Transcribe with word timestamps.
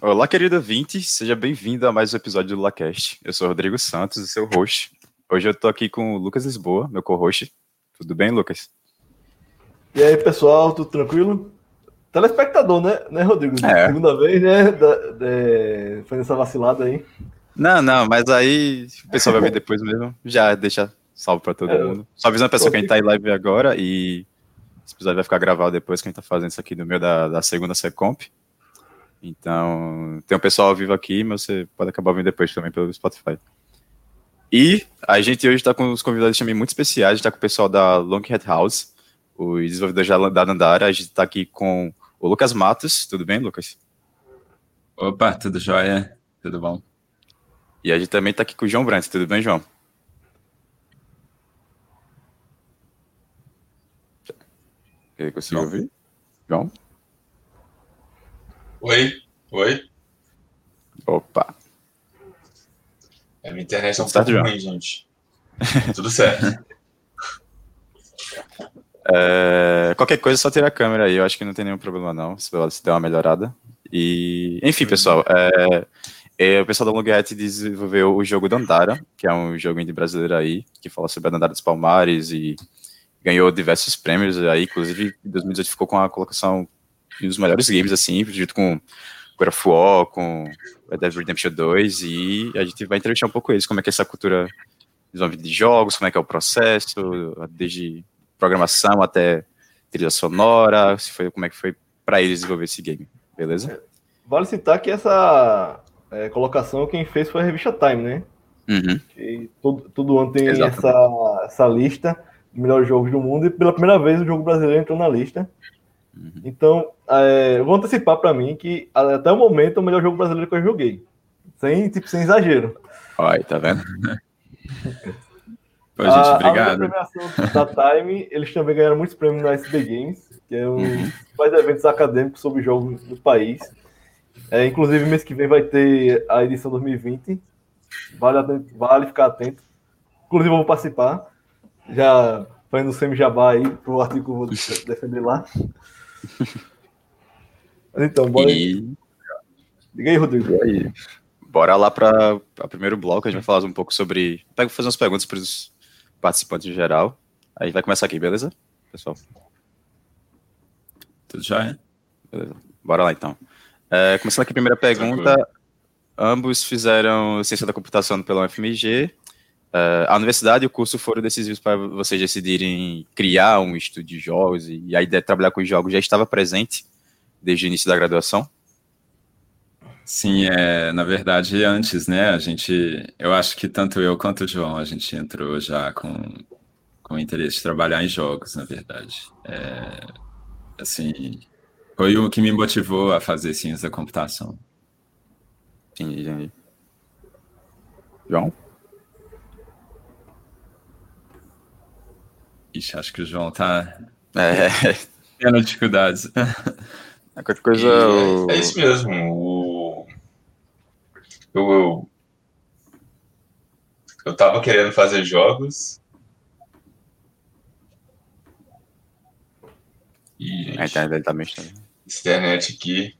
Olá, 0.00 0.28
querido 0.28 0.60
20, 0.60 1.02
seja 1.02 1.34
bem-vindo 1.34 1.86
a 1.86 1.92
mais 1.92 2.12
um 2.12 2.16
episódio 2.16 2.54
do 2.54 2.62
LaCast. 2.62 3.18
Eu 3.24 3.32
sou 3.32 3.46
o 3.46 3.48
Rodrigo 3.48 3.78
Santos, 3.78 4.18
o 4.18 4.26
seu 4.26 4.46
host. 4.46 4.92
Hoje 5.30 5.48
eu 5.48 5.54
tô 5.54 5.68
aqui 5.68 5.88
com 5.88 6.14
o 6.14 6.18
Lucas 6.18 6.44
Lisboa, 6.44 6.86
meu 6.88 7.02
co-host. 7.02 7.50
Tudo 7.98 8.14
bem, 8.14 8.30
Lucas? 8.30 8.68
E 9.94 10.02
aí, 10.02 10.16
pessoal, 10.18 10.72
tudo 10.74 10.90
tranquilo? 10.90 11.50
Telespectador, 12.12 12.82
né, 12.82 13.00
né 13.10 13.22
Rodrigo? 13.22 13.56
É. 13.64 13.86
Segunda 13.86 14.16
vez, 14.16 14.42
né? 14.42 14.70
Da, 14.72 14.94
da, 15.12 15.26
fazendo 16.04 16.22
essa 16.22 16.36
vacilada 16.36 16.84
aí. 16.84 17.04
Não, 17.54 17.80
não, 17.80 18.06
mas 18.06 18.28
aí 18.28 18.86
o 19.06 19.10
pessoal 19.10 19.32
vai 19.34 19.42
ver 19.42 19.50
depois 19.52 19.80
mesmo. 19.80 20.14
Já 20.24 20.54
deixa 20.54 20.92
salvo 21.14 21.42
pra 21.42 21.54
todo 21.54 21.72
É. 21.72 21.82
mundo. 21.82 22.06
Só 22.14 22.28
avisando 22.28 22.46
a 22.46 22.50
pessoa 22.50 22.70
que 22.70 22.76
a 22.76 22.80
gente 22.80 22.88
tá 22.88 22.98
em 22.98 23.02
live 23.02 23.30
agora 23.30 23.74
e 23.76 24.26
esse 24.84 24.94
episódio 24.94 25.16
vai 25.16 25.24
ficar 25.24 25.38
gravado 25.38 25.72
depois 25.72 26.02
que 26.02 26.08
a 26.08 26.10
gente 26.10 26.16
tá 26.16 26.22
fazendo 26.22 26.50
isso 26.50 26.60
aqui 26.60 26.76
no 26.76 26.84
meio 26.84 27.00
da, 27.00 27.28
da 27.28 27.42
segunda 27.42 27.74
Secomp. 27.74 28.20
Então, 29.28 30.20
tem 30.24 30.36
um 30.36 30.40
pessoal 30.40 30.68
ao 30.68 30.76
vivo 30.76 30.92
aqui, 30.92 31.24
mas 31.24 31.42
você 31.42 31.66
pode 31.76 31.90
acabar 31.90 32.12
vendo 32.12 32.26
depois 32.26 32.54
também 32.54 32.70
pelo 32.70 32.92
Spotify. 32.92 33.36
E 34.52 34.86
a 35.06 35.20
gente 35.20 35.48
hoje 35.48 35.64
tá 35.64 35.74
com 35.74 35.90
os 35.90 36.00
convidados 36.00 36.38
também 36.38 36.54
muito 36.54 36.70
especiais. 36.70 37.10
A 37.12 37.14
gente 37.16 37.24
tá 37.24 37.30
com 37.32 37.36
o 37.36 37.40
pessoal 37.40 37.68
da 37.68 37.96
Longhead 37.96 38.46
House, 38.46 38.94
os 39.36 39.62
desenvolvedores 39.62 40.08
da- 40.08 40.28
da 40.28 40.46
Nandara. 40.46 40.86
A 40.86 40.92
gente 40.92 41.10
tá 41.10 41.24
aqui 41.24 41.44
com 41.44 41.92
o 42.20 42.28
Lucas 42.28 42.52
Matos. 42.52 43.04
Tudo 43.06 43.26
bem, 43.26 43.40
Lucas? 43.40 43.76
Opa, 44.96 45.34
tudo 45.34 45.58
jóia? 45.58 46.16
Tudo 46.40 46.60
bom? 46.60 46.80
E 47.82 47.90
a 47.90 47.98
gente 47.98 48.08
também 48.08 48.32
tá 48.32 48.42
aqui 48.42 48.54
com 48.54 48.64
o 48.64 48.68
João 48.68 48.84
Brandt. 48.84 49.10
Tudo 49.10 49.26
bem, 49.26 49.42
João? 49.42 49.60
Ele 55.18 55.32
conseguiu 55.32 55.64
ouvir? 55.64 55.90
João? 56.48 56.70
Oi, 58.88 59.20
oi. 59.50 59.80
Opa. 61.04 61.52
A 63.44 63.50
minha 63.50 63.64
internet 63.64 63.98
é 63.98 64.04
um 64.04 64.06
Tudo 64.06 64.12
certo, 64.12 64.32
pouco 64.32 64.48
ruim, 64.48 64.60
gente. 64.60 65.08
Tudo 65.92 66.08
certo. 66.08 66.64
É, 69.12 69.92
qualquer 69.96 70.18
coisa, 70.18 70.36
é 70.36 70.40
só 70.40 70.52
tirar 70.52 70.68
a 70.68 70.70
câmera 70.70 71.06
aí. 71.06 71.16
Eu 71.16 71.24
acho 71.24 71.36
que 71.36 71.44
não 71.44 71.52
tem 71.52 71.64
nenhum 71.64 71.78
problema, 71.78 72.14
não. 72.14 72.38
Se 72.38 72.48
se 72.70 72.84
der 72.84 72.92
uma 72.92 73.00
melhorada. 73.00 73.52
E, 73.92 74.60
enfim, 74.62 74.86
pessoal. 74.86 75.24
É, 75.28 75.86
é, 76.38 76.60
o 76.60 76.66
pessoal 76.66 76.88
da 76.88 76.96
Longhead 76.96 77.34
desenvolveu 77.34 78.14
o 78.14 78.24
jogo 78.24 78.48
Dandara, 78.48 79.04
que 79.16 79.26
é 79.26 79.32
um 79.34 79.58
jogo 79.58 79.80
indie 79.80 79.92
brasileiro 79.92 80.36
aí, 80.36 80.64
que 80.80 80.88
fala 80.88 81.08
sobre 81.08 81.26
a 81.26 81.30
Dandara 81.32 81.50
dos 81.50 81.60
Palmares 81.60 82.30
e 82.30 82.54
ganhou 83.20 83.50
diversos 83.50 83.96
prêmios 83.96 84.38
aí. 84.38 84.62
Inclusive, 84.62 85.12
em 85.24 85.28
2018 85.28 85.70
ficou 85.70 85.88
com 85.88 85.98
a 85.98 86.08
colocação 86.08 86.68
um 87.22 87.28
dos 87.28 87.38
melhores 87.38 87.68
games, 87.68 87.92
assim, 87.92 88.24
junto 88.24 88.54
com 88.54 88.80
God 89.38 89.48
of 89.48 89.68
War, 89.68 90.06
com 90.06 90.44
Red 90.90 90.98
Dead 90.98 91.14
Redemption 91.14 91.50
2. 91.52 92.02
E 92.02 92.52
a 92.56 92.64
gente 92.64 92.86
vai 92.86 92.98
entrevistar 92.98 93.26
um 93.26 93.30
pouco 93.30 93.52
eles, 93.52 93.66
como 93.66 93.80
é 93.80 93.82
que 93.82 93.88
é 93.88 93.90
essa 93.90 94.04
cultura 94.04 94.48
desenvolvimento 95.12 95.44
de 95.44 95.52
jogos, 95.52 95.96
como 95.96 96.08
é 96.08 96.10
que 96.10 96.18
é 96.18 96.20
o 96.20 96.24
processo, 96.24 97.34
desde 97.50 98.04
programação 98.38 99.02
até 99.02 99.44
trilha 99.90 100.10
sonora, 100.10 100.98
se 100.98 101.10
foi, 101.10 101.30
como 101.30 101.46
é 101.46 101.48
que 101.48 101.56
foi 101.56 101.74
para 102.04 102.20
eles 102.20 102.40
desenvolver 102.40 102.64
esse 102.64 102.82
game, 102.82 103.08
beleza? 103.36 103.82
Vale 104.26 104.46
citar 104.46 104.80
que 104.80 104.90
essa 104.90 105.80
é, 106.10 106.28
colocação 106.28 106.86
quem 106.86 107.04
fez 107.04 107.30
foi 107.30 107.40
a 107.40 107.44
revista 107.44 107.72
Time, 107.72 108.02
né? 108.02 108.22
Uhum. 108.68 108.98
Que 109.10 109.50
todo, 109.62 109.88
todo 109.90 110.18
ano 110.18 110.32
tem 110.32 110.48
Exatamente. 110.48 110.78
essa, 110.78 111.44
essa 111.44 111.68
lista 111.68 112.18
de 112.52 112.60
melhores 112.60 112.88
jogos 112.88 113.10
do 113.10 113.20
mundo 113.20 113.46
e 113.46 113.50
pela 113.50 113.72
primeira 113.72 113.98
vez 113.98 114.20
o 114.20 114.24
jogo 114.24 114.42
brasileiro 114.42 114.82
entrou 114.82 114.98
na 114.98 115.08
lista. 115.08 115.48
Uhum. 116.16 116.32
Então, 116.44 116.92
é, 117.08 117.56
eu 117.58 117.64
vou 117.64 117.74
antecipar 117.74 118.16
para 118.18 118.32
mim 118.32 118.56
que 118.56 118.88
até 118.94 119.30
o 119.30 119.36
momento 119.36 119.76
é 119.78 119.80
o 119.80 119.84
melhor 119.84 120.02
jogo 120.02 120.16
brasileiro 120.16 120.48
que 120.48 120.56
eu 120.56 120.62
joguei. 120.62 121.04
Sem, 121.58 121.88
tipo, 121.88 122.08
sem 122.08 122.22
exagero. 122.22 122.78
Olha 123.18 123.42
tá 123.44 123.58
vendo? 123.58 123.82
Pô, 125.96 126.04
gente, 126.04 126.14
A- 126.14 126.34
obrigado. 126.34 126.82
Além 126.82 126.90
da 127.52 127.66
Time, 127.96 128.28
eles 128.30 128.52
também 128.52 128.76
ganharam 128.76 128.96
muitos 128.96 129.14
prêmios 129.16 129.42
na 129.42 129.52
SB 129.54 129.82
Games, 129.82 130.40
que 130.48 130.54
é 130.54 130.68
um 130.68 130.76
Uhum. 130.76 130.96
dos 131.04 131.12
principais 131.14 131.52
eventos 131.54 131.84
acadêmicos 131.86 132.40
sobre 132.40 132.62
jogos 132.62 133.02
do 133.04 133.16
país. 133.16 133.60
É, 134.50 134.66
inclusive, 134.66 135.06
mês 135.06 135.24
que 135.24 135.34
vem 135.34 135.48
vai 135.48 135.62
ter 135.62 136.24
a 136.28 136.44
edição 136.44 136.70
2020. 136.70 137.40
Vale, 138.18 138.38
aten- 138.38 138.66
vale 138.76 139.06
ficar 139.06 139.26
atento. 139.26 139.62
Inclusive, 140.26 140.52
eu 140.52 140.56
vou 140.58 140.66
participar. 140.66 141.26
Já 141.90 142.46
fazendo 142.70 142.90
o 142.90 142.92
semi-jabá 142.92 143.52
aí 143.52 143.66
pro 143.68 144.00
artigo 144.00 144.24
que 144.24 144.30
eu 144.30 144.34
vou 144.36 144.46
de- 144.46 144.84
defender 144.84 145.20
lá. 145.20 145.44
Então, 147.96 148.28
bora 148.30 148.48
aí. 148.50 148.72
E, 148.74 148.96
Diga 149.94 150.10
aí, 150.10 150.16
Rodrigo. 150.16 150.52
e 150.52 150.62
aí, 150.62 150.92
bora 151.48 151.74
lá 151.76 151.90
para 151.90 152.34
o 152.34 152.68
primeiro 152.68 152.96
bloco, 152.96 153.26
a 153.26 153.30
gente 153.30 153.38
vai 153.40 153.44
falar 153.44 153.64
um 153.64 153.72
pouco 153.72 153.94
sobre, 153.94 154.44
pego 154.54 154.68
fazer 154.70 154.86
umas 154.86 154.96
perguntas 154.96 155.24
para 155.24 155.38
os 155.38 155.72
participantes 156.20 156.66
em 156.68 156.74
geral, 156.74 157.18
aí 157.58 157.70
vai 157.70 157.82
começar 157.82 158.04
aqui, 158.04 158.18
beleza? 158.18 158.52
Pessoal, 158.92 159.16
Tudo 161.26 161.42
jóia? 161.42 161.78
beleza. 162.30 162.54
Bora 162.84 163.04
lá 163.04 163.12
então. 163.12 163.36
É, 163.90 164.18
começando 164.18 164.42
aqui 164.42 164.52
a 164.52 164.54
primeira 164.54 164.76
pergunta, 164.76 165.34
ambos 166.18 166.62
fizeram 166.62 167.42
ciência 167.42 167.66
da 167.66 167.72
computação 167.72 168.22
pela 168.22 168.44
UFMG. 168.44 169.10
É, 169.76 170.06
a 170.08 170.16
universidade 170.16 170.64
e 170.64 170.66
o 170.66 170.70
curso 170.70 170.98
foram 170.98 171.20
decisivos 171.20 171.60
para 171.60 171.76
vocês 171.76 172.18
decidirem 172.18 173.06
criar 173.14 173.60
um 173.60 173.76
estúdio 173.76 174.16
de 174.16 174.18
jogos 174.18 174.66
e 174.68 174.96
a 174.96 175.02
ideia 175.02 175.20
de 175.20 175.26
trabalhar 175.26 175.50
com 175.50 175.62
jogos 175.62 175.92
já 175.92 175.98
estava 175.98 176.24
presente 176.24 176.86
desde 177.42 177.66
o 177.66 177.68
início 177.68 177.86
da 177.86 177.94
graduação? 177.94 178.48
Sim, 180.02 180.46
é, 180.46 180.92
na 180.92 181.04
verdade, 181.04 181.62
antes, 181.62 182.06
né, 182.06 182.30
a 182.30 182.38
gente, 182.38 183.12
eu 183.18 183.34
acho 183.34 183.54
que 183.56 183.68
tanto 183.68 184.00
eu 184.00 184.16
quanto 184.16 184.44
o 184.44 184.48
João, 184.48 184.78
a 184.78 184.84
gente 184.84 185.14
entrou 185.14 185.60
já 185.60 185.92
com, 185.92 186.14
com 187.02 187.18
interesse 187.18 187.56
de 187.56 187.62
trabalhar 187.62 188.02
em 188.02 188.08
jogos, 188.08 188.54
na 188.54 188.64
verdade. 188.64 189.28
É, 189.44 190.06
assim, 190.80 191.40
foi 191.96 192.16
o 192.16 192.30
que 192.30 192.40
me 192.40 192.52
motivou 192.52 193.12
a 193.12 193.20
fazer 193.20 193.52
ciência 193.52 193.90
da 193.90 193.94
computação. 193.94 194.58
Entendi, 195.92 196.22
entendi. 196.22 196.52
João? 198.30 198.65
Ixi, 202.78 202.96
acho 202.98 203.12
que 203.12 203.22
o 203.22 203.26
João 203.26 203.50
tá 203.50 203.98
É, 204.34 204.68
tendo 205.38 205.60
dificuldades. 205.62 206.28
qualquer 207.34 207.60
coisa. 207.60 207.86
E 207.86 207.90
o- 207.90 208.50
é, 208.50 208.54
é 208.54 208.58
isso 208.58 208.78
mesmo. 208.78 209.12
O... 209.34 210.06
Eu, 211.54 211.70
eu, 211.72 212.10
eu 214.26 214.36
tava 214.36 214.60
querendo 214.60 214.92
fazer 214.92 215.24
jogos. 215.24 216.00
E, 220.38 220.70
A 220.78 220.86
gente, 220.86 220.90
internet 220.90 221.08
dele 221.10 221.22
tá 221.24 221.32
essa 222.06 222.20
internet 222.20 222.74
aqui. 222.78 223.16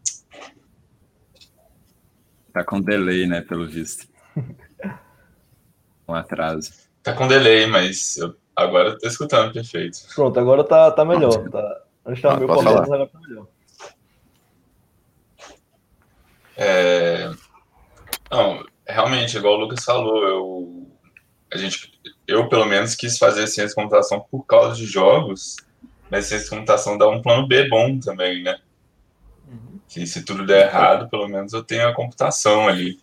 Tá 2.52 2.62
com 2.64 2.80
delay, 2.80 3.26
né, 3.26 3.40
pelo 3.40 3.66
visto. 3.66 4.06
Um 6.08 6.14
atraso. 6.14 6.72
Tá 7.02 7.12
com 7.12 7.26
delay, 7.26 7.66
mas 7.66 8.16
eu, 8.16 8.36
agora 8.56 8.88
eu 8.88 8.98
tô 8.98 9.06
escutando 9.06 9.52
perfeito. 9.52 9.98
Pronto, 10.14 10.40
agora 10.40 10.64
tá, 10.64 10.90
tá 10.90 11.04
melhor. 11.04 11.48
Tá, 11.50 11.82
antes 12.06 12.22
tava 12.22 12.34
Ah, 12.34 12.38
meio 12.38 12.48
cortado, 12.48 12.76
mas 12.76 12.84
agora 12.84 13.06
tá 13.06 13.20
melhor. 13.20 13.46
É, 16.56 17.30
Não, 18.30 18.64
realmente, 18.88 19.36
igual 19.36 19.54
o 19.54 19.60
Lucas 19.60 19.84
falou, 19.84 20.24
eu, 20.24 20.90
a 21.52 21.56
gente, 21.58 21.92
eu 22.26 22.48
pelo 22.48 22.64
menos 22.64 22.94
quis 22.94 23.18
fazer 23.18 23.46
ciência 23.46 23.68
de 23.68 23.74
computação 23.74 24.20
por 24.30 24.44
causa 24.44 24.74
de 24.74 24.86
jogos, 24.86 25.56
mas 26.10 26.24
ciência 26.26 26.44
de 26.44 26.50
computação 26.50 26.96
dá 26.96 27.08
um 27.08 27.20
plano 27.20 27.46
B 27.46 27.68
bom 27.68 28.00
também, 28.00 28.42
né? 28.42 28.58
Que 29.88 30.06
se 30.06 30.24
tudo 30.24 30.46
der 30.46 30.66
errado, 30.66 31.08
pelo 31.08 31.28
menos 31.28 31.52
eu 31.52 31.62
tenho 31.62 31.86
a 31.86 31.94
computação 31.94 32.66
ali. 32.68 33.00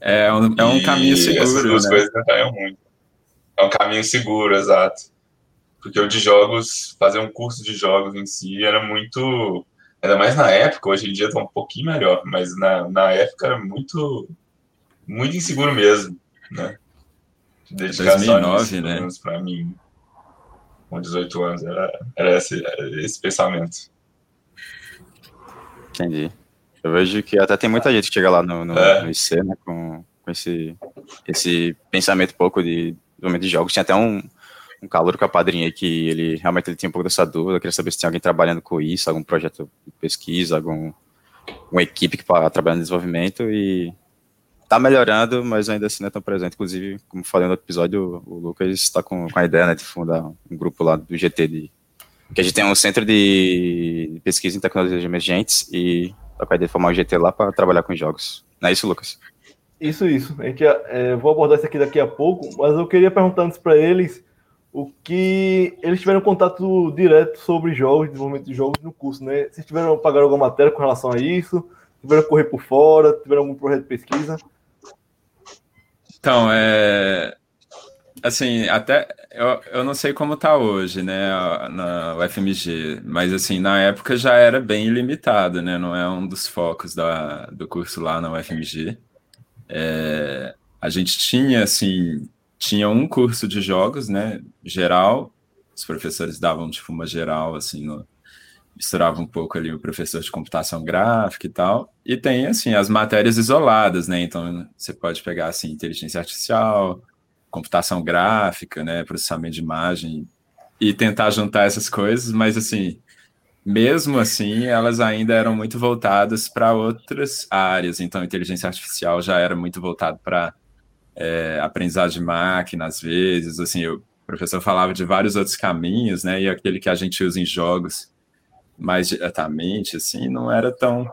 É 0.00 0.32
um, 0.32 0.54
é 0.56 0.64
um 0.64 0.76
E 0.78 0.82
caminho 0.82 1.12
Essas 1.12 1.48
seguro, 1.48 1.68
duas 1.68 1.84
né? 1.84 1.90
coisas 1.90 2.12
me 2.12 2.20
atraem 2.20 2.52
muito. 2.52 2.78
É 3.56 3.64
um 3.64 3.70
caminho 3.70 4.02
seguro, 4.02 4.54
exato. 4.54 5.02
Porque 5.80 6.00
o 6.00 6.08
de 6.08 6.18
jogos, 6.18 6.96
fazer 6.98 7.18
um 7.18 7.30
curso 7.30 7.62
de 7.62 7.74
jogos 7.74 8.14
em 8.14 8.26
si 8.26 8.64
era 8.64 8.82
muito. 8.82 9.64
Ainda 10.02 10.16
mais 10.16 10.34
na 10.34 10.50
época, 10.50 10.88
hoje 10.88 11.08
em 11.08 11.12
dia 11.12 11.30
tá 11.30 11.38
um 11.38 11.46
pouquinho 11.46 11.86
melhor, 11.86 12.22
mas 12.24 12.56
na, 12.56 12.88
na 12.88 13.12
época 13.12 13.46
era 13.46 13.58
muito. 13.58 14.28
Muito 15.06 15.36
inseguro 15.36 15.74
mesmo, 15.74 16.16
né? 16.50 16.78
De 17.66 17.74
dedicação 17.74 18.40
2009, 18.40 18.60
nisso, 18.60 18.70
pelo 18.70 19.06
né? 19.06 19.08
pra 19.22 19.42
mim, 19.42 19.74
com 20.88 21.00
18 21.00 21.42
anos, 21.42 21.62
era, 21.64 22.00
era, 22.16 22.36
esse, 22.36 22.64
era 22.64 23.00
esse 23.04 23.20
pensamento. 23.20 23.90
Entendi. 25.90 26.30
Eu 26.82 26.92
vejo 26.92 27.22
que 27.22 27.38
até 27.38 27.56
tem 27.56 27.68
muita 27.68 27.92
gente 27.92 28.08
que 28.08 28.14
chega 28.14 28.30
lá 28.30 28.42
no, 28.42 28.64
no, 28.64 28.78
É. 28.78 29.02
no 29.02 29.10
IC, 29.10 29.36
né, 29.42 29.54
com, 29.64 30.04
com 30.22 30.30
esse, 30.30 30.76
esse 31.26 31.76
pensamento 31.90 32.34
pouco 32.34 32.62
de 32.62 32.96
desenvolvimento 33.16 33.42
de 33.42 33.48
jogos. 33.48 33.72
Tinha 33.72 33.82
até 33.82 33.94
um, 33.94 34.22
um 34.82 34.88
calor 34.88 35.16
com 35.16 35.24
a 35.24 35.28
padrinha 35.28 35.66
aí 35.66 35.72
que 35.72 36.08
ele 36.08 36.36
realmente 36.36 36.70
ele 36.70 36.76
tinha 36.76 36.88
um 36.88 36.92
pouco 36.92 37.04
dessa 37.04 37.26
dúvida. 37.26 37.56
Eu 37.56 37.60
queria 37.60 37.72
saber 37.72 37.90
se 37.92 38.00
tem 38.00 38.08
alguém 38.08 38.20
trabalhando 38.20 38.62
com 38.62 38.80
isso, 38.80 39.08
algum 39.10 39.22
projeto 39.22 39.70
de 39.86 39.92
pesquisa, 40.00 40.56
algum 40.56 40.92
uma 41.70 41.82
equipe 41.82 42.16
que 42.16 42.22
está 42.22 42.48
trabalhando 42.50 42.78
no 42.78 42.84
desenvolvimento 42.84 43.50
e 43.50 43.92
tá 44.68 44.78
melhorando, 44.78 45.44
mas 45.44 45.68
ainda 45.68 45.86
assim 45.86 46.02
não 46.02 46.08
é 46.08 46.10
tão 46.10 46.22
presente. 46.22 46.54
Inclusive, 46.54 46.98
como 47.08 47.24
falei 47.24 47.48
no 47.48 47.54
episódio, 47.54 48.22
o 48.24 48.38
Lucas 48.38 48.70
está 48.70 49.02
com, 49.02 49.28
com 49.28 49.38
a 49.38 49.44
ideia 49.44 49.66
né, 49.66 49.74
de 49.74 49.84
fundar 49.84 50.22
um 50.24 50.56
grupo 50.56 50.84
lá 50.84 50.96
do 50.96 51.16
GT 51.16 51.48
de 51.48 51.72
que 52.32 52.40
a 52.40 52.44
gente 52.44 52.54
tem 52.54 52.64
um 52.64 52.74
centro 52.76 53.04
de 53.04 54.20
pesquisa 54.22 54.56
em 54.56 54.60
tecnologias 54.60 55.02
emergentes 55.02 55.68
e 55.72 56.14
tá 56.40 56.46
com 56.46 56.54
a 56.54 56.56
ideia 56.56 56.66
de 56.66 56.72
formar 56.72 56.88
um 56.88 56.94
GT 56.94 57.18
lá 57.18 57.32
para 57.32 57.52
trabalhar 57.52 57.82
com 57.82 57.94
jogos. 57.94 58.44
Não 58.60 58.68
é 58.68 58.72
isso, 58.72 58.86
Lucas? 58.86 59.18
Isso, 59.80 60.06
isso. 60.06 60.36
A 60.38 60.44
gente, 60.44 60.64
é, 60.64 61.16
vou 61.16 61.32
abordar 61.32 61.58
isso 61.58 61.66
aqui 61.66 61.78
daqui 61.78 61.98
a 62.00 62.06
pouco, 62.06 62.48
mas 62.58 62.72
eu 62.74 62.86
queria 62.86 63.10
perguntar 63.10 63.42
antes 63.42 63.58
para 63.58 63.76
eles 63.76 64.24
o 64.72 64.90
que 65.02 65.76
eles 65.82 66.00
tiveram 66.00 66.20
contato 66.20 66.92
direto 66.92 67.38
sobre 67.38 67.74
jogos, 67.74 68.08
desenvolvimento 68.08 68.44
de 68.44 68.54
jogos 68.54 68.82
no 68.82 68.92
curso, 68.92 69.24
né? 69.24 69.48
Vocês 69.48 69.66
tiveram 69.66 69.98
pagar 69.98 70.22
alguma 70.22 70.46
matéria 70.46 70.70
com 70.70 70.80
relação 70.80 71.12
a 71.12 71.18
isso? 71.18 71.68
Tiveram 72.00 72.22
correr 72.22 72.44
por 72.44 72.62
fora? 72.62 73.12
Tiveram 73.22 73.42
algum 73.42 73.54
projeto 73.54 73.82
de 73.82 73.88
pesquisa? 73.88 74.36
Então, 76.18 76.48
é, 76.52 77.34
assim, 78.22 78.68
até 78.68 79.08
eu, 79.32 79.60
eu 79.72 79.84
não 79.84 79.94
sei 79.94 80.12
como 80.12 80.36
tá 80.36 80.56
hoje, 80.56 81.02
né, 81.02 81.30
na 81.70 82.16
UFMG, 82.16 83.00
mas 83.04 83.32
assim, 83.32 83.60
na 83.60 83.78
época 83.80 84.16
já 84.16 84.34
era 84.34 84.60
bem 84.60 84.88
limitado, 84.90 85.62
né, 85.62 85.78
não 85.78 85.94
é 85.94 86.08
um 86.08 86.26
dos 86.26 86.46
focos 86.46 86.94
da, 86.94 87.46
do 87.46 87.68
curso 87.68 88.00
lá 88.00 88.20
na 88.20 88.32
UFMG. 88.32 88.98
É, 89.68 90.54
a 90.80 90.88
gente 90.88 91.18
tinha, 91.18 91.62
assim, 91.62 92.28
tinha 92.58 92.88
um 92.88 93.06
curso 93.06 93.46
de 93.46 93.60
jogos, 93.60 94.08
né, 94.08 94.40
geral, 94.64 95.32
os 95.74 95.84
professores 95.84 96.38
davam, 96.38 96.70
tipo, 96.70 96.92
uma 96.92 97.06
geral, 97.06 97.54
assim, 97.54 97.84
no, 97.84 98.06
misturava 98.76 99.20
um 99.20 99.26
pouco 99.26 99.58
ali 99.58 99.72
o 99.72 99.78
professor 99.78 100.20
de 100.20 100.30
computação 100.30 100.82
gráfica 100.82 101.46
e 101.46 101.50
tal, 101.50 101.92
e 102.04 102.16
tem, 102.16 102.46
assim, 102.46 102.74
as 102.74 102.88
matérias 102.88 103.36
isoladas, 103.38 104.08
né, 104.08 104.20
então 104.22 104.68
você 104.76 104.92
pode 104.92 105.22
pegar, 105.22 105.46
assim, 105.48 105.70
inteligência 105.70 106.18
artificial, 106.18 107.02
computação 107.50 108.02
gráfica, 108.02 108.84
né, 108.84 109.04
processamento 109.04 109.54
de 109.54 109.60
imagem 109.60 110.28
e 110.80 110.94
tentar 110.94 111.30
juntar 111.30 111.64
essas 111.64 111.88
coisas, 111.90 112.32
mas 112.32 112.56
assim, 112.56 113.00
mesmo 113.64 114.18
assim, 114.18 114.66
elas 114.66 115.00
ainda 115.00 115.34
eram 115.34 115.54
muito 115.54 115.78
voltadas 115.78 116.48
para 116.48 116.72
outras 116.72 117.46
áreas. 117.50 118.00
Então, 118.00 118.24
inteligência 118.24 118.66
artificial 118.66 119.20
já 119.20 119.38
era 119.38 119.54
muito 119.54 119.80
voltado 119.80 120.18
para 120.24 120.54
é, 121.14 121.60
aprendizado 121.62 122.10
de 122.10 122.20
máquina, 122.22 122.86
às 122.86 123.00
vezes. 123.00 123.60
Assim, 123.60 123.86
o 123.86 124.02
professor 124.26 124.60
falava 124.60 124.94
de 124.94 125.04
vários 125.04 125.36
outros 125.36 125.56
caminhos, 125.56 126.24
né? 126.24 126.40
E 126.40 126.48
aquele 126.48 126.80
que 126.80 126.88
a 126.88 126.94
gente 126.94 127.22
usa 127.22 127.38
em 127.38 127.44
jogos 127.44 128.10
mais 128.78 129.08
diretamente, 129.08 129.96
assim, 129.96 130.28
não 130.28 130.50
era 130.50 130.72
tão 130.72 131.06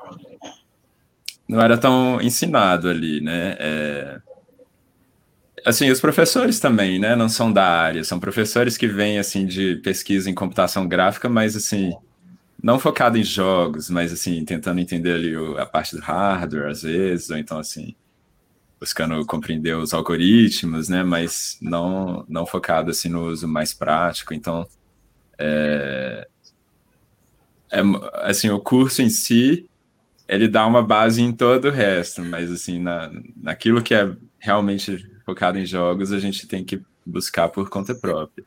não 1.47 1.61
era 1.61 1.77
tão 1.77 2.21
ensinado 2.21 2.89
ali, 2.89 3.21
né? 3.21 3.55
É, 3.59 4.21
assim, 5.67 5.91
os 5.91 5.99
professores 5.99 6.61
também, 6.61 6.97
né, 6.97 7.13
não 7.13 7.27
são 7.27 7.51
da 7.51 7.65
área, 7.65 8.01
são 8.03 8.19
professores 8.21 8.77
que 8.77 8.87
vêm, 8.87 9.19
assim, 9.19 9.45
de 9.45 9.75
pesquisa 9.77 10.29
em 10.29 10.33
computação 10.33 10.87
gráfica, 10.87 11.27
mas, 11.27 11.57
assim, 11.57 11.93
não 12.63 12.79
focado 12.79 13.17
em 13.17 13.23
jogos, 13.23 13.89
mas, 13.89 14.13
assim, 14.13 14.45
tentando 14.45 14.79
entender 14.79 15.11
ali 15.11 15.35
a 15.59 15.65
parte 15.65 15.93
do 15.93 16.01
hardware, 16.01 16.69
às 16.69 16.83
vezes, 16.83 17.29
ou 17.29 17.37
então, 17.37 17.59
assim, 17.59 17.93
buscando 18.79 19.25
compreender 19.25 19.75
os 19.75 19.93
algoritmos, 19.93 20.87
né, 20.87 21.03
mas 21.03 21.57
não, 21.61 22.25
não 22.29 22.45
focado, 22.45 22.91
assim, 22.91 23.09
no 23.09 23.25
uso 23.25 23.45
mais 23.45 23.73
prático, 23.73 24.33
então, 24.33 24.65
é, 25.37 26.27
é, 27.69 27.81
assim, 28.23 28.49
o 28.49 28.59
curso 28.61 29.01
em 29.01 29.09
si, 29.09 29.69
ele 30.29 30.47
dá 30.47 30.65
uma 30.65 30.81
base 30.81 31.21
em 31.21 31.33
todo 31.33 31.67
o 31.67 31.71
resto, 31.71 32.23
mas, 32.23 32.49
assim, 32.49 32.79
na, 32.79 33.11
naquilo 33.35 33.83
que 33.83 33.93
é 33.93 34.15
realmente 34.39 35.16
focado 35.27 35.59
em 35.59 35.65
jogos, 35.65 36.13
a 36.13 36.19
gente 36.19 36.47
tem 36.47 36.63
que 36.63 36.81
buscar 37.05 37.49
por 37.49 37.69
conta 37.69 37.93
própria. 37.93 38.45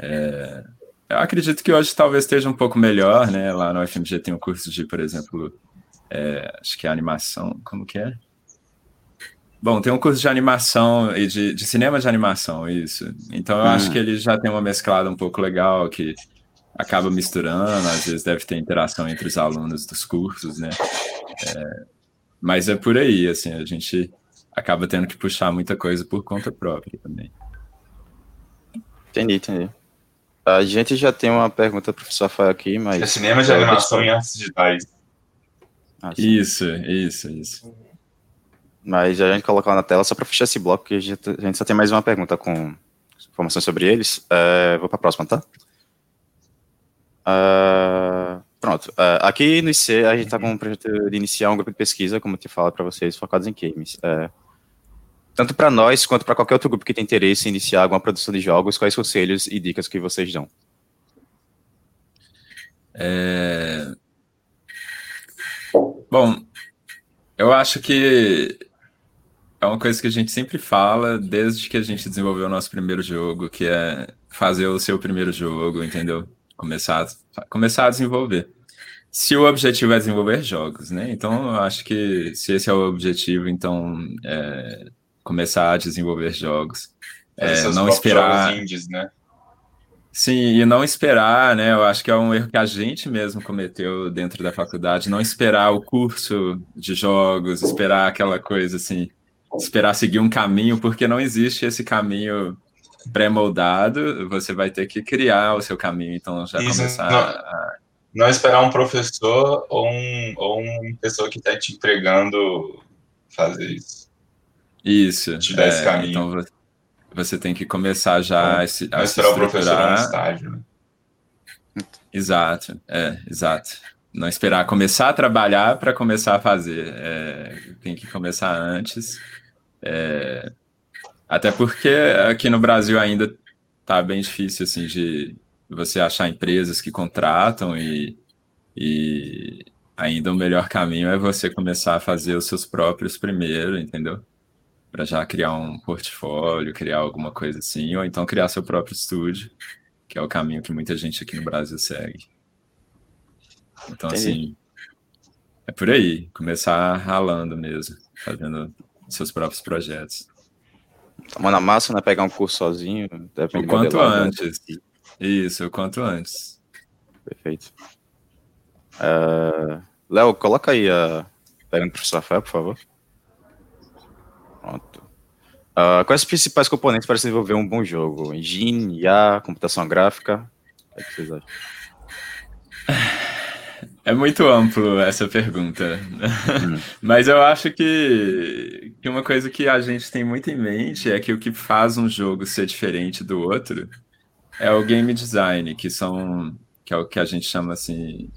É, 0.00 0.64
eu 1.08 1.18
acredito 1.18 1.62
que 1.62 1.72
hoje 1.72 1.94
talvez 1.94 2.24
esteja 2.24 2.50
um 2.50 2.52
pouco 2.52 2.76
melhor, 2.76 3.30
né? 3.30 3.52
Lá 3.52 3.72
no 3.72 3.86
FMG 3.86 4.18
tem 4.18 4.34
um 4.34 4.38
curso 4.38 4.68
de, 4.68 4.84
por 4.84 4.98
exemplo, 4.98 5.56
é, 6.10 6.58
acho 6.60 6.76
que 6.76 6.88
é 6.88 6.90
animação, 6.90 7.60
como 7.64 7.86
que 7.86 7.98
é? 7.98 8.14
Bom, 9.62 9.80
tem 9.80 9.92
um 9.92 9.98
curso 9.98 10.20
de 10.20 10.26
animação 10.26 11.16
e 11.16 11.28
de, 11.28 11.54
de 11.54 11.64
cinema 11.64 12.00
de 12.00 12.08
animação, 12.08 12.68
isso. 12.68 13.14
Então 13.30 13.56
eu 13.58 13.64
hum. 13.64 13.68
acho 13.68 13.92
que 13.92 13.98
ele 13.98 14.16
já 14.16 14.36
tem 14.36 14.50
uma 14.50 14.60
mesclada 14.60 15.08
um 15.08 15.16
pouco 15.16 15.40
legal, 15.40 15.88
que 15.88 16.16
acaba 16.76 17.12
misturando, 17.12 17.88
às 17.88 18.06
vezes 18.06 18.24
deve 18.24 18.44
ter 18.44 18.56
interação 18.56 19.08
entre 19.08 19.28
os 19.28 19.38
alunos 19.38 19.86
dos 19.86 20.04
cursos, 20.04 20.58
né? 20.58 20.70
É, 21.46 21.84
mas 22.40 22.68
é 22.68 22.74
por 22.74 22.98
aí, 22.98 23.28
assim, 23.28 23.52
a 23.52 23.64
gente 23.64 24.10
acaba 24.54 24.86
tendo 24.86 25.06
que 25.06 25.16
puxar 25.16 25.50
muita 25.50 25.76
coisa 25.76 26.04
por 26.04 26.22
conta 26.22 26.52
própria 26.52 26.98
também. 27.02 27.32
Entendi, 29.10 29.34
entendi. 29.34 29.70
A 30.44 30.64
gente 30.64 30.96
já 30.96 31.12
tem 31.12 31.30
uma 31.30 31.48
pergunta 31.48 31.92
para 31.92 32.00
o 32.00 32.02
professor 32.02 32.24
Rafael 32.24 32.50
aqui, 32.50 32.78
mas. 32.78 33.02
É 33.02 33.06
cinema 33.06 33.42
de 33.42 33.52
animação 33.52 34.02
em 34.02 34.10
artes 34.10 34.34
digitais. 34.34 34.86
Ah, 36.02 36.12
isso, 36.18 36.64
isso, 36.64 37.30
isso. 37.30 37.74
Mas 38.84 39.20
a 39.20 39.32
gente 39.32 39.44
colocar 39.44 39.74
na 39.74 39.82
tela 39.84 40.02
só 40.02 40.14
para 40.14 40.24
fechar 40.24 40.44
esse 40.44 40.58
bloco, 40.58 40.84
que 40.84 40.94
a 40.94 41.00
gente, 41.00 41.30
a 41.30 41.40
gente, 41.40 41.56
só 41.56 41.64
tem 41.64 41.76
mais 41.76 41.92
uma 41.92 42.02
pergunta 42.02 42.36
com 42.36 42.74
informações 43.30 43.64
sobre 43.64 43.86
eles. 43.86 44.26
É, 44.28 44.78
vou 44.78 44.88
para 44.88 44.96
a 44.96 45.00
próxima, 45.00 45.24
tá? 45.24 45.40
Uh, 47.22 48.42
pronto. 48.60 48.88
Uh, 48.90 49.22
aqui 49.22 49.62
no 49.62 49.70
IC 49.70 50.04
a 50.04 50.16
gente 50.16 50.26
está 50.26 50.40
com 50.40 50.50
um 50.50 50.58
projeto 50.58 51.08
de 51.08 51.16
iniciar 51.16 51.50
um 51.52 51.56
grupo 51.56 51.70
de 51.70 51.76
pesquisa, 51.76 52.18
como 52.18 52.34
eu 52.34 52.38
te 52.38 52.48
falo 52.48 52.72
para 52.72 52.84
vocês, 52.84 53.16
focados 53.16 53.46
em 53.46 53.54
games. 53.54 53.94
Uh, 53.96 54.41
tanto 55.34 55.54
para 55.54 55.70
nós 55.70 56.04
quanto 56.06 56.24
para 56.24 56.34
qualquer 56.34 56.54
outro 56.54 56.68
grupo 56.68 56.84
que 56.84 56.94
tem 56.94 57.04
interesse 57.04 57.48
em 57.48 57.50
iniciar 57.50 57.82
alguma 57.82 58.00
produção 58.00 58.32
de 58.32 58.40
jogos, 58.40 58.78
quais 58.78 58.94
conselhos 58.94 59.46
e 59.46 59.58
dicas 59.58 59.88
que 59.88 59.98
vocês 59.98 60.32
dão? 60.32 60.48
É... 62.94 63.92
Bom, 66.10 66.44
eu 67.38 67.52
acho 67.52 67.80
que 67.80 68.58
é 69.60 69.66
uma 69.66 69.78
coisa 69.78 70.00
que 70.00 70.08
a 70.08 70.10
gente 70.10 70.30
sempre 70.30 70.58
fala 70.58 71.18
desde 71.18 71.68
que 71.68 71.76
a 71.76 71.82
gente 71.82 72.08
desenvolveu 72.08 72.46
o 72.46 72.50
nosso 72.50 72.70
primeiro 72.70 73.00
jogo, 73.00 73.48
que 73.48 73.64
é 73.66 74.08
fazer 74.28 74.66
o 74.66 74.78
seu 74.78 74.98
primeiro 74.98 75.32
jogo, 75.32 75.82
entendeu? 75.82 76.28
Começar, 76.56 77.06
começar 77.48 77.86
a 77.86 77.90
desenvolver. 77.90 78.50
Se 79.10 79.36
o 79.36 79.46
objetivo 79.46 79.92
é 79.92 79.98
desenvolver 79.98 80.42
jogos, 80.42 80.90
né? 80.90 81.10
Então, 81.10 81.54
eu 81.54 81.60
acho 81.60 81.84
que 81.84 82.34
se 82.34 82.52
esse 82.52 82.68
é 82.68 82.72
o 82.72 82.88
objetivo, 82.88 83.48
então 83.48 83.96
é, 84.24 84.90
começar 85.22 85.72
a 85.72 85.76
desenvolver 85.76 86.32
jogos. 86.32 86.90
É, 87.36 87.62
não 87.70 87.88
esperar. 87.88 88.56
Indies, 88.56 88.88
né? 88.88 89.10
Sim, 90.12 90.60
e 90.60 90.64
não 90.66 90.84
esperar, 90.84 91.56
né? 91.56 91.72
Eu 91.72 91.84
acho 91.84 92.04
que 92.04 92.10
é 92.10 92.16
um 92.16 92.34
erro 92.34 92.48
que 92.48 92.56
a 92.56 92.66
gente 92.66 93.08
mesmo 93.08 93.42
cometeu 93.42 94.10
dentro 94.10 94.42
da 94.42 94.52
faculdade, 94.52 95.08
não 95.08 95.20
esperar 95.20 95.70
o 95.70 95.80
curso 95.80 96.60
de 96.76 96.94
jogos, 96.94 97.62
esperar 97.62 98.08
aquela 98.08 98.38
coisa 98.38 98.76
assim, 98.76 99.08
esperar 99.58 99.94
seguir 99.94 100.18
um 100.18 100.28
caminho, 100.28 100.78
porque 100.78 101.08
não 101.08 101.18
existe 101.18 101.64
esse 101.64 101.82
caminho 101.82 102.56
pré-moldado, 103.10 104.28
você 104.28 104.52
vai 104.52 104.70
ter 104.70 104.86
que 104.86 105.02
criar 105.02 105.54
o 105.54 105.62
seu 105.62 105.78
caminho, 105.78 106.14
então 106.14 106.46
já 106.46 106.60
Isso, 106.60 106.76
começar 106.76 107.10
não, 107.10 107.18
a... 107.18 107.76
não 108.14 108.28
esperar 108.28 108.60
um 108.60 108.70
professor 108.70 109.66
ou 109.70 109.88
um, 109.88 110.34
ou 110.36 110.60
uma 110.60 110.96
pessoa 111.00 111.30
que 111.30 111.38
está 111.38 111.58
te 111.58 111.72
entregando 111.72 112.80
fazer 113.34 113.70
isso. 113.70 114.01
Isso. 114.84 115.38
Te 115.38 115.54
dar 115.54 115.64
é, 115.64 115.68
esse 115.68 115.84
caminho. 115.84 116.10
Então 116.10 116.44
você 117.14 117.38
tem 117.38 117.54
que 117.54 117.66
começar 117.66 118.22
já 118.22 118.62
a 118.62 118.66
se, 118.66 118.88
a 118.90 119.06
se 119.06 119.20
o 119.20 119.34
professor 119.34 119.90
no 119.90 119.94
estágio. 119.94 120.50
Né? 120.50 121.84
Exato, 122.12 122.80
é, 122.88 123.18
exato. 123.30 123.70
Não 124.12 124.28
esperar 124.28 124.66
começar 124.66 125.08
a 125.08 125.12
trabalhar 125.12 125.78
para 125.78 125.92
começar 125.92 126.36
a 126.36 126.40
fazer. 126.40 126.92
É, 126.96 127.58
tem 127.80 127.94
que 127.94 128.06
começar 128.06 128.54
antes. 128.54 129.20
É, 129.80 130.52
até 131.28 131.50
porque 131.50 131.88
aqui 132.28 132.50
no 132.50 132.60
Brasil 132.60 133.00
ainda 133.00 133.34
tá 133.86 134.02
bem 134.02 134.20
difícil 134.20 134.64
assim 134.64 134.86
de 134.86 135.34
você 135.68 135.98
achar 135.98 136.28
empresas 136.28 136.80
que 136.80 136.90
contratam 136.90 137.76
e, 137.76 138.18
e 138.76 139.64
ainda 139.96 140.30
o 140.30 140.36
melhor 140.36 140.68
caminho 140.68 141.08
é 141.08 141.16
você 141.16 141.48
começar 141.48 141.96
a 141.96 142.00
fazer 142.00 142.36
os 142.36 142.46
seus 142.46 142.66
próprios 142.66 143.16
primeiro, 143.16 143.78
entendeu? 143.78 144.22
Para 144.92 145.06
já 145.06 145.24
criar 145.24 145.54
um 145.54 145.78
portfólio, 145.78 146.74
criar 146.74 146.98
alguma 146.98 147.32
coisa 147.32 147.60
assim, 147.60 147.96
ou 147.96 148.04
então 148.04 148.26
criar 148.26 148.46
seu 148.48 148.62
próprio 148.62 148.92
estúdio, 148.92 149.50
que 150.06 150.18
é 150.18 150.22
o 150.22 150.28
caminho 150.28 150.62
que 150.62 150.70
muita 150.70 150.94
gente 150.98 151.22
aqui 151.22 151.34
no 151.34 151.42
Brasil 151.42 151.78
segue. 151.78 152.28
Então, 153.88 154.10
Entendi. 154.10 154.14
assim, 154.14 154.56
é 155.66 155.72
por 155.72 155.88
aí, 155.88 156.28
começar 156.34 156.94
ralando 156.98 157.56
mesmo, 157.56 157.96
fazendo 158.22 158.72
seus 159.08 159.32
próprios 159.32 159.62
projetos. 159.62 160.28
Tomar 161.32 161.50
na 161.50 161.60
massa, 161.60 161.94
né? 161.94 162.00
Pegar 162.02 162.24
um 162.24 162.28
curso 162.28 162.58
sozinho. 162.58 163.08
O 163.54 163.66
quanto 163.66 163.98
antes. 163.98 164.60
Isso, 165.18 165.64
o 165.64 165.70
quanto 165.70 166.02
antes. 166.02 166.60
Perfeito. 167.24 167.72
Uh, 168.96 169.82
Léo, 170.10 170.34
coloca 170.34 170.72
aí 170.72 170.90
a 170.90 171.24
pergunta 171.70 171.90
do 171.90 171.92
professor 171.92 172.16
Rafael, 172.16 172.42
por 172.42 172.50
favor. 172.50 172.78
Pronto. 174.62 175.02
Uh, 175.72 176.04
quais 176.06 176.22
os 176.22 176.26
principais 176.26 176.68
componentes 176.68 177.06
para 177.06 177.16
se 177.16 177.22
desenvolver 177.22 177.54
um 177.54 177.66
bom 177.66 177.82
jogo? 177.82 178.32
Engine, 178.32 179.00
IA, 179.00 179.42
computação 179.44 179.88
gráfica? 179.88 180.48
O 180.92 180.96
que 180.96 181.14
vocês 181.14 181.32
acham? 181.32 181.48
É 184.04 184.12
muito 184.12 184.46
amplo 184.46 185.00
essa 185.00 185.26
pergunta. 185.28 185.98
Hum. 186.12 186.78
Mas 187.00 187.28
eu 187.28 187.40
acho 187.42 187.70
que, 187.70 188.92
que 189.00 189.08
uma 189.08 189.22
coisa 189.22 189.48
que 189.48 189.68
a 189.68 189.80
gente 189.80 190.10
tem 190.10 190.24
muito 190.24 190.50
em 190.50 190.56
mente 190.56 191.10
é 191.10 191.18
que 191.18 191.32
o 191.32 191.38
que 191.38 191.52
faz 191.52 191.96
um 191.98 192.08
jogo 192.08 192.44
ser 192.46 192.66
diferente 192.66 193.24
do 193.24 193.40
outro 193.40 193.88
é 194.60 194.70
o 194.70 194.84
game 194.84 195.12
design, 195.14 195.74
que 195.74 195.88
são 195.88 196.56
que 196.84 196.92
é 196.92 196.96
o 196.96 197.06
que 197.06 197.18
a 197.18 197.24
gente 197.24 197.46
chama 197.46 197.72
assim 197.72 198.28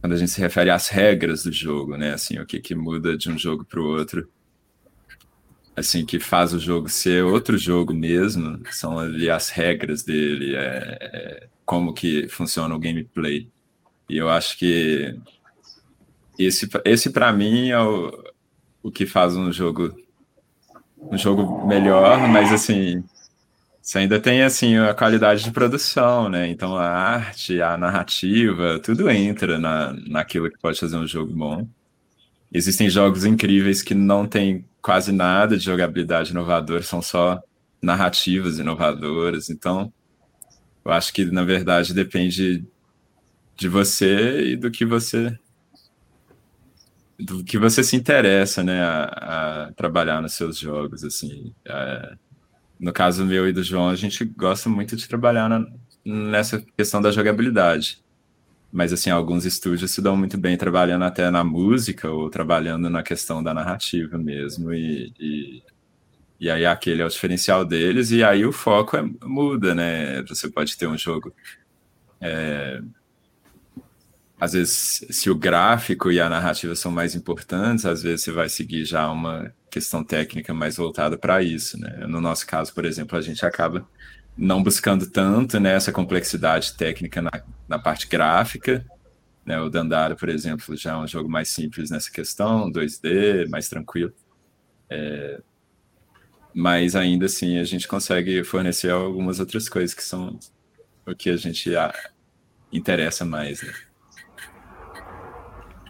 quando 0.00 0.14
a 0.14 0.16
gente 0.16 0.32
se 0.32 0.40
refere 0.40 0.68
às 0.68 0.88
regras 0.88 1.44
do 1.44 1.52
jogo, 1.52 1.96
né? 1.96 2.12
Assim, 2.12 2.38
o 2.38 2.44
que, 2.44 2.60
que 2.60 2.74
muda 2.74 3.16
de 3.16 3.30
um 3.30 3.38
jogo 3.38 3.64
para 3.64 3.80
o 3.80 3.84
outro. 3.84 4.28
Assim, 5.74 6.04
que 6.04 6.20
faz 6.20 6.52
o 6.52 6.58
jogo 6.58 6.88
ser 6.88 7.24
outro 7.24 7.56
jogo 7.56 7.94
mesmo, 7.94 8.60
são 8.70 8.98
ali 8.98 9.30
as 9.30 9.48
regras 9.48 10.02
dele, 10.02 10.54
é, 10.54 10.98
é 11.00 11.48
como 11.64 11.94
que 11.94 12.28
funciona 12.28 12.74
o 12.74 12.78
gameplay. 12.78 13.48
E 14.08 14.18
eu 14.18 14.28
acho 14.28 14.58
que 14.58 15.18
esse, 16.38 16.68
esse 16.84 17.10
para 17.10 17.32
mim 17.32 17.70
é 17.70 17.80
o, 17.80 18.12
o 18.82 18.90
que 18.90 19.06
faz 19.06 19.36
um 19.36 19.50
jogo 19.52 19.96
um 21.10 21.18
jogo 21.18 21.66
melhor, 21.66 22.28
mas 22.28 22.52
assim, 22.52 23.02
você 23.80 23.98
ainda 23.98 24.20
tem 24.20 24.42
assim 24.42 24.76
a 24.76 24.94
qualidade 24.94 25.42
de 25.42 25.50
produção, 25.50 26.28
né? 26.28 26.48
Então 26.48 26.76
a 26.76 26.86
arte, 26.86 27.60
a 27.60 27.76
narrativa, 27.76 28.78
tudo 28.78 29.10
entra 29.10 29.58
na, 29.58 29.92
naquilo 30.06 30.50
que 30.50 30.58
pode 30.58 30.78
fazer 30.78 30.96
um 30.96 31.06
jogo 31.06 31.32
bom. 31.32 31.66
Existem 32.52 32.88
jogos 32.88 33.24
incríveis 33.24 33.82
que 33.82 33.94
não 33.94 34.26
tem 34.26 34.64
quase 34.82 35.12
nada 35.12 35.56
de 35.56 35.64
jogabilidade 35.64 36.32
inovadora, 36.32 36.82
são 36.82 37.00
só 37.00 37.40
narrativas 37.80 38.58
inovadoras. 38.58 39.48
Então, 39.48 39.92
eu 40.84 40.90
acho 40.92 41.12
que 41.12 41.24
na 41.24 41.44
verdade 41.44 41.94
depende 41.94 42.64
de 43.56 43.68
você 43.68 44.52
e 44.52 44.56
do 44.56 44.70
que 44.70 44.84
você 44.84 45.38
do 47.18 47.44
que 47.44 47.56
você 47.56 47.84
se 47.84 47.94
interessa, 47.94 48.64
né, 48.64 48.82
a, 48.82 49.66
a 49.68 49.72
trabalhar 49.74 50.20
nos 50.20 50.34
seus 50.34 50.58
jogos, 50.58 51.04
assim. 51.04 51.54
É, 51.64 52.16
no 52.80 52.92
caso 52.92 53.24
meu 53.24 53.48
e 53.48 53.52
do 53.52 53.62
João, 53.62 53.88
a 53.90 53.94
gente 53.94 54.24
gosta 54.24 54.68
muito 54.68 54.96
de 54.96 55.06
trabalhar 55.06 55.48
na, 55.48 55.64
nessa 56.04 56.60
questão 56.76 57.00
da 57.00 57.12
jogabilidade. 57.12 58.01
Mas, 58.72 58.92
assim, 58.92 59.10
alguns 59.10 59.44
estúdios 59.44 59.90
se 59.90 60.00
dão 60.00 60.16
muito 60.16 60.38
bem 60.38 60.56
trabalhando 60.56 61.04
até 61.04 61.30
na 61.30 61.44
música 61.44 62.10
ou 62.10 62.30
trabalhando 62.30 62.88
na 62.88 63.02
questão 63.02 63.42
da 63.42 63.52
narrativa 63.52 64.16
mesmo. 64.16 64.72
E, 64.72 65.12
e, 65.20 65.62
e 66.40 66.50
aí 66.50 66.64
aquele 66.64 67.02
é 67.02 67.04
o 67.04 67.08
diferencial 67.08 67.64
deles. 67.64 68.10
E 68.10 68.24
aí 68.24 68.46
o 68.46 68.52
foco 68.52 68.96
é, 68.96 69.02
muda, 69.22 69.74
né? 69.74 70.22
Você 70.22 70.48
pode 70.48 70.76
ter 70.76 70.86
um 70.86 70.96
jogo... 70.96 71.34
É, 72.20 72.80
às 74.40 74.54
vezes, 74.54 75.06
se 75.08 75.30
o 75.30 75.36
gráfico 75.36 76.10
e 76.10 76.18
a 76.18 76.28
narrativa 76.28 76.74
são 76.74 76.90
mais 76.90 77.14
importantes, 77.14 77.86
às 77.86 78.02
vezes 78.02 78.24
você 78.24 78.32
vai 78.32 78.48
seguir 78.48 78.84
já 78.84 79.08
uma 79.08 79.54
questão 79.70 80.02
técnica 80.02 80.52
mais 80.52 80.76
voltada 80.76 81.16
para 81.16 81.40
isso, 81.44 81.78
né? 81.78 82.04
No 82.08 82.20
nosso 82.20 82.44
caso, 82.44 82.74
por 82.74 82.84
exemplo, 82.84 83.16
a 83.16 83.20
gente 83.20 83.46
acaba 83.46 83.86
não 84.36 84.62
buscando 84.62 85.06
tanto 85.10 85.60
né, 85.60 85.74
essa 85.74 85.92
complexidade 85.92 86.74
técnica 86.74 87.20
na, 87.20 87.30
na 87.68 87.78
parte 87.78 88.06
gráfica. 88.08 88.84
Né? 89.44 89.60
O 89.60 89.68
Dandara, 89.68 90.16
por 90.16 90.28
exemplo, 90.28 90.76
já 90.76 90.92
é 90.92 90.96
um 90.96 91.06
jogo 91.06 91.28
mais 91.28 91.48
simples 91.48 91.90
nessa 91.90 92.10
questão, 92.10 92.70
2D, 92.70 93.48
mais 93.48 93.68
tranquilo. 93.68 94.12
É, 94.88 95.40
mas 96.54 96.94
ainda 96.94 97.26
assim 97.26 97.58
a 97.58 97.64
gente 97.64 97.88
consegue 97.88 98.44
fornecer 98.44 98.90
algumas 98.90 99.40
outras 99.40 99.68
coisas 99.68 99.94
que 99.94 100.02
são 100.02 100.38
o 101.06 101.14
que 101.14 101.30
a 101.30 101.36
gente 101.36 101.74
a, 101.74 101.92
interessa 102.72 103.24
mais. 103.24 103.62
Né? 103.62 103.72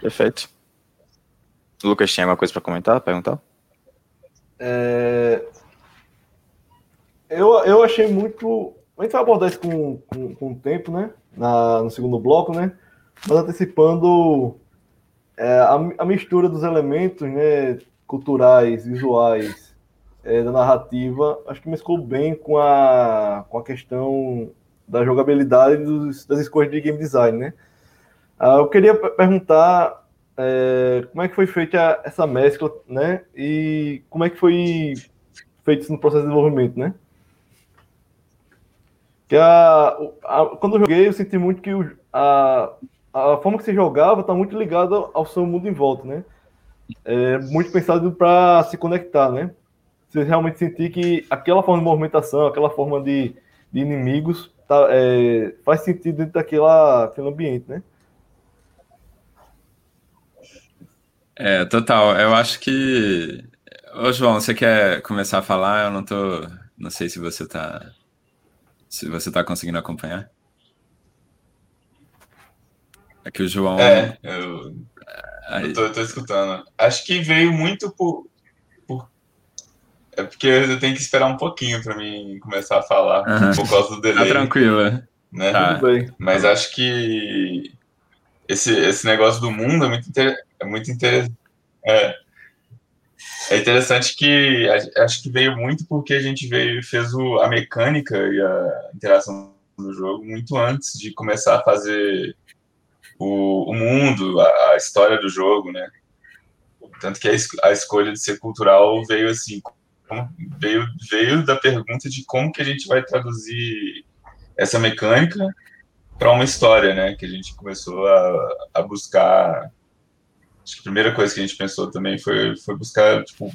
Perfeito. 0.00 0.48
Lucas, 1.82 2.12
tinha 2.12 2.24
alguma 2.24 2.36
coisa 2.36 2.52
para 2.52 2.62
comentar, 2.62 3.00
perguntar? 3.00 3.40
É... 4.58 5.44
Eu, 7.32 7.64
eu 7.64 7.82
achei 7.82 8.06
muito. 8.08 8.74
A 8.98 9.02
gente 9.02 9.12
vai 9.12 9.22
abordar 9.22 9.48
isso 9.48 9.58
com, 9.58 9.96
com, 10.06 10.34
com 10.34 10.52
o 10.52 10.54
tempo, 10.54 10.92
né? 10.92 11.10
Na, 11.34 11.82
no 11.82 11.90
segundo 11.90 12.18
bloco, 12.18 12.54
né? 12.54 12.72
Mas 13.26 13.38
antecipando 13.38 14.56
é, 15.36 15.60
a, 15.60 15.74
a, 15.98 16.04
mistura 16.04 16.46
dos 16.46 16.62
elementos 16.62 17.26
né, 17.26 17.78
culturais, 18.06 18.84
visuais, 18.84 19.74
é, 20.22 20.42
da 20.42 20.52
narrativa, 20.52 21.40
acho 21.46 21.62
que 21.62 21.70
mesclou 21.70 21.98
bem 21.98 22.34
com 22.34 22.58
a, 22.58 23.46
com 23.48 23.58
a 23.58 23.64
questão 23.64 24.50
da 24.86 25.02
jogabilidade 25.02 25.82
dos, 25.82 26.26
das 26.26 26.38
escolhas 26.40 26.70
de 26.70 26.82
game 26.82 26.98
design, 26.98 27.38
né? 27.38 27.54
Ah, 28.38 28.56
eu 28.56 28.68
queria 28.68 28.94
perguntar 28.94 30.06
é, 30.36 31.06
como 31.10 31.22
é 31.22 31.28
que 31.28 31.34
foi 31.34 31.46
feita 31.46 31.98
essa 32.04 32.26
mescla, 32.26 32.70
né? 32.86 33.22
E 33.34 34.02
como 34.10 34.22
é 34.24 34.28
que 34.28 34.36
foi 34.36 34.94
feito 35.64 35.82
isso 35.82 35.92
no 35.92 35.98
processo 35.98 36.24
de 36.24 36.28
desenvolvimento, 36.28 36.78
né? 36.78 36.92
Que 39.32 39.38
a, 39.38 39.96
a, 40.24 40.44
quando 40.60 40.76
eu 40.76 40.80
joguei, 40.80 41.08
eu 41.08 41.12
senti 41.14 41.38
muito 41.38 41.62
que 41.62 41.72
o, 41.72 41.90
a, 42.12 42.70
a 43.14 43.38
forma 43.38 43.56
que 43.56 43.64
se 43.64 43.72
jogava 43.72 44.20
está 44.20 44.34
muito 44.34 44.58
ligada 44.58 44.94
ao 44.94 45.24
seu 45.24 45.46
mundo 45.46 45.66
em 45.66 45.72
volta, 45.72 46.06
né? 46.06 46.22
É 47.02 47.38
muito 47.38 47.72
pensado 47.72 48.12
para 48.12 48.62
se 48.64 48.76
conectar, 48.76 49.30
né? 49.32 49.50
Você 50.10 50.22
realmente 50.22 50.58
sentir 50.58 50.90
que 50.90 51.24
aquela 51.30 51.62
forma 51.62 51.78
de 51.78 51.84
movimentação, 51.88 52.46
aquela 52.46 52.68
forma 52.68 53.00
de, 53.00 53.34
de 53.72 53.80
inimigos 53.80 54.52
tá, 54.68 54.88
é, 54.90 55.54
faz 55.64 55.80
sentido 55.80 56.18
dentro 56.18 56.34
daquela, 56.34 57.06
daquele 57.06 57.28
ambiente, 57.28 57.64
né? 57.66 57.82
É, 61.34 61.64
total. 61.64 62.20
Eu 62.20 62.34
acho 62.34 62.60
que. 62.60 63.42
Ô, 63.94 64.12
João, 64.12 64.34
você 64.34 64.52
quer 64.52 65.00
começar 65.00 65.38
a 65.38 65.42
falar? 65.42 65.86
Eu 65.86 65.90
não 65.90 66.04
tô. 66.04 66.46
Não 66.76 66.90
sei 66.90 67.08
se 67.08 67.18
você 67.18 67.48
tá. 67.48 67.94
Se 68.92 69.08
você 69.08 69.32
tá 69.32 69.42
conseguindo 69.42 69.78
acompanhar. 69.78 70.28
É 73.24 73.30
que 73.30 73.42
o 73.42 73.48
João. 73.48 73.80
É, 73.80 74.18
eu. 74.22 74.76
Aí... 75.48 75.68
Eu 75.68 75.72
tô, 75.72 75.80
eu 75.84 75.92
tô 75.94 76.02
escutando. 76.02 76.62
Acho 76.76 77.02
que 77.06 77.20
veio 77.20 77.54
muito 77.54 77.90
por, 77.90 78.26
por. 78.86 79.08
É 80.14 80.22
porque 80.22 80.46
eu 80.46 80.78
tenho 80.78 80.94
que 80.94 81.00
esperar 81.00 81.26
um 81.26 81.38
pouquinho 81.38 81.82
para 81.82 81.96
mim 81.96 82.38
começar 82.40 82.80
a 82.80 82.82
falar, 82.82 83.26
uhum. 83.26 83.54
por 83.56 83.70
causa 83.70 83.88
do 83.88 84.02
tá 84.02 84.08
delay. 84.08 84.28
Tá 84.28 84.34
tranquilo. 84.34 85.02
Né? 85.32 85.52
Tá. 85.52 85.80
Mas 86.18 86.44
acho 86.44 86.74
que 86.74 87.72
esse, 88.46 88.78
esse 88.78 89.06
negócio 89.06 89.40
do 89.40 89.50
mundo 89.50 89.86
é 89.86 89.88
muito, 89.88 90.06
inter... 90.10 90.36
é 90.60 90.66
muito 90.66 90.90
interessante. 90.90 91.34
É. 91.86 92.14
é 93.50 93.58
interessante 93.58 94.16
que 94.16 94.68
acho 94.96 95.22
que 95.22 95.30
veio 95.30 95.56
muito 95.56 95.84
porque 95.86 96.14
a 96.14 96.20
gente 96.20 96.46
veio 96.46 96.82
fez 96.82 97.12
o, 97.12 97.38
a 97.38 97.48
mecânica 97.48 98.16
e 98.16 98.40
a 98.40 98.90
interação 98.94 99.54
do 99.76 99.92
jogo 99.92 100.24
muito 100.24 100.56
antes 100.56 100.98
de 100.98 101.12
começar 101.12 101.56
a 101.56 101.62
fazer 101.62 102.36
o, 103.18 103.70
o 103.70 103.74
mundo, 103.74 104.40
a, 104.40 104.70
a, 104.72 104.76
história 104.76 105.18
do 105.18 105.28
jogo, 105.28 105.72
né? 105.72 105.88
Tanto 107.00 107.20
que 107.20 107.28
a, 107.28 107.32
a 107.64 107.72
escolha 107.72 108.12
de 108.12 108.20
ser 108.20 108.38
cultural 108.38 109.04
veio 109.04 109.28
assim, 109.28 109.60
veio, 110.58 110.86
veio 111.10 111.44
da 111.44 111.56
pergunta 111.56 112.08
de 112.08 112.24
como 112.24 112.52
que 112.52 112.62
a 112.62 112.64
gente 112.64 112.86
vai 112.86 113.02
traduzir 113.02 114.04
essa 114.56 114.78
mecânica 114.78 115.46
para 116.18 116.30
uma 116.30 116.44
história, 116.44 116.94
né? 116.94 117.14
Que 117.14 117.26
a 117.26 117.28
gente 117.28 117.54
começou 117.54 118.06
a, 118.06 118.56
a 118.74 118.82
buscar. 118.82 119.70
Acho 120.62 120.74
que 120.74 120.80
a 120.80 120.82
primeira 120.84 121.14
coisa 121.14 121.34
que 121.34 121.40
a 121.40 121.46
gente 121.46 121.56
pensou 121.56 121.90
também 121.90 122.18
foi, 122.18 122.56
foi 122.56 122.76
buscar 122.76 123.24
tipo, 123.24 123.52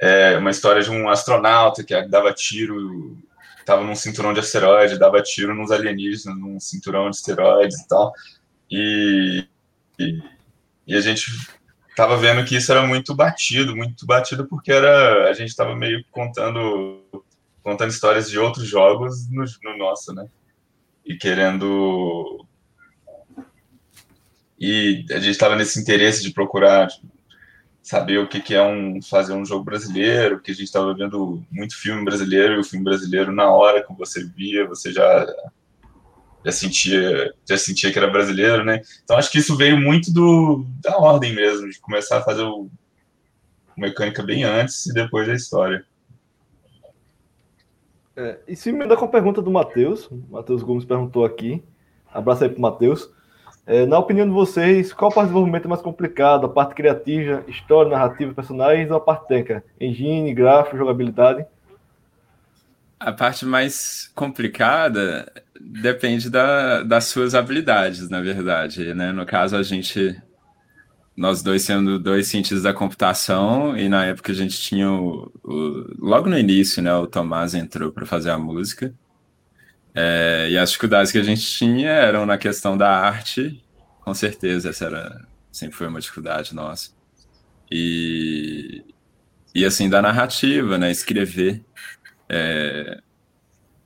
é, 0.00 0.36
uma 0.36 0.50
história 0.50 0.82
de 0.82 0.90
um 0.90 1.08
astronauta 1.08 1.82
que 1.82 2.00
dava 2.08 2.32
tiro, 2.32 3.16
estava 3.58 3.82
num 3.82 3.94
cinturão 3.94 4.32
de 4.32 4.40
asteroide, 4.40 4.98
dava 4.98 5.22
tiro 5.22 5.54
nos 5.54 5.70
alienígenas, 5.70 6.38
num 6.38 6.60
cinturão 6.60 7.10
de 7.10 7.16
asteroides 7.16 7.80
e 7.80 7.88
tal. 7.88 8.12
E, 8.70 9.46
e, 9.98 10.22
e 10.86 10.94
a 10.94 11.00
gente 11.00 11.30
estava 11.88 12.16
vendo 12.16 12.44
que 12.44 12.56
isso 12.56 12.70
era 12.70 12.86
muito 12.86 13.14
batido, 13.14 13.76
muito 13.76 14.06
batido 14.06 14.46
porque 14.46 14.72
era 14.72 15.28
a 15.28 15.32
gente 15.32 15.48
estava 15.48 15.74
meio 15.76 16.04
contando 16.10 17.02
contando 17.62 17.90
histórias 17.90 18.28
de 18.28 18.38
outros 18.38 18.66
jogos 18.68 19.28
no, 19.30 19.44
no 19.62 19.78
nosso, 19.78 20.14
né? 20.14 20.28
e 21.04 21.16
querendo. 21.16 22.46
E 24.58 25.04
a 25.10 25.18
gente 25.18 25.30
estava 25.30 25.56
nesse 25.56 25.80
interesse 25.80 26.22
de 26.22 26.32
procurar 26.32 26.88
saber 27.82 28.18
o 28.18 28.26
que, 28.26 28.40
que 28.40 28.54
é 28.54 28.62
um 28.62 29.00
fazer 29.02 29.34
um 29.34 29.44
jogo 29.44 29.62
brasileiro, 29.62 30.36
porque 30.36 30.52
a 30.52 30.54
gente 30.54 30.64
estava 30.64 30.94
vendo 30.94 31.44
muito 31.50 31.76
filme 31.76 32.02
brasileiro, 32.02 32.54
e 32.54 32.58
o 32.58 32.64
filme 32.64 32.84
brasileiro 32.84 33.30
na 33.30 33.50
hora 33.50 33.84
que 33.84 33.92
você 33.94 34.24
via, 34.24 34.66
você 34.66 34.90
já 34.90 35.26
já 36.44 36.52
sentia 36.52 37.34
já 37.48 37.58
sentia 37.58 37.92
que 37.92 37.98
era 37.98 38.10
brasileiro, 38.10 38.64
né? 38.64 38.80
Então 39.02 39.16
acho 39.16 39.30
que 39.30 39.38
isso 39.38 39.56
veio 39.56 39.78
muito 39.78 40.12
do 40.12 40.64
da 40.80 40.96
ordem 40.96 41.34
mesmo, 41.34 41.68
de 41.68 41.78
começar 41.78 42.18
a 42.18 42.22
fazer 42.22 42.42
o 42.42 42.70
mecânica 43.76 44.22
bem 44.22 44.44
antes 44.44 44.86
e 44.86 44.94
depois 44.94 45.26
da 45.26 45.34
história. 45.34 45.84
É, 48.16 48.38
e 48.46 48.72
me 48.72 48.86
dá 48.86 48.96
com 48.96 49.04
a 49.04 49.08
pergunta 49.08 49.42
do 49.42 49.50
Matheus, 49.50 50.08
Matheus 50.30 50.62
Gomes 50.62 50.84
perguntou 50.84 51.24
aqui, 51.24 51.62
abraço 52.12 52.44
aí 52.44 52.50
pro 52.50 52.60
Matheus. 52.60 53.12
É, 53.66 53.86
na 53.86 53.98
opinião 53.98 54.26
de 54.26 54.32
vocês, 54.32 54.92
qual 54.92 55.10
parte 55.10 55.28
do 55.28 55.28
desenvolvimento 55.28 55.64
é 55.64 55.68
mais 55.68 55.80
complicado? 55.80 56.44
A 56.44 56.48
parte 56.48 56.74
criativa, 56.74 57.42
história, 57.48 57.90
narrativa, 57.90 58.34
personagens 58.34 58.90
ou 58.90 58.98
a 58.98 59.00
parte 59.00 59.26
técnica? 59.26 59.64
Engine, 59.80 60.34
gráfico, 60.34 60.76
jogabilidade? 60.76 61.46
A 63.00 63.10
parte 63.10 63.46
mais 63.46 64.10
complicada 64.14 65.30
depende 65.58 66.28
da, 66.28 66.82
das 66.82 67.04
suas 67.06 67.34
habilidades, 67.34 68.10
na 68.10 68.20
verdade. 68.20 68.92
Né? 68.92 69.12
No 69.12 69.24
caso, 69.24 69.56
a 69.56 69.62
gente, 69.62 70.14
nós 71.16 71.42
dois 71.42 71.62
sendo 71.62 71.98
dois 71.98 72.26
cientistas 72.26 72.62
da 72.62 72.74
computação, 72.74 73.74
e 73.76 73.88
na 73.88 74.04
época 74.04 74.30
a 74.30 74.34
gente 74.34 74.60
tinha 74.60 74.90
o, 74.90 75.32
o 75.42 75.86
logo 75.98 76.28
no 76.28 76.38
início, 76.38 76.82
né, 76.82 76.94
o 76.94 77.06
Tomás 77.06 77.54
entrou 77.54 77.90
para 77.90 78.04
fazer 78.04 78.30
a 78.30 78.38
música. 78.38 78.92
É, 79.94 80.48
e 80.50 80.58
as 80.58 80.70
dificuldades 80.70 81.12
que 81.12 81.18
a 81.18 81.22
gente 81.22 81.42
tinha 81.42 81.88
eram 81.88 82.26
na 82.26 82.36
questão 82.36 82.76
da 82.76 82.90
arte, 82.90 83.63
com 84.04 84.12
certeza, 84.14 84.70
essa 84.70 84.84
era, 84.84 85.26
sempre 85.50 85.76
foi 85.76 85.86
uma 85.86 86.00
dificuldade 86.00 86.54
nossa. 86.54 86.90
E, 87.70 88.84
e 89.54 89.64
assim, 89.64 89.88
da 89.88 90.02
narrativa, 90.02 90.76
né? 90.76 90.90
Escrever. 90.90 91.64
É, 92.28 93.00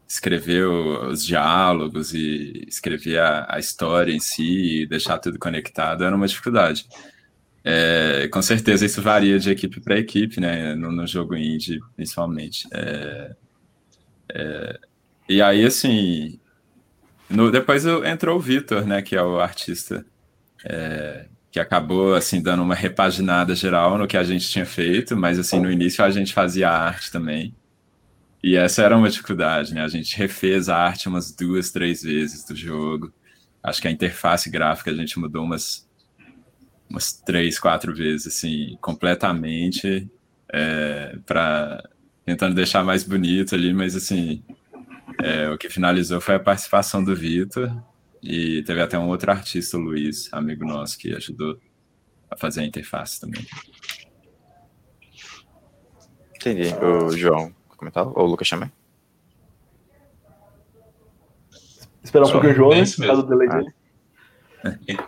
escrever 0.09 0.67
os 0.67 1.25
diálogos 1.25 2.15
e 2.15 2.65
escrever 2.67 3.19
a, 3.19 3.47
a, 3.49 3.59
história 3.59 4.13
em 4.13 4.21
si 4.21 4.83
e 4.83 4.87
deixar 4.87 5.19
tudo 5.19 5.39
conectado 5.39 6.03
era 6.03 6.17
uma 6.17 6.27
dificuldade. 6.27 6.87
É, 7.63 8.27
com 8.29 8.41
certeza 8.41 8.87
isso 8.87 9.03
varia 9.03 9.39
de 9.39 9.51
equipe 9.51 9.81
para 9.81 9.99
equipe, 9.99 10.41
né? 10.41 10.75
No, 10.75 10.91
no, 10.91 11.07
jogo 11.07 11.37
indie, 11.37 11.81
principalmente. 11.95 12.67
É, 12.73 13.37
é, 14.31 14.79
e 15.29 15.43
aí, 15.43 15.65
assim, 15.65 16.41
no, 17.29 17.51
depois 17.51 17.85
entrou 17.87 18.37
o 18.37 18.41
Vitor, 18.41 18.87
né, 18.87 19.03
que 19.03 19.17
é 19.17 19.23
o 19.23 19.41
artista 19.41 20.05
é, 20.65 21.27
que 21.51 21.61
acabou 21.61 22.15
assim 22.15 22.43
dando 22.43 22.63
uma 22.63 22.75
repaginada 22.75 23.55
geral 23.55 23.99
no 23.99 24.07
que 24.07 24.17
a 24.17 24.25
gente 24.25 24.49
tinha 24.49 24.67
feito, 24.67 25.17
mas 25.17 25.39
assim 25.39 25.61
no 25.61 25.71
início 25.71 26.05
a 26.05 26.11
gente 26.11 26.33
fazia 26.33 26.71
arte 26.71 27.11
também. 27.11 27.55
E 28.43 28.57
essa 28.57 28.83
era 28.83 28.97
uma 28.97 29.11
dificuldade, 29.11 29.75
né? 29.75 29.83
A 29.83 29.89
gente 29.89 30.17
refez 30.17 30.69
a 30.69 30.77
arte 30.77 31.09
umas 31.09 31.33
duas, 31.33 31.71
três 31.71 32.03
vezes 32.03 32.45
do 32.45 32.55
jogo. 32.55 33.13
Acho 33.63 33.83
que 33.83 33.89
a 33.89 33.91
interface 33.91 34.49
gráfica 34.49 34.91
a 34.91 34.95
gente 34.95 35.19
mudou 35.19 35.45
umas 35.45 35.89
umas 36.89 37.13
três, 37.13 37.59
quatro 37.59 37.95
vezes, 37.95 38.27
assim, 38.29 38.79
completamente, 38.81 40.11
é, 40.51 41.19
para 41.27 41.87
tentando 42.25 42.55
deixar 42.55 42.83
mais 42.83 43.05
bonito 43.05 43.55
ali, 43.55 43.75
mas 43.75 43.95
assim, 43.95 44.43
é, 45.23 45.49
o 45.51 45.59
que 45.59 45.69
finalizou 45.69 46.21
foi 46.21 46.37
a 46.37 46.41
participação 46.41 47.03
do 47.03 47.15
Vitor 47.15 47.71
e 48.23 48.63
teve 48.63 48.81
até 48.81 48.99
um 48.99 49.09
outro 49.09 49.31
artista, 49.31 49.77
o 49.77 49.81
Luiz, 49.81 50.29
amigo 50.33 50.65
nosso, 50.65 50.99
que 50.99 51.15
ajudou 51.15 51.59
a 52.31 52.37
fazer 52.37 52.61
a 52.61 52.65
interface 52.65 53.21
também. 53.21 53.47
Entendi. 56.37 56.75
O 56.83 57.11
João 57.17 57.53
comentar? 57.79 58.07
Ou 58.07 58.19
o 58.19 58.27
Lucas 58.27 58.51
também? 58.51 58.71
Esperar 62.03 62.27
um 62.27 62.33
pouquinho 62.33 62.53
o 62.53 62.57
João, 62.57 62.71
né? 62.71 63.07
Caso 63.07 63.23
do 63.23 63.29
delay 63.29 63.49
dele. 63.49 63.73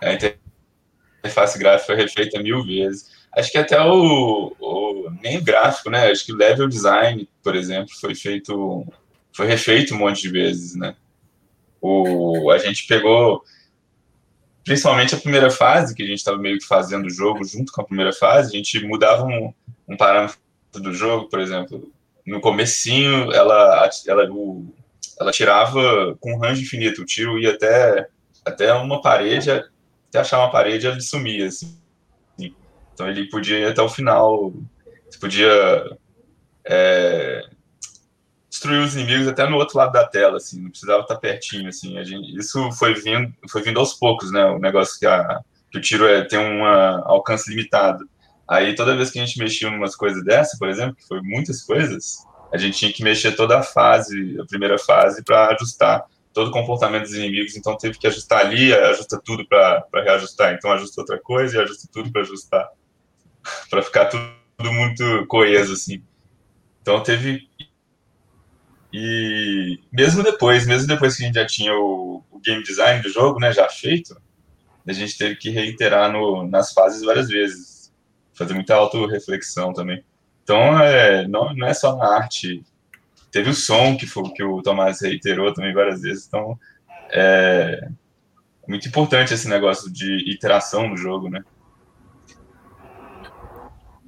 A 0.00 0.12
interface 0.14 1.58
gráfica 1.58 1.86
foi 1.86 1.96
refeita 1.96 2.40
mil 2.42 2.64
vezes. 2.64 3.10
Acho 3.36 3.50
que 3.50 3.58
até 3.58 3.80
o, 3.80 4.54
o 4.58 5.10
nem 5.22 5.38
o 5.38 5.44
gráfico, 5.44 5.90
né? 5.90 6.10
Acho 6.10 6.24
que 6.24 6.32
o 6.32 6.36
level 6.36 6.68
design, 6.68 7.28
por 7.42 7.54
exemplo, 7.54 7.92
foi 8.00 8.14
feito 8.14 8.86
foi 9.32 9.46
refeito 9.46 9.94
um 9.94 9.98
monte 9.98 10.22
de 10.22 10.30
vezes, 10.30 10.74
né? 10.74 10.96
O, 11.80 12.50
a 12.50 12.58
gente 12.58 12.86
pegou, 12.86 13.42
principalmente 14.64 15.14
a 15.14 15.18
primeira 15.18 15.50
fase, 15.50 15.94
que 15.94 16.02
a 16.02 16.06
gente 16.06 16.18
estava 16.18 16.38
meio 16.38 16.58
que 16.58 16.66
fazendo 16.66 17.06
o 17.06 17.10
jogo 17.10 17.44
junto 17.44 17.72
com 17.72 17.80
a 17.80 17.84
primeira 17.84 18.12
fase, 18.12 18.48
a 18.48 18.56
gente 18.56 18.84
mudava 18.86 19.24
um, 19.24 19.52
um 19.88 19.96
parâmetro 19.96 20.38
do 20.74 20.92
jogo, 20.92 21.28
por 21.28 21.40
exemplo, 21.40 21.90
no 22.26 22.40
comecinho, 22.40 23.32
ela, 23.32 23.88
ela, 24.06 24.30
o, 24.30 24.72
ela 25.18 25.32
tirava 25.32 26.16
com 26.20 26.38
range 26.38 26.62
infinito, 26.62 27.02
o 27.02 27.06
tiro 27.06 27.38
ia 27.38 27.54
até, 27.54 28.08
até 28.44 28.72
uma 28.74 29.00
parede, 29.00 29.50
até 29.50 30.18
achar 30.18 30.38
uma 30.38 30.50
parede, 30.50 30.86
ele 30.86 31.00
sumia, 31.00 31.46
assim. 31.46 31.80
Então 32.92 33.08
ele 33.08 33.28
podia 33.30 33.58
ir 33.58 33.66
até 33.66 33.80
o 33.80 33.88
final, 33.88 34.52
podia 35.18 35.96
é, 36.64 37.48
destruir 38.50 38.80
os 38.80 38.96
inimigos 38.96 39.28
até 39.28 39.48
no 39.48 39.56
outro 39.56 39.78
lado 39.78 39.92
da 39.92 40.04
tela, 40.04 40.36
assim, 40.36 40.60
não 40.60 40.70
precisava 40.70 41.02
estar 41.02 41.16
pertinho, 41.16 41.68
assim. 41.68 41.96
A 41.96 42.02
gente, 42.02 42.36
isso 42.36 42.70
foi 42.72 42.94
vindo, 42.94 43.32
foi 43.48 43.62
vindo 43.62 43.78
aos 43.78 43.94
poucos, 43.94 44.32
né? 44.32 44.44
O 44.46 44.58
negócio 44.58 44.98
que, 44.98 45.06
a, 45.06 45.40
que 45.70 45.78
o 45.78 45.80
tiro 45.80 46.04
é, 46.06 46.24
tem 46.24 46.38
um 46.38 46.64
alcance 46.64 47.48
limitado. 47.48 48.04
Aí 48.48 48.74
toda 48.74 48.96
vez 48.96 49.10
que 49.10 49.20
a 49.20 49.24
gente 49.24 49.38
mexia 49.38 49.68
em 49.68 49.76
umas 49.76 49.94
coisas 49.94 50.24
dessa, 50.24 50.58
por 50.58 50.68
exemplo, 50.68 50.96
que 50.96 51.06
foi 51.06 51.20
muitas 51.22 51.62
coisas, 51.62 52.26
a 52.52 52.58
gente 52.58 52.76
tinha 52.76 52.92
que 52.92 53.04
mexer 53.04 53.36
toda 53.36 53.60
a 53.60 53.62
fase, 53.62 54.36
a 54.40 54.44
primeira 54.44 54.76
fase, 54.76 55.22
para 55.22 55.54
ajustar 55.54 56.04
todo 56.34 56.48
o 56.48 56.52
comportamento 56.52 57.02
dos 57.02 57.14
inimigos. 57.14 57.56
Então 57.56 57.76
teve 57.76 57.96
que 57.98 58.08
ajustar 58.08 58.40
ali, 58.40 58.74
ajusta 58.74 59.20
tudo 59.24 59.46
para 59.46 59.86
reajustar. 59.94 60.54
Então 60.54 60.72
ajusta 60.72 61.00
outra 61.00 61.20
coisa 61.20 61.56
e 61.56 61.60
ajusta 61.60 61.88
tudo 61.92 62.10
para 62.10 62.22
ajustar, 62.22 62.68
para 63.70 63.82
ficar 63.82 64.06
tudo, 64.06 64.28
tudo 64.56 64.72
muito 64.72 65.24
coeso 65.28 65.74
assim. 65.74 66.02
Então 66.82 67.00
teve 67.00 67.48
e 68.92 69.78
mesmo 69.92 70.22
depois, 70.22 70.66
mesmo 70.66 70.88
depois 70.88 71.16
que 71.16 71.22
a 71.22 71.26
gente 71.26 71.34
já 71.36 71.46
tinha 71.46 71.74
o, 71.74 72.24
o 72.30 72.40
game 72.40 72.62
design 72.62 73.02
do 73.02 73.08
jogo, 73.08 73.38
né, 73.38 73.52
já 73.52 73.68
feito, 73.68 74.20
a 74.86 74.92
gente 74.92 75.16
teve 75.16 75.36
que 75.36 75.50
reiterar 75.50 76.10
no, 76.12 76.46
nas 76.48 76.72
fases 76.72 77.02
várias 77.02 77.28
vezes, 77.28 77.92
fazer 78.34 78.54
muita 78.54 78.74
auto-reflexão 78.74 79.72
também. 79.72 80.04
Então, 80.42 80.80
é, 80.80 81.28
não, 81.28 81.54
não 81.54 81.66
é 81.66 81.74
só 81.74 81.96
na 81.96 82.16
arte. 82.16 82.64
Teve 83.30 83.50
o 83.50 83.54
som 83.54 83.96
que, 83.96 84.06
foi, 84.06 84.28
que 84.30 84.42
o 84.42 84.62
Tomás 84.62 85.00
reiterou 85.00 85.52
também 85.54 85.72
várias 85.72 86.02
vezes. 86.02 86.26
Então, 86.26 86.58
é 87.10 87.88
muito 88.66 88.88
importante 88.88 89.34
esse 89.34 89.48
negócio 89.48 89.92
de 89.92 90.30
iteração 90.30 90.88
no 90.88 90.96
jogo, 90.96 91.28
né? 91.28 91.44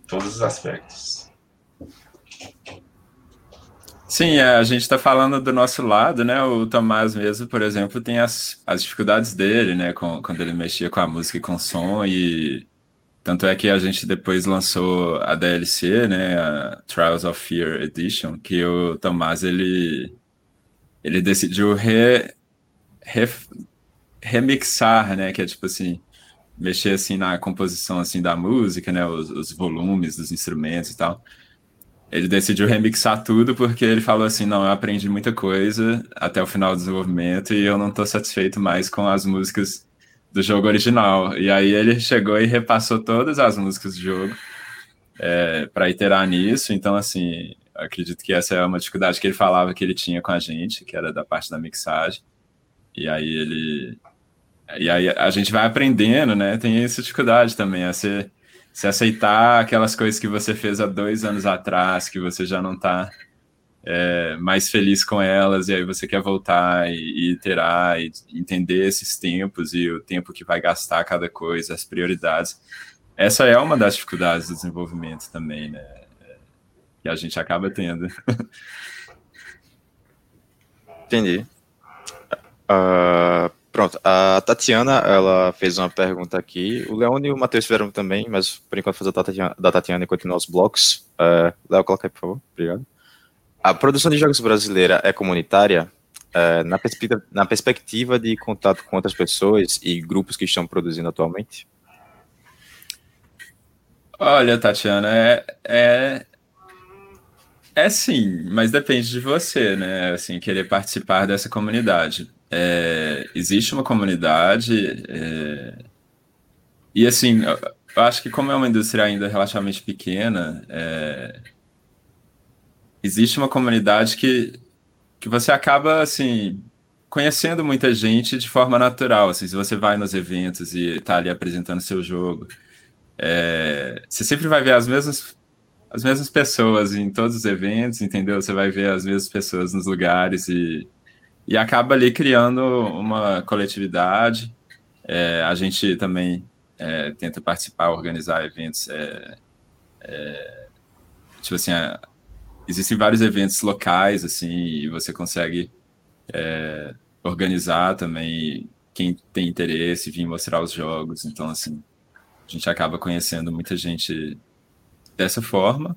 Todos 0.06 0.36
os 0.36 0.42
aspectos. 0.42 1.21
Sim, 4.12 4.36
é, 4.36 4.56
a 4.56 4.62
gente 4.62 4.82
está 4.82 4.98
falando 4.98 5.40
do 5.40 5.54
nosso 5.54 5.80
lado, 5.80 6.22
né? 6.22 6.42
O 6.42 6.66
Tomás 6.66 7.14
mesmo, 7.14 7.46
por 7.46 7.62
exemplo, 7.62 7.98
tem 7.98 8.18
as, 8.18 8.62
as 8.66 8.82
dificuldades 8.82 9.32
dele, 9.32 9.74
né? 9.74 9.94
Com, 9.94 10.20
quando 10.20 10.42
ele 10.42 10.52
mexia 10.52 10.90
com 10.90 11.00
a 11.00 11.06
música 11.06 11.38
e 11.38 11.40
com 11.40 11.54
o 11.54 11.58
som, 11.58 12.04
e 12.04 12.68
tanto 13.24 13.46
é 13.46 13.56
que 13.56 13.70
a 13.70 13.78
gente 13.78 14.04
depois 14.06 14.44
lançou 14.44 15.16
a 15.22 15.34
DLC, 15.34 16.06
né? 16.08 16.38
A 16.38 16.82
Trials 16.86 17.24
of 17.24 17.40
Fear 17.40 17.80
Edition, 17.80 18.38
que 18.38 18.62
o 18.62 18.98
Tomás 18.98 19.42
ele, 19.44 20.14
ele 21.02 21.22
decidiu 21.22 21.74
re, 21.74 22.34
re, 23.02 23.26
remixar, 24.22 25.16
né? 25.16 25.32
Que 25.32 25.40
é 25.40 25.46
tipo 25.46 25.64
assim, 25.64 26.02
mexer 26.58 26.90
assim 26.94 27.16
na 27.16 27.38
composição 27.38 27.98
assim 27.98 28.20
da 28.20 28.36
música, 28.36 28.92
né? 28.92 29.06
Os, 29.06 29.30
os 29.30 29.52
volumes 29.52 30.16
dos 30.16 30.30
instrumentos 30.32 30.90
e 30.90 30.96
tal 30.98 31.24
ele 32.12 32.28
decidiu 32.28 32.66
remixar 32.66 33.24
tudo 33.24 33.54
porque 33.54 33.84
ele 33.84 34.02
falou 34.02 34.26
assim: 34.26 34.44
não, 34.44 34.62
eu 34.64 34.70
aprendi 34.70 35.08
muita 35.08 35.32
coisa 35.32 36.04
até 36.14 36.42
o 36.42 36.46
final 36.46 36.72
do 36.72 36.78
desenvolvimento 36.78 37.54
e 37.54 37.64
eu 37.64 37.78
não 37.78 37.88
estou 37.88 38.04
satisfeito 38.04 38.60
mais 38.60 38.90
com 38.90 39.08
as 39.08 39.24
músicas 39.24 39.86
do 40.30 40.42
jogo 40.42 40.68
original. 40.68 41.36
E 41.38 41.50
aí 41.50 41.72
ele 41.72 41.98
chegou 41.98 42.38
e 42.38 42.44
repassou 42.44 43.02
todas 43.02 43.38
as 43.38 43.56
músicas 43.56 43.94
do 43.94 44.00
jogo 44.00 44.34
é, 45.18 45.66
para 45.72 45.88
iterar 45.88 46.26
nisso. 46.28 46.74
Então, 46.74 46.94
assim, 46.94 47.54
acredito 47.74 48.22
que 48.22 48.34
essa 48.34 48.54
é 48.54 48.64
uma 48.64 48.78
dificuldade 48.78 49.18
que 49.18 49.26
ele 49.26 49.34
falava 49.34 49.72
que 49.72 49.82
ele 49.82 49.94
tinha 49.94 50.20
com 50.20 50.32
a 50.32 50.38
gente, 50.38 50.84
que 50.84 50.94
era 50.94 51.12
da 51.14 51.24
parte 51.24 51.50
da 51.50 51.58
mixagem. 51.58 52.22
E 52.94 53.08
aí 53.08 53.26
ele. 53.26 53.98
E 54.78 54.90
aí 54.90 55.08
a 55.08 55.30
gente 55.30 55.50
vai 55.50 55.64
aprendendo, 55.64 56.34
né? 56.34 56.58
Tem 56.58 56.84
essa 56.84 57.00
dificuldade 57.00 57.56
também, 57.56 57.84
a 57.84 57.92
ser 57.94 58.30
se 58.72 58.86
aceitar 58.86 59.60
aquelas 59.60 59.94
coisas 59.94 60.18
que 60.18 60.26
você 60.26 60.54
fez 60.54 60.80
há 60.80 60.86
dois 60.86 61.24
anos 61.24 61.44
atrás, 61.44 62.08
que 62.08 62.18
você 62.18 62.46
já 62.46 62.62
não 62.62 62.74
está 62.74 63.10
é, 63.84 64.36
mais 64.36 64.70
feliz 64.70 65.04
com 65.04 65.20
elas, 65.20 65.68
e 65.68 65.74
aí 65.74 65.84
você 65.84 66.06
quer 66.06 66.22
voltar 66.22 66.88
e, 66.90 66.94
e 66.94 67.32
iterar 67.32 68.00
e 68.00 68.12
entender 68.32 68.86
esses 68.86 69.18
tempos 69.18 69.74
e 69.74 69.90
o 69.90 70.00
tempo 70.00 70.32
que 70.32 70.44
vai 70.44 70.60
gastar 70.60 71.04
cada 71.04 71.28
coisa, 71.28 71.74
as 71.74 71.84
prioridades. 71.84 72.60
essa 73.16 73.44
é 73.44 73.58
uma 73.58 73.76
das 73.76 73.94
dificuldades 73.94 74.48
do 74.48 74.54
desenvolvimento 74.54 75.30
também, 75.30 75.70
né? 75.70 75.84
Que 77.02 77.08
a 77.08 77.16
gente 77.16 77.38
acaba 77.38 77.68
tendo. 77.68 78.06
Entendi. 81.06 81.44
Uh, 82.70 83.50
pronto, 83.72 83.98
a 84.04 84.40
Tatiana, 84.44 84.98
ela 84.98 85.52
fez 85.52 85.78
uma 85.78 85.88
pergunta 85.88 86.38
aqui. 86.38 86.86
O 86.88 86.94
Leone 86.94 87.28
e 87.28 87.32
o 87.32 87.36
Matheus 87.36 87.64
fizeram 87.64 87.90
também, 87.90 88.26
mas 88.28 88.58
por 88.68 88.78
enquanto 88.78 88.96
fazer 88.96 89.10
da 89.10 89.22
Tatiana, 89.24 89.56
da 89.58 89.72
Tatiana 89.72 90.04
e 90.04 90.06
continuar 90.06 90.36
os 90.36 90.46
blocos. 90.46 91.06
Uh, 91.14 91.52
Léo, 91.68 91.82
coloca 91.82 92.06
aí, 92.06 92.10
por 92.10 92.20
favor. 92.20 92.40
Obrigado. 92.52 92.86
A 93.62 93.72
produção 93.72 94.10
de 94.10 94.18
jogos 94.18 94.40
brasileira 94.40 95.00
é 95.02 95.12
comunitária? 95.12 95.90
Uh, 96.34 96.64
na, 96.64 96.78
perspectiva, 96.78 97.22
na 97.30 97.46
perspectiva 97.46 98.18
de 98.18 98.36
contato 98.36 98.84
com 98.84 98.96
outras 98.96 99.14
pessoas 99.14 99.78
e 99.82 100.00
grupos 100.00 100.36
que 100.36 100.44
estão 100.44 100.66
produzindo 100.66 101.08
atualmente? 101.08 101.66
Olha, 104.18 104.56
Tatiana, 104.56 105.08
é, 105.08 105.44
é, 105.64 106.26
é 107.74 107.88
sim, 107.88 108.44
mas 108.50 108.70
depende 108.70 109.10
de 109.10 109.20
você, 109.20 109.76
né? 109.76 110.12
Assim, 110.12 110.38
querer 110.38 110.68
participar 110.68 111.26
dessa 111.26 111.48
comunidade. 111.48 112.30
É, 112.54 113.30
existe 113.34 113.72
uma 113.72 113.82
comunidade, 113.82 115.04
é, 115.08 115.84
e 116.94 117.06
assim, 117.06 117.42
eu, 117.44 118.02
acho 118.02 118.22
que 118.22 118.28
como 118.28 118.52
é 118.52 118.54
uma 118.54 118.68
indústria 118.68 119.04
ainda 119.04 119.26
relativamente 119.26 119.82
pequena, 119.82 120.62
é, 120.68 121.40
existe 123.02 123.38
uma 123.38 123.48
comunidade 123.48 124.18
que, 124.18 124.52
que 125.18 125.30
você 125.30 125.50
acaba, 125.50 126.02
assim, 126.02 126.62
conhecendo 127.08 127.64
muita 127.64 127.94
gente 127.94 128.36
de 128.38 128.48
forma 128.48 128.78
natural. 128.78 129.30
Assim, 129.30 129.48
se 129.48 129.56
você 129.56 129.76
vai 129.76 129.96
nos 129.96 130.14
eventos 130.14 130.74
e 130.74 130.96
está 130.98 131.16
ali 131.16 131.30
apresentando 131.30 131.80
seu 131.80 132.02
jogo, 132.02 132.46
é, 133.18 134.02
você 134.08 134.24
sempre 134.24 134.46
vai 134.48 134.62
ver 134.62 134.74
as 134.74 134.86
mesmas, 134.86 135.36
as 135.90 136.04
mesmas 136.04 136.28
pessoas 136.30 136.94
em 136.94 137.10
todos 137.10 137.36
os 137.36 137.44
eventos, 137.46 138.02
entendeu? 138.02 138.40
Você 138.42 138.52
vai 138.52 138.70
ver 138.70 138.90
as 138.90 139.04
mesmas 139.06 139.28
pessoas 139.28 139.72
nos 139.72 139.86
lugares 139.86 140.48
e, 140.48 140.86
e 141.46 141.56
acaba 141.56 141.94
ali 141.94 142.12
criando 142.12 142.62
uma 142.62 143.42
coletividade. 143.42 144.54
É, 145.04 145.42
a 145.42 145.54
gente 145.54 145.96
também 145.96 146.44
é, 146.78 147.10
tenta 147.12 147.40
participar, 147.40 147.90
organizar 147.90 148.44
eventos. 148.44 148.88
É, 148.88 149.36
é, 150.00 150.66
tipo 151.40 151.56
assim, 151.56 151.72
existem 152.68 152.96
vários 152.96 153.20
eventos 153.20 153.60
locais, 153.62 154.24
assim, 154.24 154.50
e 154.50 154.88
você 154.88 155.12
consegue 155.12 155.70
é, 156.32 156.94
organizar 157.22 157.94
também 157.96 158.68
quem 158.94 159.16
tem 159.32 159.48
interesse, 159.48 160.10
vir 160.10 160.26
mostrar 160.26 160.60
os 160.60 160.72
jogos. 160.72 161.24
Então, 161.24 161.48
assim, 161.48 161.82
a 162.14 162.50
gente 162.50 162.68
acaba 162.68 162.98
conhecendo 162.98 163.50
muita 163.50 163.76
gente 163.76 164.38
dessa 165.16 165.42
forma. 165.42 165.96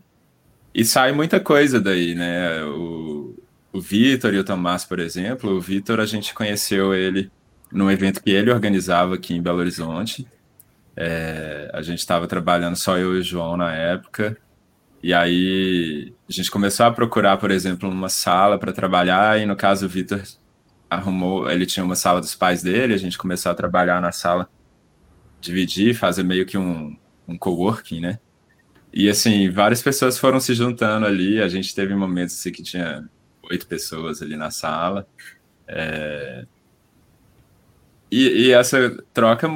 E 0.73 0.83
sai 0.83 1.11
muita 1.11 1.39
coisa 1.39 1.79
daí, 1.79 2.15
né? 2.15 2.63
O, 2.65 3.35
o 3.75 3.81
Vitor 3.81 4.33
e 4.33 4.39
o 4.39 4.43
Tomás, 4.43 4.85
por 4.85 4.99
exemplo. 4.99 5.51
O 5.51 5.59
Vitor, 5.59 5.99
a 5.99 6.05
gente 6.05 6.33
conheceu 6.33 6.93
ele 6.93 7.29
num 7.69 7.91
evento 7.91 8.23
que 8.23 8.31
ele 8.31 8.49
organizava 8.49 9.15
aqui 9.15 9.33
em 9.33 9.41
Belo 9.41 9.59
Horizonte. 9.59 10.25
É, 10.95 11.69
a 11.73 11.81
gente 11.81 11.99
estava 11.99 12.25
trabalhando 12.25 12.77
só 12.77 12.97
eu 12.97 13.13
e 13.17 13.19
o 13.19 13.23
João 13.23 13.57
na 13.57 13.75
época. 13.75 14.37
E 15.03 15.13
aí 15.13 16.13
a 16.27 16.31
gente 16.31 16.49
começou 16.49 16.85
a 16.85 16.91
procurar, 16.91 17.35
por 17.35 17.51
exemplo, 17.51 17.89
uma 17.89 18.07
sala 18.07 18.57
para 18.57 18.71
trabalhar. 18.71 19.41
E 19.41 19.45
no 19.45 19.57
caso, 19.57 19.87
o 19.87 19.89
Vitor 19.89 20.21
arrumou, 20.89 21.51
ele 21.51 21.65
tinha 21.65 21.83
uma 21.83 21.97
sala 21.97 22.21
dos 22.21 22.33
pais 22.33 22.63
dele. 22.63 22.93
A 22.93 22.97
gente 22.97 23.17
começou 23.17 23.51
a 23.51 23.55
trabalhar 23.55 23.99
na 23.99 24.13
sala 24.13 24.49
dividir, 25.41 25.95
fazer 25.95 26.23
meio 26.23 26.45
que 26.45 26.57
um, 26.57 26.95
um 27.27 27.37
coworking, 27.37 27.99
né? 27.99 28.19
E 28.93 29.09
assim, 29.09 29.49
várias 29.49 29.81
pessoas 29.81 30.17
foram 30.17 30.39
se 30.39 30.53
juntando 30.53 31.05
ali. 31.05 31.41
A 31.41 31.49
gente 31.49 31.75
teve 31.75 31.93
momentos 31.93 32.35
assim, 32.35 32.53
que 32.53 32.63
tinha 32.63 33.09
oito 33.51 33.67
pessoas 33.67 34.21
ali 34.21 34.35
na 34.35 34.51
sala. 34.51 35.07
É... 35.67 36.45
E, 38.11 38.47
e, 38.47 38.51
essa 38.51 39.03
troca 39.13 39.47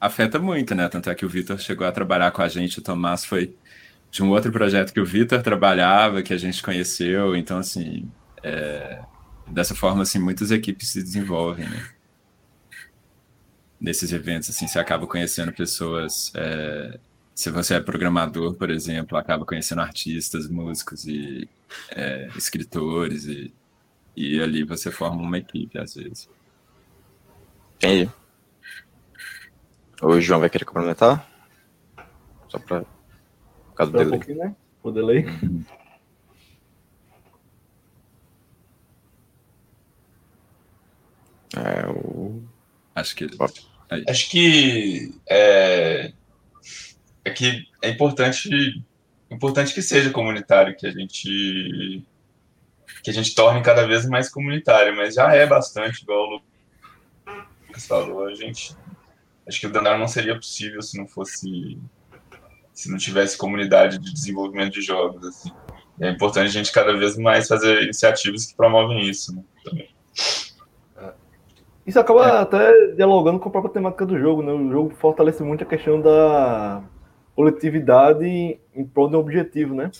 afeta 0.00 0.38
muito, 0.38 0.74
né? 0.74 0.88
Tanto 0.88 1.10
é 1.10 1.14
que 1.14 1.24
o 1.24 1.28
Vitor 1.28 1.58
chegou 1.58 1.86
a 1.86 1.92
trabalhar 1.92 2.30
com 2.30 2.42
a 2.42 2.48
gente, 2.48 2.78
o 2.78 2.82
Tomás 2.82 3.24
foi 3.24 3.56
de 4.10 4.22
um 4.22 4.30
outro 4.30 4.52
projeto 4.52 4.92
que 4.92 5.00
o 5.00 5.06
Vitor 5.06 5.42
trabalhava, 5.42 6.22
que 6.22 6.34
a 6.34 6.38
gente 6.38 6.62
conheceu. 6.62 7.34
Então, 7.36 7.58
assim, 7.58 8.10
é... 8.42 9.02
dessa 9.48 9.74
forma, 9.74 10.02
assim, 10.02 10.18
muitas 10.18 10.50
equipes 10.50 10.88
se 10.90 11.02
desenvolvem, 11.02 11.68
né? 11.68 11.90
nesses 13.80 14.12
eventos, 14.12 14.50
assim, 14.50 14.68
você 14.68 14.78
acaba 14.78 15.06
conhecendo 15.06 15.52
pessoas. 15.52 16.30
É, 16.36 17.00
se 17.40 17.50
você 17.50 17.76
é 17.76 17.80
programador, 17.80 18.52
por 18.52 18.68
exemplo, 18.68 19.16
acaba 19.16 19.46
conhecendo 19.46 19.80
artistas, 19.80 20.46
músicos 20.46 21.06
e 21.06 21.48
é, 21.90 22.28
escritores, 22.36 23.24
e, 23.24 23.50
e 24.14 24.42
ali 24.42 24.62
você 24.62 24.90
forma 24.90 25.22
uma 25.22 25.38
equipe, 25.38 25.78
às 25.78 25.94
vezes. 25.94 26.28
Entendi. 27.76 28.10
O 30.02 30.20
João 30.20 30.40
vai 30.40 30.50
querer 30.50 30.66
complementar? 30.66 31.26
Só 32.46 32.58
para 32.58 32.82
por 32.82 33.74
causa 33.74 33.90
do 33.90 33.98
delay. 33.98 34.20
Um 34.28 34.34
né? 34.36 34.56
O 34.82 34.90
delay. 34.90 35.24
É, 41.56 41.88
o... 41.88 42.42
Acho 42.94 43.16
que. 43.16 43.30
Aí. 43.88 44.04
Acho 44.06 44.30
que 44.30 45.14
é, 45.26 46.12
é 47.30 47.32
que 47.32 47.66
é 47.82 47.88
importante 47.88 48.50
importante 49.30 49.72
que 49.72 49.80
seja 49.80 50.10
comunitário, 50.10 50.76
que 50.76 50.86
a 50.86 50.90
gente 50.90 52.04
que 53.02 53.10
a 53.10 53.14
gente 53.14 53.34
torne 53.34 53.62
cada 53.62 53.86
vez 53.86 54.06
mais 54.06 54.28
comunitário, 54.28 54.94
mas 54.96 55.14
já 55.14 55.32
é 55.32 55.46
bastante, 55.46 56.02
igual 56.02 56.28
o 56.28 56.42
Lucas 57.68 57.86
falou, 57.86 58.26
a 58.26 58.34
gente 58.34 58.76
acho 59.48 59.60
que 59.60 59.66
o 59.66 59.70
Dandara 59.70 59.96
não 59.96 60.08
seria 60.08 60.34
possível 60.34 60.82
se 60.82 60.98
não 60.98 61.06
fosse 61.06 61.78
se 62.74 62.90
não 62.90 62.98
tivesse 62.98 63.36
comunidade 63.38 63.98
de 63.98 64.12
desenvolvimento 64.12 64.72
de 64.72 64.82
jogos 64.82 65.24
assim. 65.24 65.50
É 66.00 66.10
importante 66.10 66.46
a 66.46 66.52
gente 66.52 66.72
cada 66.72 66.96
vez 66.96 67.16
mais 67.16 67.46
fazer 67.46 67.82
iniciativas 67.82 68.46
que 68.46 68.56
promovem 68.56 69.08
isso 69.08 69.34
né, 69.36 69.42
também. 69.62 69.88
Isso 71.86 71.98
acaba 71.98 72.26
é. 72.26 72.40
até 72.40 72.92
dialogando 72.92 73.38
com 73.38 73.48
a 73.48 73.52
própria 73.52 73.72
temática 73.72 74.06
do 74.06 74.18
jogo, 74.18 74.42
né? 74.42 74.52
O 74.52 74.70
jogo 74.70 74.94
fortalece 74.94 75.42
muito 75.42 75.64
a 75.64 75.66
questão 75.66 76.00
da 76.00 76.82
coletividade 77.40 78.26
em 78.26 78.84
prol 78.84 79.08
de 79.08 79.16
um 79.16 79.20
objetivo, 79.20 79.74
né? 79.74 79.90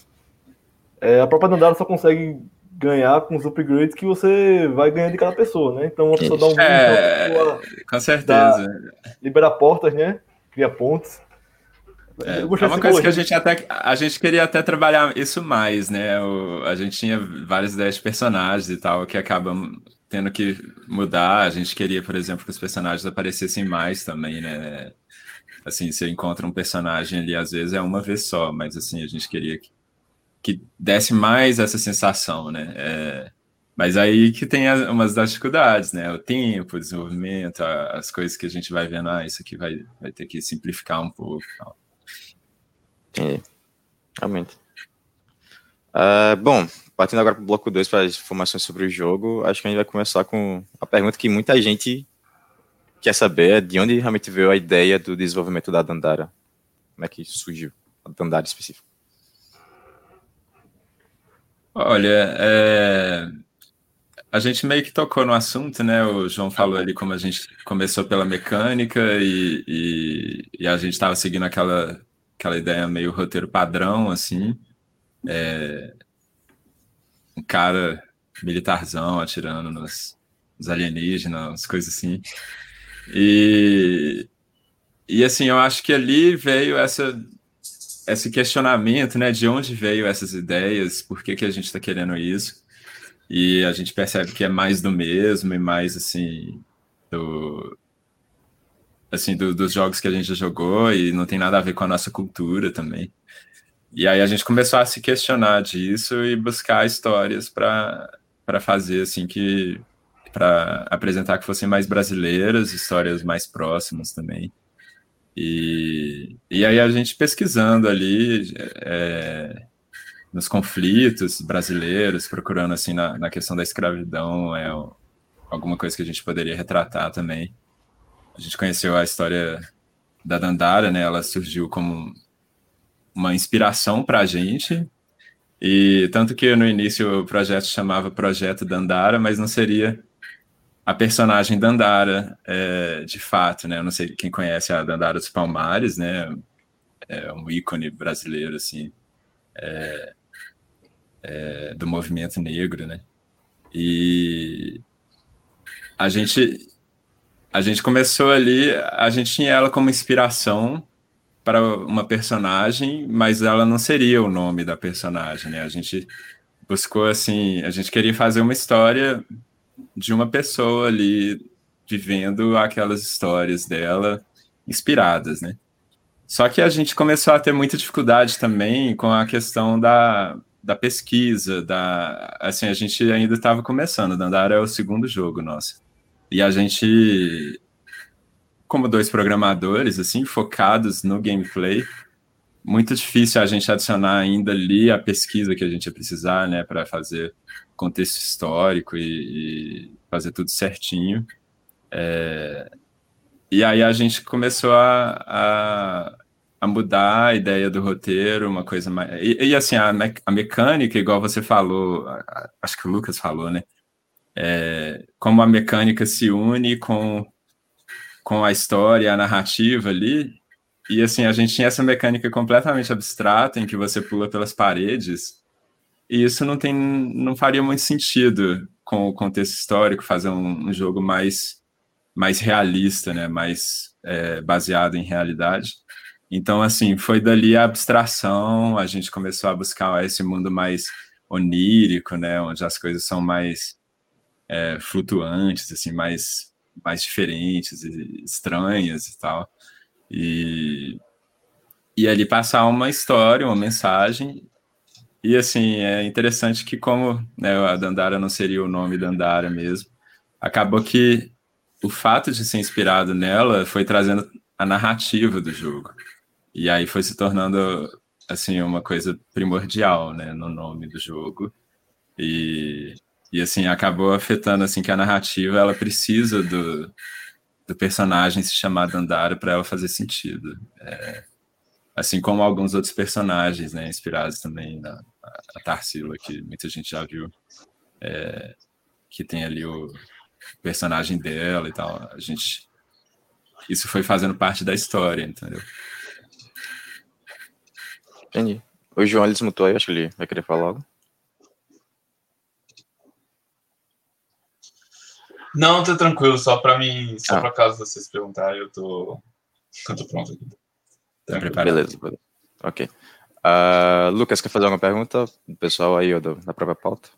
É, 1.00 1.20
a 1.22 1.26
própria 1.26 1.48
Dandara 1.48 1.74
só 1.74 1.86
consegue 1.86 2.38
ganhar 2.72 3.22
com 3.22 3.36
os 3.36 3.46
upgrades 3.46 3.94
que 3.94 4.04
você 4.04 4.68
vai 4.68 4.90
ganhar 4.90 5.10
de 5.10 5.16
cada 5.16 5.34
pessoa, 5.34 5.74
né? 5.74 5.86
Então 5.86 6.08
uma 6.08 6.18
pessoa 6.18 6.38
dá 6.38 6.46
um 6.46 6.60
é, 6.60 7.28
pessoa 7.28 7.60
com 7.88 8.00
certeza. 8.00 8.92
libera 9.22 9.50
portas, 9.50 9.94
né? 9.94 10.20
Cria 10.50 10.68
pontos. 10.68 11.18
É, 12.22 12.40
é 12.40 12.66
uma 12.66 12.78
coisa 12.78 13.00
que 13.00 13.06
a 13.06 13.10
gente 13.10 13.32
até 13.32 13.64
a 13.70 13.94
gente 13.94 14.20
queria 14.20 14.44
até 14.44 14.62
trabalhar 14.62 15.16
isso 15.16 15.42
mais, 15.42 15.88
né? 15.88 16.20
O, 16.20 16.62
a 16.64 16.74
gente 16.74 16.98
tinha 16.98 17.18
várias 17.18 17.72
ideias 17.72 17.94
de 17.94 18.02
personagens 18.02 18.68
e 18.68 18.76
tal 18.76 19.06
que 19.06 19.16
acabam 19.16 19.80
tendo 20.10 20.30
que 20.30 20.58
mudar. 20.86 21.46
A 21.46 21.50
gente 21.50 21.74
queria, 21.74 22.02
por 22.02 22.14
exemplo, 22.14 22.44
que 22.44 22.50
os 22.50 22.58
personagens 22.58 23.06
aparecessem 23.06 23.64
mais 23.64 24.04
também, 24.04 24.42
né? 24.42 24.92
Assim, 25.70 25.90
você 25.90 26.08
encontra 26.08 26.46
um 26.46 26.52
personagem 26.52 27.20
ali, 27.20 27.34
às 27.34 27.50
vezes 27.50 27.72
é 27.72 27.80
uma 27.80 28.02
vez 28.02 28.26
só, 28.26 28.52
mas 28.52 28.76
assim, 28.76 29.02
a 29.02 29.06
gente 29.06 29.28
queria 29.28 29.58
que, 29.58 29.70
que 30.42 30.62
desse 30.78 31.14
mais 31.14 31.58
essa 31.58 31.78
sensação, 31.78 32.50
né? 32.50 32.74
É, 32.76 33.32
mas 33.74 33.96
aí 33.96 34.30
que 34.32 34.44
tem 34.46 34.68
as, 34.68 34.86
umas 34.88 35.14
das 35.14 35.30
dificuldades, 35.30 35.92
né? 35.92 36.12
O 36.12 36.18
tempo, 36.18 36.76
o 36.76 36.80
desenvolvimento, 36.80 37.62
as 37.62 38.10
coisas 38.10 38.36
que 38.36 38.44
a 38.44 38.50
gente 38.50 38.72
vai 38.72 38.86
vendo, 38.86 39.08
ah, 39.08 39.24
isso 39.24 39.40
aqui 39.40 39.56
vai, 39.56 39.84
vai 40.00 40.12
ter 40.12 40.26
que 40.26 40.42
simplificar 40.42 41.00
um 41.00 41.10
pouco. 41.10 41.44
Entendi. 43.08 43.42
Realmente. 44.18 44.56
Uh, 45.94 46.36
bom, 46.36 46.68
partindo 46.96 47.18
agora 47.20 47.34
para 47.34 47.42
o 47.42 47.46
bloco 47.46 47.70
2 47.70 47.88
para 47.88 48.02
as 48.02 48.18
informações 48.18 48.62
sobre 48.62 48.84
o 48.84 48.88
jogo, 48.90 49.42
acho 49.44 49.62
que 49.62 49.68
a 49.68 49.70
gente 49.70 49.78
vai 49.78 49.84
começar 49.84 50.24
com 50.24 50.62
a 50.80 50.86
pergunta 50.86 51.18
que 51.18 51.28
muita 51.28 51.60
gente 51.60 52.06
quer 53.00 53.14
saber, 53.14 53.50
é 53.50 53.60
de 53.60 53.78
onde 53.78 53.98
realmente 53.98 54.30
veio 54.30 54.50
a 54.50 54.56
ideia 54.56 54.98
do 54.98 55.16
desenvolvimento 55.16 55.72
da 55.72 55.82
Dandara. 55.82 56.30
Como 56.94 57.04
é 57.04 57.08
que 57.08 57.24
surgiu 57.24 57.72
a 58.04 58.10
Dandara 58.10 58.46
específico? 58.46 58.86
Olha, 61.74 62.34
é... 62.38 63.30
a 64.30 64.38
gente 64.40 64.66
meio 64.66 64.82
que 64.82 64.92
tocou 64.92 65.24
no 65.24 65.32
assunto, 65.32 65.82
né? 65.82 66.04
O 66.04 66.28
João 66.28 66.50
falou 66.50 66.76
ali 66.76 66.92
como 66.92 67.12
a 67.12 67.18
gente 67.18 67.48
começou 67.64 68.04
pela 68.04 68.24
mecânica 68.24 69.00
e, 69.20 69.64
e, 69.66 70.42
e 70.60 70.68
a 70.68 70.76
gente 70.76 70.92
estava 70.92 71.14
seguindo 71.14 71.44
aquela, 71.44 72.00
aquela 72.38 72.58
ideia 72.58 72.86
meio 72.88 73.12
roteiro 73.12 73.48
padrão, 73.48 74.10
assim. 74.10 74.58
É, 75.26 75.94
um 77.36 77.42
cara 77.42 78.02
militarzão 78.42 79.20
atirando 79.20 79.70
nos, 79.70 80.16
nos 80.58 80.68
alienígenas, 80.68 81.66
coisas 81.66 81.94
assim. 81.94 82.20
E, 83.12 84.28
e 85.08 85.24
assim, 85.24 85.46
eu 85.46 85.58
acho 85.58 85.82
que 85.82 85.92
ali 85.92 86.36
veio 86.36 86.76
essa 86.78 87.18
esse 88.12 88.30
questionamento, 88.30 89.18
né, 89.18 89.30
de 89.30 89.46
onde 89.46 89.74
veio 89.74 90.06
essas 90.06 90.34
ideias, 90.34 91.02
por 91.02 91.22
que, 91.22 91.36
que 91.36 91.44
a 91.44 91.50
gente 91.50 91.66
está 91.66 91.78
querendo 91.78 92.16
isso, 92.16 92.64
e 93.28 93.64
a 93.64 93.72
gente 93.72 93.92
percebe 93.92 94.32
que 94.32 94.44
é 94.44 94.48
mais 94.48 94.82
do 94.82 94.90
mesmo 94.90 95.54
e 95.54 95.58
mais, 95.58 95.96
assim, 95.96 96.60
do, 97.10 97.78
assim, 99.10 99.36
do, 99.36 99.54
dos 99.54 99.72
jogos 99.72 100.00
que 100.00 100.08
a 100.08 100.10
gente 100.10 100.26
já 100.26 100.34
jogou 100.34 100.92
e 100.92 101.12
não 101.12 101.26
tem 101.26 101.38
nada 101.38 101.58
a 101.58 101.60
ver 101.60 101.74
com 101.74 101.84
a 101.84 101.88
nossa 101.88 102.10
cultura 102.10 102.72
também. 102.72 103.12
E 103.92 104.06
aí 104.06 104.20
a 104.20 104.26
gente 104.26 104.44
começou 104.44 104.78
a 104.78 104.86
se 104.86 105.00
questionar 105.00 105.62
disso 105.62 106.24
e 106.24 106.36
buscar 106.36 106.86
histórias 106.86 107.48
para 107.48 108.10
fazer, 108.60 109.02
assim, 109.02 109.26
que 109.26 109.80
para 110.32 110.86
apresentar 110.90 111.38
que 111.38 111.46
fossem 111.46 111.68
mais 111.68 111.86
brasileiras, 111.86 112.72
histórias 112.72 113.22
mais 113.22 113.46
próximas 113.46 114.12
também. 114.12 114.52
E, 115.36 116.36
e 116.50 116.64
aí 116.64 116.78
a 116.80 116.88
gente 116.90 117.16
pesquisando 117.16 117.88
ali 117.88 118.52
é, 118.76 119.66
nos 120.32 120.48
conflitos 120.48 121.40
brasileiros, 121.40 122.28
procurando 122.28 122.74
assim 122.74 122.92
na, 122.92 123.18
na 123.18 123.30
questão 123.30 123.56
da 123.56 123.62
escravidão, 123.62 124.54
é 124.54 124.70
alguma 125.50 125.76
coisa 125.76 125.96
que 125.96 126.02
a 126.02 126.06
gente 126.06 126.22
poderia 126.22 126.56
retratar 126.56 127.10
também. 127.10 127.54
A 128.36 128.40
gente 128.40 128.56
conheceu 128.56 128.96
a 128.96 129.04
história 129.04 129.60
da 130.24 130.38
Dandara, 130.38 130.90
né? 130.90 131.02
Ela 131.02 131.22
surgiu 131.22 131.68
como 131.68 132.14
uma 133.14 133.34
inspiração 133.34 134.02
para 134.02 134.20
a 134.20 134.26
gente. 134.26 134.86
E 135.60 136.08
tanto 136.12 136.34
que 136.34 136.54
no 136.56 136.66
início 136.66 137.20
o 137.20 137.26
projeto 137.26 137.66
chamava 137.66 138.10
Projeto 138.10 138.64
Dandara, 138.64 139.18
mas 139.18 139.38
não 139.38 139.48
seria 139.48 140.02
a 140.90 140.94
personagem 140.94 141.56
Dandara, 141.56 142.36
é, 142.44 143.04
de 143.04 143.20
fato, 143.20 143.68
né? 143.68 143.78
Eu 143.78 143.84
não 143.84 143.92
sei 143.92 144.08
quem 144.08 144.28
conhece 144.28 144.72
a 144.72 144.82
Dandara 144.82 145.20
dos 145.20 145.28
Palmares, 145.28 145.96
né? 145.96 146.36
É 147.08 147.32
um 147.32 147.48
ícone 147.48 147.88
brasileiro, 147.90 148.56
assim, 148.56 148.92
é, 149.56 150.12
é, 151.22 151.74
do 151.74 151.86
movimento 151.86 152.40
negro, 152.40 152.88
né? 152.88 153.02
E 153.72 154.80
a 155.96 156.08
gente 156.08 156.66
a 157.52 157.60
gente 157.60 157.82
começou 157.84 158.32
ali, 158.32 158.72
a 158.92 159.10
gente 159.10 159.32
tinha 159.32 159.50
ela 159.52 159.70
como 159.70 159.90
inspiração 159.90 160.84
para 161.44 161.62
uma 161.62 162.04
personagem, 162.04 163.06
mas 163.06 163.42
ela 163.42 163.64
não 163.64 163.78
seria 163.78 164.20
o 164.22 164.28
nome 164.28 164.64
da 164.64 164.76
personagem, 164.76 165.52
né? 165.52 165.62
A 165.62 165.68
gente 165.68 166.06
buscou 166.68 167.06
assim, 167.06 167.62
a 167.62 167.70
gente 167.70 167.92
queria 167.92 168.12
fazer 168.12 168.40
uma 168.40 168.52
história 168.52 169.24
de 169.96 170.12
uma 170.12 170.26
pessoa 170.26 170.88
ali 170.88 171.40
vivendo 171.88 172.56
aquelas 172.56 173.02
histórias 173.02 173.66
dela 173.66 174.24
inspiradas, 174.66 175.40
né? 175.40 175.56
Só 176.26 176.48
que 176.48 176.62
a 176.62 176.68
gente 176.68 176.94
começou 176.94 177.34
a 177.34 177.40
ter 177.40 177.52
muita 177.52 177.76
dificuldade 177.76 178.38
também 178.38 178.94
com 178.94 179.10
a 179.10 179.26
questão 179.26 179.78
da, 179.78 180.38
da 180.62 180.76
pesquisa, 180.76 181.60
da 181.60 182.36
assim, 182.40 182.66
a 182.66 182.74
gente 182.74 183.10
ainda 183.10 183.34
estava 183.34 183.62
começando, 183.62 184.16
Dandara 184.16 184.54
é 184.54 184.60
o 184.60 184.66
segundo 184.66 185.08
jogo 185.08 185.42
nosso. 185.42 185.82
E 186.30 186.40
a 186.40 186.50
gente 186.50 187.60
como 188.70 188.86
dois 188.86 189.10
programadores 189.10 189.98
assim, 189.98 190.24
focados 190.24 191.02
no 191.02 191.20
gameplay, 191.20 191.82
muito 192.64 192.94
difícil 192.94 193.42
a 193.42 193.46
gente 193.46 193.70
adicionar 193.70 194.18
ainda 194.18 194.52
ali 194.52 194.92
a 194.92 194.98
pesquisa 194.98 195.56
que 195.56 195.64
a 195.64 195.68
gente 195.68 195.86
ia 195.86 195.92
precisar, 195.92 196.46
né, 196.46 196.62
para 196.62 196.86
fazer 196.86 197.34
contexto 197.80 198.18
histórico 198.18 198.94
e, 198.94 199.86
e 199.86 199.92
fazer 200.10 200.32
tudo 200.32 200.50
certinho. 200.50 201.26
É, 201.90 202.70
e 203.50 203.64
aí 203.64 203.82
a 203.82 203.90
gente 203.92 204.22
começou 204.22 204.72
a, 204.74 205.12
a, 205.26 206.16
a, 206.60 206.66
mudar 206.66 207.28
a 207.28 207.34
ideia 207.34 207.70
do 207.70 207.80
roteiro, 207.80 208.50
uma 208.50 208.64
coisa 208.64 208.90
mais. 208.90 209.10
E, 209.22 209.44
e 209.46 209.56
assim, 209.56 209.76
a, 209.76 209.94
me, 209.94 210.12
a, 210.26 210.30
mecânica, 210.30 210.98
igual 210.98 211.22
você 211.22 211.40
falou, 211.40 212.06
acho 212.60 212.76
que 212.76 212.86
o 212.86 212.90
Lucas 212.90 213.18
falou, 213.18 213.50
né? 213.50 213.62
É, 214.36 215.06
como 215.18 215.40
a 215.40 215.46
mecânica 215.46 216.04
se 216.04 216.30
une 216.30 216.76
com, 216.76 217.26
com 218.22 218.44
a 218.44 218.52
história, 218.52 219.12
a 219.12 219.16
narrativa 219.16 219.88
ali. 219.88 220.34
E 220.90 221.02
assim, 221.02 221.24
a 221.24 221.32
gente 221.32 221.54
tinha 221.54 221.68
essa 221.68 221.82
mecânica 221.82 222.30
completamente 222.30 222.92
abstrata, 222.92 223.58
em 223.58 223.66
que 223.66 223.76
você 223.76 224.02
pula 224.02 224.28
pelas 224.28 224.52
paredes 224.52 225.39
e 226.10 226.24
isso 226.24 226.44
não 226.44 226.58
tem, 226.58 226.74
não 226.74 227.36
faria 227.36 227.62
muito 227.62 227.82
sentido 227.82 228.68
com 228.84 229.08
o 229.08 229.14
contexto 229.14 229.54
histórico 229.54 230.02
fazer 230.02 230.28
um, 230.28 230.68
um 230.68 230.72
jogo 230.72 231.00
mais, 231.00 231.62
mais 232.12 232.40
realista, 232.40 233.14
né? 233.14 233.28
Mais 233.28 233.94
é, 234.04 234.40
baseado 234.40 234.96
em 234.96 235.04
realidade. 235.04 235.74
Então, 236.28 236.62
assim, 236.62 236.96
foi 236.98 237.20
dali 237.20 237.56
a 237.56 237.62
abstração, 237.62 238.76
a 238.76 238.86
gente 238.86 239.08
começou 239.08 239.50
a 239.50 239.54
buscar 239.54 240.04
esse 240.04 240.20
mundo 240.24 240.50
mais 240.50 240.86
onírico, 241.28 242.16
né? 242.16 242.40
Onde 242.40 242.64
as 242.64 242.76
coisas 242.76 243.04
são 243.04 243.20
mais 243.20 243.76
é, 244.48 244.78
flutuantes, 244.80 245.70
assim, 245.70 245.92
mais, 245.92 246.52
mais 246.84 247.04
diferentes 247.04 247.84
e 247.84 248.24
estranhas 248.24 249.06
e 249.06 249.16
tal. 249.16 249.48
E, 250.10 250.98
e 251.96 252.08
ali 252.08 252.26
passar 252.26 252.66
uma 252.66 252.90
história, 252.90 253.46
uma 253.46 253.54
mensagem 253.54 254.49
e 255.22 255.36
assim, 255.36 255.76
é 255.76 256.02
interessante 256.04 256.64
que 256.64 256.76
como 256.76 257.24
né, 257.36 257.56
a 257.56 257.76
Dandara 257.76 258.18
não 258.18 258.28
seria 258.28 258.62
o 258.64 258.68
nome 258.68 258.96
Dandara 258.96 259.50
mesmo, 259.50 259.90
acabou 260.40 260.82
que 260.82 261.30
o 261.82 261.90
fato 261.90 262.32
de 262.32 262.44
ser 262.44 262.58
inspirado 262.58 263.14
nela 263.14 263.66
foi 263.66 263.84
trazendo 263.84 264.30
a 264.56 264.64
narrativa 264.66 265.40
do 265.40 265.52
jogo. 265.52 265.92
E 266.54 266.68
aí 266.70 266.86
foi 266.86 267.02
se 267.02 267.16
tornando 267.16 267.88
assim 268.28 268.60
uma 268.62 268.82
coisa 268.82 269.18
primordial, 269.34 270.14
né, 270.14 270.32
no 270.32 270.48
nome 270.48 270.88
do 270.88 270.98
jogo. 270.98 271.52
E, 272.18 272.94
e 273.32 273.40
assim 273.40 273.66
acabou 273.66 274.14
afetando 274.14 274.64
assim 274.64 274.82
que 274.82 274.90
a 274.90 274.96
narrativa 274.96 275.58
ela 275.58 275.74
precisa 275.74 276.42
do, 276.42 276.92
do 277.66 277.74
personagem 277.76 278.42
se 278.42 278.54
chamar 278.54 278.88
Dandara 278.88 279.36
para 279.36 279.52
ela 279.52 279.64
fazer 279.64 279.88
sentido. 279.88 280.58
É, 280.80 281.24
assim 281.96 282.20
como 282.20 282.42
alguns 282.42 282.74
outros 282.74 282.92
personagens, 282.92 283.72
né, 283.72 283.88
inspirados 283.88 284.40
também 284.40 284.80
na 284.80 285.00
a 285.22 285.60
Tarsila, 285.60 286.16
que 286.18 286.40
muita 286.42 286.68
gente 286.68 286.90
já 286.90 287.04
viu, 287.04 287.30
é, 288.00 288.54
que 289.08 289.24
tem 289.24 289.44
ali 289.44 289.64
o 289.64 289.92
personagem 290.62 291.18
dela 291.18 291.68
e 291.68 291.72
tal. 291.72 292.08
A 292.12 292.18
gente, 292.18 292.68
isso 293.68 293.88
foi 293.88 294.02
fazendo 294.02 294.34
parte 294.34 294.64
da 294.64 294.74
história, 294.74 295.24
entendeu? 295.24 295.60
Entendi. 298.28 298.62
O 298.96 299.04
João 299.04 299.24
ele 299.24 299.32
desmutou 299.32 299.66
aí, 299.66 299.76
acho 299.76 299.86
que 299.86 299.92
ele 299.92 300.10
vai 300.16 300.26
querer 300.26 300.42
falar 300.42 300.68
algo. 300.68 300.84
Não, 305.54 305.82
tá 305.82 305.96
tranquilo, 305.96 306.38
só 306.38 306.58
para 306.58 306.78
mim, 306.78 307.18
só 307.18 307.36
ah. 307.36 307.40
para 307.40 307.52
caso 307.52 307.78
vocês 307.78 308.08
perguntarem, 308.08 308.60
eu 308.60 308.70
tô, 308.70 309.20
eu 309.88 309.96
tô 309.96 310.06
pronto 310.06 310.32
aqui. 310.32 310.46
Tá 311.26 311.40
preparado. 311.40 311.74
Beleza, 311.74 311.98
beleza. 311.98 312.20
Ok. 312.62 312.88
Uh, 313.44 314.10
Lucas, 314.12 314.40
quer 314.40 314.50
fazer 314.50 314.66
alguma 314.66 314.78
pergunta 314.78 315.24
do 315.48 315.56
pessoal 315.56 315.96
aí 315.96 316.18
do, 316.20 316.34
da 316.36 316.52
própria 316.52 316.74
pauta? 316.74 317.08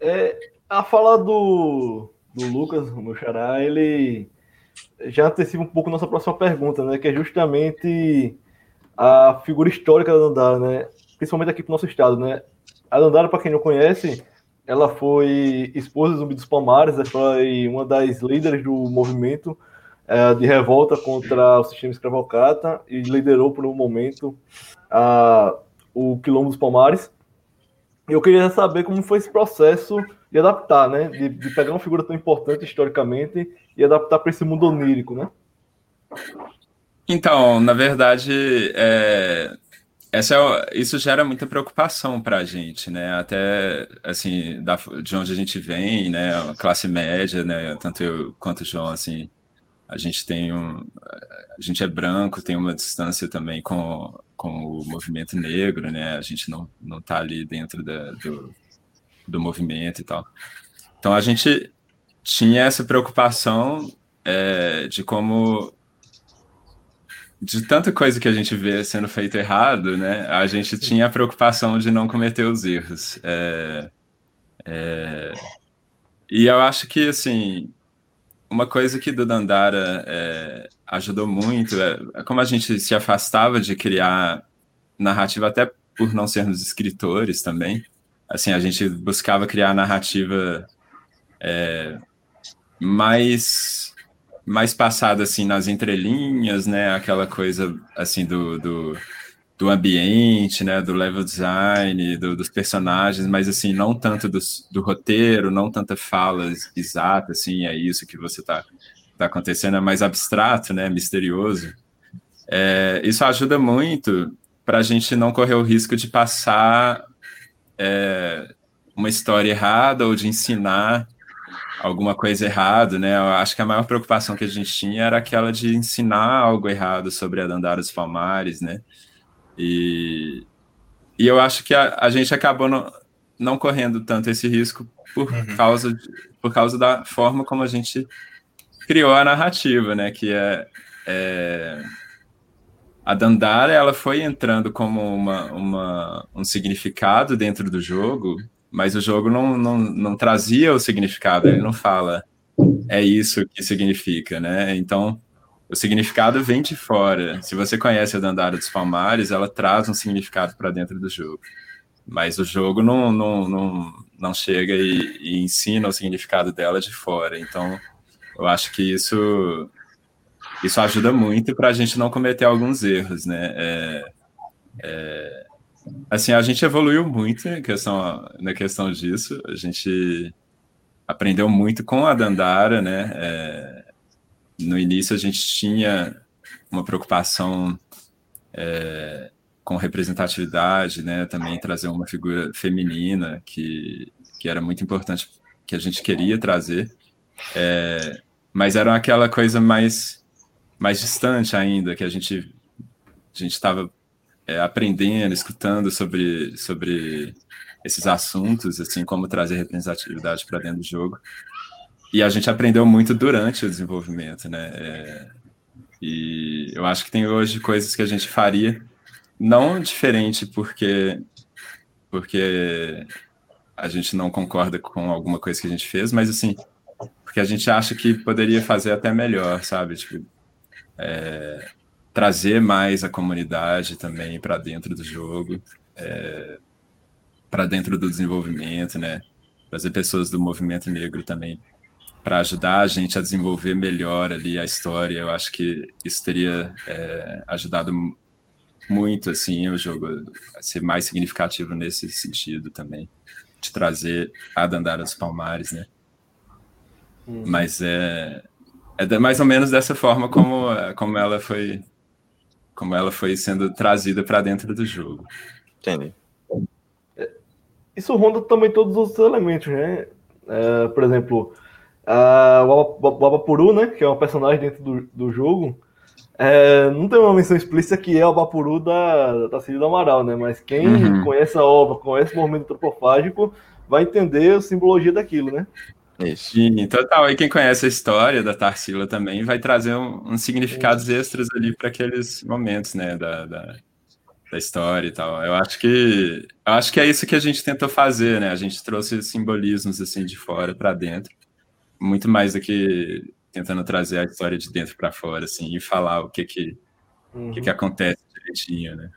É, 0.00 0.38
a 0.68 0.84
fala 0.84 1.18
do, 1.18 2.12
do 2.34 2.46
Lucas, 2.46 2.88
o 2.90 3.02
meu 3.02 3.16
xará, 3.16 3.62
ele 3.62 4.30
já 5.06 5.26
antecipa 5.26 5.62
um 5.62 5.66
pouco 5.66 5.90
nossa 5.90 6.06
próxima 6.06 6.36
pergunta, 6.36 6.84
né? 6.84 6.98
Que 6.98 7.08
é 7.08 7.12
justamente 7.12 8.38
a 8.96 9.40
figura 9.44 9.68
histórica 9.68 10.12
da 10.12 10.28
Dandara, 10.28 10.58
né? 10.58 10.88
Principalmente 11.16 11.50
aqui 11.50 11.62
para 11.62 11.70
o 11.70 11.74
nosso 11.74 11.86
estado, 11.86 12.16
né? 12.16 12.42
A 12.90 13.00
Dandara, 13.00 13.28
para 13.28 13.40
quem 13.40 13.50
não 13.50 13.58
conhece, 13.58 14.24
ela 14.66 14.88
foi 14.88 15.72
esposa 15.74 16.14
do 16.14 16.20
Zumbi 16.20 16.34
dos 16.34 16.44
Palmares, 16.44 16.96
foi 17.08 17.66
uma 17.66 17.84
das 17.84 18.22
líderes 18.22 18.62
do 18.62 18.72
movimento 18.72 19.58
de 20.38 20.46
revolta 20.46 20.96
contra 20.96 21.60
o 21.60 21.64
sistema 21.64 21.92
escravocrata 21.92 22.80
e 22.88 23.00
liderou 23.00 23.52
por 23.52 23.64
um 23.64 23.74
momento 23.74 24.36
a, 24.90 25.54
o 25.94 26.18
Quilombo 26.18 26.50
dos 26.50 26.58
Palmares. 26.58 27.10
Eu 28.08 28.20
queria 28.20 28.50
saber 28.50 28.84
como 28.84 29.02
foi 29.02 29.18
esse 29.18 29.30
processo 29.30 29.96
de 30.30 30.38
adaptar, 30.38 30.90
né? 30.90 31.08
De, 31.08 31.28
de 31.28 31.50
pegar 31.54 31.70
uma 31.70 31.78
figura 31.78 32.02
tão 32.02 32.14
importante 32.14 32.64
historicamente 32.64 33.48
e 33.76 33.84
adaptar 33.84 34.18
para 34.18 34.30
esse 34.30 34.44
mundo 34.44 34.66
onírico, 34.66 35.14
né? 35.14 35.30
Então, 37.08 37.60
na 37.60 37.72
verdade, 37.72 38.72
é, 38.74 39.56
essa 40.12 40.34
é, 40.36 40.78
isso 40.78 40.98
gera 40.98 41.24
muita 41.24 41.46
preocupação 41.46 42.20
para 42.20 42.38
a 42.38 42.44
gente, 42.44 42.90
né? 42.90 43.14
Até 43.14 43.88
assim, 44.02 44.62
da, 44.62 44.78
de 45.02 45.16
onde 45.16 45.32
a 45.32 45.34
gente 45.34 45.58
vem, 45.58 46.10
né? 46.10 46.34
A 46.50 46.54
classe 46.54 46.86
média, 46.86 47.44
né? 47.44 47.76
Tanto 47.80 48.02
eu 48.02 48.34
quanto 48.38 48.60
o 48.60 48.64
João, 48.64 48.88
assim, 48.88 49.30
a 49.94 49.98
gente 49.98 50.26
tem 50.26 50.52
um, 50.52 50.84
a 51.56 51.60
gente 51.60 51.84
é 51.84 51.86
branco, 51.86 52.42
tem 52.42 52.56
uma 52.56 52.74
distância 52.74 53.28
também 53.28 53.62
com, 53.62 54.12
com 54.36 54.50
o 54.50 54.84
movimento 54.84 55.36
negro, 55.36 55.90
né? 55.90 56.16
A 56.16 56.20
gente 56.20 56.50
não 56.50 56.68
não 56.80 56.98
está 56.98 57.18
ali 57.18 57.44
dentro 57.44 57.82
da, 57.82 58.10
do, 58.12 58.52
do 59.26 59.40
movimento 59.40 60.00
e 60.00 60.04
tal. 60.04 60.26
Então 60.98 61.14
a 61.14 61.20
gente 61.20 61.72
tinha 62.24 62.64
essa 62.64 62.82
preocupação 62.82 63.88
é, 64.24 64.88
de 64.88 65.04
como 65.04 65.72
de 67.40 67.62
tanta 67.62 67.92
coisa 67.92 68.18
que 68.18 68.26
a 68.26 68.32
gente 68.32 68.56
vê 68.56 68.82
sendo 68.82 69.06
feito 69.06 69.36
errado, 69.36 69.96
né? 69.96 70.26
A 70.26 70.46
gente 70.48 70.76
tinha 70.76 71.06
a 71.06 71.10
preocupação 71.10 71.78
de 71.78 71.90
não 71.90 72.08
cometer 72.08 72.44
os 72.44 72.64
erros. 72.64 73.20
É, 73.22 73.90
é, 74.64 75.32
e 76.28 76.46
eu 76.46 76.58
acho 76.60 76.88
que, 76.88 77.08
assim, 77.08 77.72
uma 78.54 78.68
coisa 78.68 79.00
que 79.00 79.10
do 79.10 79.26
Dandara 79.26 80.04
é, 80.06 80.68
ajudou 80.86 81.26
muito 81.26 81.74
é, 81.80 81.98
é 82.14 82.22
como 82.22 82.40
a 82.40 82.44
gente 82.44 82.78
se 82.78 82.94
afastava 82.94 83.60
de 83.60 83.74
criar 83.74 84.44
narrativa, 84.96 85.48
até 85.48 85.70
por 85.96 86.14
não 86.14 86.28
sermos 86.28 86.62
escritores 86.62 87.42
também. 87.42 87.84
Assim, 88.28 88.52
a 88.52 88.60
gente 88.60 88.88
buscava 88.88 89.44
criar 89.46 89.74
narrativa 89.74 90.66
é, 91.40 91.98
mais 92.80 93.92
mais 94.46 94.72
passada 94.74 95.22
assim 95.22 95.44
nas 95.44 95.66
entrelinhas, 95.66 96.66
né? 96.66 96.94
Aquela 96.94 97.26
coisa 97.26 97.74
assim 97.96 98.24
do, 98.24 98.58
do, 98.58 98.96
do 99.64 99.70
ambiente, 99.70 100.62
né? 100.62 100.82
Do 100.82 100.92
level 100.92 101.24
design, 101.24 102.18
do, 102.18 102.36
dos 102.36 102.50
personagens, 102.50 103.26
mas 103.26 103.48
assim 103.48 103.72
não 103.72 103.94
tanto 103.94 104.28
do, 104.28 104.38
do 104.70 104.82
roteiro, 104.82 105.50
não 105.50 105.70
tanta 105.70 105.96
fala 105.96 106.52
exata, 106.76 107.32
assim 107.32 107.64
é 107.64 107.74
isso 107.74 108.06
que 108.06 108.18
você 108.18 108.42
está 108.42 108.62
tá 109.16 109.24
acontecendo, 109.24 109.78
é 109.78 109.80
mais 109.80 110.02
abstrato, 110.02 110.74
né? 110.74 110.90
Misterioso. 110.90 111.72
É, 112.46 113.00
isso 113.04 113.24
ajuda 113.24 113.58
muito 113.58 114.36
para 114.66 114.78
a 114.78 114.82
gente 114.82 115.16
não 115.16 115.32
correr 115.32 115.54
o 115.54 115.62
risco 115.62 115.96
de 115.96 116.08
passar 116.08 117.02
é, 117.78 118.54
uma 118.94 119.08
história 119.08 119.50
errada 119.50 120.06
ou 120.06 120.14
de 120.14 120.28
ensinar 120.28 121.08
alguma 121.80 122.14
coisa 122.14 122.44
errada, 122.44 122.98
né? 122.98 123.16
Eu 123.16 123.28
acho 123.28 123.56
que 123.56 123.62
a 123.62 123.66
maior 123.66 123.84
preocupação 123.86 124.36
que 124.36 124.44
a 124.44 124.48
gente 124.48 124.70
tinha 124.70 125.04
era 125.04 125.16
aquela 125.16 125.50
de 125.50 125.74
ensinar 125.74 126.40
algo 126.40 126.68
errado 126.68 127.10
sobre 127.10 127.40
a 127.40 127.46
Dandara 127.46 127.80
dos 127.80 127.90
Palmares, 127.90 128.60
né? 128.60 128.82
E, 129.56 130.46
e 131.18 131.26
eu 131.26 131.40
acho 131.40 131.64
que 131.64 131.74
a, 131.74 131.96
a 132.00 132.10
gente 132.10 132.34
acabou 132.34 132.68
não, 132.68 132.92
não 133.38 133.58
correndo 133.58 134.04
tanto 134.04 134.30
esse 134.30 134.48
risco 134.48 134.86
por, 135.14 135.32
uhum. 135.32 135.56
causa 135.56 135.92
de, 135.92 136.08
por 136.40 136.52
causa 136.52 136.78
da 136.78 137.04
forma 137.04 137.44
como 137.44 137.62
a 137.62 137.66
gente 137.66 138.06
criou 138.86 139.14
a 139.14 139.24
narrativa, 139.24 139.94
né? 139.94 140.10
Que 140.10 140.32
é, 140.32 140.66
é 141.06 141.82
a 143.04 143.14
Dandara 143.14 143.72
ela 143.72 143.92
foi 143.92 144.22
entrando 144.22 144.72
como 144.72 145.14
uma, 145.14 145.52
uma, 145.52 146.28
um 146.34 146.42
significado 146.42 147.36
dentro 147.36 147.70
do 147.70 147.80
jogo 147.80 148.36
mas 148.74 148.96
o 148.96 149.00
jogo 149.00 149.30
não, 149.30 149.56
não, 149.56 149.78
não 149.78 150.16
trazia 150.16 150.74
o 150.74 150.80
significado, 150.80 151.46
ele 151.46 151.62
não 151.62 151.72
fala 151.72 152.24
é 152.88 153.00
isso 153.00 153.46
que 153.48 153.62
significa, 153.62 154.40
né? 154.40 154.74
Então, 154.74 155.20
o 155.68 155.76
significado 155.76 156.42
vem 156.42 156.62
de 156.62 156.76
fora. 156.76 157.40
Se 157.42 157.54
você 157.54 157.78
conhece 157.78 158.16
a 158.16 158.20
Dandara 158.20 158.56
dos 158.56 158.68
Palmares, 158.68 159.30
ela 159.30 159.48
traz 159.48 159.88
um 159.88 159.94
significado 159.94 160.56
para 160.56 160.70
dentro 160.70 160.98
do 160.98 161.08
jogo. 161.08 161.40
Mas 162.06 162.38
o 162.38 162.44
jogo 162.44 162.82
não, 162.82 163.10
não, 163.10 163.48
não, 163.48 163.92
não 164.18 164.34
chega 164.34 164.74
e, 164.74 165.18
e, 165.20 165.38
ensina 165.38 165.88
o 165.88 165.92
significado 165.92 166.52
dela 166.52 166.80
de 166.80 166.92
fora. 166.94 167.38
Então, 167.38 167.78
eu 168.38 168.46
acho 168.46 168.72
que 168.72 168.82
isso, 168.82 169.70
isso 170.62 170.80
ajuda 170.80 171.12
muito 171.12 171.54
para 171.54 171.68
a 171.68 171.72
gente 171.72 171.98
não 171.98 172.10
cometer 172.10 172.44
alguns 172.44 172.82
erros, 172.82 173.24
né? 173.24 173.54
É, 173.56 174.04
é, 174.82 175.44
Assim, 176.10 176.32
a 176.32 176.40
gente 176.40 176.64
evoluiu 176.64 177.06
muito 177.06 177.48
na 177.48 177.60
questão, 177.60 178.28
na 178.40 178.54
questão 178.54 178.90
disso. 178.90 179.40
A 179.46 179.54
gente 179.54 180.34
aprendeu 181.06 181.48
muito 181.48 181.84
com 181.84 182.06
a 182.06 182.14
Dandara, 182.14 182.80
né? 182.80 183.12
É, 183.14 183.83
no 184.58 184.78
início 184.78 185.14
a 185.14 185.18
gente 185.18 185.46
tinha 185.46 186.20
uma 186.70 186.84
preocupação 186.84 187.78
é, 188.52 189.30
com 189.62 189.76
representatividade, 189.76 191.02
né? 191.02 191.26
Também 191.26 191.58
trazer 191.58 191.88
uma 191.88 192.06
figura 192.06 192.52
feminina 192.54 193.42
que, 193.44 194.12
que 194.38 194.48
era 194.48 194.60
muito 194.60 194.84
importante, 194.84 195.30
que 195.66 195.74
a 195.74 195.78
gente 195.78 196.02
queria 196.02 196.38
trazer. 196.38 196.94
É, 197.54 198.20
mas 198.52 198.76
era 198.76 198.94
aquela 198.94 199.28
coisa 199.28 199.60
mais, 199.60 200.24
mais 200.78 201.00
distante 201.00 201.56
ainda, 201.56 201.96
que 201.96 202.04
a 202.04 202.08
gente 202.08 202.54
a 203.34 203.38
gente 203.38 203.52
estava 203.52 203.90
é, 204.46 204.60
aprendendo, 204.60 205.32
escutando 205.32 205.90
sobre, 205.90 206.56
sobre 206.56 207.34
esses 207.84 208.06
assuntos, 208.06 208.80
assim, 208.80 209.04
como 209.04 209.26
trazer 209.26 209.56
representatividade 209.56 210.46
para 210.46 210.60
dentro 210.60 210.78
do 210.78 210.84
jogo. 210.84 211.18
E 212.14 212.22
a 212.22 212.28
gente 212.28 212.48
aprendeu 212.48 212.86
muito 212.86 213.12
durante 213.12 213.66
o 213.66 213.68
desenvolvimento, 213.68 214.48
né? 214.48 214.70
É, 214.72 215.30
e 216.00 216.70
eu 216.72 216.86
acho 216.86 217.04
que 217.04 217.10
tem 217.10 217.26
hoje 217.26 217.58
coisas 217.58 217.96
que 217.96 218.02
a 218.02 218.06
gente 218.06 218.28
faria 218.28 218.80
não 219.38 219.80
diferente 219.80 220.46
porque 220.46 221.20
porque 222.08 223.04
a 223.76 223.88
gente 223.88 224.14
não 224.14 224.30
concorda 224.30 224.78
com 224.78 225.10
alguma 225.10 225.40
coisa 225.40 225.60
que 225.60 225.66
a 225.66 225.70
gente 225.70 225.88
fez, 225.88 226.12
mas 226.12 226.30
assim, 226.30 226.54
porque 227.24 227.40
a 227.40 227.44
gente 227.44 227.68
acha 227.68 227.96
que 227.96 228.14
poderia 228.14 228.62
fazer 228.62 228.92
até 228.92 229.12
melhor, 229.12 229.64
sabe? 229.64 229.96
Tipo, 229.96 230.24
é, 230.96 231.68
trazer 232.12 232.60
mais 232.60 233.02
a 233.02 233.08
comunidade 233.08 233.96
também 233.96 234.38
para 234.38 234.56
dentro 234.56 234.94
do 234.94 235.02
jogo, 235.02 235.60
é, 235.96 236.58
para 237.50 237.66
dentro 237.66 237.98
do 237.98 238.08
desenvolvimento, 238.08 239.00
né? 239.00 239.20
Trazer 239.68 239.90
pessoas 239.90 240.30
do 240.30 240.38
movimento 240.38 240.88
negro 240.88 241.24
também 241.24 241.60
para 242.24 242.38
ajudar 242.38 242.80
a 242.80 242.86
gente 242.86 243.18
a 243.18 243.22
desenvolver 243.22 243.74
melhor 243.74 244.32
ali 244.32 244.58
a 244.58 244.64
história. 244.64 245.18
Eu 245.18 245.30
acho 245.30 245.52
que 245.52 245.86
isso 246.02 246.24
teria 246.24 246.74
é, 246.88 247.44
ajudado 247.46 247.92
muito 248.88 249.30
assim 249.30 249.68
o 249.68 249.76
jogo 249.76 250.06
a 250.56 250.62
ser 250.62 250.80
mais 250.80 251.04
significativo 251.04 251.74
nesse 251.74 252.08
sentido 252.08 252.70
também, 252.70 253.08
de 253.60 253.70
trazer 253.70 254.32
a 254.56 254.66
Dandara 254.66 255.02
dos 255.02 255.14
Palmares, 255.14 255.72
né? 255.72 255.84
Hum. 257.28 257.44
Mas 257.46 257.82
é, 257.82 258.42
é 258.96 259.18
mais 259.18 259.38
ou 259.38 259.46
menos 259.46 259.70
dessa 259.70 259.94
forma 259.94 260.26
como, 260.28 260.68
como 260.96 261.18
ela 261.18 261.38
foi 261.38 261.84
como 262.74 262.94
ela 262.94 263.12
foi 263.12 263.36
sendo 263.36 263.72
trazida 263.72 264.24
para 264.24 264.40
dentro 264.42 264.74
do 264.74 264.84
jogo. 264.84 265.24
Entendi. 265.78 266.12
Isso 267.96 268.16
ronda 268.16 268.40
também 268.42 268.72
todos 268.72 268.96
os 268.96 269.16
elementos, 269.18 269.68
né? 269.68 270.08
É, 270.48 270.88
por 270.88 271.04
exemplo, 271.04 271.54
a, 272.06 272.64
o 272.66 273.26
Abapuru, 273.26 273.72
né? 273.72 273.88
Que 273.88 274.04
é 274.04 274.06
uma 274.06 274.18
personagem 274.18 274.60
dentro 274.60 274.82
do, 274.82 275.08
do 275.12 275.32
jogo. 275.32 275.78
É, 276.36 276.90
não 276.90 277.08
tem 277.08 277.18
uma 277.18 277.32
menção 277.32 277.56
explícita 277.56 277.96
que 277.96 278.18
é 278.18 278.26
o 278.26 278.30
Abapuru 278.30 278.80
da, 278.80 279.48
da 279.48 279.60
Cília 279.60 279.78
do 279.78 279.86
Amaral, 279.86 280.24
né? 280.24 280.34
Mas 280.34 280.60
quem 280.60 280.86
uhum. 280.86 281.24
conhece 281.24 281.56
a 281.56 281.62
obra, 281.64 281.96
conhece 281.96 282.34
o 282.34 282.36
movimento 282.36 282.62
antropofágico, 282.62 283.54
vai 283.88 284.02
entender 284.02 284.56
a 284.56 284.60
simbologia 284.60 285.12
daquilo, 285.12 285.50
né? 285.52 285.66
Sim, 286.36 286.86
total. 286.86 287.28
E 287.30 287.34
quem 287.34 287.48
conhece 287.48 287.86
a 287.86 287.88
história 287.88 288.42
da 288.42 288.54
Tarsila 288.54 289.06
também 289.06 289.42
vai 289.44 289.58
trazer 289.58 289.94
uns 289.94 290.22
um, 290.22 290.32
um 290.34 290.38
significados 290.38 291.08
extras 291.08 291.48
ali 291.54 291.74
para 291.76 291.88
aqueles 291.88 292.42
momentos, 292.44 292.94
né, 292.94 293.16
da, 293.16 293.46
da, 293.46 293.76
da, 294.50 294.58
história 294.58 295.08
e 295.08 295.10
tal. 295.10 295.44
Eu 295.44 295.54
acho 295.54 295.78
que 295.78 296.46
eu 296.66 296.72
acho 296.72 296.92
que 296.92 297.00
é 297.00 297.06
isso 297.06 297.26
que 297.26 297.34
a 297.34 297.40
gente 297.40 297.64
tentou 297.64 297.88
fazer, 297.88 298.40
né? 298.40 298.50
A 298.50 298.56
gente 298.56 298.82
trouxe 298.82 299.20
simbolismos 299.22 300.00
assim 300.00 300.24
de 300.24 300.36
fora 300.36 300.74
para 300.74 300.94
dentro, 300.94 301.34
muito 302.04 302.28
mais 302.28 302.52
do 302.52 302.60
que 302.60 303.32
tentando 303.52 303.84
trazer 303.84 304.18
a 304.18 304.24
história 304.24 304.58
de 304.58 304.72
dentro 304.72 304.96
para 304.96 305.12
fora, 305.12 305.44
assim, 305.44 305.74
e 305.74 305.80
falar 305.80 306.20
o 306.20 306.30
que 306.30 306.44
que, 306.44 306.76
uhum. 307.32 307.52
que, 307.52 307.60
que 307.60 307.68
uhum. 307.68 307.74
acontece 307.74 308.18
direitinho, 308.34 308.96
né? 308.96 309.10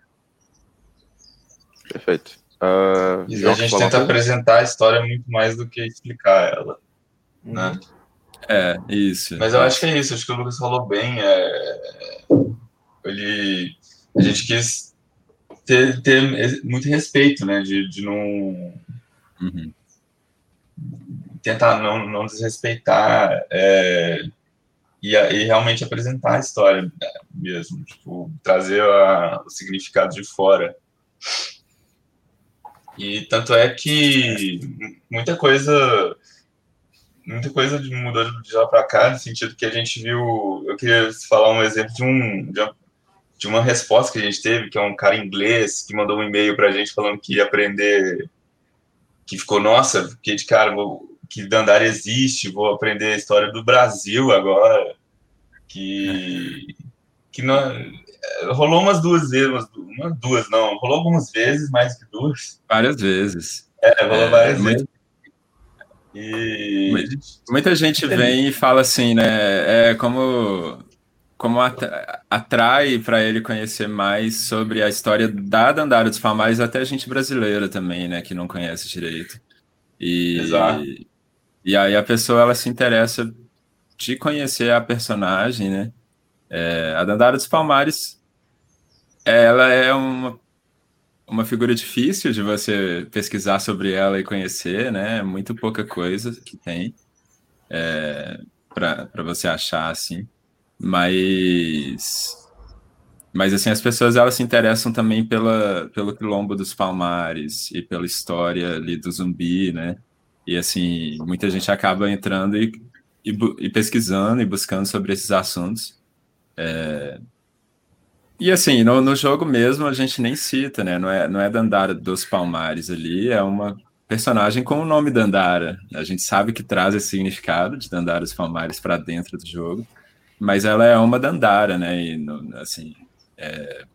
Perfeito. 1.92 2.40
Uh, 2.62 3.50
a 3.50 3.54
gente 3.54 3.78
tenta 3.78 4.02
apresentar 4.02 4.60
a 4.60 4.64
história 4.64 5.00
muito 5.02 5.30
mais 5.30 5.56
do 5.56 5.68
que 5.68 5.80
explicar 5.86 6.54
ela 6.54 6.80
né? 7.48 7.72
Uhum. 7.72 7.80
É, 8.50 8.78
isso. 8.90 9.38
Mas 9.38 9.54
eu 9.54 9.62
acho 9.62 9.80
que 9.80 9.86
é 9.86 9.98
isso, 9.98 10.14
acho 10.14 10.26
que 10.26 10.32
o 10.32 10.36
Lucas 10.36 10.58
falou 10.58 10.86
bem. 10.86 11.20
É... 11.20 12.26
Ele, 13.06 13.76
a 14.16 14.22
gente 14.22 14.46
quis 14.46 14.96
ter, 15.66 16.02
ter 16.02 16.64
muito 16.64 16.88
respeito, 16.88 17.46
né? 17.46 17.62
De, 17.62 17.88
de 17.90 18.04
não. 18.04 18.18
Uhum. 19.42 19.74
Tentar 21.48 21.82
não, 21.82 22.06
não 22.06 22.26
desrespeitar 22.26 23.46
é... 23.50 24.22
e, 25.02 25.16
e 25.16 25.44
realmente 25.46 25.82
apresentar 25.82 26.36
a 26.36 26.40
história 26.40 26.92
mesmo, 27.34 27.86
tipo, 27.86 28.30
trazer 28.44 28.82
a, 28.82 29.42
o 29.46 29.50
significado 29.50 30.14
de 30.14 30.26
fora. 30.26 30.76
E 32.98 33.22
tanto 33.22 33.54
é 33.54 33.70
que 33.70 34.60
muita 35.10 35.38
coisa 35.38 36.18
muita 37.26 37.50
coisa 37.50 37.80
mudou 37.80 38.42
de 38.42 38.54
lá 38.54 38.68
para 38.68 38.84
cá, 38.84 39.10
no 39.12 39.18
sentido 39.18 39.56
que 39.56 39.66
a 39.66 39.72
gente 39.72 40.04
viu. 40.04 40.66
Eu 40.68 40.76
queria 40.76 41.10
falar 41.30 41.54
um 41.54 41.64
exemplo 41.64 41.94
de, 41.94 42.04
um, 42.04 42.52
de, 42.52 42.60
uma, 42.60 42.76
de 43.38 43.48
uma 43.48 43.62
resposta 43.62 44.12
que 44.12 44.20
a 44.20 44.30
gente 44.30 44.42
teve, 44.42 44.70
que 44.70 44.78
é 44.78 44.82
um 44.82 44.98
cara 44.98 45.16
inglês 45.16 45.86
que 45.88 45.96
mandou 45.96 46.20
um 46.20 46.24
e-mail 46.24 46.58
para 46.58 46.68
a 46.68 46.72
gente 46.72 46.94
falando 46.94 47.22
que 47.22 47.36
ia 47.36 47.46
aprender. 47.46 48.30
Que 49.26 49.38
ficou, 49.38 49.62
nossa, 49.62 50.10
fiquei 50.10 50.36
de 50.36 50.46
cara, 50.46 50.74
vou, 50.74 51.17
que 51.30 51.48
Dandara 51.48 51.86
existe, 51.86 52.52
vou 52.52 52.74
aprender 52.74 53.14
a 53.14 53.18
história 53.18 53.52
do 53.52 53.64
Brasil 53.64 54.32
agora, 54.32 54.96
que, 55.68 56.68
que 57.32 57.42
não, 57.42 57.74
rolou 58.52 58.82
umas 58.82 59.02
duas 59.02 59.30
vezes, 59.30 59.48
umas, 59.48 59.70
umas 59.76 60.18
duas 60.18 60.50
não, 60.50 60.78
rolou 60.78 60.98
algumas 60.98 61.32
vezes, 61.32 61.70
mais 61.70 61.98
que 61.98 62.06
duas. 62.12 62.62
Várias 62.68 63.00
vezes. 63.00 63.70
É, 63.82 64.04
rolou 64.04 64.24
é, 64.24 64.30
várias 64.30 64.64
vezes. 64.64 64.88
E... 66.16 67.20
Muita 67.50 67.76
gente 67.76 68.06
vem 68.08 68.48
e 68.48 68.52
fala 68.52 68.82
assim, 68.82 69.14
né? 69.14 69.92
É 69.92 69.96
como 69.96 70.84
como 71.38 71.60
atrai 72.30 72.98
para 72.98 73.24
ele 73.24 73.42
conhecer 73.42 73.88
mais 73.88 74.48
sobre 74.48 74.82
a 74.82 74.90
história 74.90 75.28
da 75.28 75.72
Dandara 75.72 76.10
dos 76.10 76.20
Palmares, 76.20 76.60
até 76.60 76.84
gente 76.84 77.08
brasileira 77.08 77.70
também, 77.70 78.08
né, 78.08 78.24
que 78.24 78.34
não 78.34 78.48
conhece 78.48 78.90
direito. 78.90 79.40
E, 80.00 80.40
Exato. 80.40 80.84
e 80.84 81.07
aí 81.76 81.96
a 81.96 82.04
pessoa 82.04 82.42
ela 82.42 82.56
se 82.56 82.70
interessa 82.70 83.34
de 83.98 84.16
conhecer 84.16 84.72
a 84.72 84.82
personagem, 84.82 85.70
né? 85.70 85.94
É, 86.50 86.96
a 86.96 87.04
Dandara 87.04 87.38
dos 87.38 87.48
Palmares, 87.48 88.22
ela 89.26 89.68
é 89.72 89.94
uma, 89.94 90.40
uma 91.28 91.46
figura 91.46 91.76
difícil 91.76 92.32
de 92.34 92.42
você 92.42 93.08
pesquisar 93.12 93.60
sobre 93.60 93.94
ela 93.94 94.20
e 94.20 94.24
conhecer, 94.24 94.92
né? 94.92 95.24
Muito 95.24 95.56
pouca 95.56 95.86
coisa 95.86 96.32
que 96.42 96.58
tem 96.58 96.96
é, 97.70 98.40
para 98.74 99.24
você 99.24 99.48
achar 99.48 99.92
assim. 99.92 100.28
Mas 100.80 102.36
mas 103.34 103.54
assim 103.54 103.70
as 103.70 103.82
pessoas 103.82 104.16
elas 104.16 104.36
se 104.36 104.44
interessam 104.44 104.92
também 104.94 105.26
pela 105.26 105.90
pelo 105.94 106.16
quilombo 106.16 106.56
dos 106.56 106.74
Palmares 106.74 107.72
e 107.72 107.82
pela 107.82 108.06
história 108.06 108.76
ali 108.76 108.98
do 108.98 109.12
zumbi, 109.12 109.72
né? 109.74 109.98
E 110.48 110.58
assim, 110.58 111.18
muita 111.20 111.50
gente 111.50 111.70
acaba 111.70 112.10
entrando 112.10 112.58
e, 112.58 112.72
e, 113.24 113.38
e 113.60 113.70
pesquisando 113.70 114.42
e 114.42 114.46
buscando 114.46 114.86
sobre 114.86 115.14
esses 115.14 115.30
assuntos. 115.30 116.00
É... 116.56 117.20
E 118.40 118.52
assim, 118.52 118.84
no, 118.84 119.02
no, 119.02 119.16
jogo 119.16 119.46
mesmo 119.46 119.86
a 119.86 119.94
gente 119.94 120.22
nem 120.22 120.36
cita, 120.36 120.84
né? 120.84 120.98
Não 120.98 121.10
é, 121.10 121.28
não 121.28 121.42
é 121.42 121.50
Dandara 121.50 121.94
dos 121.94 122.24
Palmares 122.24 122.90
ali, 122.90 123.30
é 123.30 123.42
uma 123.42 123.78
personagem 124.08 124.64
com 124.64 124.82
o 124.82 124.86
nome 124.86 125.12
Dandara. 125.12 125.78
A 125.94 126.04
gente 126.04 126.22
sabe 126.22 126.54
que 126.54 126.64
traz 126.64 126.96
esse 126.96 127.10
significado 127.10 127.78
de 127.78 127.90
Dandara 127.90 128.22
dos 128.22 128.34
Palmares 128.34 128.80
para 128.80 128.98
dentro 128.98 129.38
do 129.38 129.46
jogo 129.46 129.86
mas 130.40 130.66
ela 130.66 130.86
é 130.86 130.98
uma 130.98 131.20
Dandara, 131.20 131.78
né? 131.78 132.00
E, 132.04 132.26
assim, 132.56 132.96
é, 133.38 133.86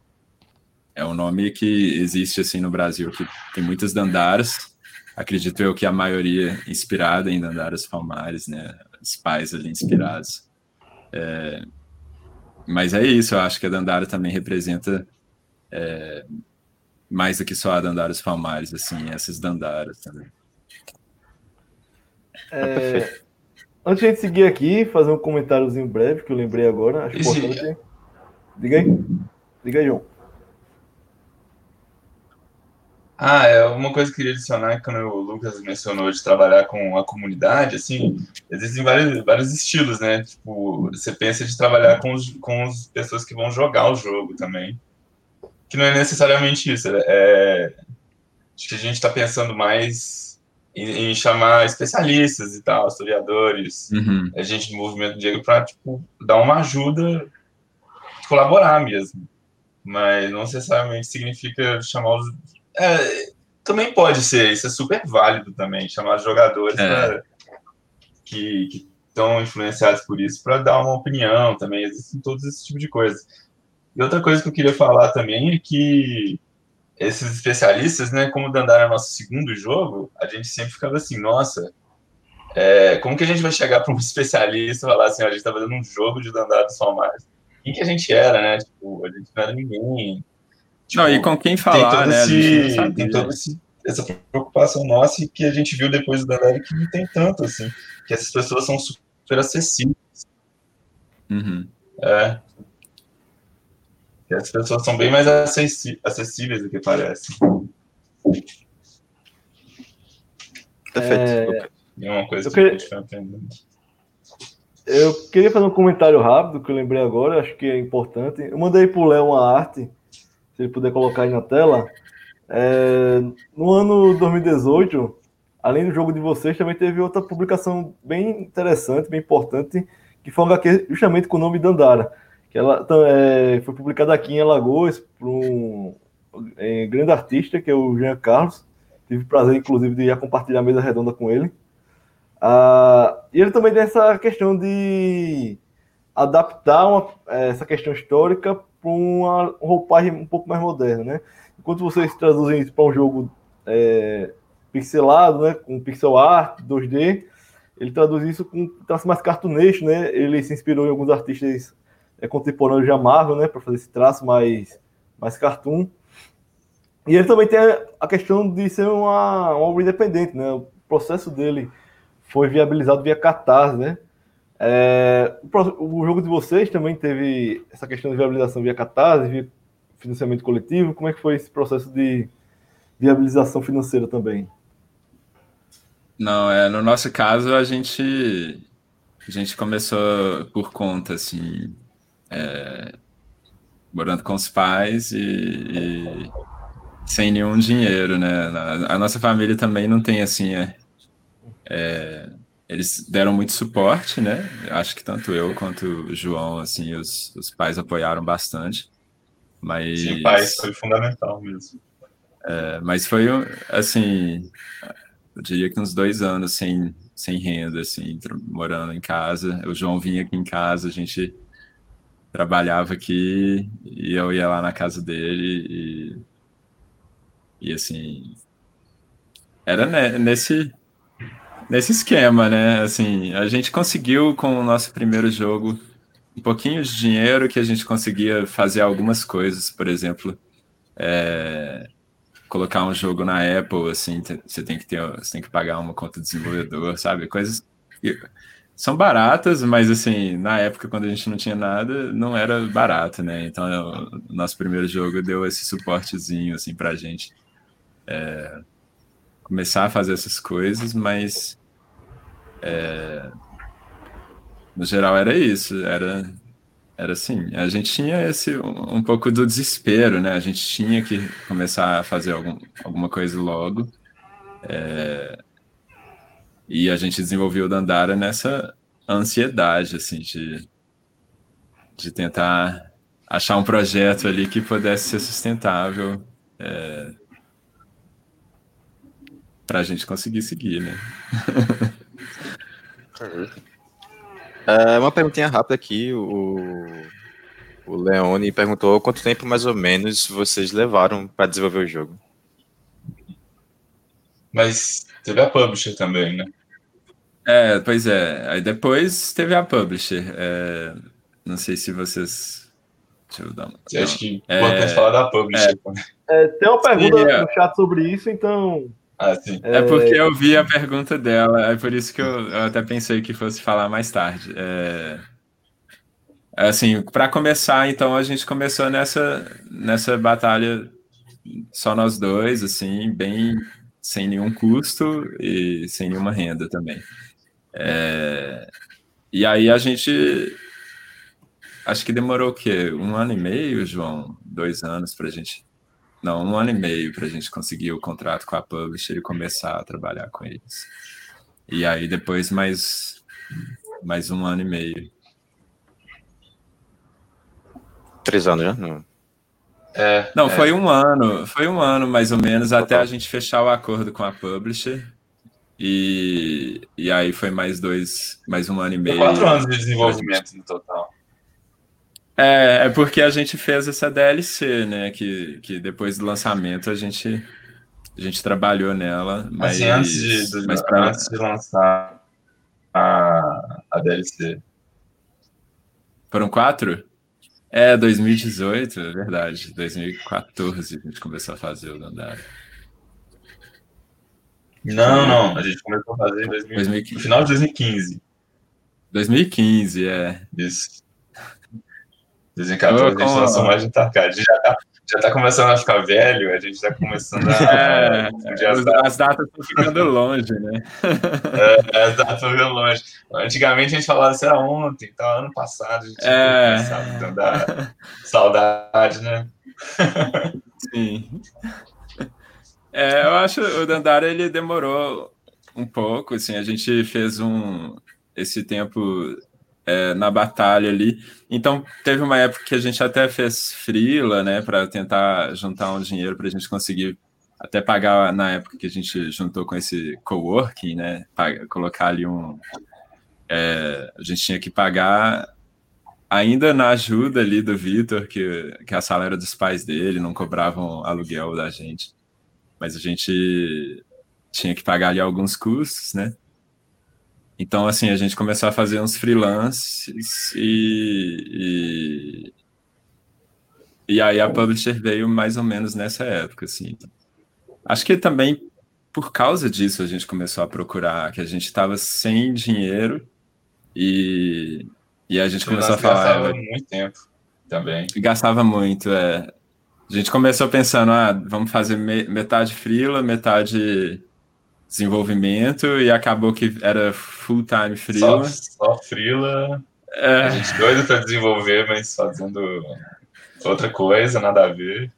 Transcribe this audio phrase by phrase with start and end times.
[0.95, 4.72] é um nome que existe assim no Brasil, que tem muitas Dandaras.
[5.17, 8.79] Acredito eu que a maioria inspirada em Dandaras Palmares, né?
[9.01, 10.49] Os pais ali inspirados.
[11.13, 11.63] É,
[12.67, 15.07] mas é isso, eu acho que a Dandara também representa
[15.71, 16.25] é,
[17.11, 20.29] mais do que só a Dandaras Palmares, assim, essas Dandaras também.
[22.51, 23.21] É,
[23.85, 27.07] Antes de a gente seguir aqui, fazer um comentáriozinho breve que eu lembrei agora.
[27.07, 27.77] Acho importante.
[28.57, 29.05] Diga aí.
[29.65, 30.03] Diga aí, João.
[33.25, 36.99] Ah, é uma coisa que eu queria adicionar quando o Lucas mencionou de trabalhar com
[36.99, 38.17] a comunidade, assim,
[38.51, 40.25] existem vários, vários estilos, né?
[40.25, 44.35] Tipo, você pensa de trabalhar com, os, com as pessoas que vão jogar o jogo
[44.35, 44.77] também.
[45.69, 46.89] Que não é necessariamente isso.
[46.89, 47.75] É, é
[48.57, 50.41] acho que a gente está pensando mais
[50.75, 54.33] em, em, chamar especialistas e tal, historiadores, uhum.
[54.35, 57.25] a gente do movimento negro para tipo, dar uma ajuda,
[58.29, 59.29] colaborar mesmo.
[59.85, 62.27] Mas não necessariamente significa chamar os.
[62.79, 63.33] É,
[63.65, 67.09] também pode ser, isso é super válido também, chamar jogadores é.
[67.09, 67.23] pra,
[68.25, 72.89] que estão influenciados por isso para dar uma opinião também, existem todos esse tipo de
[72.89, 73.27] coisas.
[73.95, 76.41] E outra coisa que eu queria falar também é que
[76.99, 81.19] esses especialistas, né, como o Dandara é nosso segundo jogo, a gente sempre ficava assim,
[81.19, 81.73] nossa,
[82.55, 85.39] é, como que a gente vai chegar para um especialista e falar assim, a gente
[85.39, 87.27] está fazendo um jogo de Dandara do Sol Mais?
[87.63, 88.59] Quem que a gente era, né?
[88.59, 90.25] Tipo, a gente não era ninguém.
[90.93, 92.23] Tipo, não, e com quem falar, né?
[92.23, 93.31] Esse, tem toda
[93.87, 97.45] essa preocupação nossa e que a gente viu depois do Dandara que não tem tanto,
[97.45, 97.67] assim,
[98.07, 99.97] que essas pessoas são super acessíveis.
[101.31, 101.67] Uhum.
[102.03, 102.39] É,
[104.35, 107.39] as pessoas são bem mais acessíveis do que parece.
[110.93, 111.23] Perfeito.
[111.23, 111.69] É,
[112.03, 112.75] é uma coisa eu que queria...
[112.75, 113.49] a gente aprendendo.
[114.85, 118.43] Eu queria fazer um comentário rápido que eu lembrei agora, acho que é importante.
[118.43, 119.89] Eu mandei para o Léo uma arte,
[120.63, 121.87] se ele puder colocar aí na tela.
[122.49, 123.23] É,
[123.57, 125.17] no ano 2018,
[125.63, 129.87] além do jogo de vocês, também teve outra publicação bem interessante, bem importante,
[130.23, 132.13] que foi um HQ justamente com o nome Dandara
[132.53, 135.97] que ela é, foi publicada aqui em Alagoas por um
[136.59, 138.63] é, grande artista, que é o Jean Carlos.
[139.09, 141.51] Tive o prazer, inclusive, de compartilhar a mesa redonda com ele.
[142.39, 145.57] Ah, e ele também tem essa questão de
[146.15, 151.21] adaptar uma, essa questão histórica para uma roupagem um pouco mais moderna, né?
[151.59, 153.31] Enquanto vocês traduzem isso para um jogo
[153.65, 154.33] é,
[154.73, 157.25] pixelado, né, com pixel art, 2D,
[157.79, 160.15] ele traduz isso com traço mais cartunesco, né?
[160.15, 161.75] Ele se inspirou em alguns artistas
[162.21, 164.79] é contemporâneo de Marvel, né, para fazer esse traço mais,
[165.19, 165.89] mais cartoon.
[167.07, 167.59] E ele também tem
[167.99, 170.53] a questão de ser uma, uma obra independente, né?
[170.53, 171.69] O processo dele
[172.23, 173.99] foi viabilizado via Catarse, né?
[174.65, 175.41] É,
[175.81, 179.49] o, jogo de vocês também teve essa questão de viabilização via Catarse, via
[179.99, 180.95] financiamento coletivo.
[180.95, 182.29] Como é que foi esse processo de
[182.99, 184.49] viabilização financeira também?
[186.17, 188.61] Não, é, no nosso caso a gente
[189.27, 191.75] a gente começou por conta, assim,
[192.31, 192.93] é,
[193.93, 196.33] morando com os pais e, e,
[197.05, 198.31] sem nenhum dinheiro, né?
[198.31, 200.55] A, a, nossa família também não tem assim.
[200.55, 200.77] É,
[201.69, 202.31] é,
[202.73, 204.49] eles deram muito suporte, né?
[204.71, 208.91] Acho que tanto eu quanto o João, assim, os, os pais apoiaram bastante.
[209.61, 211.81] Mas, Sim, pais foi fundamental mesmo.
[212.45, 213.27] É, mas foi,
[213.69, 214.51] assim,
[215.37, 219.63] eu diria que uns dois anos sem, sem renda, assim, morando em casa.
[219.67, 221.35] O João vinha aqui em casa, a gente
[222.33, 225.67] trabalhava aqui e eu ia lá na casa dele
[227.61, 228.35] e, e assim,
[229.67, 230.73] era nesse,
[231.73, 232.83] nesse esquema, né?
[232.83, 235.79] Assim, a gente conseguiu com o nosso primeiro jogo
[236.37, 240.39] um pouquinho de dinheiro que a gente conseguia fazer algumas coisas, por exemplo,
[240.95, 241.89] é,
[242.47, 245.95] colocar um jogo na Apple, assim, você tem que ter, você tem que pagar uma
[245.95, 247.27] conta de desenvolvedor, sabe?
[247.27, 247.65] Coisas
[248.03, 248.21] que
[248.77, 253.23] são baratas, mas assim, na época quando a gente não tinha nada, não era barato,
[253.23, 253.47] né?
[253.47, 257.33] Então, o nosso primeiro jogo deu esse suportezinho assim pra gente
[258.07, 258.61] é,
[259.43, 261.62] começar a fazer essas coisas, mas
[262.63, 263.31] é,
[264.77, 266.33] no geral era isso, era
[266.97, 270.33] era assim, a gente tinha esse um, um, pouco do desespero, né?
[270.33, 273.91] A gente tinha que começar a fazer algum, alguma coisa logo.
[274.69, 275.37] É,
[276.69, 278.73] e a gente desenvolveu o Dandara nessa
[279.09, 280.69] ansiedade, assim, de,
[281.97, 282.93] de tentar
[283.27, 286.23] achar um projeto ali que pudesse ser sustentável
[286.59, 287.15] é,
[289.67, 290.97] para a gente conseguir seguir, né?
[294.67, 296.13] É, uma perguntinha rápida aqui.
[296.13, 296.57] O,
[297.87, 302.19] o Leone perguntou quanto tempo mais ou menos vocês levaram para desenvolver o jogo.
[304.53, 306.45] Mas teve a publisher também, né?
[307.47, 308.49] É, pois é.
[308.49, 310.33] Aí depois teve a publisher.
[310.37, 310.95] É,
[311.45, 312.71] não sei se vocês.
[313.29, 313.79] Deixa eu dar uma.
[314.03, 315.79] Acho que é, importante falar da publisher.
[316.29, 318.91] É, tem uma pergunta Sim, no chat sobre isso, então
[319.23, 319.77] ah, é...
[319.79, 319.83] é...
[319.83, 323.33] porque eu vi a pergunta dela, é por isso que eu, eu até pensei que
[323.33, 324.53] fosse falar mais tarde.
[324.57, 325.19] É...
[326.57, 330.91] Assim, para começar, então, a gente começou nessa, nessa batalha
[331.73, 333.57] só nós dois, assim, bem
[334.01, 337.03] sem nenhum custo e sem nenhuma renda também.
[337.73, 338.67] É...
[339.33, 340.55] E aí a gente
[341.87, 342.91] acho que demorou o quê?
[342.93, 344.37] Um ano e meio, João?
[344.45, 345.65] Dois anos para a gente
[346.23, 349.21] não, um ano e meio para a gente conseguir o contrato com a publisher e
[349.21, 350.87] começar a trabalhar com eles.
[351.69, 353.23] E aí depois mais,
[354.03, 355.11] mais um ano e meio.
[358.23, 358.77] Três anos, né?
[358.79, 359.05] Não,
[359.95, 360.51] é, não é.
[360.51, 364.13] foi um ano, foi um ano mais ou menos até a gente fechar o acordo
[364.13, 365.13] com a publisher.
[365.79, 369.19] E, e aí foi mais dois, mais um ano e meio.
[369.19, 371.12] quatro anos de desenvolvimento no total.
[372.43, 375.11] É, é porque a gente fez essa DLC, né?
[375.11, 377.45] Que, que depois do lançamento a gente,
[378.19, 379.49] a gente trabalhou nela.
[379.53, 381.11] Mas, assim, antes, de, mas pra...
[381.11, 382.21] antes de lançar
[382.93, 384.61] a, a DLC.
[386.31, 387.05] Foram quatro?
[387.71, 389.73] É, 2018, é verdade.
[389.75, 392.41] 2014 a gente começou a fazer o Dandara.
[394.85, 395.57] Não, não.
[395.57, 397.15] A gente começou a fazer em 2015.
[397.15, 398.23] no final de 2015.
[399.13, 400.43] 2015, é.
[400.59, 401.03] Isso.
[402.57, 404.27] 2014 a gente lançou mais de Tarkad.
[404.27, 404.77] A gente já tá,
[405.11, 407.53] já tá começando a ficar velho, a gente tá começando a.
[407.73, 409.05] É, as, datas.
[409.05, 410.83] as datas estão ficando longe, né?
[411.93, 413.03] É, as datas estão ficando longe.
[413.35, 415.39] Antigamente a gente falava isso era ontem, tá?
[415.39, 416.77] Ano passado a gente é.
[417.17, 417.93] então dá
[418.25, 419.49] saudade, né?
[420.93, 421.41] Sim.
[422.93, 425.33] É, eu acho o Dandara ele demorou
[425.75, 427.97] um pouco, assim, a gente fez um
[428.37, 429.01] esse tempo
[429.87, 431.19] é, na batalha ali.
[431.51, 436.01] Então, teve uma época que a gente até fez frila, né, para tentar juntar um
[436.01, 437.19] dinheiro para a gente conseguir
[437.59, 442.27] até pagar na época que a gente juntou com esse coworking, né, pagar, colocar ali
[442.27, 442.59] um.
[443.49, 445.53] É, a gente tinha que pagar
[446.29, 450.33] ainda na ajuda ali do Vitor, que, que a sala era dos pais dele, não
[450.33, 452.15] cobravam aluguel da gente,
[452.81, 454.03] mas a gente
[454.51, 456.35] tinha que pagar ali alguns custos, né?
[457.59, 462.53] Então, assim, a gente começou a fazer uns freelances e,
[464.09, 466.97] e, e aí a publisher veio mais ou menos nessa época, assim.
[467.85, 468.61] Acho que também
[469.13, 473.27] por causa disso a gente começou a procurar, que a gente estava sem dinheiro
[473.95, 474.87] e,
[475.29, 476.25] e a gente começou a falar.
[476.25, 477.19] Gastava é, muito tempo
[477.69, 478.07] também.
[478.17, 479.53] Gastava muito, é.
[480.11, 484.23] A gente começou pensando, ah, vamos fazer metade freela, metade
[484.93, 488.45] desenvolvimento e acabou que era full time freela.
[488.45, 489.83] Só, só freela.
[490.15, 490.43] É.
[490.43, 492.85] A gente doido para desenvolver, mas fazendo
[493.65, 495.11] outra coisa, nada a ver.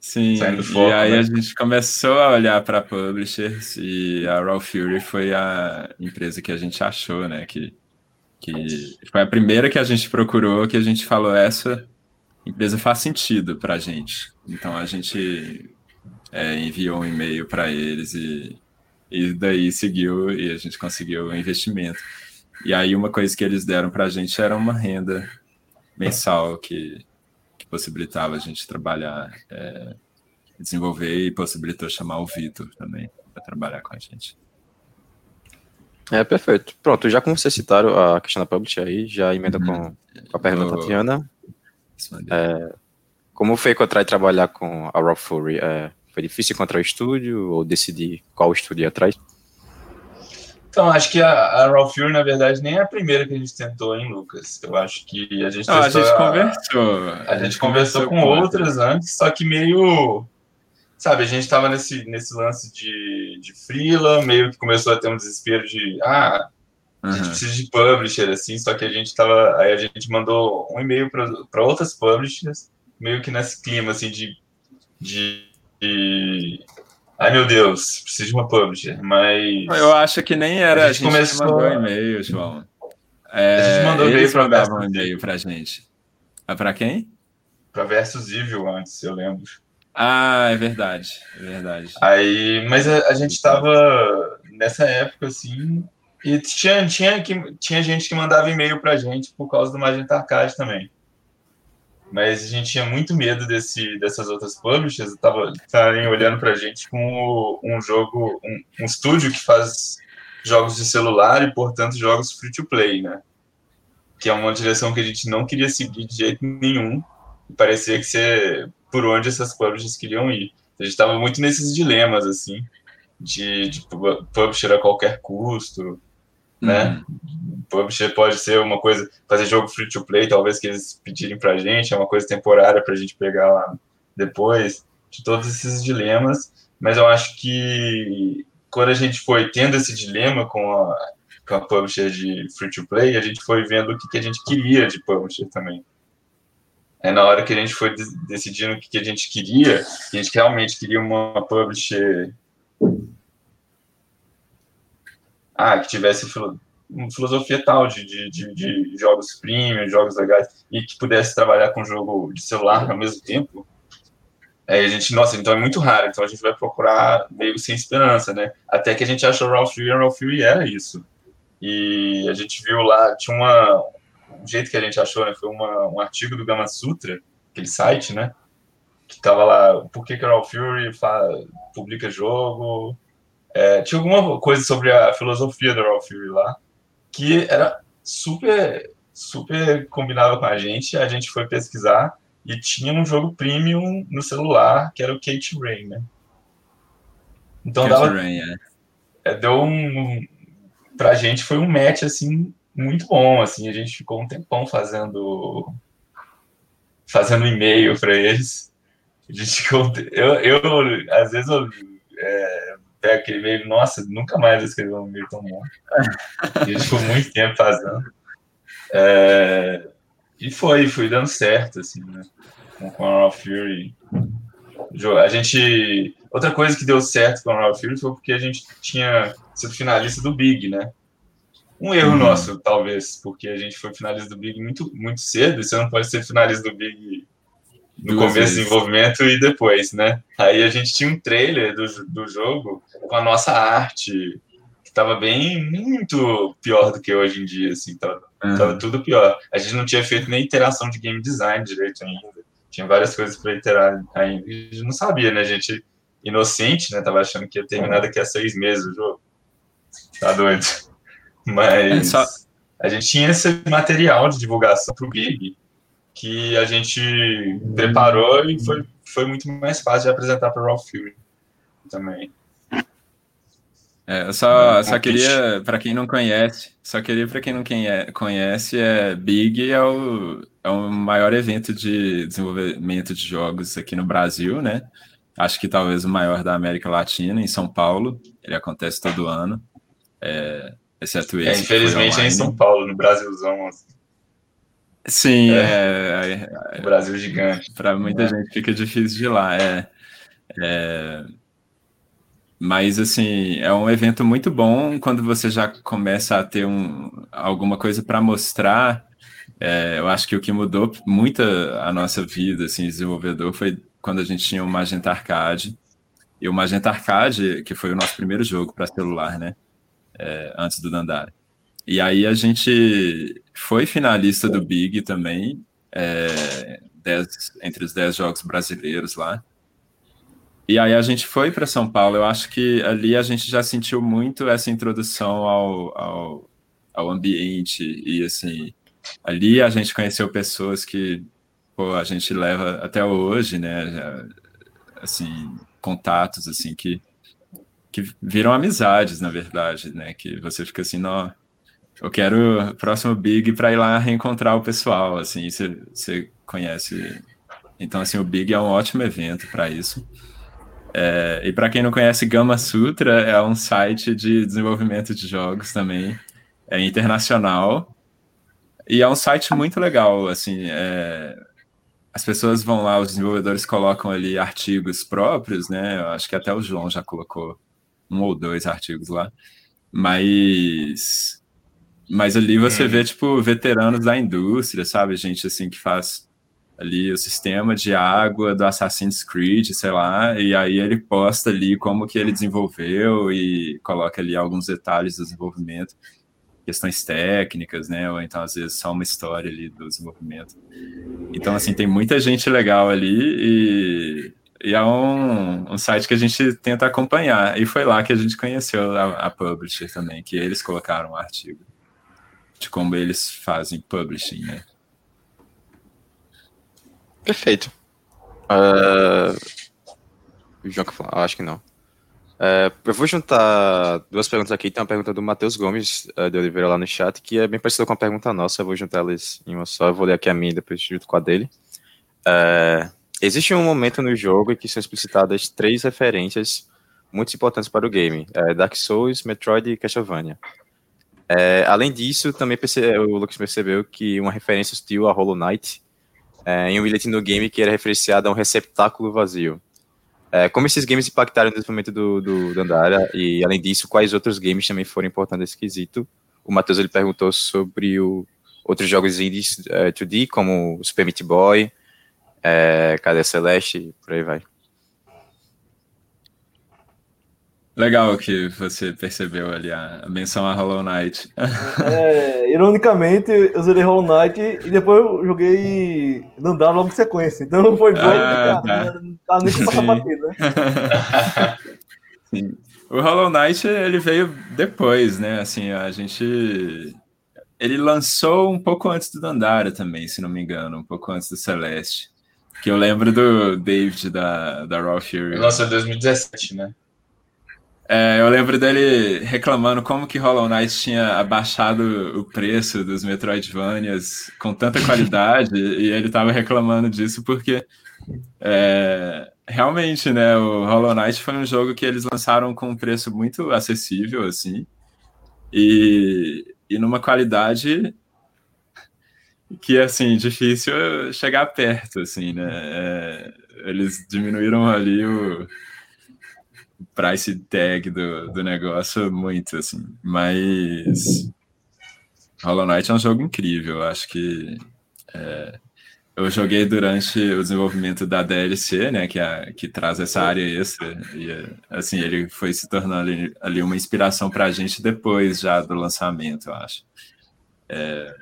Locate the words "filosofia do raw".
185.14-186.00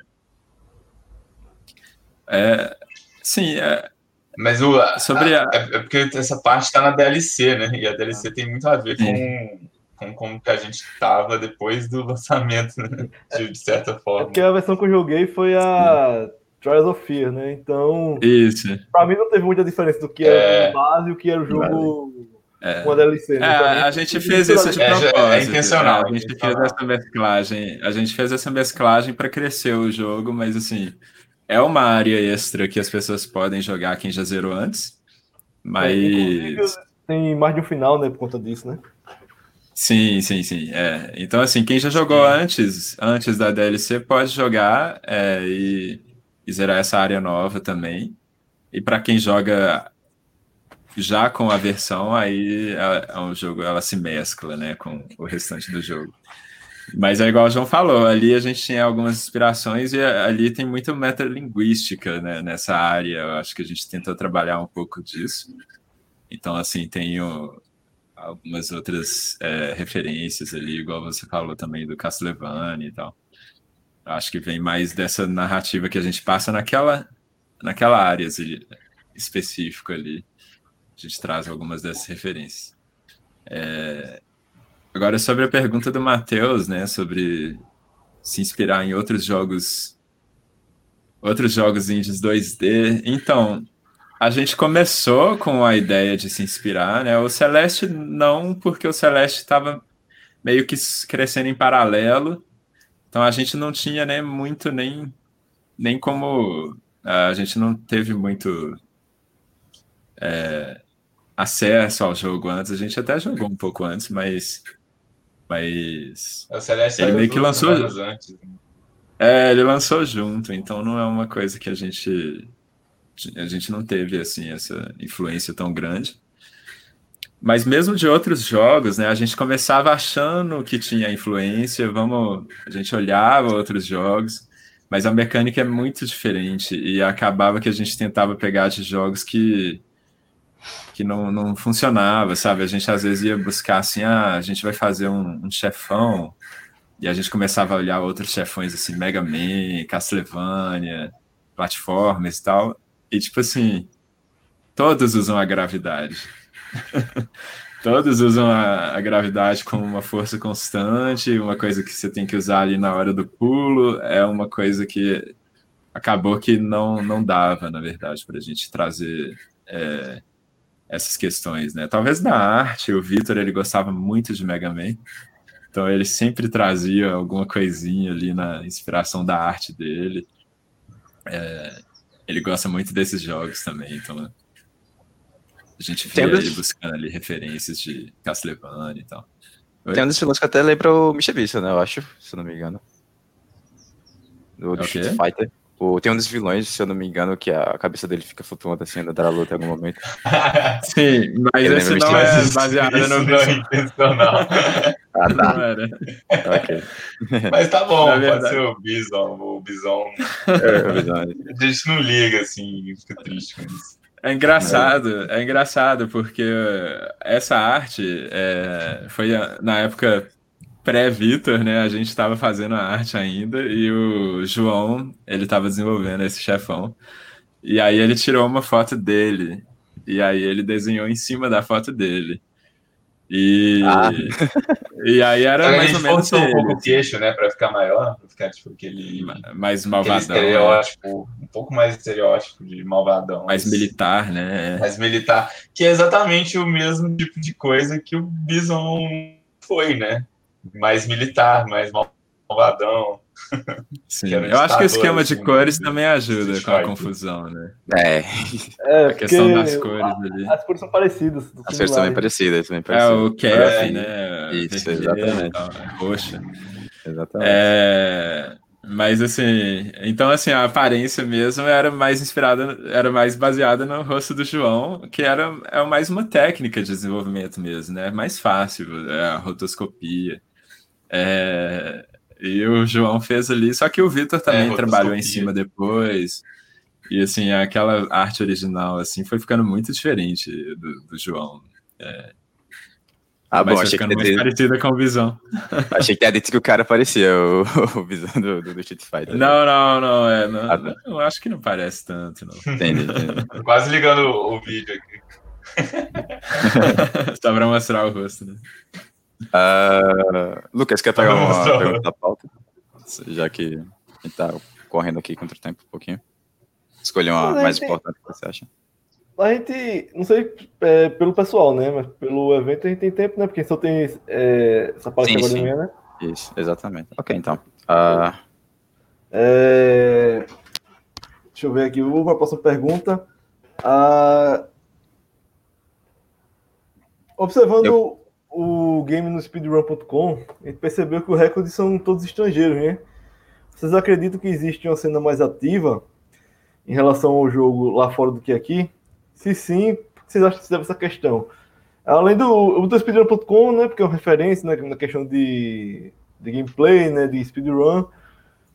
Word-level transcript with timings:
é, 2.29 2.77
sim, 3.23 3.55
é, 3.55 3.89
mas 4.37 4.61
o, 4.61 4.79
Sobre 4.99 5.33
a, 5.33 5.41
a... 5.41 5.49
É, 5.51 5.77
é 5.77 5.79
porque 5.79 6.09
essa 6.13 6.39
parte 6.39 6.65
está 6.65 6.79
na 6.79 6.91
DLC, 6.91 7.55
né? 7.55 7.71
E 7.73 7.87
a 7.87 7.93
DLC 7.93 8.31
tem 8.31 8.49
muito 8.49 8.69
a 8.69 8.77
ver 8.77 8.95
com, 8.95 9.59
com 9.95 10.13
como 10.13 10.39
que 10.39 10.51
a 10.51 10.55
gente 10.55 10.75
estava 10.75 11.39
depois 11.39 11.89
do 11.89 12.05
lançamento, 12.05 12.75
né? 12.77 13.09
de, 13.35 13.49
de, 13.49 13.57
certa 13.57 13.95
forma. 13.95 14.21
É 14.21 14.25
porque 14.25 14.41
a 14.41 14.51
versão 14.51 14.77
que 14.77 14.85
eu 14.85 14.89
joguei 14.91 15.25
foi 15.25 15.55
a 15.55 16.29
Trials 16.61 16.85
of 16.85 17.03
Fear, 17.05 17.31
né? 17.31 17.53
Então, 17.53 18.19
Isso. 18.21 18.67
pra 18.91 19.07
mim 19.07 19.15
não 19.15 19.27
teve 19.27 19.43
muita 19.43 19.63
diferença 19.63 19.99
do 20.01 20.09
que 20.09 20.23
era 20.23 20.35
é... 20.35 20.71
base 20.71 21.09
e 21.09 21.11
o 21.11 21.15
que 21.15 21.31
era 21.31 21.41
o 21.41 21.45
jogo 21.45 22.13
é. 22.61 22.81
com 22.83 22.91
a 22.91 22.95
DLC. 22.95 23.39
Né? 23.39 23.47
É, 23.47 23.81
a 23.81 23.91
gente 23.91 24.19
fez 24.19 24.49
isso 24.49 24.69
de 24.69 24.77
propósito. 24.77 25.15
É, 25.15 25.39
é 25.39 25.43
intencional. 25.43 26.05
A 26.05 26.13
gente 26.13 26.35
fez 26.35 26.55
essa 26.59 26.85
mesclagem. 26.85 27.79
A 27.81 27.89
gente 27.89 28.13
fez 28.13 28.31
essa 28.31 28.51
mesclagem 28.51 29.15
para 29.15 29.29
crescer 29.29 29.73
o 29.73 29.91
jogo, 29.91 30.31
mas 30.31 30.55
assim 30.55 30.93
é 31.47 31.61
uma 31.61 31.81
área 31.81 32.19
extra 32.19 32.67
que 32.67 32.79
as 32.79 32.89
pessoas 32.89 33.25
podem 33.25 33.61
jogar 33.61 33.95
quem 33.97 34.11
já 34.11 34.23
zerou 34.23 34.53
antes. 34.53 34.99
Mas. 35.63 36.67
É, 36.67 36.81
tem 37.07 37.35
mais 37.35 37.55
de 37.55 37.61
um 37.61 37.63
final, 37.63 37.99
né? 37.99 38.09
Por 38.09 38.17
conta 38.17 38.39
disso, 38.39 38.67
né? 38.67 38.79
Sim, 39.73 40.19
sim, 40.21 40.41
sim. 40.43 40.71
É. 40.71 41.13
Então, 41.15 41.39
assim, 41.39 41.63
quem 41.63 41.79
já 41.79 41.89
jogou 41.89 42.25
antes, 42.25 42.97
antes 42.99 43.37
da 43.37 43.51
DLC 43.51 43.99
pode 43.99 44.31
jogar 44.31 44.99
é, 45.05 45.41
e, 45.43 46.01
e 46.45 46.51
zerar 46.51 46.77
essa 46.77 46.97
área 46.97 47.21
nova 47.21 47.59
também. 47.59 48.17
E 48.73 48.81
para 48.81 48.99
quem 48.99 49.19
joga 49.19 49.91
já 50.97 51.29
com 51.29 51.51
a 51.51 51.57
versão, 51.57 52.13
aí 52.13 52.71
é, 52.71 53.05
é 53.09 53.19
um 53.19 53.35
jogo, 53.35 53.61
ela 53.61 53.81
se 53.81 53.95
mescla, 53.95 54.57
né, 54.57 54.73
com 54.73 55.07
o 55.17 55.25
restante 55.25 55.71
do 55.71 55.81
jogo. 55.81 56.11
Mas 56.95 57.19
é 57.19 57.27
igual 57.27 57.45
o 57.45 57.49
João 57.49 57.65
falou, 57.65 58.07
ali 58.07 58.33
a 58.33 58.39
gente 58.39 58.61
tinha 58.61 58.83
algumas 58.83 59.17
inspirações 59.17 59.91
e 59.93 60.01
ali 60.01 60.51
tem 60.51 60.65
muita 60.65 60.95
metalinguística 60.95 62.21
né, 62.21 62.41
nessa 62.41 62.75
área. 62.75 63.19
Eu 63.19 63.31
acho 63.33 63.53
que 63.53 63.61
a 63.61 63.65
gente 63.65 63.89
tentou 63.89 64.15
trabalhar 64.15 64.61
um 64.61 64.67
pouco 64.67 65.03
disso. 65.03 65.53
Então, 66.31 66.55
assim, 66.55 66.87
tem 66.87 67.19
o, 67.19 67.61
algumas 68.15 68.71
outras 68.71 69.37
é, 69.41 69.73
referências 69.73 70.53
ali, 70.53 70.79
igual 70.79 71.03
você 71.03 71.25
falou 71.27 71.55
também 71.55 71.85
do 71.85 71.97
Castlevania 71.97 72.87
e 72.87 72.91
tal. 72.91 73.15
Acho 74.05 74.31
que 74.31 74.39
vem 74.39 74.59
mais 74.59 74.93
dessa 74.93 75.27
narrativa 75.27 75.89
que 75.89 75.97
a 75.97 76.01
gente 76.01 76.21
passa 76.21 76.51
naquela, 76.51 77.07
naquela 77.61 77.97
área 78.01 78.27
assim, 78.27 78.59
específica 79.13 79.93
ali. 79.93 80.25
A 80.97 81.01
gente 81.01 81.19
traz 81.19 81.47
algumas 81.47 81.81
dessas 81.81 82.05
referências. 82.05 82.75
É... 83.45 84.21
Agora, 84.97 85.19
sobre 85.19 85.45
a 85.45 85.47
pergunta 85.47 85.91
do 85.91 86.01
Matheus, 86.01 86.67
né, 86.67 86.87
sobre 86.87 87.55
se 88.19 88.41
inspirar 88.41 88.83
em 88.83 88.95
outros 88.95 89.23
jogos, 89.23 89.95
outros 91.21 91.53
jogos 91.53 91.87
indies 91.87 92.19
2D. 92.19 93.03
Então, 93.05 93.63
a 94.19 94.31
gente 94.31 94.55
começou 94.55 95.37
com 95.37 95.63
a 95.63 95.77
ideia 95.77 96.17
de 96.17 96.31
se 96.31 96.41
inspirar, 96.41 97.03
né? 97.03 97.15
O 97.19 97.29
Celeste 97.29 97.85
não, 97.85 98.55
porque 98.55 98.87
o 98.87 98.91
Celeste 98.91 99.41
estava 99.41 99.85
meio 100.43 100.65
que 100.65 100.75
crescendo 101.07 101.47
em 101.47 101.53
paralelo. 101.53 102.43
Então 103.07 103.21
a 103.21 103.29
gente 103.29 103.55
não 103.55 103.71
tinha 103.71 104.03
né, 104.03 104.19
muito 104.19 104.71
nem 104.71 105.13
nem 105.77 105.99
como 105.99 106.75
a 107.03 107.35
gente 107.35 107.59
não 107.59 107.75
teve 107.75 108.15
muito 108.15 108.75
é, 110.19 110.81
acesso 111.35 112.03
ao 112.03 112.15
jogo 112.15 112.49
antes. 112.49 112.71
A 112.71 112.75
gente 112.75 112.99
até 112.99 113.19
jogou 113.19 113.47
um 113.47 113.55
pouco 113.55 113.83
antes, 113.83 114.09
mas 114.09 114.63
mas 115.49 116.47
o 116.49 116.59
Celeste 116.59 117.01
ele 117.01 117.13
meio 117.13 117.29
que 117.29 117.39
lançou 117.39 117.69
antes. 117.69 118.35
É, 119.19 119.51
ele 119.51 119.63
lançou 119.63 120.05
junto, 120.05 120.53
então 120.53 120.83
não 120.83 120.99
é 120.99 121.05
uma 121.05 121.27
coisa 121.27 121.57
que 121.57 121.69
a 121.69 121.73
gente 121.73 122.47
a 123.35 123.47
gente 123.47 123.71
não 123.71 123.83
teve 123.83 124.19
assim 124.19 124.49
essa 124.49 124.93
influência 124.99 125.53
tão 125.53 125.73
grande. 125.73 126.19
Mas 127.41 127.65
mesmo 127.65 127.95
de 127.95 128.07
outros 128.07 128.41
jogos, 128.41 128.97
né, 128.97 129.07
a 129.07 129.15
gente 129.15 129.35
começava 129.37 129.91
achando 129.91 130.63
que 130.63 130.79
tinha 130.79 131.11
influência, 131.11 131.89
vamos, 131.91 132.45
a 132.65 132.71
gente 132.71 132.95
olhava 132.95 133.53
outros 133.53 133.85
jogos, 133.85 134.47
mas 134.89 135.05
a 135.05 135.13
mecânica 135.13 135.61
é 135.61 135.63
muito 135.63 136.05
diferente 136.05 136.75
e 136.75 137.01
acabava 137.01 137.59
que 137.59 137.69
a 137.69 137.71
gente 137.71 137.97
tentava 137.97 138.35
pegar 138.35 138.69
de 138.69 138.81
jogos 138.83 139.23
que 139.23 139.81
que 140.93 141.03
não, 141.03 141.31
não 141.31 141.55
funcionava, 141.55 142.35
sabe? 142.35 142.63
A 142.63 142.67
gente 142.67 142.89
às 142.89 143.03
vezes 143.03 143.23
ia 143.23 143.37
buscar 143.37 143.79
assim, 143.79 144.03
ah, 144.03 144.33
a 144.35 144.41
gente 144.41 144.63
vai 144.63 144.73
fazer 144.73 145.07
um, 145.07 145.45
um 145.45 145.51
chefão, 145.51 146.33
e 146.99 147.07
a 147.07 147.13
gente 147.13 147.29
começava 147.29 147.75
a 147.75 147.77
olhar 147.77 147.99
outros 147.99 148.31
chefões 148.31 148.73
assim, 148.73 148.95
Mega 148.95 149.21
Man, 149.21 149.85
Castlevania, 149.87 151.11
plataformas 151.55 152.37
e 152.39 152.43
tal, 152.43 152.79
e 153.11 153.19
tipo 153.19 153.39
assim, 153.39 153.87
todos 154.75 155.15
usam 155.15 155.37
a 155.37 155.45
gravidade. 155.45 156.17
todos 157.83 158.19
usam 158.19 158.49
a, 158.49 158.97
a, 158.97 159.01
gravidade 159.01 159.63
como 159.63 159.83
uma 159.83 160.01
força 160.01 160.37
constante, 160.37 161.37
uma 161.39 161.55
coisa 161.55 161.83
que 161.83 161.91
você 161.91 162.09
tem 162.09 162.25
que 162.25 162.35
usar 162.35 162.61
ali 162.61 162.77
na 162.77 162.93
hora 162.93 163.13
do 163.13 163.27
pulo, 163.27 164.01
é 164.01 164.25
uma 164.25 164.49
coisa 164.49 164.85
que 164.85 165.35
acabou 165.93 166.39
que 166.39 166.57
não, 166.57 167.01
não 167.01 167.23
dava, 167.23 167.71
na 167.71 167.79
verdade, 167.79 168.25
para 168.25 168.37
a 168.37 168.41
gente 168.41 168.69
trazer 168.69 169.37
é, 169.67 170.21
essas 170.89 171.17
questões, 171.17 171.73
né? 171.73 171.87
Talvez 171.87 172.21
na 172.21 172.35
arte, 172.35 172.93
o 172.93 173.01
Vitor 173.01 173.37
ele 173.37 173.51
gostava 173.51 173.91
muito 173.91 174.33
de 174.33 174.45
Mega 174.45 174.73
Man, 174.73 174.95
então 175.69 175.89
ele 175.89 176.05
sempre 176.05 176.47
trazia 176.47 177.11
alguma 177.11 177.45
coisinha 177.45 178.11
ali 178.11 178.33
na 178.33 178.65
inspiração 178.65 179.25
da 179.25 179.37
arte 179.37 179.73
dele. 179.73 180.27
É, 181.25 181.81
ele 182.27 182.41
gosta 182.41 182.69
muito 182.69 182.93
desses 182.93 183.21
jogos 183.21 183.63
também, 183.63 183.95
então 183.95 184.31
a 185.79 185.83
gente 185.83 186.07
vê 186.07 186.23
ele 186.23 186.49
buscando 186.51 186.95
ali 186.95 187.09
referências 187.09 187.79
de 187.79 188.13
Castlevania 188.23 189.01
e 189.01 189.05
tal. 189.05 189.27
Oi? 189.85 189.93
Tem 189.93 190.03
um 190.03 190.07
dos 190.07 190.19
vilões 190.19 190.39
que 190.39 190.45
até 190.45 190.61
lembra 190.61 190.91
o 190.91 191.11
Mr. 191.11 191.33
Beast, 191.33 191.55
né? 191.55 191.69
Eu 191.69 191.79
acho, 191.79 192.05
se 192.19 192.35
não 192.35 192.43
me 192.43 192.55
engano. 192.55 192.81
Do, 194.57 194.75
do 194.75 194.83
Street 194.83 195.15
Fighter. 195.15 195.51
O, 195.79 196.01
tem 196.01 196.11
um 196.11 196.15
dos 196.15 196.25
vilões, 196.25 196.67
se 196.67 196.81
eu 196.81 196.87
não 196.87 196.95
me 196.95 197.07
engano, 197.07 197.37
que 197.37 197.51
a 197.51 197.77
cabeça 197.77 198.07
dele 198.07 198.23
fica 198.23 198.43
flutuando 198.43 198.83
assim 198.83 199.03
no 199.03 199.13
da 199.13 199.29
luta 199.29 199.53
em 199.53 199.61
algum 199.61 199.67
momento. 199.67 199.99
Sim, 200.83 201.35
mas 201.53 201.65
eu 201.65 201.77
esse 201.77 201.95
não 201.95 202.17
é 202.17 202.45
baseado 202.51 202.97
no 202.97 203.23
não 203.23 203.35
é 203.35 203.51
intencional. 203.51 204.39
ah, 205.13 205.27
tá. 205.35 205.53
Não 205.53 205.61
era. 205.61 205.89
ok. 206.57 206.83
Mas 207.51 207.69
tá 207.69 207.85
bom, 207.85 208.07
pode 208.19 208.49
ser 208.49 208.59
o 208.59 208.79
Bison. 208.79 209.37
O 209.39 209.61
Bison. 209.61 210.05
É, 210.47 210.89
o 210.89 210.93
Bison. 210.93 211.13
A 211.13 211.65
gente 211.65 211.87
não 211.87 211.99
liga, 211.99 212.41
assim, 212.41 212.95
fica 212.99 213.15
triste 213.23 213.55
com 213.55 213.61
isso. 213.61 213.97
É 214.23 214.33
engraçado, 214.33 215.31
é 215.31 215.43
engraçado, 215.43 216.07
porque 216.07 216.43
essa 217.23 217.55
arte 217.55 218.27
é, 218.31 219.05
foi 219.09 219.29
na 219.61 219.77
época 219.79 220.27
pré-Vitor, 220.87 221.65
né? 221.65 221.81
A 221.81 221.89
gente 221.89 222.07
estava 222.07 222.37
fazendo 222.37 222.73
a 222.73 222.79
arte 222.79 223.17
ainda 223.17 223.61
e 223.61 223.91
o 223.91 224.45
João, 224.45 225.13
ele 225.27 225.43
estava 225.43 225.67
desenvolvendo 225.67 226.23
esse 226.23 226.41
chefão. 226.41 226.95
E 227.61 227.77
aí 227.81 227.97
ele 227.97 228.15
tirou 228.15 228.47
uma 228.47 228.61
foto 228.61 228.95
dele. 228.95 229.65
E 230.07 230.21
aí 230.21 230.41
ele 230.41 230.63
desenhou 230.63 231.05
em 231.09 231.15
cima 231.15 231.49
da 231.49 231.61
foto 231.61 231.91
dele. 231.91 232.41
E, 233.29 233.81
ah. 233.83 234.11
e 235.03 235.21
aí 235.21 235.43
era 235.43 235.75
mais 235.75 235.93
ou 235.93 235.99
menos. 235.99 236.31
um 236.31 236.53
pouco 236.53 236.71
o 236.71 236.79
queixo, 236.79 237.19
né? 237.19 237.33
Pra 237.33 237.51
ficar 237.51 237.69
maior, 237.69 238.15
pra 238.15 238.29
ficar 238.29 238.49
tipo 238.51 238.71
aquele. 238.71 239.25
Mais 239.53 239.85
malvadão. 239.85 240.15
Aquele 240.15 240.39
né? 240.39 240.47
estereótipo, 240.47 241.29
um 241.41 241.47
pouco 241.47 241.73
mais 241.73 241.97
estereótipo 241.97 242.63
de 242.63 242.81
malvadão. 242.85 243.43
Mais 243.43 243.69
militar, 243.69 244.31
né? 244.31 244.77
Mais 244.77 244.97
militar. 244.97 245.51
Que 245.73 245.83
é 245.83 245.91
exatamente 245.91 246.57
o 246.57 246.65
mesmo 246.65 247.13
tipo 247.17 247.41
de 247.41 247.53
coisa 247.53 247.99
que 247.99 248.15
o 248.15 248.21
Bison 248.21 248.99
foi, 249.59 249.93
né? 249.93 250.25
Mais 250.75 251.07
militar, 251.07 251.65
mais 251.67 251.91
malvadão. 251.91 253.19
Sim, 254.07 254.29
eu 254.33 254.59
acho 254.59 254.77
que 254.77 254.83
o 254.83 254.85
esquema 254.85 255.23
de 255.23 255.33
assim, 255.33 255.43
cores 255.43 255.77
também 255.77 256.05
ajuda 256.05 256.59
com 256.61 256.71
a 256.71 256.83
confusão, 256.83 257.43
né? 257.49 257.71
É. 257.95 258.23
é 258.81 259.05
a 259.07 259.13
questão 259.13 259.53
das 259.53 259.75
cores 259.77 260.05
ali. 260.05 260.49
As 260.49 260.63
cores 260.65 260.79
são 260.79 260.89
parecidas. 260.89 261.45
As 261.65 261.77
cores 261.77 261.91
são 261.91 262.03
bem 262.03 262.13
parecidas. 262.13 262.67
Bem 262.67 262.81
parecidas. 262.81 263.11
É, 263.11 263.21
o 263.21 263.31
Kevin, 263.31 263.91
né? 263.93 264.53
Isso, 264.53 264.89
exatamente. 264.89 265.51
Tal, 265.51 265.69
roxa. 265.97 266.41
Exatamente. 267.05 267.49
É... 267.49 268.57
Mas 268.89 269.21
assim, 269.21 269.91
então 270.01 270.29
assim, 270.29 270.51
a 270.51 270.63
aparência 270.63 271.25
mesmo 271.25 271.67
era 271.67 271.91
mais 271.91 272.21
inspirada, 272.21 272.77
era 272.89 273.11
mais 273.11 273.35
baseada 273.35 273.85
no 273.85 274.01
rosto 274.01 274.33
do 274.33 274.45
João, 274.45 275.01
que 275.11 275.23
era 275.23 275.53
é 275.69 275.83
mais 275.83 276.09
uma 276.09 276.23
técnica 276.23 276.81
de 276.81 276.87
desenvolvimento 276.87 277.59
mesmo, 277.59 277.95
né? 277.95 278.09
Mais 278.11 278.39
fácil, 278.39 279.09
é 279.09 279.29
a 279.31 279.37
rotoscopia. 279.37 280.41
É, 281.09 282.05
e 282.39 282.65
o 282.65 282.85
João 282.85 283.19
fez 283.19 283.49
ali, 283.49 283.73
só 283.73 283.89
que 283.89 284.01
o 284.01 284.09
Vitor 284.09 284.39
também 284.39 284.71
é, 284.71 284.75
trabalhou 284.75 285.15
em 285.15 285.21
cima 285.21 285.53
depois. 285.53 286.43
E 287.09 287.21
assim, 287.21 287.51
aquela 287.51 288.07
arte 288.13 288.43
original 288.43 288.97
assim 288.97 289.23
foi 289.23 289.39
ficando 289.39 289.63
muito 289.63 289.91
diferente 289.91 290.51
do, 290.75 291.01
do 291.07 291.17
João. 291.17 291.61
É, 291.99 292.33
ah, 293.49 293.63
bom, 293.63 293.79
achei 293.79 293.97
que 293.97 294.05
mais 294.05 294.35
parecida 294.35 294.77
com 294.77 294.89
o 294.89 294.95
Visão. 294.95 295.39
Achei 295.91 296.17
que 296.17 296.25
era 296.25 296.33
dito 296.33 296.51
que 296.51 296.57
o 296.57 296.61
cara 296.61 296.83
parecia 296.83 297.33
o, 297.33 297.61
o 297.99 298.03
Visão 298.03 298.41
do, 298.41 298.61
do, 298.61 298.79
Street 298.81 299.01
Fighter. 299.01 299.37
Não, 299.37 299.65
não, 299.65 300.01
não, 300.01 300.29
é, 300.29 300.47
não, 300.49 300.69
ah, 300.71 300.77
tá. 300.77 300.95
eu 301.05 301.19
acho 301.21 301.41
que 301.41 301.47
não 301.47 301.59
parece 301.59 302.05
tanto, 302.05 302.45
não. 302.45 302.53
Entendi, 302.73 303.03
entendi. 303.03 303.63
Quase 303.63 303.89
ligando 303.89 304.27
o, 304.27 304.55
o 304.55 304.61
vídeo 304.61 304.93
aqui. 304.93 305.21
Só 307.41 307.53
pra 307.53 307.67
mostrar 307.67 308.05
o 308.05 308.11
rosto, 308.11 308.45
né? 308.45 308.55
Uh, 309.41 310.67
Lucas, 310.73 311.01
quer 311.01 311.13
pegar 311.13 311.35
uma 311.35 311.77
pergunta 311.77 312.01
da 312.01 312.11
pauta? 312.11 312.49
Já 313.27 313.49
que 313.49 313.75
a 313.75 314.27
gente 314.27 314.35
tá 314.35 314.53
correndo 314.89 315.19
aqui 315.19 315.35
contra 315.35 315.55
o 315.55 315.59
tempo 315.59 315.83
um 315.85 315.89
pouquinho. 315.89 316.19
Escolher 317.01 317.31
uma 317.31 317.51
mais 317.51 317.81
importante 317.81 318.19
que 318.19 318.27
você 318.27 318.47
acha. 318.47 318.67
A 319.37 319.53
gente, 319.53 320.09
não 320.15 320.23
sei 320.23 320.53
é, 320.81 321.09
pelo 321.09 321.31
pessoal, 321.31 321.73
né? 321.75 321.91
Mas 321.91 322.07
pelo 322.19 322.55
evento 322.55 322.87
a 322.87 322.89
gente 322.89 322.99
tem 322.99 323.11
tempo, 323.11 323.39
né? 323.39 323.45
Porque 323.45 323.63
só 323.63 323.77
tem 323.77 324.09
é, 324.27 324.93
essa 324.97 325.11
parte 325.11 325.31
sim, 325.31 325.37
agora 325.37 325.51
sim. 325.51 325.55
de 325.55 325.61
manhã, 325.61 325.75
né? 325.75 325.89
Isso, 326.21 326.51
exatamente. 326.57 327.09
Ok, 327.15 327.35
então. 327.35 327.59
Uh... 327.83 328.35
É... 329.31 330.45
Deixa 331.53 331.67
eu 331.67 331.73
ver 331.73 331.85
aqui, 331.85 332.01
vou 332.01 332.23
para 332.23 332.33
a 332.33 332.37
próxima 332.37 332.61
pergunta. 332.61 333.27
Uh... 333.83 334.65
Observando 337.37 337.85
eu 337.85 338.16
o 338.49 339.03
game 339.03 339.29
no 339.29 339.41
speedrun.com, 339.41 340.39
a 340.63 340.67
gente 340.67 340.77
percebeu 340.77 341.21
que 341.21 341.31
os 341.31 341.39
recordes 341.39 341.73
são 341.73 341.97
todos 341.97 342.23
estrangeiros, 342.23 342.77
né? 342.77 342.97
Vocês 343.75 343.93
acreditam 343.93 344.39
que 344.39 344.47
existe 344.47 344.87
uma 344.87 344.95
cena 344.95 345.19
mais 345.19 345.39
ativa 345.39 346.03
em 346.87 346.93
relação 346.93 347.31
ao 347.31 347.49
jogo 347.49 347.91
lá 347.91 348.09
fora 348.09 348.31
do 348.31 348.41
que 348.41 348.51
aqui? 348.51 348.89
Se 349.35 349.53
sim, 349.53 349.97
vocês 350.27 350.43
acham 350.43 350.59
que 350.59 350.65
se 350.65 350.71
deve 350.71 350.81
essa 350.81 350.95
questão? 350.95 351.47
Além 352.03 352.35
do, 352.37 352.87
do 352.87 352.99
speedrun.com, 352.99 353.71
né, 353.73 353.87
porque 353.87 354.01
é 354.01 354.05
uma 354.05 354.13
referência 354.13 354.67
né, 354.67 354.75
na 354.77 354.95
questão 354.95 355.25
de, 355.25 356.11
de 356.39 356.51
gameplay, 356.51 357.11
né, 357.11 357.27
de 357.27 357.43
speedrun, 357.43 358.05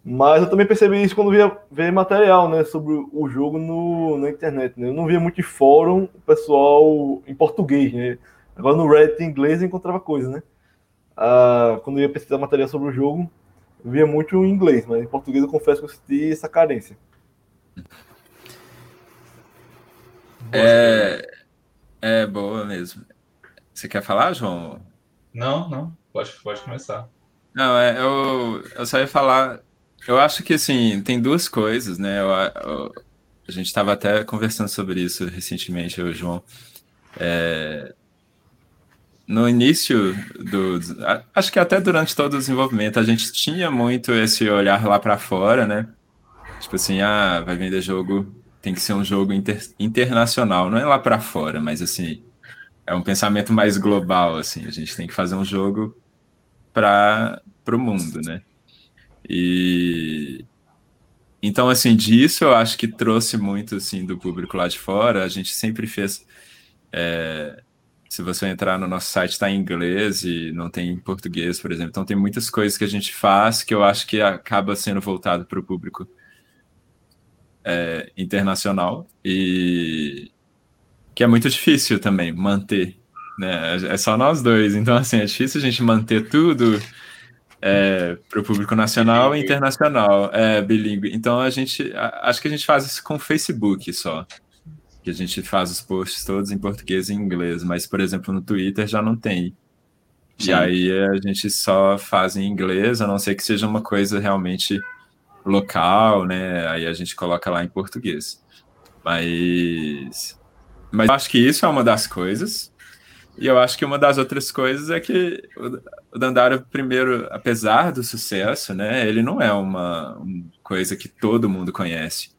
mas 0.05 0.43
eu 0.43 0.51
também 0.51 0.66
percebi 0.66 1.03
isso 1.03 1.14
quando 1.14 1.31
via 1.31 1.57
ver 1.70 1.91
material, 1.91 2.49
né, 2.49 2.62
sobre 2.64 2.93
o 3.12 3.29
jogo 3.29 3.59
no, 3.59 4.18
na 4.18 4.31
internet, 4.31 4.79
né? 4.79 4.89
Eu 4.89 4.93
não 4.93 5.07
via 5.07 5.20
muito 5.20 5.43
fórum 5.43 6.09
o 6.12 6.20
pessoal 6.27 7.23
em 7.27 7.35
português, 7.35 7.93
né? 7.93 8.18
Agora 8.57 8.76
no 8.76 8.88
Reddit 8.88 9.22
em 9.22 9.26
inglês 9.26 9.61
eu 9.61 9.68
encontrava 9.68 10.00
coisa, 10.00 10.28
né? 10.28 10.42
Ah, 11.16 11.80
quando 11.82 11.98
eu 11.98 12.03
ia 12.03 12.12
pesquisar 12.12 12.38
material 12.38 12.68
sobre 12.68 12.88
o 12.88 12.92
jogo, 12.92 13.30
eu 13.84 13.90
via 13.90 14.07
muito 14.07 14.44
em 14.44 14.50
inglês, 14.50 14.86
mas 14.86 15.03
em 15.03 15.07
português 15.07 15.42
eu 15.42 15.50
confesso 15.50 15.80
que 15.80 15.86
eu 15.86 15.88
senti 15.88 16.32
essa 16.32 16.48
carência. 16.48 16.96
É, 20.53 21.26
é 22.00 22.26
boa 22.26 22.64
mesmo. 22.64 23.05
Você 23.72 23.88
quer 23.88 24.03
falar, 24.03 24.32
João? 24.34 24.80
Não, 25.32 25.68
não. 25.68 25.96
Pode, 26.12 26.30
pode 26.42 26.61
começar. 26.61 27.09
Não, 27.55 27.76
é, 27.78 27.98
eu, 27.98 28.62
eu 28.76 28.86
só 28.86 28.98
ia 28.98 29.07
falar. 29.07 29.61
Eu 30.07 30.18
acho 30.18 30.42
que 30.42 30.55
assim, 30.55 31.03
tem 31.03 31.20
duas 31.20 31.48
coisas, 31.48 31.98
né? 31.98 32.20
Eu, 32.20 32.28
eu, 32.28 32.92
a 33.48 33.53
gente 33.53 33.66
estava 33.66 33.92
até 33.92 34.24
conversando 34.24 34.68
sobre 34.68 35.00
isso 35.00 35.26
recentemente, 35.26 35.98
eu 35.98 36.09
e 36.09 36.11
o 36.11 36.14
João. 36.14 36.42
É, 37.18 37.94
no 39.33 39.49
início 39.49 40.14
do. 40.39 40.78
Acho 41.35 41.51
que 41.51 41.59
até 41.59 41.80
durante 41.80 42.14
todo 42.14 42.35
o 42.35 42.39
desenvolvimento, 42.39 43.01
a 43.01 43.03
gente 43.03 43.33
tinha 43.33 43.70
muito 43.70 44.12
esse 44.12 44.49
olhar 44.49 44.85
lá 44.85 44.99
para 44.99 45.16
fora, 45.16 45.66
né? 45.66 45.89
Tipo 46.61 46.76
assim, 46.76 47.01
ah, 47.01 47.41
vai 47.41 47.57
vender 47.57 47.80
jogo, 47.80 48.33
tem 48.61 48.74
que 48.74 48.80
ser 48.80 48.93
um 48.93 49.03
jogo 49.03 49.33
inter, 49.33 49.61
internacional, 49.78 50.70
não 50.70 50.78
é 50.78 50.85
lá 50.85 50.99
para 50.99 51.18
fora, 51.18 51.61
mas 51.61 51.80
assim, 51.80 52.22
é 52.87 52.95
um 52.95 53.03
pensamento 53.03 53.53
mais 53.53 53.78
global, 53.78 54.37
assim, 54.37 54.66
a 54.66 54.70
gente 54.70 54.95
tem 54.95 55.07
que 55.07 55.14
fazer 55.14 55.35
um 55.35 55.45
jogo 55.45 55.97
para 56.72 57.41
o 57.66 57.78
mundo, 57.78 58.20
né? 58.22 58.43
E 59.28 60.45
então, 61.43 61.68
assim, 61.68 61.97
disso 61.97 62.45
eu 62.45 62.55
acho 62.55 62.78
que 62.78 62.87
trouxe 62.87 63.37
muito, 63.37 63.76
assim, 63.76 64.07
do 64.07 64.16
público 64.16 64.57
lá 64.57 64.68
de 64.68 64.78
fora. 64.78 65.24
A 65.24 65.28
gente 65.28 65.53
sempre 65.53 65.89
fez. 65.89 66.24
É, 66.93 67.61
se 68.13 68.21
você 68.21 68.47
entrar 68.47 68.79
no 68.79 68.87
nosso 68.87 69.11
site, 69.11 69.31
está 69.31 69.49
em 69.51 69.59
inglês 69.59 70.23
e 70.23 70.53
não 70.53 70.69
tem 70.69 70.91
em 70.91 70.99
português, 70.99 71.59
por 71.59 71.73
exemplo. 71.73 71.89
Então, 71.89 72.05
tem 72.05 72.15
muitas 72.15 72.51
coisas 72.51 72.77
que 72.77 72.85
a 72.85 72.89
gente 72.89 73.11
faz 73.15 73.63
que 73.63 73.73
eu 73.73 73.83
acho 73.83 74.07
que 74.07 74.21
acaba 74.21 74.77
sendo 74.77 75.01
voltado 75.01 75.47
para 75.47 75.59
o 75.59 75.63
público 75.63 76.07
é, 77.65 78.13
internacional 78.15 79.09
e 79.25 80.31
que 81.15 81.25
é 81.25 81.27
muito 81.27 81.49
difícil 81.49 81.99
também 81.99 82.31
manter, 82.33 82.99
né? 83.39 83.77
É 83.89 83.97
só 83.97 84.15
nós 84.19 84.43
dois, 84.43 84.75
então 84.75 84.95
assim 84.95 85.17
é 85.17 85.25
difícil 85.25 85.59
a 85.59 85.65
gente 85.65 85.83
manter 85.83 86.29
tudo 86.29 86.79
é, 87.63 88.19
para 88.29 88.41
o 88.41 88.45
público 88.45 88.75
nacional 88.75 89.31
bilingüe. 89.31 89.41
e 89.41 89.45
internacional, 89.47 90.31
é 90.35 90.61
bilíngue. 90.61 91.15
Então 91.15 91.41
a 91.41 91.49
gente, 91.49 91.91
acho 91.97 92.43
que 92.43 92.49
a 92.49 92.51
gente 92.51 92.67
faz 92.67 92.85
isso 92.85 93.03
com 93.03 93.15
o 93.15 93.19
Facebook 93.19 93.91
só, 93.91 94.27
que 95.03 95.11
a 95.11 95.14
gente 95.14 95.42
faz 95.42 95.70
os 95.70 95.80
posts 95.80 96.24
todos 96.24 96.50
em 96.50 96.59
português 96.59 97.09
e 97.09 97.14
inglês, 97.14 97.64
mas 97.64 97.86
por 97.86 98.00
exemplo 98.00 98.32
no 98.32 98.40
Twitter 98.40 98.86
já 98.86 99.03
não 99.03 99.16
tem. 99.16 99.57
Sim. 100.38 100.50
E 100.50 100.55
aí 100.55 100.92
a 100.92 101.16
gente 101.16 101.50
só 101.50 101.98
faz 101.98 102.36
em 102.36 102.46
inglês, 102.46 103.00
a 103.00 103.07
não 103.07 103.18
ser 103.18 103.34
que 103.34 103.42
seja 103.42 103.66
uma 103.66 103.82
coisa 103.82 104.18
realmente 104.18 104.80
local, 105.44 106.24
né? 106.24 106.66
Aí 106.68 106.86
a 106.86 106.92
gente 106.92 107.14
coloca 107.14 107.50
lá 107.50 107.64
em 107.64 107.68
português. 107.68 108.42
Mas 109.05 110.38
mas 110.92 111.09
eu 111.09 111.14
acho 111.14 111.30
que 111.30 111.38
isso 111.38 111.64
é 111.64 111.68
uma 111.68 111.82
das 111.82 112.07
coisas. 112.07 112.70
E 113.38 113.46
eu 113.46 113.59
acho 113.59 113.78
que 113.78 113.84
uma 113.84 113.98
das 113.98 114.18
outras 114.18 114.53
coisas 114.53 114.90
é 114.90 115.00
que 115.00 115.42
o 116.12 116.18
Dandara, 116.18 116.59
primeiro, 116.70 117.26
apesar 117.30 117.90
do 117.90 118.05
sucesso, 118.05 118.74
né, 118.74 119.09
ele 119.09 119.22
não 119.22 119.40
é 119.40 119.50
uma, 119.50 120.18
uma 120.18 120.44
coisa 120.62 120.94
que 120.94 121.09
todo 121.09 121.48
mundo 121.48 121.72
conhece. 121.72 122.30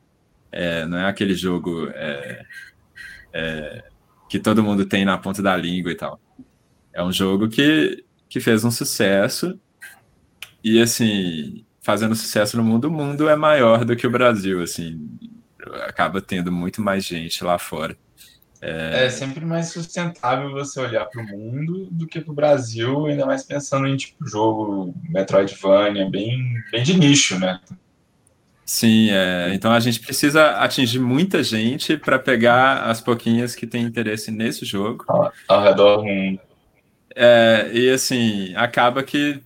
É, 0.54 0.86
não 0.86 0.99
é 0.99 1.06
aquele 1.06 1.34
jogo 1.34 1.89
é, 1.95 2.45
é, 3.34 3.84
que 4.30 4.39
todo 4.39 4.64
mundo 4.64 4.86
tem 4.86 5.04
na 5.04 5.18
ponta 5.18 5.41
da 5.41 5.58
língua 5.58 5.91
e 5.91 5.95
tal. 5.95 6.20
É 6.93 7.04
um 7.04 7.12
jogo 7.12 7.49
que, 7.49 8.06
que 8.30 8.39
fez 8.39 8.64
um 8.64 8.70
sucesso 8.70 9.60
e, 10.64 10.80
assim, 10.80 11.66
fazendo 11.82 12.16
sucesso 12.16 12.56
no 12.56 12.64
mundo, 12.64 12.86
o 12.86 12.91
mundo 12.91 13.28
é 13.28 13.36
maior 13.36 13.84
do 13.84 13.95
que 13.95 14.06
o 14.06 14.12
Brasil, 14.12 14.62
assim, 14.62 15.10
acaba 15.88 16.22
tendo 16.22 16.51
muito 16.51 16.82
mais 16.82 17.04
gente 17.04 17.43
lá 17.43 17.58
fora. 17.58 17.97
É... 18.62 19.08
é 19.08 19.10
sempre 19.10 19.43
mais 19.43 19.70
sustentável 19.70 20.51
você 20.51 20.80
olhar 20.80 21.06
para 21.06 21.22
o 21.22 21.26
mundo 21.26 21.89
do 21.91 22.08
que 22.08 22.22
para 22.22 22.32
o 22.32 22.36
Brasil, 22.36 23.08
ainda 23.08 23.26
mais 23.26 23.43
pensando 23.43 23.88
em 23.88 23.97
tipo 23.97 24.26
jogo 24.26 24.93
Metroidvania, 25.10 26.10
bem, 26.10 26.62
bem 26.72 26.84
de 26.84 26.97
nicho, 26.97 27.38
né? 27.39 27.60
Sim, 28.66 29.09
é. 29.11 29.53
então 29.53 29.72
a 29.72 29.80
gente 29.80 29.99
precisa 29.99 30.51
atingir 30.51 30.99
muita 30.99 31.43
gente 31.43 31.97
para 31.97 32.18
pegar 32.18 32.84
as 32.84 33.01
pouquinhas 33.01 33.55
que 33.55 33.68
têm 33.68 33.84
interesse 33.84 34.32
nesse 34.32 34.64
jogo. 34.64 35.03
Ao, 35.07 35.32
ao 35.49 35.64
redor 35.64 35.97
do 35.97 36.03
mundo. 36.03 36.39
É, 37.16 37.70
e 37.74 37.89
assim, 37.89 38.55
acaba 38.55 39.03
que 39.03 39.41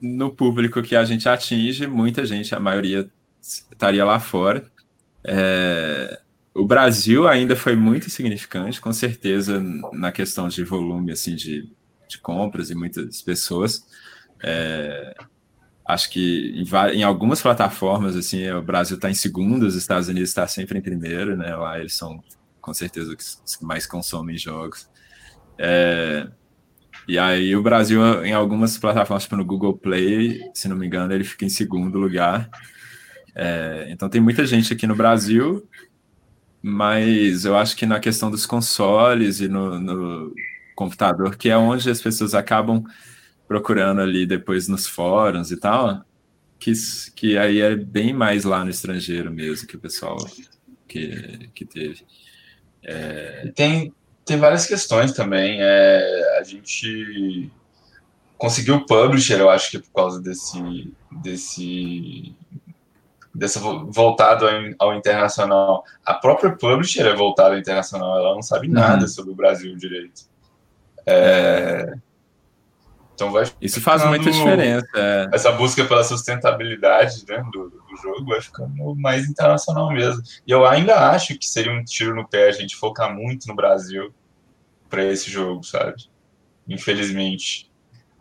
no 0.00 0.30
público 0.30 0.82
que 0.82 0.94
a 0.94 1.04
gente 1.04 1.28
atinge, 1.28 1.86
muita 1.86 2.24
gente, 2.24 2.54
a 2.54 2.60
maioria 2.60 3.10
estaria 3.40 4.04
lá 4.04 4.20
fora. 4.20 4.64
É, 5.24 6.20
o 6.54 6.64
Brasil 6.64 7.26
ainda 7.28 7.54
foi 7.56 7.76
muito 7.76 8.08
significante, 8.08 8.80
com 8.80 8.92
certeza, 8.92 9.60
na 9.92 10.12
questão 10.12 10.48
de 10.48 10.64
volume 10.64 11.12
assim, 11.12 11.34
de, 11.34 11.70
de 12.08 12.18
compras 12.18 12.70
e 12.70 12.74
muitas 12.74 13.20
pessoas. 13.22 13.84
É, 14.42 15.14
acho 15.88 16.10
que 16.10 16.52
em, 16.54 16.98
em, 16.98 17.02
algumas 17.02 17.40
plataformas 17.40 18.14
assim 18.14 18.48
o 18.50 18.62
Brasil 18.62 18.96
está 18.96 19.10
em 19.10 19.14
segundo, 19.14 19.64
os 19.64 19.74
Estados 19.74 20.08
Unidos 20.08 20.28
está 20.28 20.46
sempre 20.46 20.78
em 20.78 20.82
primeiro, 20.82 21.36
né? 21.36 21.56
Lá 21.56 21.80
eles 21.80 21.94
são 21.94 22.22
com 22.60 22.74
certeza 22.74 23.12
os 23.44 23.56
que 23.56 23.64
mais 23.64 23.86
consomem 23.86 24.36
jogos. 24.36 24.88
É, 25.58 26.28
e 27.08 27.18
aí 27.18 27.56
o 27.56 27.62
Brasil 27.62 28.24
em 28.24 28.32
algumas 28.32 28.76
plataformas, 28.76 29.22
tipo 29.24 29.36
no 29.36 29.44
Google 29.44 29.76
Play, 29.76 30.42
se 30.54 30.68
não 30.68 30.76
me 30.76 30.86
engano, 30.86 31.12
ele 31.12 31.24
fica 31.24 31.44
em 31.44 31.48
segundo 31.48 31.98
lugar. 31.98 32.50
É, 33.34 33.86
então 33.90 34.08
tem 34.08 34.20
muita 34.20 34.46
gente 34.46 34.72
aqui 34.72 34.86
no 34.86 34.94
Brasil 34.94 35.66
mas 36.62 37.44
eu 37.44 37.56
acho 37.56 37.76
que 37.76 37.86
na 37.86 38.00
questão 38.00 38.30
dos 38.30 38.44
consoles 38.44 39.40
e 39.40 39.48
no, 39.48 39.78
no, 39.78 40.34
computador, 40.74 41.36
que 41.36 41.48
é 41.48 41.56
onde 41.56 41.90
as 41.90 42.00
pessoas 42.00 42.34
acabam 42.34 42.84
procurando 43.48 44.02
ali 44.02 44.26
depois 44.26 44.68
nos 44.68 44.86
fóruns 44.86 45.50
e 45.50 45.56
tal, 45.56 46.04
que, 46.58 46.72
que 47.16 47.38
aí 47.38 47.60
é 47.60 47.74
bem 47.74 48.12
mais 48.12 48.44
lá 48.44 48.62
no 48.62 48.70
estrangeiro 48.70 49.32
mesmo 49.32 49.66
que 49.66 49.76
o 49.76 49.80
pessoal 49.80 50.18
que, 50.86 51.48
que 51.54 51.64
teve. 51.64 52.04
É... 52.84 53.50
Tem, 53.54 53.92
tem 54.24 54.36
várias 54.36 54.66
questões 54.66 55.12
também. 55.12 55.58
É, 55.60 56.38
a 56.38 56.42
gente 56.42 57.50
conseguiu 58.36 58.76
o 58.76 58.86
publisher, 58.86 59.40
eu 59.40 59.50
acho 59.50 59.70
que 59.70 59.78
por 59.78 59.92
causa 59.92 60.20
desse, 60.20 60.92
desse 61.10 62.36
dessa 63.34 63.60
voltado 63.60 64.46
ao, 64.78 64.94
internacional. 64.94 65.84
A 66.04 66.14
própria 66.14 66.54
publisher 66.54 67.06
é 67.06 67.14
voltada 67.14 67.54
ao 67.54 67.58
internacional, 67.58 68.18
ela 68.18 68.34
não 68.34 68.42
sabe 68.42 68.66
uhum. 68.66 68.74
nada 68.74 69.06
sobre 69.06 69.30
o 69.30 69.34
Brasil 69.34 69.76
direito. 69.76 70.22
É... 71.06 71.94
Então 73.18 73.32
vai 73.32 73.50
Isso 73.60 73.80
faz 73.80 74.04
muita 74.04 74.30
diferença. 74.30 74.86
É. 74.94 75.28
Essa 75.32 75.50
busca 75.50 75.84
pela 75.84 76.04
sustentabilidade 76.04 77.24
né, 77.28 77.42
do, 77.52 77.68
do, 77.68 77.96
jogo 78.00 78.26
vai 78.26 78.40
ficando 78.40 78.94
mais 78.94 79.28
internacional 79.28 79.92
mesmo. 79.92 80.22
E 80.46 80.52
eu 80.52 80.64
ainda 80.64 81.10
acho 81.10 81.36
que 81.36 81.44
seria 81.44 81.72
um 81.72 81.82
tiro 81.82 82.14
no 82.14 82.28
pé 82.28 82.48
a 82.48 82.52
gente 82.52 82.76
focar 82.76 83.12
muito 83.12 83.48
no 83.48 83.56
Brasil 83.56 84.14
para 84.88 85.02
esse 85.02 85.28
jogo, 85.28 85.64
sabe? 85.64 85.96
Infelizmente. 86.68 87.68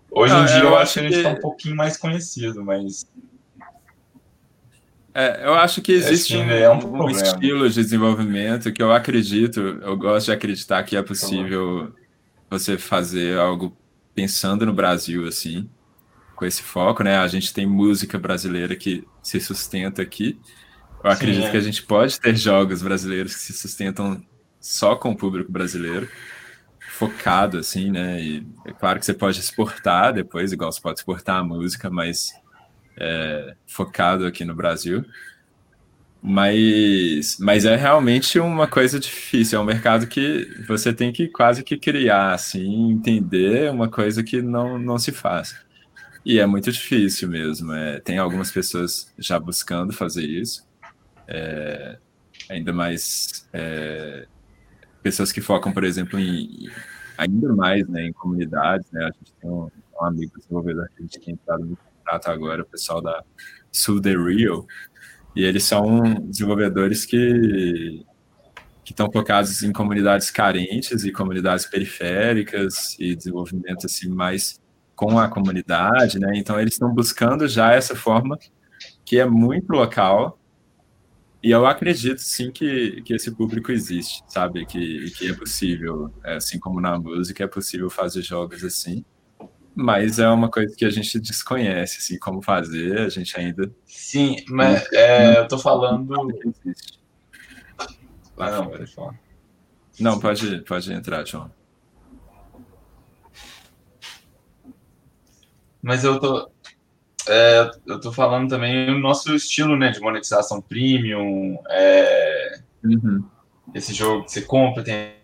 Hoje 0.10 0.34
em 0.34 0.46
dia 0.46 0.60
eu, 0.62 0.70
eu 0.70 0.78
acho 0.78 0.94
que 0.94 1.00
a 1.00 1.04
gente 1.04 1.18
está 1.18 1.30
um 1.30 1.42
pouquinho 1.42 1.76
mais 1.76 1.96
conhecido, 1.96 2.66
mas 2.66 3.08
é, 5.14 5.46
eu 5.46 5.54
acho 5.54 5.80
que 5.80 5.92
existe 5.92 6.36
um, 6.38 6.50
é 6.50 6.70
um, 6.72 7.04
um 7.04 7.10
estilo 7.10 7.70
de 7.70 7.76
desenvolvimento 7.76 8.72
que 8.72 8.82
eu 8.82 8.92
acredito, 8.92 9.60
eu 9.60 9.96
gosto 9.96 10.26
de 10.26 10.32
acreditar 10.32 10.82
que 10.84 10.96
é 10.96 11.04
possível 11.04 11.94
você 12.50 12.80
fazer 12.80 13.38
algo 13.38 13.76
pensando 14.18 14.66
no 14.66 14.74
Brasil, 14.74 15.28
assim, 15.28 15.70
com 16.36 16.44
esse 16.44 16.64
foco, 16.64 17.04
né? 17.04 17.20
A 17.20 17.28
gente 17.28 17.54
tem 17.54 17.68
música 17.68 18.18
brasileira 18.18 18.76
que 18.76 19.08
se 19.22 19.40
sustenta 19.40 20.02
aqui. 20.02 20.40
Eu 21.04 21.12
acredito 21.12 21.44
Sim, 21.44 21.48
é. 21.50 21.52
que 21.52 21.58
a 21.58 21.62
gente 21.62 21.84
pode 21.84 22.20
ter 22.20 22.36
jogos 22.36 22.82
brasileiros 22.82 23.36
que 23.36 23.40
se 23.40 23.54
sustentam 23.54 24.26
só 24.60 24.96
com 24.96 25.12
o 25.12 25.16
público 25.16 25.52
brasileiro, 25.52 26.10
focado, 26.94 27.60
assim, 27.60 27.92
né? 27.92 28.20
E 28.20 28.48
é 28.66 28.72
claro 28.72 29.00
que 29.00 29.06
você 29.06 29.14
pode 29.14 29.40
exportar 29.40 30.12
depois, 30.14 30.52
igual 30.52 30.72
você 30.72 30.82
pode 30.82 31.00
exportar 31.00 31.38
a 31.38 31.44
música, 31.44 31.88
mas 31.88 32.34
é, 33.00 33.56
focado 33.68 34.26
aqui 34.26 34.44
no 34.44 34.56
Brasil. 34.56 35.06
Mas, 36.22 37.38
mas 37.40 37.64
é 37.64 37.76
realmente 37.76 38.40
uma 38.40 38.68
coisa 38.68 39.00
difícil, 39.00 39.60
é 39.60 39.62
um 39.62 39.66
mercado 39.66 40.08
que 40.08 40.48
você 40.68 40.92
tem 40.92 41.12
que 41.12 41.28
quase 41.28 41.64
que 41.64 41.78
criar, 41.78 42.34
assim, 42.34 42.92
entender 42.92 43.72
uma 43.72 43.88
coisa 43.88 44.24
que 44.24 44.42
não, 44.42 44.80
não 44.80 44.98
se 44.98 45.12
faz. 45.12 45.56
E 46.26 46.40
é 46.40 46.46
muito 46.46 46.72
difícil 46.72 47.30
mesmo. 47.30 47.72
É, 47.72 48.00
tem 48.02 48.18
algumas 48.18 48.52
pessoas 48.52 49.14
já 49.18 49.40
buscando 49.40 49.94
fazer 49.94 50.26
isso, 50.26 50.68
é, 51.28 51.98
ainda 52.50 52.74
mais 52.74 53.48
é, 53.54 54.28
pessoas 55.02 55.32
que 55.32 55.40
focam, 55.40 55.72
por 55.72 55.84
exemplo, 55.84 56.20
em, 56.20 56.70
ainda 57.18 57.54
mais 57.56 57.88
né, 57.88 58.08
em 58.08 58.14
comunidades, 58.14 58.92
né? 58.92 59.06
A 59.06 59.12
gente 59.12 59.34
tem 59.40 59.50
um, 59.50 59.70
um 60.02 60.06
amigo 60.06 60.38
desenvolvedor 60.38 60.88
que 60.90 61.00
a 61.00 61.02
gente 61.04 61.20
tem 61.20 61.34
entrado 61.34 61.64
no 61.64 61.78
contrato 61.78 62.30
agora, 62.30 62.62
o 62.64 62.66
pessoal 62.66 63.02
da 63.02 63.24
Sul 63.72 64.02
The 64.02 64.16
Real, 64.18 64.66
e 65.38 65.44
eles 65.44 65.64
são 65.64 66.04
desenvolvedores 66.26 67.06
que 67.06 68.04
que 68.84 68.94
estão 68.94 69.12
focados 69.12 69.62
em 69.64 69.72
comunidades 69.74 70.32
carentes 70.32 71.04
e 71.04 71.12
comunidades 71.12 71.66
periféricas 71.66 72.96
e 72.98 73.16
desenvolvimento 73.16 73.86
assim 73.86 74.10
mais 74.10 74.62
com 74.96 75.20
a 75.20 75.28
comunidade, 75.28 76.18
né? 76.20 76.32
Então 76.36 76.60
eles 76.60 76.74
estão 76.74 76.92
buscando 76.94 77.48
já 77.48 77.74
essa 77.74 77.96
forma 77.96 78.40
que 79.06 79.20
é 79.20 79.26
muito 79.26 79.72
local 79.74 80.40
e 81.44 81.52
eu 81.52 81.68
acredito 81.68 82.20
sim 82.20 82.50
que, 82.50 83.02
que 83.04 83.14
esse 83.14 83.30
público 83.30 83.72
existe, 83.72 84.24
sabe? 84.28 84.66
Que, 84.66 85.12
que 85.12 85.30
é 85.30 85.34
possível, 85.34 86.12
é, 86.24 86.38
assim 86.38 86.58
como 86.58 86.82
na 86.82 86.98
música, 86.98 87.44
é 87.44 87.48
possível 87.48 87.90
fazer 87.92 88.24
jogos 88.24 88.64
assim. 88.64 89.06
Mas 89.80 90.18
é 90.18 90.28
uma 90.28 90.50
coisa 90.50 90.76
que 90.76 90.84
a 90.84 90.90
gente 90.90 91.20
desconhece, 91.20 92.00
assim, 92.00 92.18
como 92.18 92.42
fazer, 92.42 92.98
a 92.98 93.10
gente 93.10 93.40
ainda. 93.40 93.72
Sim, 93.86 94.38
mas 94.50 94.92
é, 94.92 95.38
eu 95.38 95.48
tô 95.48 95.60
falando. 95.60 96.16
Ah, 98.36 98.50
não, 98.50 98.70
pode 98.70 98.88
falar. 98.88 99.20
Não, 100.00 100.20
pode, 100.20 100.62
pode 100.62 100.92
entrar, 100.92 101.24
João. 101.28 101.52
Mas 105.80 106.04
eu 106.04 106.20
tô, 106.20 106.50
é, 107.30 107.70
eu 107.86 108.02
tô 108.02 108.12
falando 108.12 108.50
também 108.50 108.90
o 108.90 108.98
nosso 108.98 109.36
estilo, 109.36 109.78
né, 109.78 109.92
de 109.92 110.00
monetização 110.00 110.60
premium, 110.60 111.60
é, 111.70 112.62
uhum. 112.84 113.24
esse 113.76 113.94
jogo 113.94 114.26
que 114.26 114.32
você 114.32 114.42
compra 114.42 114.84
tem, 114.84 115.17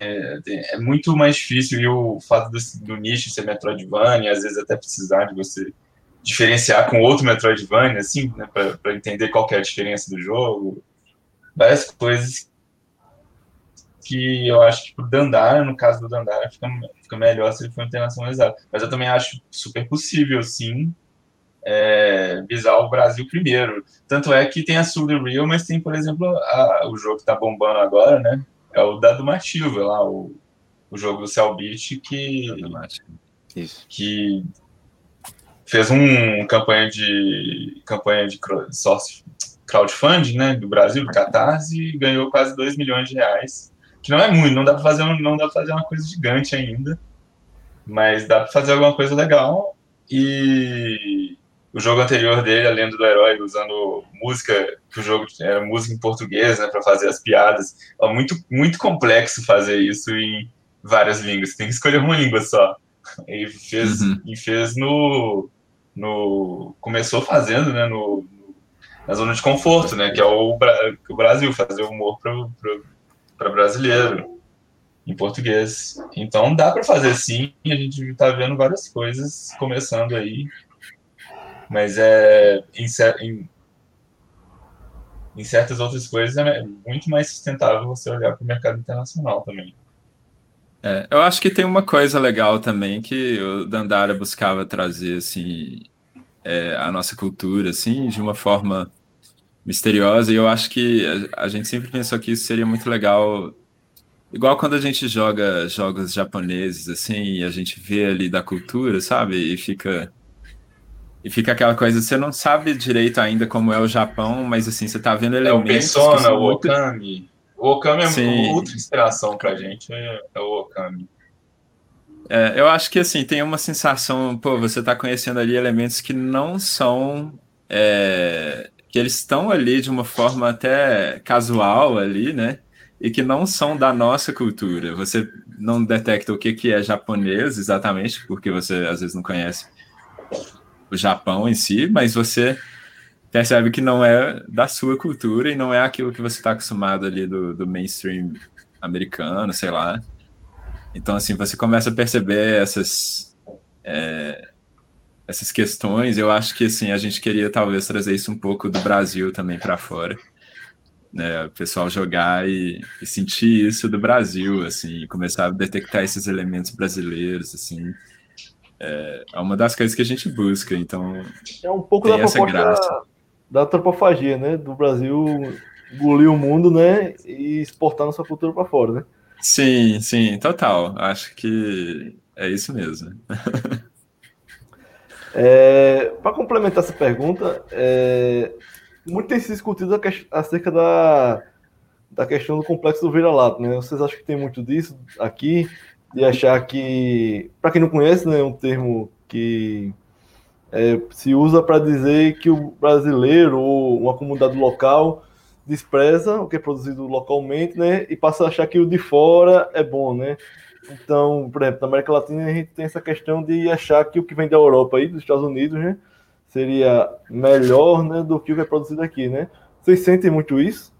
é, 0.00 0.38
é, 0.46 0.78
muito 0.78 1.16
mais 1.16 1.36
difícil 1.36 1.80
e 1.80 1.86
o 1.86 2.18
fato 2.20 2.50
do, 2.50 2.58
do 2.82 2.96
nicho 2.96 3.30
ser 3.30 3.44
Metroidvania, 3.44 4.32
às 4.32 4.42
vezes 4.42 4.58
até 4.58 4.76
precisar 4.76 5.26
de 5.26 5.34
você 5.34 5.72
diferenciar 6.22 6.88
com 6.88 7.00
outro 7.00 7.24
Metroidvania, 7.24 7.98
assim, 7.98 8.32
né, 8.36 8.48
para 8.52 8.94
entender 8.94 9.28
qual 9.28 9.46
é 9.50 9.56
a 9.56 9.62
diferença 9.62 10.10
do 10.10 10.20
jogo, 10.20 10.82
várias 11.54 11.90
coisas 11.90 12.50
que 14.04 14.46
eu 14.46 14.62
acho 14.62 14.94
que 14.94 15.00
o 15.00 15.06
Dandara, 15.06 15.64
no 15.64 15.76
caso 15.76 16.00
do 16.00 16.08
Dandara, 16.08 16.50
fica, 16.50 16.68
fica 17.02 17.16
melhor 17.16 17.52
se 17.52 17.64
ele 17.64 17.72
for 17.72 17.84
internacionalizado. 17.84 18.54
Mas 18.70 18.82
eu 18.82 18.90
também 18.90 19.08
acho 19.08 19.40
super 19.50 19.88
possível, 19.88 20.42
sim, 20.42 20.94
é, 21.64 22.42
visar 22.48 22.76
o 22.78 22.90
Brasil 22.90 23.26
primeiro. 23.26 23.84
Tanto 24.06 24.32
é 24.32 24.44
que 24.44 24.62
tem 24.62 24.76
a 24.76 24.84
Sul 24.84 25.06
Real, 25.06 25.46
mas 25.46 25.66
tem, 25.66 25.80
por 25.80 25.94
exemplo, 25.94 26.26
a, 26.26 26.88
o 26.90 26.96
jogo 26.96 27.16
que 27.16 27.22
está 27.22 27.34
bombando 27.34 27.78
agora, 27.78 28.20
né? 28.20 28.44
É 28.74 28.82
o 28.82 28.98
da 28.98 29.12
Dumatilva, 29.12 29.84
lá, 29.84 30.04
o, 30.04 30.34
o 30.90 30.98
jogo 30.98 31.20
do 31.20 31.28
Cell 31.28 31.54
Beat, 31.54 32.00
que, 32.02 32.48
que 33.88 34.44
fez 35.64 35.90
um 35.90 36.46
campanha 36.46 36.90
de 36.90 37.82
campanha 37.86 38.26
de 38.26 38.38
crowdfunding, 39.66 40.36
né, 40.36 40.56
do 40.56 40.68
Brasil, 40.68 41.04
do 41.04 41.12
Catarse, 41.12 41.80
e 41.80 41.98
ganhou 41.98 42.30
quase 42.30 42.56
2 42.56 42.76
milhões 42.76 43.08
de 43.08 43.14
reais. 43.14 43.72
Que 44.02 44.10
não 44.10 44.18
é 44.18 44.30
muito, 44.30 44.54
não 44.54 44.64
dá 44.64 44.74
para 44.74 44.82
fazer, 44.82 45.04
não 45.04 45.36
dá 45.36 45.44
pra 45.44 45.60
fazer 45.62 45.72
uma 45.72 45.84
coisa 45.84 46.06
gigante 46.06 46.54
ainda, 46.54 46.98
mas 47.86 48.28
dá 48.28 48.40
para 48.40 48.52
fazer 48.52 48.72
alguma 48.72 48.94
coisa 48.94 49.14
legal. 49.14 49.76
E 50.10 51.38
o 51.74 51.80
jogo 51.80 52.00
anterior 52.00 52.40
dele, 52.40 52.68
A 52.68 52.70
Lenda 52.70 52.96
do 52.96 53.04
Herói, 53.04 53.40
usando 53.40 54.04
música, 54.22 54.78
que 54.92 55.00
o 55.00 55.02
jogo 55.02 55.26
era 55.40 55.60
música 55.64 55.92
em 55.92 55.98
português, 55.98 56.60
né, 56.60 56.68
para 56.68 56.80
fazer 56.80 57.08
as 57.08 57.18
piadas. 57.18 57.74
É 58.00 58.14
muito, 58.14 58.36
muito 58.48 58.78
complexo 58.78 59.44
fazer 59.44 59.78
isso 59.78 60.14
em 60.14 60.48
várias 60.80 61.20
línguas. 61.20 61.50
Você 61.50 61.56
tem 61.56 61.66
que 61.66 61.72
escolher 61.72 61.98
uma 61.98 62.16
língua 62.16 62.40
só. 62.42 62.76
E 63.26 63.48
fez, 63.48 64.00
uhum. 64.00 64.20
e 64.24 64.36
fez 64.36 64.76
no, 64.76 65.50
no. 65.96 66.76
Começou 66.80 67.20
fazendo, 67.20 67.72
né, 67.72 67.88
no, 67.88 68.24
na 69.06 69.14
zona 69.14 69.34
de 69.34 69.42
conforto, 69.42 69.96
né, 69.96 70.12
que 70.12 70.20
é 70.20 70.24
o, 70.24 70.56
o 71.10 71.16
Brasil, 71.16 71.52
fazer 71.52 71.82
humor 71.82 72.20
para 72.20 73.50
brasileiro 73.50 74.38
em 75.04 75.14
português. 75.14 75.96
Então 76.16 76.54
dá 76.54 76.70
para 76.70 76.84
fazer 76.84 77.14
sim, 77.14 77.52
e 77.64 77.72
a 77.72 77.76
gente 77.76 78.02
está 78.10 78.30
vendo 78.30 78.56
várias 78.56 78.88
coisas 78.88 79.54
começando 79.58 80.14
aí 80.14 80.46
mas 81.70 81.98
é 81.98 82.62
em, 82.74 82.86
em, 83.20 83.48
em 85.36 85.44
certas 85.44 85.80
outras 85.80 86.06
coisas 86.06 86.36
é 86.36 86.62
muito 86.86 87.10
mais 87.10 87.28
sustentável 87.28 87.86
você 87.86 88.10
olhar 88.10 88.36
para 88.36 88.44
o 88.44 88.46
mercado 88.46 88.78
internacional 88.78 89.42
também. 89.42 89.74
É, 90.86 91.06
eu 91.10 91.22
acho 91.22 91.40
que 91.40 91.48
tem 91.48 91.64
uma 91.64 91.82
coisa 91.82 92.18
legal 92.18 92.58
também 92.58 93.00
que 93.00 93.40
o 93.40 93.64
Dandara 93.64 94.12
buscava 94.12 94.66
trazer 94.66 95.16
assim 95.16 95.80
é, 96.44 96.76
a 96.76 96.92
nossa 96.92 97.16
cultura 97.16 97.70
assim 97.70 98.08
de 98.08 98.20
uma 98.20 98.34
forma 98.34 98.92
misteriosa 99.64 100.30
e 100.30 100.34
eu 100.34 100.46
acho 100.46 100.68
que 100.68 101.06
a, 101.34 101.44
a, 101.44 101.48
gente 101.48 101.66
sempre 101.66 101.90
pensou 101.90 102.18
que 102.18 102.32
isso 102.32 102.44
seria 102.44 102.66
muito 102.66 102.88
legal 102.90 103.54
igual 104.30 104.58
quando 104.58 104.74
a 104.74 104.78
gente 104.78 105.08
joga 105.08 105.66
jogos 105.68 106.12
japoneses 106.12 106.86
assim 106.86 107.36
e 107.36 107.44
a 107.44 107.48
gente 107.48 107.80
vê 107.80 108.04
ali 108.04 108.28
da 108.28 108.42
cultura 108.42 109.00
sabe 109.00 109.36
e 109.36 109.56
fica 109.56 110.12
e 111.24 111.30
fica 111.30 111.52
aquela 111.52 111.74
coisa, 111.74 112.02
você 112.02 112.18
não 112.18 112.30
sabe 112.30 112.74
direito 112.74 113.18
ainda 113.18 113.46
como 113.46 113.72
é 113.72 113.78
o 113.78 113.88
Japão, 113.88 114.44
mas 114.44 114.68
assim, 114.68 114.86
você 114.86 114.98
tá 114.98 115.14
vendo 115.14 115.36
elementos. 115.36 115.96
É 115.96 115.98
o 115.98 116.10
Persona, 116.10 116.34
o 116.34 116.52
Okami. 116.52 117.30
O 117.56 117.70
Okami 117.70 118.02
é 118.02 118.06
Sim. 118.08 118.50
outra 118.50 118.74
inspiração 118.74 119.38
pra 119.38 119.54
gente, 119.54 119.90
é, 119.90 120.20
é 120.34 120.40
o 120.40 120.60
Okami. 120.60 121.08
É, 122.28 122.52
eu 122.56 122.68
acho 122.68 122.90
que 122.90 122.98
assim, 122.98 123.24
tem 123.24 123.42
uma 123.42 123.56
sensação, 123.56 124.36
pô, 124.36 124.58
você 124.58 124.82
tá 124.82 124.94
conhecendo 124.94 125.40
ali 125.40 125.56
elementos 125.56 126.02
que 126.02 126.12
não 126.12 126.58
são. 126.58 127.32
É, 127.70 128.70
que 128.90 128.98
eles 128.98 129.14
estão 129.14 129.50
ali 129.50 129.80
de 129.80 129.90
uma 129.90 130.04
forma 130.04 130.50
até 130.50 131.20
casual 131.24 131.98
ali, 131.98 132.34
né? 132.34 132.58
E 133.00 133.10
que 133.10 133.22
não 133.22 133.46
são 133.46 133.76
da 133.76 133.92
nossa 133.92 134.32
cultura. 134.32 134.94
Você 134.94 135.28
não 135.58 135.82
detecta 135.82 136.32
o 136.32 136.38
que, 136.38 136.52
que 136.52 136.72
é 136.72 136.82
japonês 136.82 137.58
exatamente, 137.58 138.26
porque 138.26 138.50
você 138.50 138.86
às 138.86 139.00
vezes 139.00 139.14
não 139.14 139.22
conhece 139.22 139.66
o 140.94 140.98
Japão 140.98 141.48
em 141.48 141.54
si, 141.54 141.86
mas 141.86 142.14
você 142.14 142.58
percebe 143.30 143.70
que 143.70 143.80
não 143.80 144.04
é 144.04 144.42
da 144.48 144.68
sua 144.68 144.96
cultura 144.96 145.50
e 145.50 145.56
não 145.56 145.74
é 145.74 145.80
aquilo 145.80 146.12
que 146.12 146.22
você 146.22 146.38
está 146.38 146.52
acostumado 146.52 147.04
ali 147.04 147.26
do, 147.26 147.52
do 147.52 147.66
mainstream 147.66 148.32
americano, 148.80 149.52
sei 149.52 149.70
lá. 149.70 150.00
Então, 150.94 151.16
assim, 151.16 151.34
você 151.34 151.56
começa 151.56 151.90
a 151.90 151.94
perceber 151.94 152.62
essas, 152.62 153.36
é, 153.82 154.48
essas 155.26 155.50
questões. 155.50 156.16
Eu 156.16 156.30
acho 156.30 156.54
que, 156.54 156.66
assim, 156.66 156.92
a 156.92 156.96
gente 156.96 157.20
queria 157.20 157.50
talvez 157.50 157.86
trazer 157.86 158.14
isso 158.14 158.30
um 158.30 158.38
pouco 158.38 158.70
do 158.70 158.78
Brasil 158.80 159.32
também 159.32 159.58
para 159.58 159.76
fora. 159.76 160.16
Né, 161.12 161.44
o 161.44 161.50
pessoal 161.50 161.88
jogar 161.88 162.48
e, 162.48 162.80
e, 163.00 163.06
sentir 163.06 163.68
isso 163.68 163.88
do 163.88 164.00
Brasil, 164.00 164.64
assim, 164.66 165.06
começar 165.06 165.46
a 165.46 165.50
detectar 165.50 166.02
esses 166.02 166.26
elementos 166.26 166.72
brasileiros, 166.72 167.54
assim, 167.54 167.94
é, 168.80 169.24
é 169.32 169.40
uma 169.40 169.56
das 169.56 169.74
coisas 169.74 169.94
que 169.94 170.02
a 170.02 170.04
gente 170.04 170.28
busca, 170.28 170.74
então. 170.74 171.22
É 171.62 171.70
um 171.70 171.80
pouco 171.80 172.08
da 172.08 172.18
proposta 172.18 172.46
graça. 172.46 173.02
da 173.50 173.62
antropofagia, 173.62 174.36
né? 174.36 174.56
Do 174.56 174.74
Brasil 174.74 175.54
engolir 175.92 176.30
o 176.30 176.36
mundo, 176.36 176.70
né? 176.70 177.14
E 177.24 177.60
exportar 177.60 178.06
nossa 178.06 178.24
cultura 178.24 178.52
para 178.52 178.64
fora, 178.64 178.92
né? 178.92 179.04
Sim, 179.40 180.00
sim, 180.00 180.38
total. 180.38 180.94
Acho 180.98 181.34
que 181.34 182.16
é 182.36 182.48
isso 182.48 182.72
mesmo. 182.72 183.12
é, 185.34 186.12
para 186.22 186.32
complementar 186.32 186.82
essa 186.82 186.92
pergunta, 186.92 187.64
é, 187.70 188.52
muito 189.06 189.28
tem 189.28 189.38
se 189.38 189.52
discutido 189.52 190.00
acerca 190.30 190.70
da, 190.70 191.42
da 192.10 192.26
questão 192.26 192.58
do 192.58 192.64
complexo 192.64 193.02
do 193.02 193.12
vira-lata, 193.12 193.60
né? 193.60 193.74
Vocês 193.76 194.00
acham 194.00 194.18
que 194.18 194.24
tem 194.24 194.36
muito 194.36 194.62
disso 194.62 194.98
aqui? 195.18 195.68
De 196.14 196.24
achar 196.24 196.64
que, 196.64 197.50
para 197.60 197.72
quem 197.72 197.80
não 197.80 197.88
conhece, 197.88 198.26
né, 198.28 198.38
é 198.38 198.44
um 198.44 198.52
termo 198.52 199.10
que 199.26 199.92
é, 200.70 201.00
se 201.10 201.34
usa 201.34 201.60
para 201.60 201.80
dizer 201.80 202.38
que 202.38 202.48
o 202.48 202.70
brasileiro 202.80 203.58
ou 203.60 204.00
uma 204.00 204.16
comunidade 204.16 204.56
local 204.56 205.24
despreza 205.66 206.40
o 206.40 206.46
que 206.46 206.56
é 206.56 206.58
produzido 206.58 207.06
localmente, 207.06 207.76
né, 207.76 208.06
e 208.08 208.16
passa 208.16 208.44
a 208.44 208.48
achar 208.48 208.66
que 208.68 208.78
o 208.78 208.86
de 208.86 208.96
fora 208.96 209.68
é 209.74 209.82
bom, 209.82 210.14
né. 210.14 210.36
Então, 210.90 211.50
por 211.52 211.62
exemplo, 211.62 211.80
na 211.80 211.88
América 211.88 212.12
Latina 212.12 212.46
a 212.46 212.52
gente 212.52 212.70
tem 212.70 212.84
essa 212.84 213.00
questão 213.00 213.42
de 213.42 213.68
achar 213.68 214.04
que 214.04 214.20
o 214.20 214.24
que 214.24 214.34
vem 214.34 214.48
da 214.48 214.56
Europa 214.56 214.98
aí, 214.98 215.08
dos 215.08 215.20
Estados 215.20 215.42
Unidos, 215.42 215.78
né, 215.78 215.96
seria 216.46 217.10
melhor, 217.28 218.04
né, 218.04 218.22
do 218.22 218.38
que 218.38 218.52
o 218.52 218.54
que 218.54 218.62
é 218.62 218.64
produzido 218.64 219.02
aqui, 219.02 219.28
né. 219.28 219.48
Vocês 219.82 220.00
sentem 220.00 220.30
muito 220.30 220.60
isso? 220.60 220.94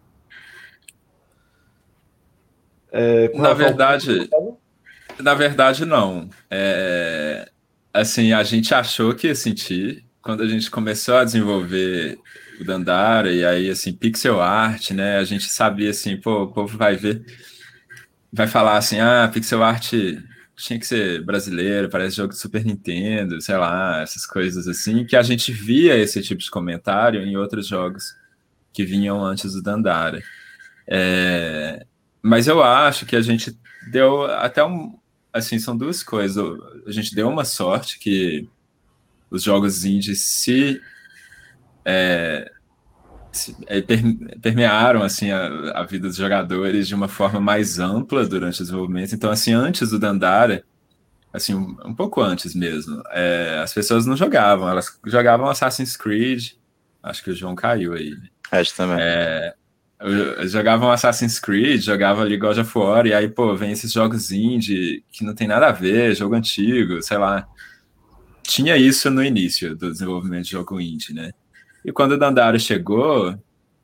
É, 2.90 3.28
na 3.36 3.52
verdade, 3.52 4.28
na 5.18 5.34
verdade, 5.34 5.84
não. 5.84 6.28
É, 6.50 7.50
assim, 7.92 8.32
a 8.32 8.42
gente 8.42 8.74
achou 8.74 9.14
que 9.14 9.28
ia 9.28 9.34
sentir 9.34 10.04
quando 10.22 10.42
a 10.42 10.48
gente 10.48 10.70
começou 10.70 11.16
a 11.16 11.24
desenvolver 11.24 12.18
o 12.60 12.64
Dandara 12.64 13.32
e 13.32 13.44
aí, 13.44 13.70
assim, 13.70 13.92
pixel 13.92 14.40
art, 14.40 14.90
né? 14.92 15.18
A 15.18 15.24
gente 15.24 15.44
sabia, 15.44 15.90
assim, 15.90 16.16
pô, 16.16 16.44
o 16.44 16.52
povo 16.52 16.78
vai 16.78 16.96
ver. 16.96 17.24
vai 18.32 18.46
falar 18.46 18.76
assim, 18.76 19.00
ah, 19.00 19.30
pixel 19.32 19.62
art 19.62 19.92
tinha 20.56 20.78
que 20.78 20.86
ser 20.86 21.22
brasileiro, 21.24 21.88
parece 21.88 22.16
jogo 22.16 22.32
de 22.32 22.38
Super 22.38 22.64
Nintendo, 22.64 23.40
sei 23.40 23.56
lá, 23.56 24.00
essas 24.02 24.24
coisas 24.24 24.68
assim, 24.68 25.04
que 25.04 25.16
a 25.16 25.22
gente 25.22 25.52
via 25.52 25.96
esse 25.96 26.22
tipo 26.22 26.40
de 26.40 26.50
comentário 26.50 27.22
em 27.22 27.36
outros 27.36 27.66
jogos 27.66 28.14
que 28.72 28.84
vinham 28.84 29.24
antes 29.24 29.52
do 29.52 29.62
Dandara. 29.62 30.22
É, 30.86 31.84
mas 32.22 32.46
eu 32.46 32.62
acho 32.62 33.06
que 33.06 33.16
a 33.16 33.20
gente 33.20 33.56
deu 33.90 34.24
até 34.24 34.64
um. 34.64 34.98
Assim, 35.34 35.58
são 35.58 35.76
duas 35.76 36.02
coisas. 36.02 36.42
A 36.86 36.92
gente 36.92 37.12
deu 37.12 37.28
uma 37.28 37.44
sorte 37.44 37.98
que 37.98 38.48
os 39.28 39.42
jogos 39.42 39.84
indies 39.84 40.20
se, 40.20 40.80
é, 41.84 42.48
se 43.32 43.56
é, 43.66 43.82
permearam 44.40 45.02
assim 45.02 45.32
a, 45.32 45.80
a, 45.80 45.82
vida 45.82 46.06
dos 46.06 46.16
jogadores 46.16 46.86
de 46.86 46.94
uma 46.94 47.08
forma 47.08 47.40
mais 47.40 47.80
ampla 47.80 48.24
durante 48.24 48.60
o 48.60 48.64
desenvolvimento. 48.64 49.12
Então, 49.12 49.28
assim, 49.28 49.52
antes 49.52 49.90
do 49.90 49.98
Dandara, 49.98 50.64
assim, 51.32 51.52
um, 51.52 51.76
um 51.84 51.92
pouco 51.92 52.22
antes 52.22 52.54
mesmo, 52.54 53.02
é, 53.10 53.60
as 53.60 53.74
pessoas 53.74 54.06
não 54.06 54.16
jogavam, 54.16 54.68
elas 54.68 54.96
jogavam 55.04 55.48
Assassin's 55.48 55.96
Creed. 55.96 56.52
Acho 57.02 57.24
que 57.24 57.30
o 57.30 57.34
João 57.34 57.56
caiu 57.56 57.92
aí. 57.92 58.16
Acho 58.52 58.76
também. 58.76 58.98
É, 59.00 59.52
eu 60.10 60.46
jogava 60.48 60.84
um 60.86 60.90
Assassin's 60.90 61.38
Creed, 61.40 61.80
jogava 61.80 62.22
ali 62.22 62.36
God 62.36 62.58
of 62.58 62.78
War, 62.78 63.06
e 63.06 63.14
aí, 63.14 63.28
pô, 63.28 63.56
vem 63.56 63.72
esses 63.72 63.90
jogos 63.90 64.30
indie 64.30 65.02
que 65.10 65.24
não 65.24 65.34
tem 65.34 65.48
nada 65.48 65.68
a 65.68 65.72
ver, 65.72 66.14
jogo 66.14 66.34
antigo, 66.34 67.00
sei 67.02 67.16
lá. 67.16 67.48
Tinha 68.42 68.76
isso 68.76 69.10
no 69.10 69.24
início 69.24 69.74
do 69.74 69.90
desenvolvimento 69.90 70.44
de 70.44 70.50
jogo 70.50 70.78
indie, 70.78 71.14
né? 71.14 71.32
E 71.82 71.90
quando 71.90 72.12
o 72.12 72.18
Dandara 72.18 72.58
chegou, 72.58 73.38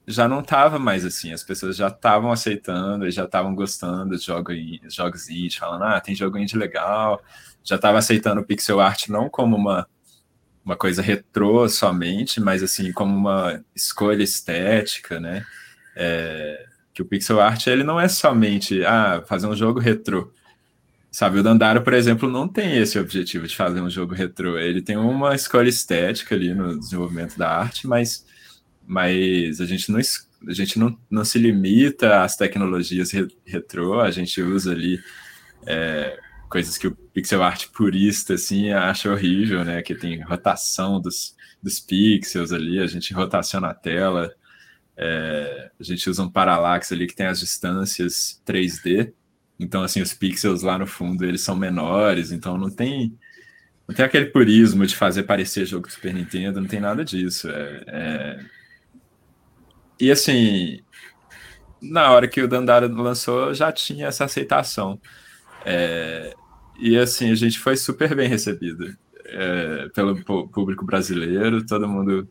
já 0.07 0.29
não 0.29 0.43
tava 0.43 0.79
mais 0.79 1.07
assim, 1.07 1.33
as 1.33 1.43
pessoas 1.43 1.77
já 1.77 1.89
estavam 1.89 2.31
aceitando 2.31 3.07
e 3.07 3.11
já 3.11 3.25
estavam 3.25 3.55
gostando 3.55 4.17
de 4.17 4.25
jogo, 4.25 4.53
jogos 4.91 5.31
indie, 5.31 5.59
falando, 5.59 5.85
ah, 5.85 6.01
tem 6.01 6.15
jogo 6.15 6.37
indie 6.37 6.57
legal, 6.57 7.23
já 7.65 7.79
tava 7.79 7.99
aceitando 7.99 8.45
pixel 8.45 8.81
art 8.81 9.09
não 9.09 9.31
como 9.31 9.57
uma, 9.57 9.87
uma 10.63 10.77
coisa 10.77 11.01
retrô 11.01 11.69
somente, 11.69 12.41
mas 12.41 12.63
assim, 12.63 12.93
como 12.93 13.17
uma 13.17 13.65
escolha 13.75 14.23
estética, 14.23 15.19
né? 15.19 15.47
É, 16.03 16.65
que 16.95 17.03
o 17.03 17.05
pixel 17.05 17.41
art 17.41 17.67
ele 17.67 17.85
não 17.85 18.01
é 18.01 18.09
somente 18.09 18.83
ah, 18.85 19.23
fazer 19.27 19.47
um 19.47 19.55
jogo 19.55 19.79
retrô. 19.79 20.33
Sabe, 21.11 21.41
o 21.41 21.43
Dandara, 21.43 21.81
por 21.81 21.93
exemplo, 21.93 22.31
não 22.31 22.47
tem 22.49 22.79
esse 22.79 22.99
objetivo 22.99 23.47
de 23.47 23.55
fazer 23.55 23.81
um 23.81 23.91
jogo 23.91 24.15
retrô. 24.15 24.57
Ele 24.57 24.81
tem 24.81 24.97
uma 24.97 25.35
escolha 25.35 25.69
estética 25.69 26.35
ali 26.35 26.55
no 26.55 26.79
desenvolvimento 26.79 27.37
da 27.37 27.51
arte, 27.51 27.87
mas, 27.87 28.25
mas 28.87 29.61
a 29.61 29.67
gente 29.67 29.91
não, 29.91 29.99
a 29.99 30.53
gente 30.53 30.79
não, 30.79 30.97
não 31.11 31.25
se 31.25 31.39
limita 31.39 32.23
às 32.23 32.37
tecnologias 32.37 33.11
re, 33.11 33.29
retrô, 33.45 34.01
a 34.01 34.11
gente 34.11 34.41
usa 34.41 34.73
ali 34.73 35.01
é, 35.67 36.17
coisas 36.49 36.79
que 36.79 36.87
o 36.87 36.97
pixel 37.13 37.43
art 37.43 37.67
purista 37.69 38.35
assim, 38.35 38.71
acha 38.71 39.11
horrível, 39.11 39.65
né? 39.65 39.83
Que 39.83 39.95
tem 39.95 40.23
rotação 40.23 41.01
dos, 41.01 41.35
dos 41.63 41.81
pixels 41.81 42.53
ali, 42.53 42.79
a 42.79 42.87
gente 42.87 43.13
rotaciona 43.13 43.69
a 43.71 43.75
tela, 43.75 44.33
é, 45.03 45.71
a 45.81 45.83
gente 45.83 46.11
usa 46.11 46.23
um 46.23 46.31
parallax 46.31 46.93
ali 46.93 47.07
que 47.07 47.15
tem 47.15 47.27
as 47.27 47.41
distâncias 47.41 48.39
3D. 48.47 49.15
Então, 49.59 49.83
assim, 49.83 50.03
os 50.03 50.13
pixels 50.13 50.63
lá 50.63 50.79
no 50.79 50.87
fundo, 50.87 51.25
eles 51.25 51.41
são 51.41 51.57
menores, 51.57 52.31
então 52.33 52.59
não 52.59 52.71
tem 52.71 53.17
não 53.89 53.95
tem 53.97 54.05
aquele 54.05 54.27
purismo 54.27 54.87
de 54.87 54.95
fazer 54.95 55.25
parecer 55.25 55.67
jogo 55.67 55.89
do 55.89 55.93
Super 55.93 56.15
Nintendo, 56.15 56.61
não 56.61 56.69
tem 56.69 56.81
nada 56.81 57.05
disso. 57.05 57.49
É, 57.49 57.85
é... 57.89 58.45
E 59.99 60.11
assim, 60.11 60.81
na 61.83 62.11
hora 62.13 62.29
que 62.29 62.43
o 62.43 62.49
Dandara 62.49 62.87
lançou, 62.87 63.55
já 63.55 63.73
tinha 63.73 64.07
essa 64.07 64.27
aceitação. 64.27 65.01
É... 65.65 66.35
E 66.79 66.97
assim, 66.99 67.31
a 67.33 67.35
gente 67.35 67.59
foi 67.59 67.77
super 67.77 68.15
bem 68.15 68.29
recebido 68.29 68.97
é, 69.27 69.89
pelo 69.95 70.23
público 70.49 70.85
brasileiro, 70.85 71.65
todo 71.67 71.89
mundo 71.89 72.29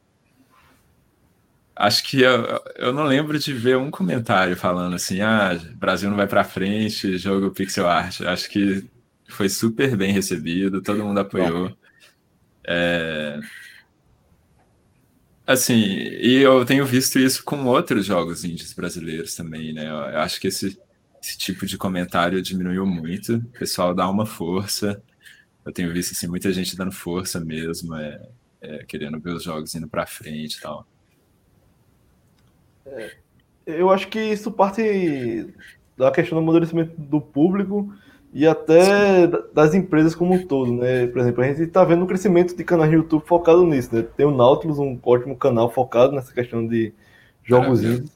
acho 1.79 2.03
que 2.03 2.21
eu, 2.21 2.61
eu 2.75 2.93
não 2.93 3.05
lembro 3.05 3.39
de 3.39 3.53
ver 3.53 3.77
um 3.77 3.89
comentário 3.89 4.55
falando 4.57 4.95
assim, 4.95 5.21
ah, 5.21 5.57
Brasil 5.75 6.09
não 6.09 6.17
vai 6.17 6.27
para 6.27 6.43
frente, 6.43 7.17
jogo 7.17 7.51
pixel 7.51 7.87
art. 7.87 8.21
Acho 8.21 8.49
que 8.49 8.85
foi 9.29 9.47
super 9.47 9.95
bem 9.95 10.11
recebido, 10.11 10.81
todo 10.81 11.03
mundo 11.05 11.21
apoiou. 11.21 11.75
É... 12.67 13.39
Assim, 15.47 15.75
e 15.75 16.35
eu 16.43 16.65
tenho 16.65 16.85
visto 16.85 17.17
isso 17.17 17.43
com 17.43 17.65
outros 17.65 18.05
jogos 18.05 18.43
indies 18.43 18.73
brasileiros 18.73 19.33
também, 19.35 19.73
né? 19.73 19.89
Eu 19.89 20.19
acho 20.19 20.39
que 20.39 20.47
esse, 20.47 20.77
esse 21.23 21.37
tipo 21.37 21.65
de 21.65 21.77
comentário 21.77 22.41
diminuiu 22.41 22.85
muito, 22.85 23.37
o 23.37 23.41
pessoal 23.57 23.95
dá 23.95 24.07
uma 24.09 24.25
força. 24.25 25.01
Eu 25.65 25.71
tenho 25.71 25.93
visto 25.93 26.11
assim, 26.11 26.27
muita 26.27 26.51
gente 26.51 26.75
dando 26.75 26.91
força 26.91 27.39
mesmo, 27.39 27.95
é, 27.95 28.21
é 28.61 28.83
querendo 28.85 29.19
ver 29.19 29.33
os 29.33 29.43
jogos 29.43 29.73
indo 29.75 29.87
para 29.87 30.05
frente 30.05 30.57
e 30.57 30.61
tal. 30.61 30.85
É, 32.91 33.11
eu 33.65 33.89
acho 33.89 34.07
que 34.07 34.19
isso 34.19 34.51
parte 34.51 35.47
da 35.97 36.11
questão 36.11 36.37
do 36.37 36.43
amadurecimento 36.43 36.93
do 36.97 37.19
público 37.19 37.93
e 38.33 38.45
até 38.45 39.27
das 39.53 39.73
empresas 39.73 40.13
como 40.13 40.33
um 40.33 40.45
todo, 40.45 40.71
né? 40.73 41.07
Por 41.07 41.19
exemplo, 41.19 41.43
a 41.43 41.47
gente 41.47 41.63
está 41.63 41.83
vendo 41.83 42.03
um 42.03 42.07
crescimento 42.07 42.55
de 42.55 42.63
canais 42.63 42.89
de 42.89 42.95
YouTube 42.95 43.23
focado 43.25 43.65
nisso, 43.65 43.93
né? 43.93 44.03
Tem 44.15 44.25
o 44.25 44.31
Nautilus, 44.31 44.77
um 44.77 44.99
ótimo 45.03 45.35
canal 45.35 45.71
focado 45.71 46.13
nessa 46.13 46.33
questão 46.33 46.65
de 46.65 46.93
jogos 47.43 47.83
indies. 47.83 48.11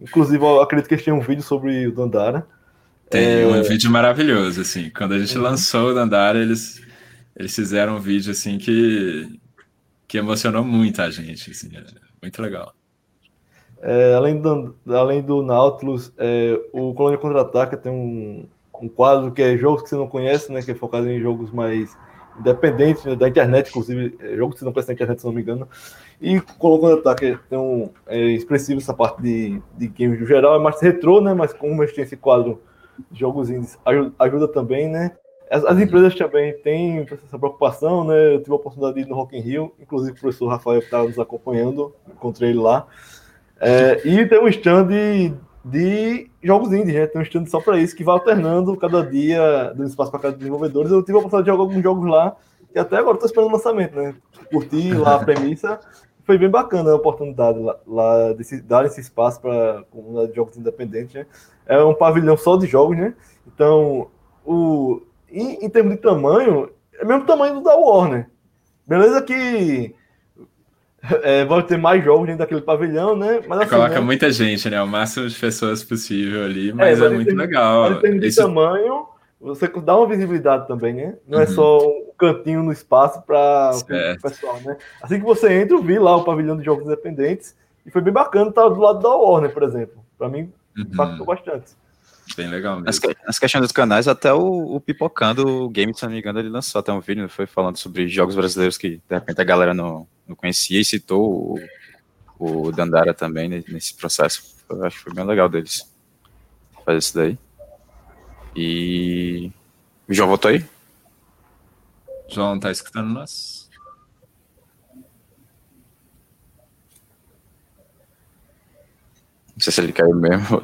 Inclusive, 0.00 0.42
eu 0.42 0.60
acredito 0.60 0.88
que 0.88 0.94
eles 0.94 1.04
têm 1.04 1.12
um 1.12 1.20
vídeo 1.20 1.42
sobre 1.42 1.88
o 1.88 1.92
Dandara. 1.92 2.46
Tem 3.10 3.42
é... 3.42 3.46
um 3.46 3.62
vídeo 3.62 3.90
maravilhoso, 3.90 4.60
assim. 4.60 4.90
Quando 4.90 5.14
a 5.14 5.18
gente 5.18 5.36
uhum. 5.36 5.42
lançou 5.42 5.90
o 5.90 5.94
Dandara, 5.94 6.38
eles, 6.38 6.80
eles 7.34 7.54
fizeram 7.54 7.96
um 7.96 8.00
vídeo, 8.00 8.30
assim, 8.30 8.58
que, 8.58 9.40
que 10.06 10.18
emocionou 10.18 10.62
muito 10.62 11.02
a 11.02 11.10
gente, 11.10 11.50
assim. 11.50 11.68
É 11.76 11.82
muito 12.22 12.40
legal. 12.40 12.72
É, 13.80 14.14
além, 14.14 14.40
do, 14.40 14.74
além 14.88 15.22
do 15.22 15.42
Nautilus, 15.42 16.12
é, 16.18 16.60
o 16.72 16.92
Colônia 16.94 17.18
Contra-Ataca 17.18 17.76
tem 17.76 17.92
um, 17.92 18.48
um 18.80 18.88
quadro 18.88 19.30
que 19.30 19.42
é 19.42 19.56
jogos 19.56 19.82
que 19.82 19.88
você 19.88 19.96
não 19.96 20.08
conhece, 20.08 20.52
né? 20.52 20.62
Que 20.62 20.72
é 20.72 20.74
focado 20.74 21.08
em 21.08 21.20
jogos 21.20 21.50
mais 21.50 21.96
independentes 22.38 23.04
né, 23.04 23.16
da 23.16 23.28
internet, 23.28 23.68
inclusive, 23.68 24.16
é, 24.20 24.36
jogos 24.36 24.54
que 24.54 24.60
você 24.60 24.64
não 24.64 24.72
conhece 24.72 24.88
na 24.88 24.94
internet, 24.94 25.20
se 25.20 25.26
não 25.26 25.32
me 25.32 25.42
engano. 25.42 25.68
E 26.20 26.40
Contra-Ataque 26.40 27.38
tem 27.48 27.58
um, 27.58 27.90
é 28.06 28.18
expressivo 28.18 28.80
essa 28.80 28.94
parte 28.94 29.22
de, 29.22 29.62
de 29.76 29.88
games 29.88 30.20
no 30.20 30.26
geral, 30.26 30.56
é 30.56 30.58
mais 30.58 30.80
retrô, 30.80 31.20
né? 31.20 31.34
Mas 31.34 31.52
como 31.52 31.82
a 31.82 31.86
gente 31.86 31.94
tem 31.94 32.04
esse 32.04 32.16
quadro 32.16 32.60
de 33.10 33.20
jogos 33.20 33.50
indies, 33.50 33.78
ajuda, 33.84 34.12
ajuda 34.18 34.48
também, 34.48 34.88
né? 34.88 35.12
As, 35.50 35.64
as, 35.64 35.78
empresas 35.80 36.14
também 36.14 36.52
têm 36.58 37.00
essa 37.00 37.38
preocupação, 37.38 38.04
né? 38.04 38.34
Eu 38.34 38.40
tive 38.40 38.52
a 38.52 38.56
oportunidade 38.56 38.96
de 38.96 39.02
ir 39.02 39.08
no 39.08 39.14
Rock 39.14 39.36
in 39.36 39.40
Rio, 39.40 39.72
inclusive 39.80 40.16
o 40.16 40.20
professor 40.20 40.48
Rafael 40.48 40.80
estava 40.80 41.04
nos 41.04 41.18
acompanhando, 41.18 41.94
encontrei 42.06 42.50
ele 42.50 42.58
lá. 42.58 42.86
É, 43.60 44.00
e 44.06 44.26
tem 44.26 44.40
um 44.40 44.48
stand 44.48 44.86
de, 44.86 45.34
de 45.64 46.30
jogos 46.42 46.72
indie, 46.72 46.92
né? 46.92 47.06
Tem 47.06 47.20
um 47.20 47.24
stand 47.24 47.46
só 47.46 47.60
para 47.60 47.78
isso, 47.78 47.96
que 47.96 48.04
vai 48.04 48.14
alternando 48.14 48.76
cada 48.76 49.04
dia, 49.04 49.72
do 49.74 49.84
espaço 49.84 50.10
para 50.10 50.20
cada 50.20 50.36
desenvolvedores. 50.36 50.90
Eu 50.90 51.02
tive 51.02 51.16
a 51.16 51.20
oportunidade 51.20 51.44
de 51.44 51.50
jogar 51.50 51.62
alguns 51.62 51.82
jogos 51.82 52.08
lá, 52.08 52.36
e 52.74 52.78
até 52.78 52.96
agora 52.96 53.14
estou 53.14 53.26
esperando 53.26 53.48
o 53.48 53.52
lançamento, 53.52 53.96
né? 53.96 54.14
Curti 54.52 54.92
lá 54.92 55.16
a 55.16 55.18
premissa. 55.24 55.80
Foi 56.24 56.36
bem 56.36 56.50
bacana 56.50 56.92
a 56.92 56.96
oportunidade 56.96 57.58
lá, 57.58 57.76
lá 57.86 58.32
de 58.34 58.60
dar 58.60 58.84
esse 58.84 59.00
espaço 59.00 59.40
para 59.40 59.82
comunidade 59.90 60.28
de 60.28 60.36
jogos 60.36 60.56
independentes, 60.56 61.14
né? 61.14 61.26
É 61.66 61.82
um 61.82 61.94
pavilhão 61.94 62.36
só 62.36 62.56
de 62.56 62.66
jogos, 62.66 62.96
né? 62.96 63.14
Então, 63.46 64.08
o, 64.44 65.02
em, 65.30 65.64
em 65.64 65.68
termos 65.68 65.94
de 65.94 66.00
tamanho, 66.00 66.70
é 66.94 67.04
o 67.04 67.08
mesmo 67.08 67.24
tamanho 67.24 67.54
do 67.54 67.62
da 67.62 67.74
Warner. 67.74 68.28
Beleza 68.86 69.20
que 69.22 69.94
é, 71.22 71.44
vão 71.44 71.62
ter 71.62 71.76
mais 71.76 72.04
jogos 72.04 72.26
dentro 72.26 72.40
daquele 72.40 72.60
pavilhão, 72.60 73.16
né? 73.16 73.40
Mas, 73.46 73.60
assim, 73.60 73.70
Coloca 73.70 73.94
né? 73.94 74.00
muita 74.00 74.30
gente, 74.30 74.68
né? 74.68 74.80
O 74.82 74.86
máximo 74.86 75.28
de 75.28 75.38
pessoas 75.38 75.82
possível 75.82 76.44
ali, 76.44 76.72
mas 76.72 77.00
é, 77.00 77.06
é 77.06 77.08
muito 77.08 77.34
legal. 77.34 77.90
Mas 77.90 77.98
em 77.98 78.00
termos 78.00 78.20
de 78.20 78.26
Isso... 78.28 78.42
tamanho, 78.42 79.06
você 79.40 79.68
dá 79.68 79.96
uma 79.96 80.06
visibilidade 80.06 80.66
também, 80.66 80.94
né? 80.94 81.14
Não 81.26 81.38
é 81.38 81.44
uhum. 81.44 81.50
é 81.50 81.54
só 81.54 81.78
um 81.78 82.12
cantinho 82.18 82.62
no 82.62 82.72
espaço 82.72 83.22
para 83.22 83.72
o 83.74 84.20
pessoal, 84.20 84.60
né? 84.64 84.76
Assim 85.02 85.18
que 85.18 85.24
você 85.24 85.52
entra, 85.52 85.76
eu 85.76 85.82
vi 85.82 85.98
lá 85.98 86.16
o 86.16 86.24
pavilhão 86.24 86.56
de 86.56 86.64
jogos 86.64 86.84
independentes 86.84 87.54
e 87.86 87.90
foi 87.90 88.02
bem 88.02 88.12
bacana 88.12 88.50
estar 88.50 88.68
do 88.68 88.80
lado 88.80 89.00
da 89.00 89.10
Warner, 89.10 89.52
por 89.52 89.62
exemplo. 89.62 90.04
Para 90.18 90.28
mim, 90.28 90.52
uhum. 90.76 90.84
impactou 90.92 91.24
bastante. 91.24 91.76
Bem 92.36 92.48
legal 92.48 92.80
mesmo. 92.80 92.88
As, 92.88 93.00
as 93.26 93.38
questões 93.38 93.62
dos 93.62 93.72
canais, 93.72 94.06
até 94.06 94.32
o, 94.32 94.74
o 94.74 94.80
Pipocando 94.80 95.68
Game, 95.70 95.94
se 95.94 96.02
não 96.02 96.10
me 96.10 96.18
engano, 96.18 96.38
ele 96.38 96.50
lançou 96.50 96.78
até 96.78 96.92
um 96.92 97.00
vídeo, 97.00 97.28
foi 97.28 97.46
falando 97.46 97.76
sobre 97.76 98.06
jogos 98.08 98.34
brasileiros 98.34 98.76
que, 98.76 99.00
de 99.08 99.14
repente, 99.14 99.40
a 99.40 99.44
galera 99.44 99.72
não, 99.72 100.06
não 100.28 100.36
conhecia 100.36 100.80
e 100.80 100.84
citou 100.84 101.58
o, 102.38 102.66
o 102.66 102.72
Dandara 102.72 103.14
também 103.14 103.48
nesse 103.48 103.94
processo. 103.94 104.56
Eu 104.68 104.84
acho 104.84 104.98
que 104.98 105.04
foi 105.04 105.14
bem 105.14 105.24
legal 105.24 105.48
deles 105.48 105.90
fazer 106.84 106.98
isso 106.98 107.14
daí. 107.14 107.38
E. 108.54 109.50
O 110.06 110.14
João 110.14 110.28
voltou 110.28 110.50
aí? 110.50 110.64
João, 112.28 112.60
tá 112.60 112.70
escutando 112.70 113.08
nós? 113.08 113.68
Não 119.54 119.60
sei 119.60 119.72
se 119.72 119.80
ele 119.80 119.92
caiu 119.92 120.14
mesmo. 120.14 120.62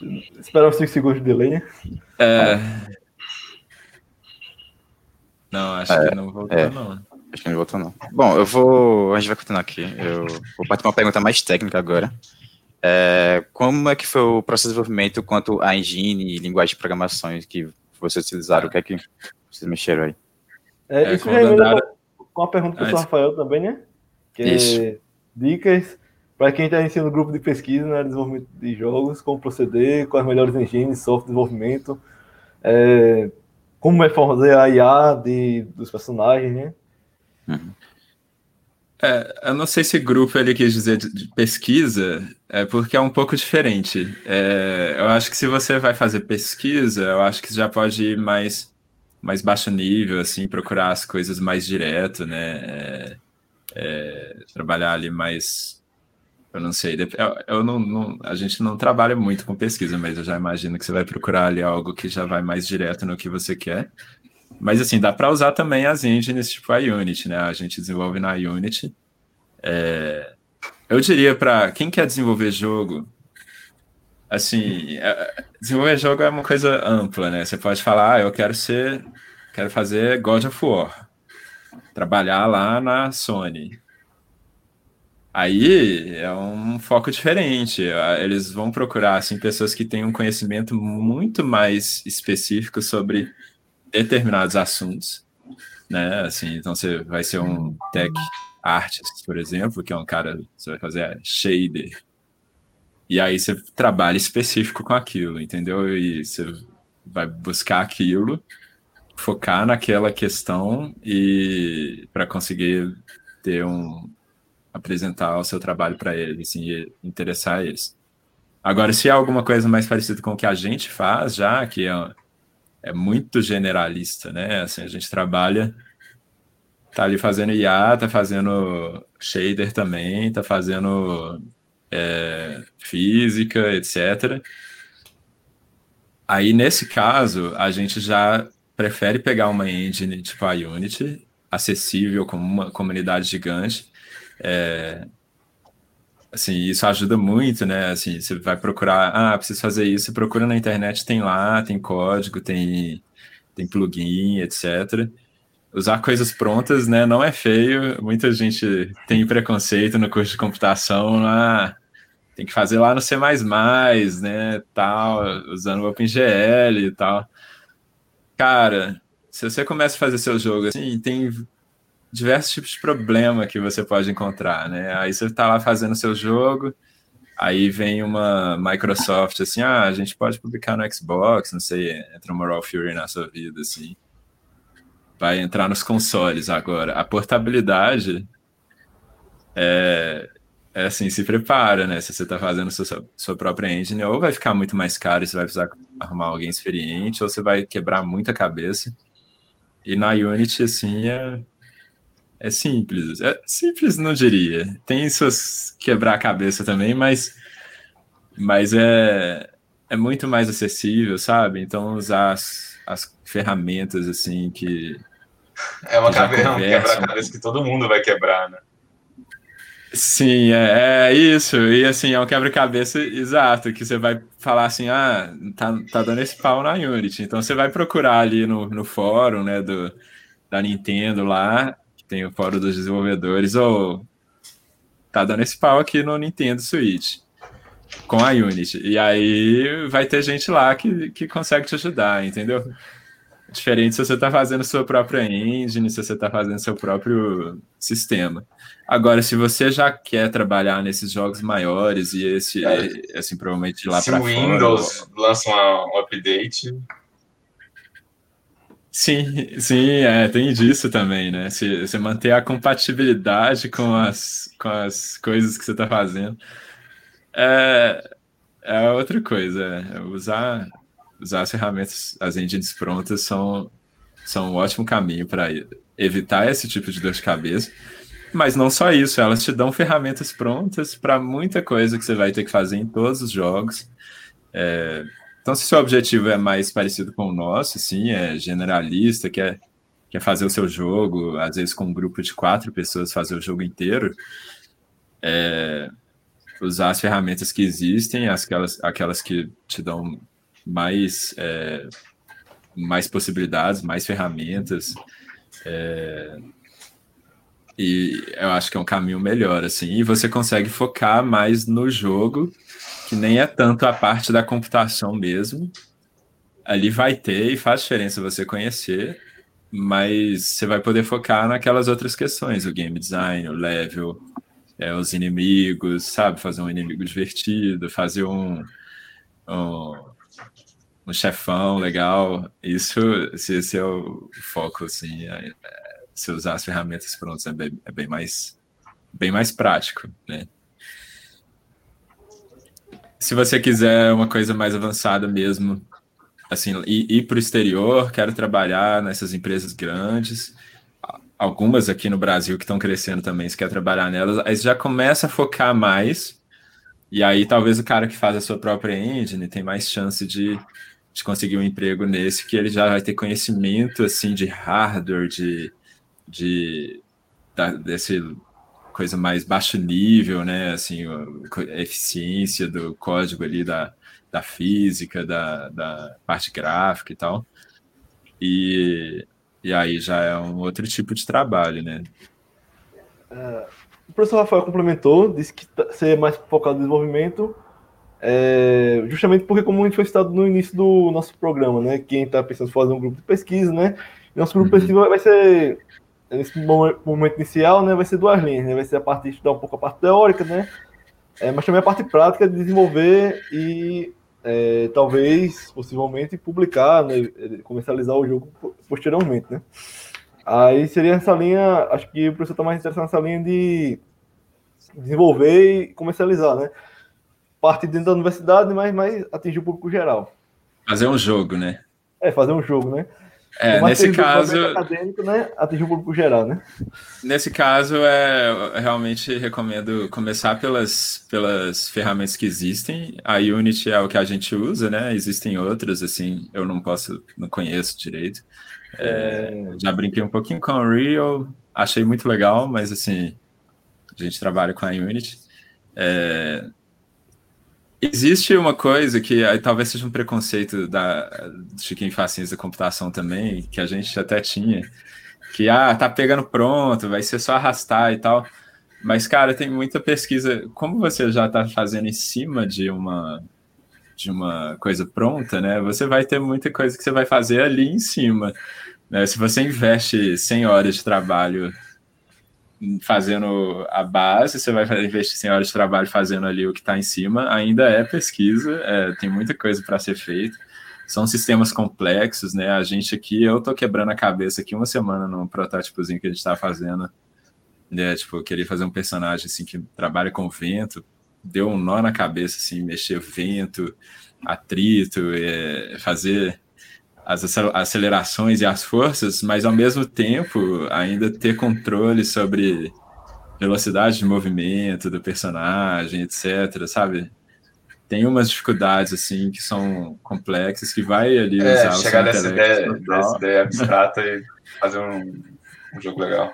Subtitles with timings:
[0.38, 1.68] Esperar uns 5 segundos de delay, né?
[2.18, 2.56] É...
[5.50, 6.68] Não, acho é, que não voltou, é.
[6.68, 7.07] não.
[7.32, 7.94] Acho que não voltou, não.
[8.12, 9.14] Bom, eu vou.
[9.14, 9.82] A gente vai continuar aqui.
[9.82, 10.26] Eu
[10.56, 12.12] vou partir para uma pergunta mais técnica agora.
[12.82, 16.78] É, como é que foi o processo de desenvolvimento quanto a engine e linguagem de
[16.78, 17.68] programação que
[18.00, 18.68] vocês utilizaram?
[18.68, 18.96] O que é que
[19.50, 20.16] vocês mexeram aí?
[20.88, 21.80] É, é, isso já é
[22.32, 23.80] com a pergunta do Rafael também, né?
[24.32, 24.80] Que isso.
[24.80, 24.96] É
[25.38, 25.98] dicas
[26.36, 30.16] para quem está iniciando grupo de pesquisa no né, desenvolvimento de jogos, como proceder, com
[30.16, 32.00] as melhores engines, software de desenvolvimento,
[32.62, 33.30] é,
[33.80, 36.74] como é fazer a IA de, dos personagens, né?
[37.48, 37.72] Uhum.
[39.00, 43.00] É, eu não sei se grupo ele quis dizer de, de pesquisa, é porque é
[43.00, 44.16] um pouco diferente.
[44.26, 48.18] É, eu acho que se você vai fazer pesquisa, eu acho que já pode ir
[48.18, 48.72] mais,
[49.22, 52.56] mais baixo nível, assim, procurar as coisas mais direto, né?
[52.56, 53.16] É,
[53.76, 55.78] é trabalhar ali mais.
[56.52, 60.18] Eu não sei, eu, eu não, não, a gente não trabalha muito com pesquisa, mas
[60.18, 63.16] eu já imagino que você vai procurar ali algo que já vai mais direto no
[63.16, 63.92] que você quer.
[64.60, 67.38] Mas assim, dá para usar também as engines tipo a Unity, né?
[67.38, 68.94] A gente desenvolve na Unity.
[69.62, 70.34] É...
[70.88, 73.06] Eu diria para quem quer desenvolver jogo,
[74.28, 77.44] assim, é, desenvolver jogo é uma coisa ampla, né?
[77.44, 79.04] Você pode falar, ah, eu quero ser,
[79.52, 81.08] quero fazer God of War,
[81.94, 83.78] trabalhar lá na Sony.
[85.32, 87.82] Aí é um foco diferente.
[88.20, 93.32] Eles vão procurar assim pessoas que têm um conhecimento muito mais específico sobre
[93.90, 95.24] determinados assuntos,
[95.88, 96.20] né?
[96.20, 98.12] Assim, então você vai ser um tech
[98.62, 102.02] artist, por exemplo, que é um cara, você vai fazer shader.
[103.08, 105.96] E aí você trabalha específico com aquilo, entendeu?
[105.96, 106.44] E você
[107.06, 108.42] vai buscar aquilo,
[109.16, 112.94] focar naquela questão e para conseguir
[113.42, 114.10] ter um
[114.72, 117.96] apresentar o seu trabalho para eles, assim, e interessar eles.
[118.62, 121.86] Agora, se é alguma coisa mais parecida com o que a gente faz já, que
[121.86, 122.14] é
[122.82, 124.62] é muito generalista, né?
[124.62, 125.74] Assim, a gente trabalha,
[126.94, 131.42] tá ali fazendo IA, tá fazendo shader também, tá fazendo
[131.90, 134.42] é, física, etc.
[136.26, 142.44] Aí, nesse caso, a gente já prefere pegar uma engine tipo a Unity, acessível como
[142.44, 143.90] uma comunidade gigante,
[144.40, 145.06] é,
[146.32, 147.90] assim, isso ajuda muito, né?
[147.90, 152.40] Assim, você vai procurar, ah, preciso fazer isso, procura na internet, tem lá, tem código,
[152.40, 153.02] tem,
[153.54, 155.08] tem plugin, etc.
[155.72, 158.02] Usar coisas prontas, né, não é feio.
[158.02, 161.76] Muita gente tem preconceito no curso de computação, ah,
[162.36, 163.16] tem que fazer lá no C++,
[164.20, 167.28] né, tal, usando o OpenGL e tal.
[168.36, 169.00] Cara,
[169.30, 171.30] se você começa a fazer seu jogo assim, tem
[172.12, 174.94] diversos tipos de problema que você pode encontrar, né?
[174.96, 176.74] Aí você está lá fazendo seu jogo,
[177.36, 182.32] aí vem uma Microsoft assim, ah, a gente pode publicar no Xbox, não sei, entra
[182.32, 183.96] uma Raw Fury na sua vida, assim.
[185.18, 186.92] Vai entrar nos consoles agora.
[186.92, 188.26] A portabilidade
[189.54, 190.30] é,
[190.72, 192.00] é assim, se prepara, né?
[192.00, 195.26] Se você está fazendo sua, sua própria engine, ou vai ficar muito mais caro e
[195.26, 195.68] você vai precisar
[195.98, 198.94] arrumar alguém experiente, ou você vai quebrar muita cabeça.
[199.84, 201.40] E na Unity, assim, é,
[202.40, 203.20] é simples.
[203.20, 204.76] É simples, não diria.
[204.86, 207.34] Tem suas quebrar a cabeça também, mas,
[208.36, 209.50] mas é,
[209.90, 211.60] é muito mais acessível, sabe?
[211.60, 214.98] Então, usar as, as ferramentas assim que.
[215.86, 218.58] É uma quebra-cabeça que todo mundo vai quebrar, né?
[219.92, 221.56] Sim, é, é, isso.
[221.56, 226.20] E assim, é um quebra-cabeça exato, que você vai falar assim, ah, tá, tá dando
[226.20, 227.22] esse pau na Unity.
[227.22, 229.90] Então você vai procurar ali no, no fórum, né, do,
[230.50, 231.76] da Nintendo lá,
[232.08, 234.06] tem o fórum dos desenvolvedores, ou oh,
[235.12, 237.18] tá dando esse pau aqui no Nintendo Switch
[238.06, 238.80] com a Unity.
[238.82, 242.64] E aí vai ter gente lá que, que consegue te ajudar, entendeu?
[243.50, 248.46] Diferente se você está fazendo sua própria engine, se você está fazendo seu próprio sistema.
[248.86, 254.02] Agora, se você já quer trabalhar nesses jogos maiores e esse, é, assim, provavelmente lá
[254.02, 254.32] para fora...
[254.32, 256.74] Se o Windows lança um update,
[259.00, 261.48] Sim, sim, é, tem disso também, né?
[261.50, 266.36] Se você manter a compatibilidade com as, com as coisas que você está fazendo.
[267.32, 268.10] É,
[268.60, 269.62] é outra coisa.
[269.94, 270.66] É, usar,
[271.20, 273.70] usar as ferramentas, as engines prontas são,
[274.26, 275.46] são um ótimo caminho para
[275.96, 277.70] evitar esse tipo de dor de cabeça.
[278.32, 282.32] Mas não só isso, elas te dão ferramentas prontas para muita coisa que você vai
[282.32, 283.88] ter que fazer em todos os jogos.
[284.52, 285.04] É,
[285.48, 289.58] então, se seu objetivo é mais parecido com o nosso, sim, é generalista, quer,
[290.10, 293.40] quer fazer o seu jogo, às vezes com um grupo de quatro pessoas fazer o
[293.40, 294.14] jogo inteiro,
[295.22, 295.88] é,
[296.60, 300.20] usar as ferramentas que existem, aquelas, aquelas que te dão
[300.66, 301.88] mais, é,
[302.76, 304.94] mais possibilidades, mais ferramentas.
[305.64, 306.36] É,
[307.78, 309.92] e eu acho que é um caminho melhor, assim.
[309.92, 312.52] E você consegue focar mais no jogo,
[313.08, 315.72] que nem é tanto a parte da computação mesmo.
[316.62, 319.18] Ali vai ter e faz diferença você conhecer,
[319.70, 324.20] mas você vai poder focar naquelas outras questões, o game design, o level,
[324.78, 326.38] é, os inimigos, sabe?
[326.38, 328.62] Fazer um inimigo divertido, fazer um,
[329.48, 329.94] um,
[331.06, 332.52] um chefão legal.
[332.62, 333.00] Isso,
[333.32, 335.26] esse é o foco, assim.
[335.26, 338.58] É, é, se usar as ferramentas prontas é bem, é bem mais
[339.10, 340.46] bem mais prático, né?
[343.18, 345.82] Se você quiser uma coisa mais avançada mesmo,
[346.50, 350.54] assim, ir, ir para o exterior, quero trabalhar nessas empresas grandes,
[351.38, 355.26] algumas aqui no Brasil que estão crescendo também, se quer trabalhar nelas, aí já começa
[355.26, 356.40] a focar mais,
[357.10, 360.58] e aí talvez o cara que faz a sua própria engine tem mais chance de,
[361.12, 365.72] de conseguir um emprego nesse, que ele já vai ter conhecimento, assim, de hardware, de,
[366.26, 367.02] de
[367.54, 368.22] da, desse
[368.98, 373.94] coisa mais baixo nível, né, assim, a eficiência do código ali da,
[374.28, 377.46] da física, da, da parte gráfica e tal,
[378.40, 379.24] e
[379.62, 382.02] e aí já é um outro tipo de trabalho, né?
[383.30, 383.66] É,
[384.08, 387.54] o professor Rafael complementou, disse que tá, ser mais focado no desenvolvimento,
[388.20, 391.98] é, justamente porque, como a gente foi citado no início do nosso programa, né?
[391.98, 393.96] Quem está pensando em fazer um grupo de pesquisa, né?
[394.34, 394.80] Nosso grupo uhum.
[394.80, 395.78] de pesquisa vai ser,
[396.30, 397.94] nesse momento inicial, né?
[397.94, 398.74] Vai ser duas linhas, né?
[398.74, 400.68] Vai ser a parte de estudar um pouco a parte teórica, né?
[401.40, 407.28] É, mas também a parte prática de desenvolver e é, talvez, possivelmente, publicar, né,
[407.62, 408.48] comercializar o jogo
[408.88, 409.62] posteriormente, né?
[410.44, 414.00] Aí seria essa linha, acho que o professor está mais interessado nessa linha de
[414.94, 416.70] desenvolver e comercializar, né?
[417.60, 420.32] Parte dentro da universidade, mas mais atingir o público geral.
[420.88, 421.80] Fazer um jogo, né?
[422.20, 423.06] É, fazer um jogo, né?
[423.58, 424.66] É, nesse caso.
[424.66, 425.50] Acadêmico, né?
[425.56, 426.62] Atingir o público geral, né?
[427.22, 433.16] Nesse caso, é, eu realmente recomendo começar pelas, pelas ferramentas que existem.
[433.24, 435.14] A Unity é o que a gente usa, né?
[435.14, 438.42] Existem outras, assim, eu não posso, não conheço direito.
[438.98, 439.52] É,
[439.82, 443.36] já brinquei um pouquinho com o Unreal, achei muito legal, mas assim,
[444.18, 445.38] a gente trabalha com a Unity.
[445.96, 446.64] É,
[448.00, 453.10] Existe uma coisa que talvez seja um preconceito da, de quem faz ciência da computação
[453.10, 454.88] também, que a gente até tinha,
[455.52, 458.46] que ah, tá pegando pronto, vai ser só arrastar e tal.
[459.02, 460.68] Mas, cara, tem muita pesquisa.
[460.74, 463.42] Como você já está fazendo em cima de uma
[464.16, 465.80] de uma coisa pronta, né?
[465.80, 468.52] Você vai ter muita coisa que você vai fazer ali em cima.
[469.08, 469.24] Né?
[469.26, 471.72] Se você investe 100 horas de trabalho
[473.02, 476.96] fazendo a base, você vai investir 100 horas de trabalho fazendo ali o que está
[476.96, 480.56] em cima, ainda é pesquisa, é, tem muita coisa para ser feita.
[481.06, 482.70] São sistemas complexos, né?
[482.70, 486.30] A gente aqui, eu tô quebrando a cabeça aqui uma semana no protótipozinho que a
[486.30, 487.10] gente está fazendo.
[487.90, 488.14] Né?
[488.14, 491.02] Tipo, eu queria fazer um personagem assim que trabalha com vento,
[491.42, 493.94] deu um nó na cabeça, assim, mexer vento,
[494.44, 496.60] atrito, é, fazer
[497.28, 497.44] as
[497.74, 502.90] acelerações e as forças, mas ao mesmo tempo ainda ter controle sobre
[503.60, 507.30] velocidade de movimento do personagem, etc, sabe?
[508.08, 512.86] Tem umas dificuldades assim que são complexas que vai ali é, usar chegar dessa ideia,
[513.36, 514.42] ideia abstrata e
[514.80, 515.44] fazer um,
[515.94, 516.50] um, jogo legal.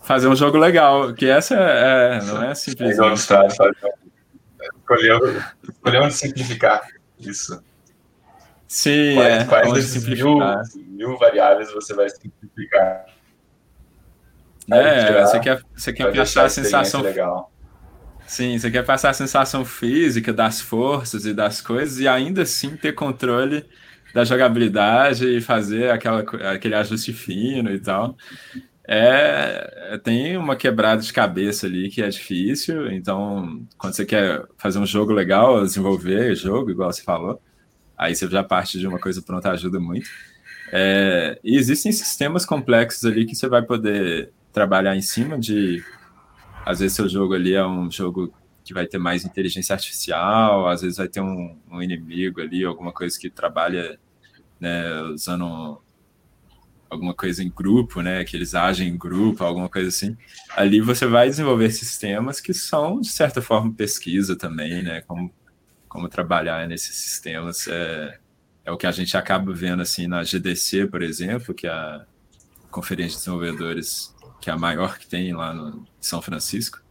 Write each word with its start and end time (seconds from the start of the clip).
Fazer 0.00 0.28
um 0.28 0.36
jogo 0.36 0.58
legal, 0.58 1.12
que 1.12 1.26
essa 1.26 1.56
é, 1.56 2.22
não 2.22 2.44
é 2.44 2.54
simplesmente. 2.54 3.04
É 3.04 3.10
abstrato, 3.10 3.52
escolher, 4.78 5.44
escolher 5.68 6.02
onde 6.02 6.14
simplificar 6.14 6.86
isso. 7.18 7.60
Sim, 8.68 9.14
quais, 9.14 9.42
é. 9.42 9.44
Quais 9.44 9.72
desses 9.72 10.06
mil, 10.06 10.38
mil 10.88 11.16
variáveis 11.18 11.72
você 11.72 11.94
vai 11.94 12.08
simplificar? 12.08 13.06
É, 14.70 15.24
você 15.24 15.40
quer, 15.40 15.62
você 15.76 15.92
quer 15.92 16.14
passar 16.14 16.44
a 16.44 16.48
sensação. 16.48 17.00
Legal. 17.00 17.52
Sim, 18.26 18.58
você 18.58 18.70
quer 18.70 18.84
passar 18.84 19.10
a 19.10 19.14
sensação 19.14 19.64
física 19.64 20.32
das 20.32 20.60
forças 20.60 21.24
e 21.24 21.32
das 21.32 21.60
coisas 21.60 22.00
e 22.00 22.08
ainda 22.08 22.42
assim 22.42 22.76
ter 22.76 22.92
controle 22.92 23.64
da 24.12 24.24
jogabilidade 24.24 25.28
e 25.28 25.40
fazer 25.40 25.90
aquela, 25.90 26.20
aquele 26.52 26.74
ajuste 26.74 27.12
fino 27.12 27.70
e 27.70 27.78
tal. 27.78 28.16
É, 28.88 29.98
tem 30.02 30.36
uma 30.36 30.56
quebrada 30.56 31.02
de 31.02 31.12
cabeça 31.12 31.66
ali 31.66 31.88
que 31.88 32.02
é 32.02 32.08
difícil. 32.08 32.90
Então, 32.90 33.64
quando 33.78 33.94
você 33.94 34.04
quer 34.04 34.42
fazer 34.56 34.80
um 34.80 34.86
jogo 34.86 35.12
legal, 35.12 35.62
desenvolver 35.62 36.34
jogo, 36.34 36.70
igual 36.70 36.92
você 36.92 37.02
falou, 37.02 37.40
Aí 37.96 38.14
você 38.14 38.28
já 38.28 38.44
parte 38.44 38.78
de 38.78 38.86
uma 38.86 38.98
coisa 38.98 39.22
pronta, 39.22 39.50
ajuda 39.50 39.80
muito. 39.80 40.08
É, 40.72 41.38
e 41.42 41.56
existem 41.56 41.92
sistemas 41.92 42.44
complexos 42.44 43.04
ali 43.04 43.24
que 43.24 43.34
você 43.34 43.48
vai 43.48 43.62
poder 43.62 44.32
trabalhar 44.52 44.96
em 44.96 45.02
cima 45.02 45.38
de. 45.38 45.84
Às 46.64 46.80
vezes, 46.80 46.96
seu 46.96 47.08
jogo 47.08 47.34
ali 47.34 47.54
é 47.54 47.64
um 47.64 47.90
jogo 47.90 48.32
que 48.64 48.74
vai 48.74 48.86
ter 48.86 48.98
mais 48.98 49.24
inteligência 49.24 49.74
artificial, 49.74 50.66
às 50.68 50.82
vezes 50.82 50.98
vai 50.98 51.06
ter 51.06 51.20
um, 51.20 51.56
um 51.70 51.80
inimigo 51.80 52.40
ali, 52.40 52.64
alguma 52.64 52.90
coisa 52.92 53.16
que 53.16 53.30
trabalha 53.30 53.96
né, 54.58 55.02
usando 55.02 55.80
alguma 56.90 57.14
coisa 57.14 57.44
em 57.44 57.48
grupo, 57.48 58.00
né, 58.00 58.24
que 58.24 58.36
eles 58.36 58.54
agem 58.54 58.88
em 58.88 58.98
grupo, 58.98 59.44
alguma 59.44 59.68
coisa 59.68 59.88
assim. 59.88 60.16
Ali 60.56 60.80
você 60.80 61.06
vai 61.06 61.28
desenvolver 61.28 61.70
sistemas 61.70 62.40
que 62.40 62.52
são, 62.52 63.00
de 63.00 63.08
certa 63.08 63.40
forma, 63.40 63.72
pesquisa 63.72 64.34
também, 64.34 64.82
né, 64.82 65.00
como 65.02 65.32
como 65.96 66.10
trabalhar 66.10 66.68
nesses 66.68 66.94
sistemas. 66.94 67.66
É, 67.66 68.18
é 68.66 68.70
o 68.70 68.76
que 68.76 68.86
a 68.86 68.92
gente 68.92 69.16
acaba 69.16 69.50
vendo 69.54 69.80
assim 69.80 70.06
na 70.06 70.22
GDC, 70.22 70.88
por 70.88 71.02
exemplo, 71.02 71.54
que 71.54 71.66
é 71.66 71.70
a 71.70 72.04
Conferência 72.70 73.12
de 73.12 73.24
Desenvolvedores, 73.24 74.14
que 74.38 74.50
é 74.50 74.52
a 74.52 74.58
maior 74.58 74.98
que 74.98 75.06
tem 75.06 75.34
lá 75.34 75.54
no 75.54 75.86
São 75.98 76.20
Francisco. 76.20 76.82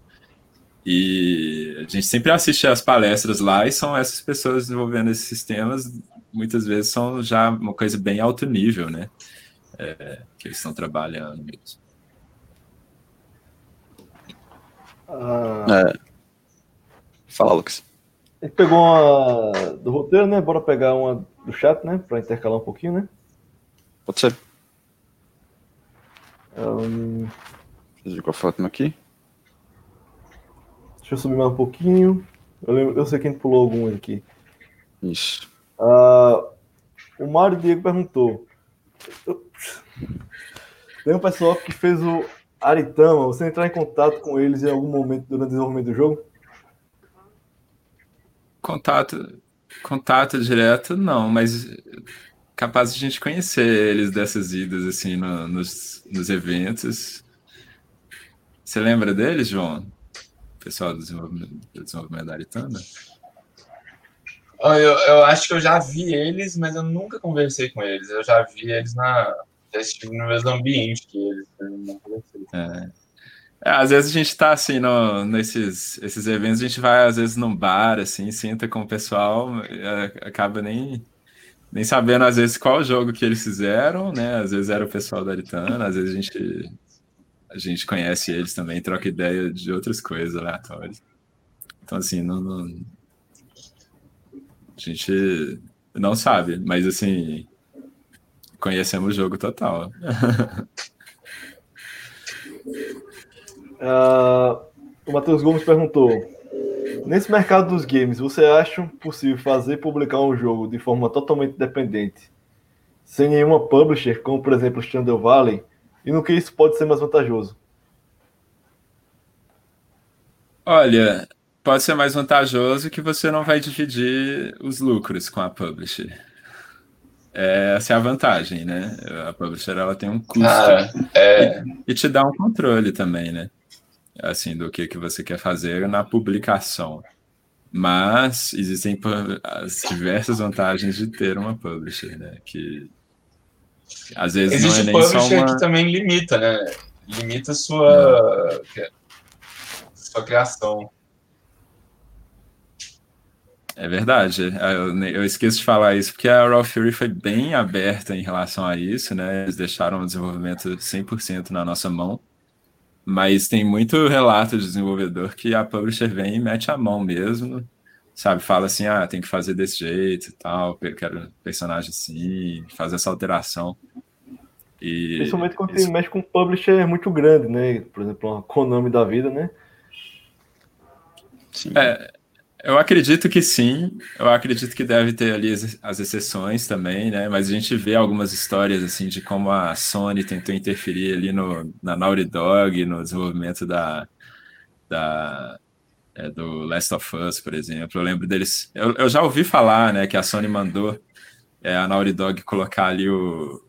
E 0.83 1.75
a 1.77 1.81
gente 1.81 2.07
sempre 2.07 2.31
assiste 2.31 2.65
as 2.65 2.81
palestras 2.81 3.39
lá 3.39 3.67
e 3.67 3.71
são 3.71 3.95
essas 3.95 4.21
pessoas 4.21 4.63
desenvolvendo 4.63 5.11
esses 5.11 5.25
sistemas, 5.25 5.91
muitas 6.33 6.65
vezes 6.65 6.91
são 6.91 7.21
já 7.21 7.49
uma 7.49 7.75
coisa 7.75 7.99
bem 7.99 8.19
alto 8.19 8.47
nível, 8.47 8.89
né? 8.89 9.07
É, 9.77 10.23
que 10.39 10.47
eles 10.47 10.57
estão 10.57 10.73
trabalhando 10.73 11.43
mesmo. 11.43 11.79
Ah, 15.07 15.91
é. 15.93 15.93
Fala, 17.27 17.53
Lucas. 17.53 17.83
Gente 18.45 18.53
pegou 18.53 18.77
uma 18.77 19.51
do 19.73 19.89
roteiro, 19.89 20.27
né? 20.27 20.39
Bora 20.39 20.61
pegar 20.61 20.93
uma 20.93 21.25
do 21.43 21.51
chat, 21.51 21.83
né? 21.83 21.97
Para 21.97 22.19
intercalar 22.19 22.59
um 22.59 22.63
pouquinho, 22.63 22.93
né? 22.93 23.09
Pode 24.05 24.19
ser. 24.19 24.37
Um... 26.55 27.27
Deixa 28.03 28.19
eu 28.19 28.23
ver 28.23 28.29
a 28.29 28.33
foto 28.33 28.63
aqui. 28.63 28.93
Deixa 30.99 31.15
eu 31.15 31.17
subir 31.17 31.35
mais 31.35 31.51
um 31.53 31.55
pouquinho. 31.55 32.27
Eu, 32.67 32.73
lembro, 32.75 32.95
eu 32.95 33.05
sei 33.07 33.17
quem 33.17 33.33
pulou 33.33 33.63
algum 33.63 33.91
aqui. 33.91 34.23
Isso. 35.01 35.51
Uh, 35.79 36.47
o 37.17 37.27
Mário 37.27 37.57
Diego 37.57 37.81
perguntou. 37.81 38.45
Tem 41.03 41.15
um 41.15 41.19
pessoal 41.19 41.55
que 41.55 41.71
fez 41.71 41.99
o 41.99 42.23
Aritama. 42.61 43.25
Você 43.25 43.47
entrar 43.47 43.65
em 43.65 43.71
contato 43.71 44.21
com 44.21 44.39
eles 44.39 44.61
em 44.61 44.69
algum 44.69 44.89
momento 44.89 45.25
durante 45.27 45.47
o 45.47 45.49
desenvolvimento 45.49 45.85
do 45.87 45.95
jogo? 45.95 46.24
Contato, 48.65 49.39
contato 49.83 50.43
direto, 50.43 50.97
não, 50.97 51.29
mas 51.29 51.67
capaz 52.55 52.91
de 52.91 52.97
a 52.97 53.07
gente 53.07 53.19
conhecer 53.19 53.67
eles 53.67 54.09
dessas 54.09 54.53
idas 54.53 54.85
assim 54.85 55.15
no, 55.15 55.47
nos, 55.47 56.03
nos 56.11 56.31
eventos. 56.31 57.23
Você 58.63 58.79
lembra 58.79 59.13
deles, 59.13 59.47
João? 59.47 59.85
pessoal 60.63 60.93
do 60.93 60.99
desenvolvimento, 60.99 61.51
do 61.75 61.83
desenvolvimento 61.83 62.25
da 62.25 62.33
Aritana? 62.33 62.79
Eu, 64.59 64.71
eu 64.71 65.23
acho 65.25 65.47
que 65.47 65.53
eu 65.53 65.59
já 65.59 65.77
vi 65.77 66.15
eles, 66.15 66.57
mas 66.57 66.75
eu 66.75 66.81
nunca 66.81 67.19
conversei 67.19 67.69
com 67.69 67.83
eles. 67.83 68.09
Eu 68.09 68.23
já 68.23 68.41
vi 68.41 68.71
eles 68.71 68.95
na. 68.95 69.31
Já 69.71 69.79
estive 69.79 70.17
no 70.17 70.25
mesmo 70.27 70.49
ambiente 70.49 71.05
que 71.05 71.19
eles, 71.19 71.47
não 71.59 71.99
conversei. 71.99 72.41
É. 72.51 73.04
É, 73.63 73.71
às 73.71 73.89
vezes 73.89 74.11
a 74.11 74.13
gente 74.13 74.27
está 74.29 74.51
assim 74.51 74.79
no, 74.79 75.25
nesses 75.25 75.97
esses 76.01 76.27
eventos, 76.27 76.61
a 76.61 76.67
gente 76.67 76.79
vai 76.79 77.07
às 77.07 77.17
vezes 77.17 77.35
num 77.35 77.55
bar, 77.55 77.99
assim, 77.99 78.31
senta 78.31 78.67
com 78.67 78.81
o 78.81 78.87
pessoal, 78.87 79.63
é, 79.65 80.05
acaba 80.27 80.61
nem, 80.61 81.03
nem 81.71 81.83
sabendo 81.83 82.25
às 82.25 82.37
vezes 82.37 82.57
qual 82.57 82.83
jogo 82.83 83.13
que 83.13 83.25
eles 83.25 83.43
fizeram, 83.43 84.11
né? 84.13 84.35
Às 84.37 84.51
vezes 84.51 84.69
era 84.69 84.85
o 84.85 84.89
pessoal 84.89 85.23
da 85.25 85.31
Aritana, 85.31 85.87
às 85.87 85.95
vezes 85.95 86.11
a 86.11 86.21
gente 86.21 86.71
a 87.49 87.57
gente 87.57 87.85
conhece 87.85 88.31
eles 88.31 88.53
também, 88.53 88.81
troca 88.81 89.07
ideia 89.07 89.51
de 89.51 89.71
outras 89.71 90.01
coisas 90.01 90.35
aleatórias. 90.35 91.01
Então, 91.83 91.97
assim, 91.99 92.21
não, 92.21 92.41
não, 92.41 92.65
a 94.75 94.79
gente 94.79 95.59
não 95.93 96.15
sabe, 96.15 96.59
mas 96.59 96.85
assim, 96.85 97.47
conhecemos 98.59 99.13
o 99.13 99.17
jogo 99.17 99.37
total. 99.37 99.91
uh, 103.85 104.61
o 105.05 105.11
Matheus 105.11 105.41
Gomes 105.41 105.63
perguntou: 105.63 106.09
Nesse 107.05 107.31
mercado 107.31 107.69
dos 107.69 107.85
games, 107.85 108.19
você 108.19 108.45
acha 108.45 108.83
possível 108.99 109.37
fazer 109.37 109.77
publicar 109.77 110.19
um 110.21 110.35
jogo 110.35 110.67
de 110.67 110.79
forma 110.79 111.09
totalmente 111.09 111.55
independente, 111.55 112.31
sem 113.03 113.29
nenhuma 113.29 113.67
publisher, 113.67 114.21
como 114.21 114.41
por 114.41 114.53
exemplo 114.53 114.81
Chandel 114.81 115.19
Valley? 115.19 115.63
E 116.05 116.11
no 116.11 116.23
que 116.23 116.33
isso 116.33 116.53
pode 116.53 116.77
ser 116.77 116.85
mais 116.85 116.99
vantajoso? 116.99 117.55
Olha, 120.65 121.27
pode 121.63 121.83
ser 121.83 121.95
mais 121.95 122.13
vantajoso 122.13 122.89
que 122.89 123.01
você 123.01 123.29
não 123.29 123.43
vai 123.43 123.59
dividir 123.59 124.55
os 124.61 124.79
lucros 124.79 125.29
com 125.29 125.41
a 125.41 125.49
publisher. 125.49 126.19
Essa 127.33 127.93
é 127.93 127.95
a 127.97 127.99
vantagem, 127.99 128.63
né? 128.63 128.95
A 129.27 129.33
publisher 129.33 129.77
ela 129.77 129.93
tem 129.93 130.09
um 130.09 130.19
custo 130.19 130.47
ah, 130.47 130.89
é... 131.13 131.59
e, 131.59 131.91
e, 131.91 131.93
te 131.93 132.07
dá 132.07 132.21
um 132.23 132.31
controle 132.31 132.93
também, 132.93 133.31
né? 133.31 133.49
Assim, 134.21 134.55
do 134.55 134.71
que, 134.71 134.87
que 134.87 134.97
você 134.97 135.23
quer 135.23 135.37
fazer 135.37 135.87
na 135.87 136.03
publicação. 136.03 137.03
Mas 137.71 138.53
existem 138.53 138.97
as 139.43 139.81
diversas 139.89 140.39
vantagens 140.39 140.95
de 140.95 141.07
ter 141.07 141.37
uma 141.37 141.57
publisher, 141.57 142.17
né? 142.17 142.37
Que 142.45 142.89
às 144.15 144.33
vezes 144.33 144.63
Existe 144.63 144.77
não 144.77 144.81
é 144.81 144.83
nem 144.83 144.93
publisher 144.93 145.29
só 145.29 145.35
uma... 145.35 145.45
que 145.45 145.59
também 145.59 145.91
limita, 145.91 146.37
né? 146.37 146.71
Limita 147.07 147.51
a 147.51 147.55
sua, 147.55 148.63
sua 149.93 150.23
criação. 150.23 150.89
É 153.75 153.87
verdade. 153.89 154.43
Eu, 154.43 154.97
eu, 155.03 155.25
esqueço 155.25 155.57
de 155.57 155.65
falar 155.65 155.95
isso 155.95 156.13
porque 156.13 156.29
a 156.29 156.47
Raw 156.47 156.63
Fury 156.63 156.93
foi 156.93 157.09
bem 157.09 157.53
aberta 157.53 158.15
em 158.15 158.23
relação 158.23 158.65
a 158.65 158.77
isso, 158.77 159.13
né? 159.13 159.43
Eles 159.43 159.57
deixaram 159.57 160.01
o 160.01 160.05
desenvolvimento 160.05 160.77
100% 160.77 161.51
na 161.51 161.65
nossa 161.65 161.89
mão. 161.89 162.19
Mas 163.05 163.47
tem 163.47 163.63
muito 163.63 164.07
relato 164.07 164.57
de 164.57 164.65
desenvolvedor 164.65 165.35
que 165.35 165.53
a 165.53 165.63
publisher 165.63 166.07
vem 166.07 166.35
e 166.35 166.39
mete 166.39 166.71
a 166.71 166.77
mão 166.77 166.99
mesmo 166.99 167.63
sabe, 168.15 168.41
fala 168.41 168.67
assim, 168.67 168.87
ah, 168.87 169.05
tem 169.05 169.19
que 169.19 169.27
fazer 169.27 169.53
desse 169.53 169.79
jeito 169.79 170.29
e 170.29 170.31
tal, 170.31 170.77
eu 170.81 170.95
quero 170.95 171.29
personagem 171.43 171.89
assim, 171.89 172.63
fazer 172.69 172.95
essa 172.95 173.09
alteração. 173.09 173.75
E 174.81 175.17
Principalmente 175.17 175.55
quando 175.55 175.75
isso... 175.75 175.91
mexe 175.91 176.09
com 176.09 176.19
um 176.19 176.23
publisher 176.23 176.87
muito 176.87 177.11
grande, 177.11 177.47
né? 177.47 177.81
Por 177.93 178.03
exemplo, 178.03 178.31
uma 178.31 178.41
Konami 178.41 178.89
da 178.89 179.03
vida, 179.03 179.29
né? 179.29 179.49
Sim. 181.51 181.71
É, 181.75 182.13
eu 182.65 182.79
acredito 182.79 183.29
que 183.29 183.43
sim, 183.43 183.95
eu 184.17 184.27
acredito 184.27 184.75
que 184.75 184.83
deve 184.83 185.13
ter 185.13 185.33
ali 185.35 185.53
as, 185.53 185.77
as, 185.83 185.99
exceções 185.99 186.67
também, 186.67 187.11
né? 187.11 187.29
Mas 187.29 187.47
a 187.47 187.51
gente 187.51 187.75
vê 187.75 187.93
algumas 187.93 188.33
histórias 188.33 188.83
assim 188.83 189.07
de 189.07 189.21
como 189.21 189.51
a 189.51 189.75
Sony 189.75 190.23
tentou 190.23 190.53
interferir 190.53 191.13
ali 191.13 191.31
no, 191.31 191.71
na 191.81 191.95
Naughty 191.95 192.25
Dog, 192.25 192.83
no 192.85 193.03
desenvolvimento 193.03 193.67
da, 193.67 194.07
da, 194.89 195.59
é, 196.15 196.27
do 196.31 196.63
Last 196.63 196.91
of 196.95 197.15
Us, 197.15 197.39
por 197.39 197.53
exemplo. 197.53 198.01
Eu 198.01 198.03
lembro 198.03 198.25
deles. 198.25 198.71
Eu, 198.73 198.93
eu 198.95 199.09
já 199.09 199.21
ouvi 199.21 199.43
falar, 199.43 199.93
né, 199.93 200.07
que 200.07 200.17
a 200.17 200.23
Sony 200.23 200.47
mandou 200.47 200.99
é, 201.61 201.75
a 201.75 201.87
Naughty 201.87 202.13
Dog 202.13 202.41
colocar 202.41 202.87
ali 202.87 203.07
o. 203.07 203.63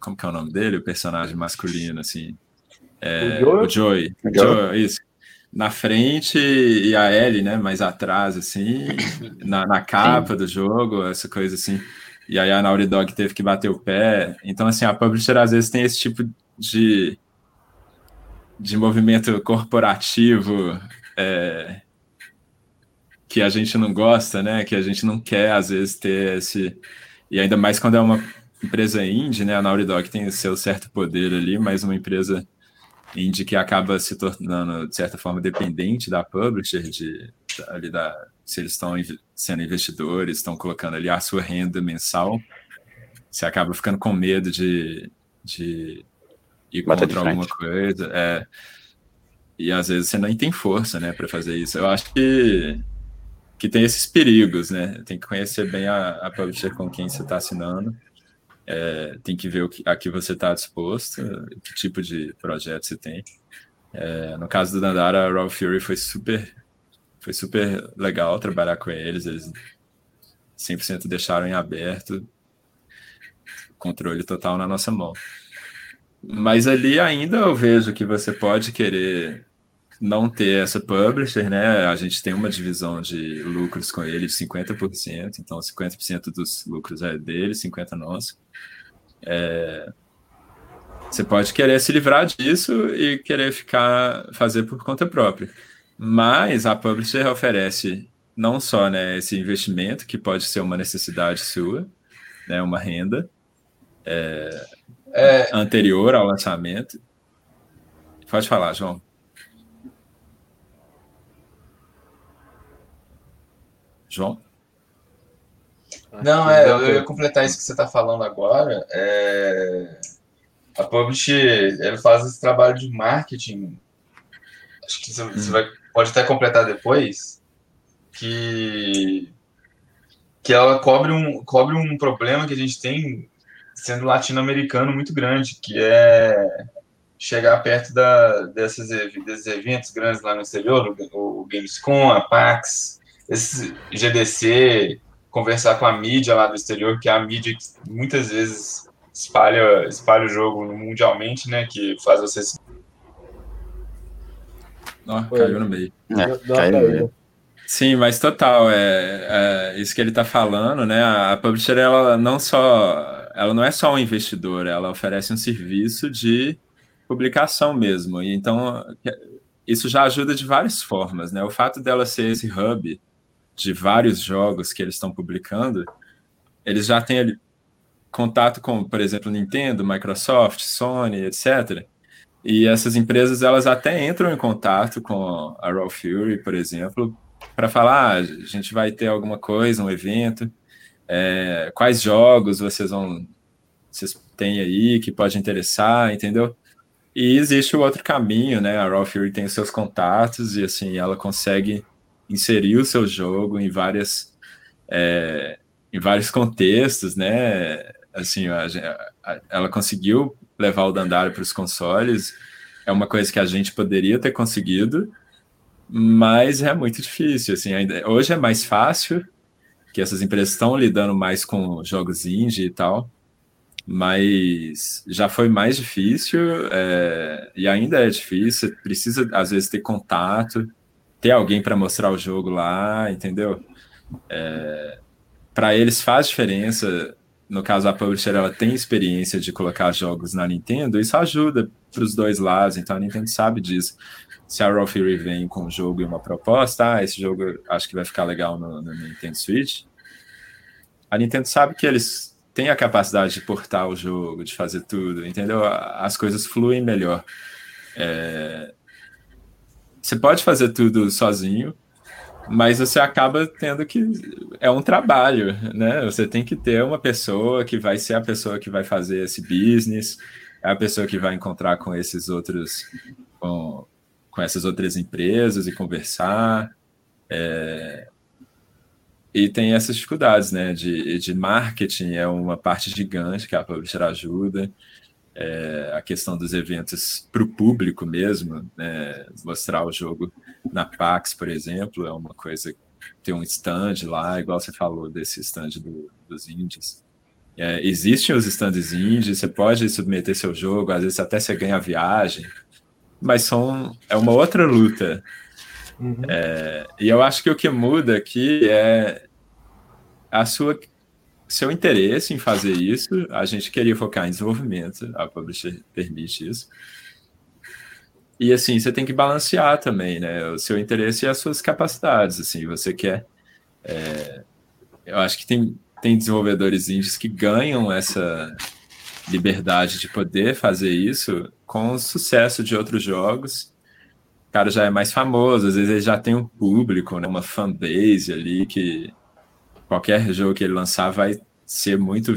Como 0.00 0.16
que 0.16 0.24
é 0.24 0.28
o 0.30 0.32
nome 0.32 0.50
dele? 0.50 0.78
O 0.78 0.84
personagem 0.84 1.36
masculino, 1.36 2.00
assim. 2.00 2.38
É, 3.02 3.44
o 3.44 3.68
Joey. 3.68 4.16
O 4.24 4.34
Joey. 4.34 4.82
isso. 4.82 5.05
Na 5.56 5.70
frente 5.70 6.38
e 6.38 6.94
a 6.94 7.10
Ellie, 7.10 7.40
né, 7.40 7.56
mais 7.56 7.80
atrás, 7.80 8.36
assim, 8.36 8.88
na, 9.42 9.66
na 9.66 9.80
capa 9.80 10.34
Sim. 10.34 10.36
do 10.36 10.46
jogo, 10.46 11.02
essa 11.06 11.30
coisa 11.30 11.54
assim. 11.54 11.80
E 12.28 12.38
aí 12.38 12.52
a 12.52 12.60
Naughty 12.60 12.86
Dog 12.86 13.14
teve 13.14 13.32
que 13.32 13.42
bater 13.42 13.70
o 13.70 13.78
pé. 13.78 14.36
Então, 14.44 14.66
assim, 14.66 14.84
a 14.84 14.92
publisher 14.92 15.38
às 15.38 15.52
vezes 15.52 15.70
tem 15.70 15.82
esse 15.82 15.98
tipo 15.98 16.28
de, 16.58 17.18
de 18.60 18.76
movimento 18.76 19.40
corporativo 19.40 20.78
é, 21.16 21.80
que 23.26 23.40
a 23.40 23.48
gente 23.48 23.78
não 23.78 23.94
gosta, 23.94 24.42
né? 24.42 24.62
Que 24.62 24.76
a 24.76 24.82
gente 24.82 25.06
não 25.06 25.18
quer, 25.18 25.52
às 25.52 25.70
vezes, 25.70 25.94
ter 25.96 26.36
esse. 26.36 26.76
E 27.30 27.40
ainda 27.40 27.56
mais 27.56 27.78
quando 27.78 27.96
é 27.96 28.00
uma 28.00 28.22
empresa 28.62 29.02
indie, 29.02 29.46
né? 29.46 29.56
A 29.56 29.62
Naughty 29.62 29.86
Dog 29.86 30.10
tem 30.10 30.26
o 30.26 30.32
seu 30.32 30.54
certo 30.54 30.90
poder 30.90 31.32
ali, 31.32 31.58
mas 31.58 31.82
uma 31.82 31.94
empresa 31.94 32.46
indie 33.16 33.44
que 33.44 33.56
acaba 33.56 33.98
se 33.98 34.16
tornando, 34.16 34.88
de 34.88 34.94
certa 34.94 35.16
forma, 35.16 35.40
dependente 35.40 36.10
da 36.10 36.22
publisher, 36.22 36.82
de, 36.82 37.32
ali 37.68 37.90
da, 37.90 38.14
se 38.44 38.60
eles 38.60 38.72
estão 38.72 38.94
sendo 39.34 39.62
investidores, 39.62 40.38
estão 40.38 40.56
colocando 40.56 40.96
ali 40.96 41.08
a 41.08 41.20
sua 41.20 41.42
renda 41.42 41.80
mensal, 41.80 42.40
você 43.30 43.44
acaba 43.44 43.74
ficando 43.74 43.98
com 43.98 44.12
medo 44.12 44.50
de, 44.50 45.10
de 45.44 46.04
ir 46.72 46.82
contra 46.82 47.18
alguma 47.18 47.46
coisa. 47.46 48.10
É, 48.12 48.46
e 49.58 49.72
às 49.72 49.88
vezes 49.88 50.08
você 50.08 50.18
nem 50.18 50.36
tem 50.36 50.52
força, 50.52 51.00
né, 51.00 51.12
para 51.12 51.28
fazer 51.28 51.56
isso. 51.56 51.78
Eu 51.78 51.86
acho 51.86 52.12
que, 52.12 52.78
que 53.58 53.68
tem 53.68 53.82
esses 53.82 54.06
perigos, 54.06 54.70
né? 54.70 55.02
Tem 55.04 55.18
que 55.18 55.26
conhecer 55.26 55.70
bem 55.70 55.86
a, 55.86 56.10
a 56.10 56.30
publisher 56.30 56.74
com 56.74 56.90
quem 56.90 57.08
você 57.08 57.22
está 57.22 57.36
assinando. 57.36 57.96
É, 58.66 59.18
tem 59.22 59.36
que 59.36 59.48
ver 59.48 59.62
o 59.62 59.68
que, 59.68 59.82
a 59.86 59.94
que 59.94 60.10
você 60.10 60.32
está 60.32 60.52
disposto, 60.52 61.22
que 61.62 61.74
tipo 61.74 62.02
de 62.02 62.34
projeto 62.40 62.84
você 62.84 62.96
tem. 62.96 63.22
É, 63.92 64.36
no 64.36 64.48
caso 64.48 64.72
do 64.72 64.80
Dandara, 64.80 65.32
Raw 65.32 65.48
Fury 65.48 65.80
foi 65.80 65.96
super, 65.96 66.54
foi 67.20 67.32
super 67.32 67.88
legal 67.96 68.38
trabalhar 68.38 68.76
com 68.76 68.90
eles. 68.90 69.26
Eles 69.26 69.52
100% 70.58 71.06
deixaram 71.06 71.46
em 71.46 71.52
aberto, 71.52 72.26
controle 73.78 74.24
total 74.24 74.58
na 74.58 74.66
nossa 74.66 74.90
mão. 74.90 75.12
Mas 76.22 76.66
ali 76.66 76.98
ainda 76.98 77.38
eu 77.38 77.54
vejo 77.54 77.92
que 77.92 78.04
você 78.04 78.32
pode 78.32 78.72
querer 78.72 79.46
não 80.00 80.28
ter 80.28 80.62
essa 80.62 80.80
publisher, 80.80 81.48
né? 81.48 81.86
A 81.86 81.96
gente 81.96 82.22
tem 82.22 82.34
uma 82.34 82.50
divisão 82.50 83.00
de 83.00 83.42
lucros 83.42 83.90
com 83.90 84.04
ele 84.04 84.26
de 84.26 84.32
50%, 84.32 85.38
então 85.38 85.58
50% 85.58 86.32
dos 86.32 86.66
lucros 86.66 87.02
é 87.02 87.16
dele, 87.16 87.52
50% 87.52 87.92
nosso. 87.92 88.38
É... 89.26 89.92
Você 91.10 91.24
pode 91.24 91.52
querer 91.52 91.80
se 91.80 91.92
livrar 91.92 92.26
disso 92.26 92.88
e 92.94 93.18
querer 93.18 93.52
ficar 93.52 94.26
fazer 94.32 94.62
por 94.64 94.82
conta 94.82 95.06
própria. 95.06 95.50
Mas 95.98 96.66
a 96.66 96.76
publisher 96.76 97.26
oferece 97.26 98.08
não 98.36 98.60
só 98.60 98.90
né, 98.90 99.16
esse 99.16 99.38
investimento, 99.38 100.06
que 100.06 100.18
pode 100.18 100.44
ser 100.44 100.60
uma 100.60 100.76
necessidade 100.76 101.40
sua, 101.40 101.88
né, 102.46 102.60
uma 102.60 102.78
renda 102.78 103.30
é, 104.04 104.66
é... 105.12 105.48
anterior 105.52 106.14
ao 106.14 106.26
lançamento. 106.26 107.00
Pode 108.28 108.48
falar, 108.48 108.72
João. 108.74 109.00
João? 114.08 114.45
Não, 116.22 116.50
é, 116.50 116.70
eu 116.70 116.94
ia 116.94 117.02
completar 117.02 117.44
isso 117.44 117.56
que 117.56 117.62
você 117.62 117.72
está 117.72 117.86
falando 117.86 118.22
agora. 118.22 118.84
É, 118.90 119.98
a 120.78 120.84
Publish 120.84 121.32
ele 121.32 121.98
faz 121.98 122.24
esse 122.26 122.40
trabalho 122.40 122.74
de 122.74 122.90
marketing. 122.90 123.78
Acho 124.84 125.02
que 125.02 125.12
você, 125.12 125.22
hum. 125.22 125.32
você 125.32 125.50
vai, 125.50 125.66
pode 125.92 126.10
até 126.10 126.22
completar 126.22 126.64
depois. 126.64 127.42
Que, 128.12 129.30
que 130.42 130.54
ela 130.54 130.78
cobre 130.78 131.12
um, 131.12 131.44
cobre 131.44 131.74
um 131.74 131.98
problema 131.98 132.46
que 132.46 132.54
a 132.54 132.56
gente 132.56 132.80
tem 132.80 133.28
sendo 133.74 134.06
latino-americano 134.06 134.90
muito 134.90 135.12
grande, 135.12 135.58
que 135.60 135.78
é 135.78 136.66
chegar 137.18 137.62
perto 137.62 137.92
da, 137.92 138.42
desses, 138.46 138.88
desses 138.88 139.46
eventos 139.46 139.90
grandes 139.90 140.22
lá 140.22 140.34
no 140.34 140.40
exterior, 140.40 140.96
o, 141.12 141.40
o 141.42 141.46
Gamescom, 141.46 142.10
a 142.10 142.22
PAX, 142.22 143.00
esse 143.28 143.74
GDC, 143.92 145.00
conversar 145.36 145.78
com 145.78 145.84
a 145.84 145.92
mídia 145.92 146.34
lá 146.34 146.46
do 146.46 146.54
exterior, 146.54 146.98
que 146.98 147.10
é 147.10 147.12
a 147.12 147.20
mídia 147.20 147.52
que 147.54 147.92
muitas 147.92 148.30
vezes 148.30 148.88
espalha, 149.12 149.86
espalha 149.86 150.24
o 150.24 150.28
jogo 150.30 150.64
mundialmente, 150.64 151.50
né? 151.50 151.66
Que 151.70 151.94
faz 152.02 152.22
você. 152.22 152.40
Oh, 155.06 155.22
caiu 155.24 155.60
no 155.60 155.68
meio. 155.68 155.92
É, 156.08 156.38
caiu 156.54 156.72
no 156.72 156.88
meio. 156.88 157.12
Sim, 157.66 157.96
mas 157.96 158.18
total, 158.18 158.70
é, 158.70 159.74
é, 159.76 159.78
isso 159.78 159.94
que 159.94 160.00
ele 160.00 160.08
está 160.08 160.24
falando, 160.24 160.86
né? 160.86 161.04
A 161.04 161.36
publisher 161.36 161.76
ela 161.76 162.16
não 162.16 162.38
só, 162.38 163.28
ela 163.34 163.52
não 163.52 163.62
é 163.62 163.70
só 163.70 163.92
um 163.92 163.98
investidor, 163.98 164.66
ela 164.66 164.90
oferece 164.90 165.34
um 165.34 165.36
serviço 165.36 166.08
de 166.08 166.56
publicação 167.06 167.74
mesmo. 167.74 168.22
E 168.22 168.34
então 168.34 168.82
isso 169.66 169.86
já 169.86 170.04
ajuda 170.04 170.34
de 170.34 170.46
várias 170.46 170.82
formas, 170.82 171.30
né? 171.30 171.44
O 171.44 171.50
fato 171.50 171.82
dela 171.82 172.06
ser 172.06 172.30
esse 172.30 172.50
hub 172.50 172.98
de 173.56 173.72
vários 173.72 174.20
jogos 174.20 174.72
que 174.72 174.82
eles 174.82 174.94
estão 174.94 175.10
publicando, 175.10 175.84
eles 176.64 176.86
já 176.86 177.00
têm 177.00 177.18
ali 177.20 177.38
contato 178.10 178.60
com, 178.60 178.84
por 178.84 179.00
exemplo, 179.00 179.30
Nintendo, 179.30 179.84
Microsoft, 179.84 180.60
Sony, 180.60 181.24
etc. 181.24 181.86
E 182.44 182.66
essas 182.66 182.96
empresas 182.96 183.42
elas 183.42 183.66
até 183.66 184.06
entram 184.06 184.32
em 184.32 184.36
contato 184.36 185.00
com 185.00 185.56
a 185.60 185.72
Raw 185.72 185.90
Fury, 185.90 186.42
por 186.42 186.54
exemplo, 186.54 187.16
para 187.54 187.68
falar, 187.68 188.16
ah, 188.16 188.18
a 188.18 188.22
gente 188.22 188.72
vai 188.72 188.92
ter 188.92 189.08
alguma 189.08 189.38
coisa, 189.38 189.82
um 189.82 189.90
evento, 189.90 190.50
é, 191.08 191.72
quais 191.74 192.02
jogos 192.02 192.60
vocês 192.60 192.90
vão 192.90 193.26
vocês 193.90 194.14
têm 194.36 194.60
aí 194.60 195.00
que 195.00 195.10
pode 195.10 195.38
interessar, 195.38 196.12
entendeu? 196.12 196.54
E 197.14 197.38
existe 197.38 197.76
o 197.76 197.80
outro 197.80 198.04
caminho, 198.04 198.60
né? 198.60 198.76
A 198.76 198.88
Raw 198.88 199.06
Fury 199.06 199.32
tem 199.32 199.44
os 199.44 199.52
seus 199.52 199.70
contatos 199.70 200.56
e 200.56 200.64
assim 200.64 200.98
ela 200.98 201.16
consegue 201.16 201.84
inserir 202.28 202.76
o 202.76 202.84
seu 202.84 203.06
jogo 203.06 203.58
em 203.58 203.70
várias 203.70 204.34
é, 204.88 205.58
em 205.92 205.98
vários 205.98 206.30
contextos, 206.30 207.16
né? 207.16 207.82
Assim, 208.12 208.48
a, 208.48 208.66
a, 209.24 209.40
ela 209.48 209.68
conseguiu 209.68 210.36
levar 210.58 210.84
o 210.84 210.92
Dandara 210.92 211.30
para 211.30 211.42
os 211.42 211.52
consoles. 211.52 212.34
É 212.86 212.92
uma 212.92 213.06
coisa 213.06 213.32
que 213.32 213.38
a 213.38 213.46
gente 213.46 213.72
poderia 213.72 214.18
ter 214.18 214.30
conseguido, 214.32 215.12
mas 215.88 216.62
é 216.62 216.74
muito 216.74 217.00
difícil. 217.02 217.54
Assim, 217.54 217.74
ainda, 217.74 218.08
hoje 218.08 218.32
é 218.32 218.36
mais 218.36 218.64
fácil, 218.64 219.26
que 219.92 220.00
essas 220.00 220.22
empresas 220.22 220.50
estão 220.50 220.76
lidando 220.76 221.14
mais 221.14 221.44
com 221.44 221.82
jogos 221.84 222.26
indie 222.26 222.66
e 222.66 222.70
tal, 222.70 223.10
mas 223.86 225.04
já 225.06 225.28
foi 225.28 225.48
mais 225.48 225.76
difícil 225.76 226.40
é, 226.70 227.50
e 227.56 227.66
ainda 227.68 228.00
é 228.00 228.08
difícil. 228.08 228.74
Precisa 228.82 229.28
às 229.32 229.50
vezes 229.50 229.68
ter 229.68 229.80
contato 229.80 230.68
ter 231.20 231.30
alguém 231.30 231.62
para 231.62 231.76
mostrar 231.76 232.10
o 232.10 232.18
jogo 232.18 232.50
lá, 232.50 233.10
entendeu? 233.10 233.62
É, 234.28 234.98
para 235.54 235.74
eles 235.74 236.00
faz 236.00 236.28
diferença. 236.28 237.16
No 237.48 237.62
caso, 237.62 237.88
a 237.88 237.92
publisher 237.92 238.34
ela 238.34 238.52
tem 238.52 238.74
experiência 238.74 239.38
de 239.38 239.52
colocar 239.52 239.92
jogos 239.92 240.34
na 240.34 240.48
Nintendo, 240.48 240.98
isso 240.98 241.16
ajuda 241.16 241.70
para 241.92 242.02
os 242.02 242.14
dois 242.14 242.40
lados, 242.40 242.76
então 242.76 242.96
a 242.96 243.00
Nintendo 243.00 243.28
sabe 243.28 243.60
disso. 243.60 243.96
Se 244.48 244.62
a 244.62 244.70
Raw 244.70 244.86
Fury 244.86 245.16
vem 245.16 245.46
com 245.46 245.64
um 245.64 245.70
jogo 245.70 246.02
e 246.02 246.04
uma 246.04 246.18
proposta, 246.18 246.94
ah, 246.94 247.04
esse 247.04 247.20
jogo 247.20 247.42
acho 247.68 247.88
que 247.88 247.94
vai 247.94 248.04
ficar 248.04 248.24
legal 248.24 248.58
no, 248.58 248.82
no 248.82 248.92
Nintendo 248.92 249.36
Switch, 249.36 249.84
a 251.10 251.16
Nintendo 251.16 251.46
sabe 251.46 251.74
que 251.74 251.86
eles 251.86 252.36
têm 252.52 252.68
a 252.68 252.76
capacidade 252.76 253.34
de 253.34 253.40
portar 253.40 253.88
o 253.88 253.94
jogo, 253.94 254.42
de 254.42 254.54
fazer 254.54 254.82
tudo, 254.82 255.26
entendeu? 255.26 255.64
As 255.64 256.16
coisas 256.16 256.46
fluem 256.46 256.82
melhor. 256.82 257.24
É, 257.96 258.74
você 260.06 260.14
pode 260.14 260.44
fazer 260.44 260.68
tudo 260.68 261.10
sozinho, 261.10 261.74
mas 262.48 262.78
você 262.78 263.00
acaba 263.00 263.44
tendo 263.44 263.84
que 263.84 264.08
é 264.60 264.70
um 264.70 264.80
trabalho, 264.80 265.52
né? 265.74 266.04
Você 266.04 266.28
tem 266.28 266.44
que 266.44 266.54
ter 266.54 266.84
uma 266.84 266.96
pessoa 266.96 267.64
que 267.64 267.76
vai 267.76 267.98
ser 267.98 268.14
a 268.14 268.20
pessoa 268.20 268.60
que 268.60 268.70
vai 268.70 268.84
fazer 268.84 269.24
esse 269.24 269.42
business, 269.42 270.16
é 270.62 270.70
a 270.70 270.76
pessoa 270.76 271.08
que 271.08 271.18
vai 271.18 271.34
encontrar 271.34 271.76
com 271.78 271.92
esses 271.92 272.28
outros 272.28 272.84
com, 273.40 273.84
com 274.30 274.40
essas 274.40 274.64
outras 274.64 274.96
empresas 274.96 275.66
e 275.66 275.72
conversar. 275.72 276.70
É, 277.28 278.06
e 279.34 279.48
tem 279.48 279.74
essas 279.74 279.96
dificuldades, 279.96 280.52
né? 280.52 280.72
De, 280.72 281.18
de 281.18 281.34
marketing 281.34 282.12
é 282.12 282.28
uma 282.28 282.56
parte 282.56 282.90
gigante 282.90 283.48
que 283.48 283.56
a 283.56 283.64
publisher 283.64 284.04
ajuda 284.04 284.70
é, 285.38 285.90
a 285.92 286.00
questão 286.00 286.36
dos 286.36 286.54
eventos 286.54 287.28
para 287.30 287.42
o 287.42 287.48
público 287.48 288.06
mesmo, 288.06 288.68
né? 288.74 289.26
mostrar 289.44 289.84
o 289.84 289.92
jogo 289.92 290.32
na 290.72 290.86
PAX, 290.86 291.34
por 291.34 291.48
exemplo, 291.48 292.06
é 292.06 292.12
uma 292.12 292.34
coisa. 292.34 292.74
Ter 293.22 293.32
um 293.32 293.42
stand 293.42 293.94
lá, 294.04 294.40
igual 294.40 294.58
você 294.58 294.72
falou 294.72 295.08
desse 295.08 295.40
stand 295.40 295.68
do, 295.80 296.10
dos 296.28 296.48
indies. 296.48 297.04
É, 297.56 297.86
existem 297.86 298.34
os 298.34 298.46
stands 298.46 298.92
indies, 298.92 299.38
você 299.38 299.48
pode 299.48 299.88
submeter 299.88 300.34
seu 300.34 300.54
jogo, 300.54 300.90
às 300.90 301.02
vezes 301.02 301.20
até 301.20 301.38
você 301.38 301.54
ganha 301.54 301.78
viagem, 301.78 302.46
mas 303.20 303.42
são, 303.42 303.96
é 304.08 304.16
uma 304.16 304.32
outra 304.32 304.66
luta. 304.66 305.22
Uhum. 306.00 306.22
É, 306.28 306.86
e 306.98 307.08
eu 307.08 307.22
acho 307.22 307.42
que 307.42 307.50
o 307.50 307.56
que 307.56 307.68
muda 307.68 308.16
aqui 308.16 308.68
é 308.68 309.26
a 310.30 310.44
sua 310.44 310.78
seu 311.48 311.70
interesse 311.70 312.34
em 312.34 312.38
fazer 312.38 312.72
isso, 312.72 313.26
a 313.30 313.44
gente 313.44 313.70
queria 313.70 313.94
focar 313.94 314.26
em 314.26 314.30
desenvolvimento, 314.30 315.10
a 315.14 315.26
publisher 315.26 315.82
permite 315.94 316.48
isso. 316.48 316.68
E 318.38 318.52
assim, 318.52 318.78
você 318.78 318.92
tem 318.92 319.04
que 319.04 319.12
balancear 319.12 319.78
também, 319.78 320.20
né? 320.20 320.46
O 320.50 320.58
seu 320.58 320.78
interesse 320.78 321.24
e 321.24 321.28
as 321.28 321.38
suas 321.38 321.62
capacidades. 321.62 322.38
Assim, 322.38 322.66
você 322.66 322.92
quer. 322.92 323.26
É, 323.82 324.44
eu 325.06 325.18
acho 325.18 325.38
que 325.38 325.46
tem, 325.46 325.78
tem 326.02 326.18
desenvolvedores 326.18 326.88
indies 326.88 327.16
que 327.16 327.28
ganham 327.28 327.90
essa 327.90 328.54
liberdade 329.28 329.98
de 329.98 330.08
poder 330.08 330.54
fazer 330.54 330.90
isso 330.90 331.50
com 331.64 331.92
o 331.92 331.98
sucesso 331.98 332.62
de 332.62 332.76
outros 332.76 333.02
jogos. 333.02 333.72
O 334.48 334.52
cara 334.52 334.70
já 334.70 334.84
é 334.84 334.90
mais 334.90 335.12
famoso, 335.12 335.68
às 335.68 335.74
vezes 335.74 335.90
ele 335.90 336.00
já 336.00 336.18
tem 336.18 336.34
um 336.34 336.46
público, 336.46 337.18
né? 337.18 337.26
uma 337.26 337.42
fanbase 337.42 338.32
ali 338.32 338.66
que 338.66 339.12
qualquer 339.88 340.32
jogo 340.32 340.54
que 340.54 340.64
ele 340.64 340.72
lançar 340.72 341.10
vai 341.10 341.40
ser 341.64 341.98
muito 341.98 342.34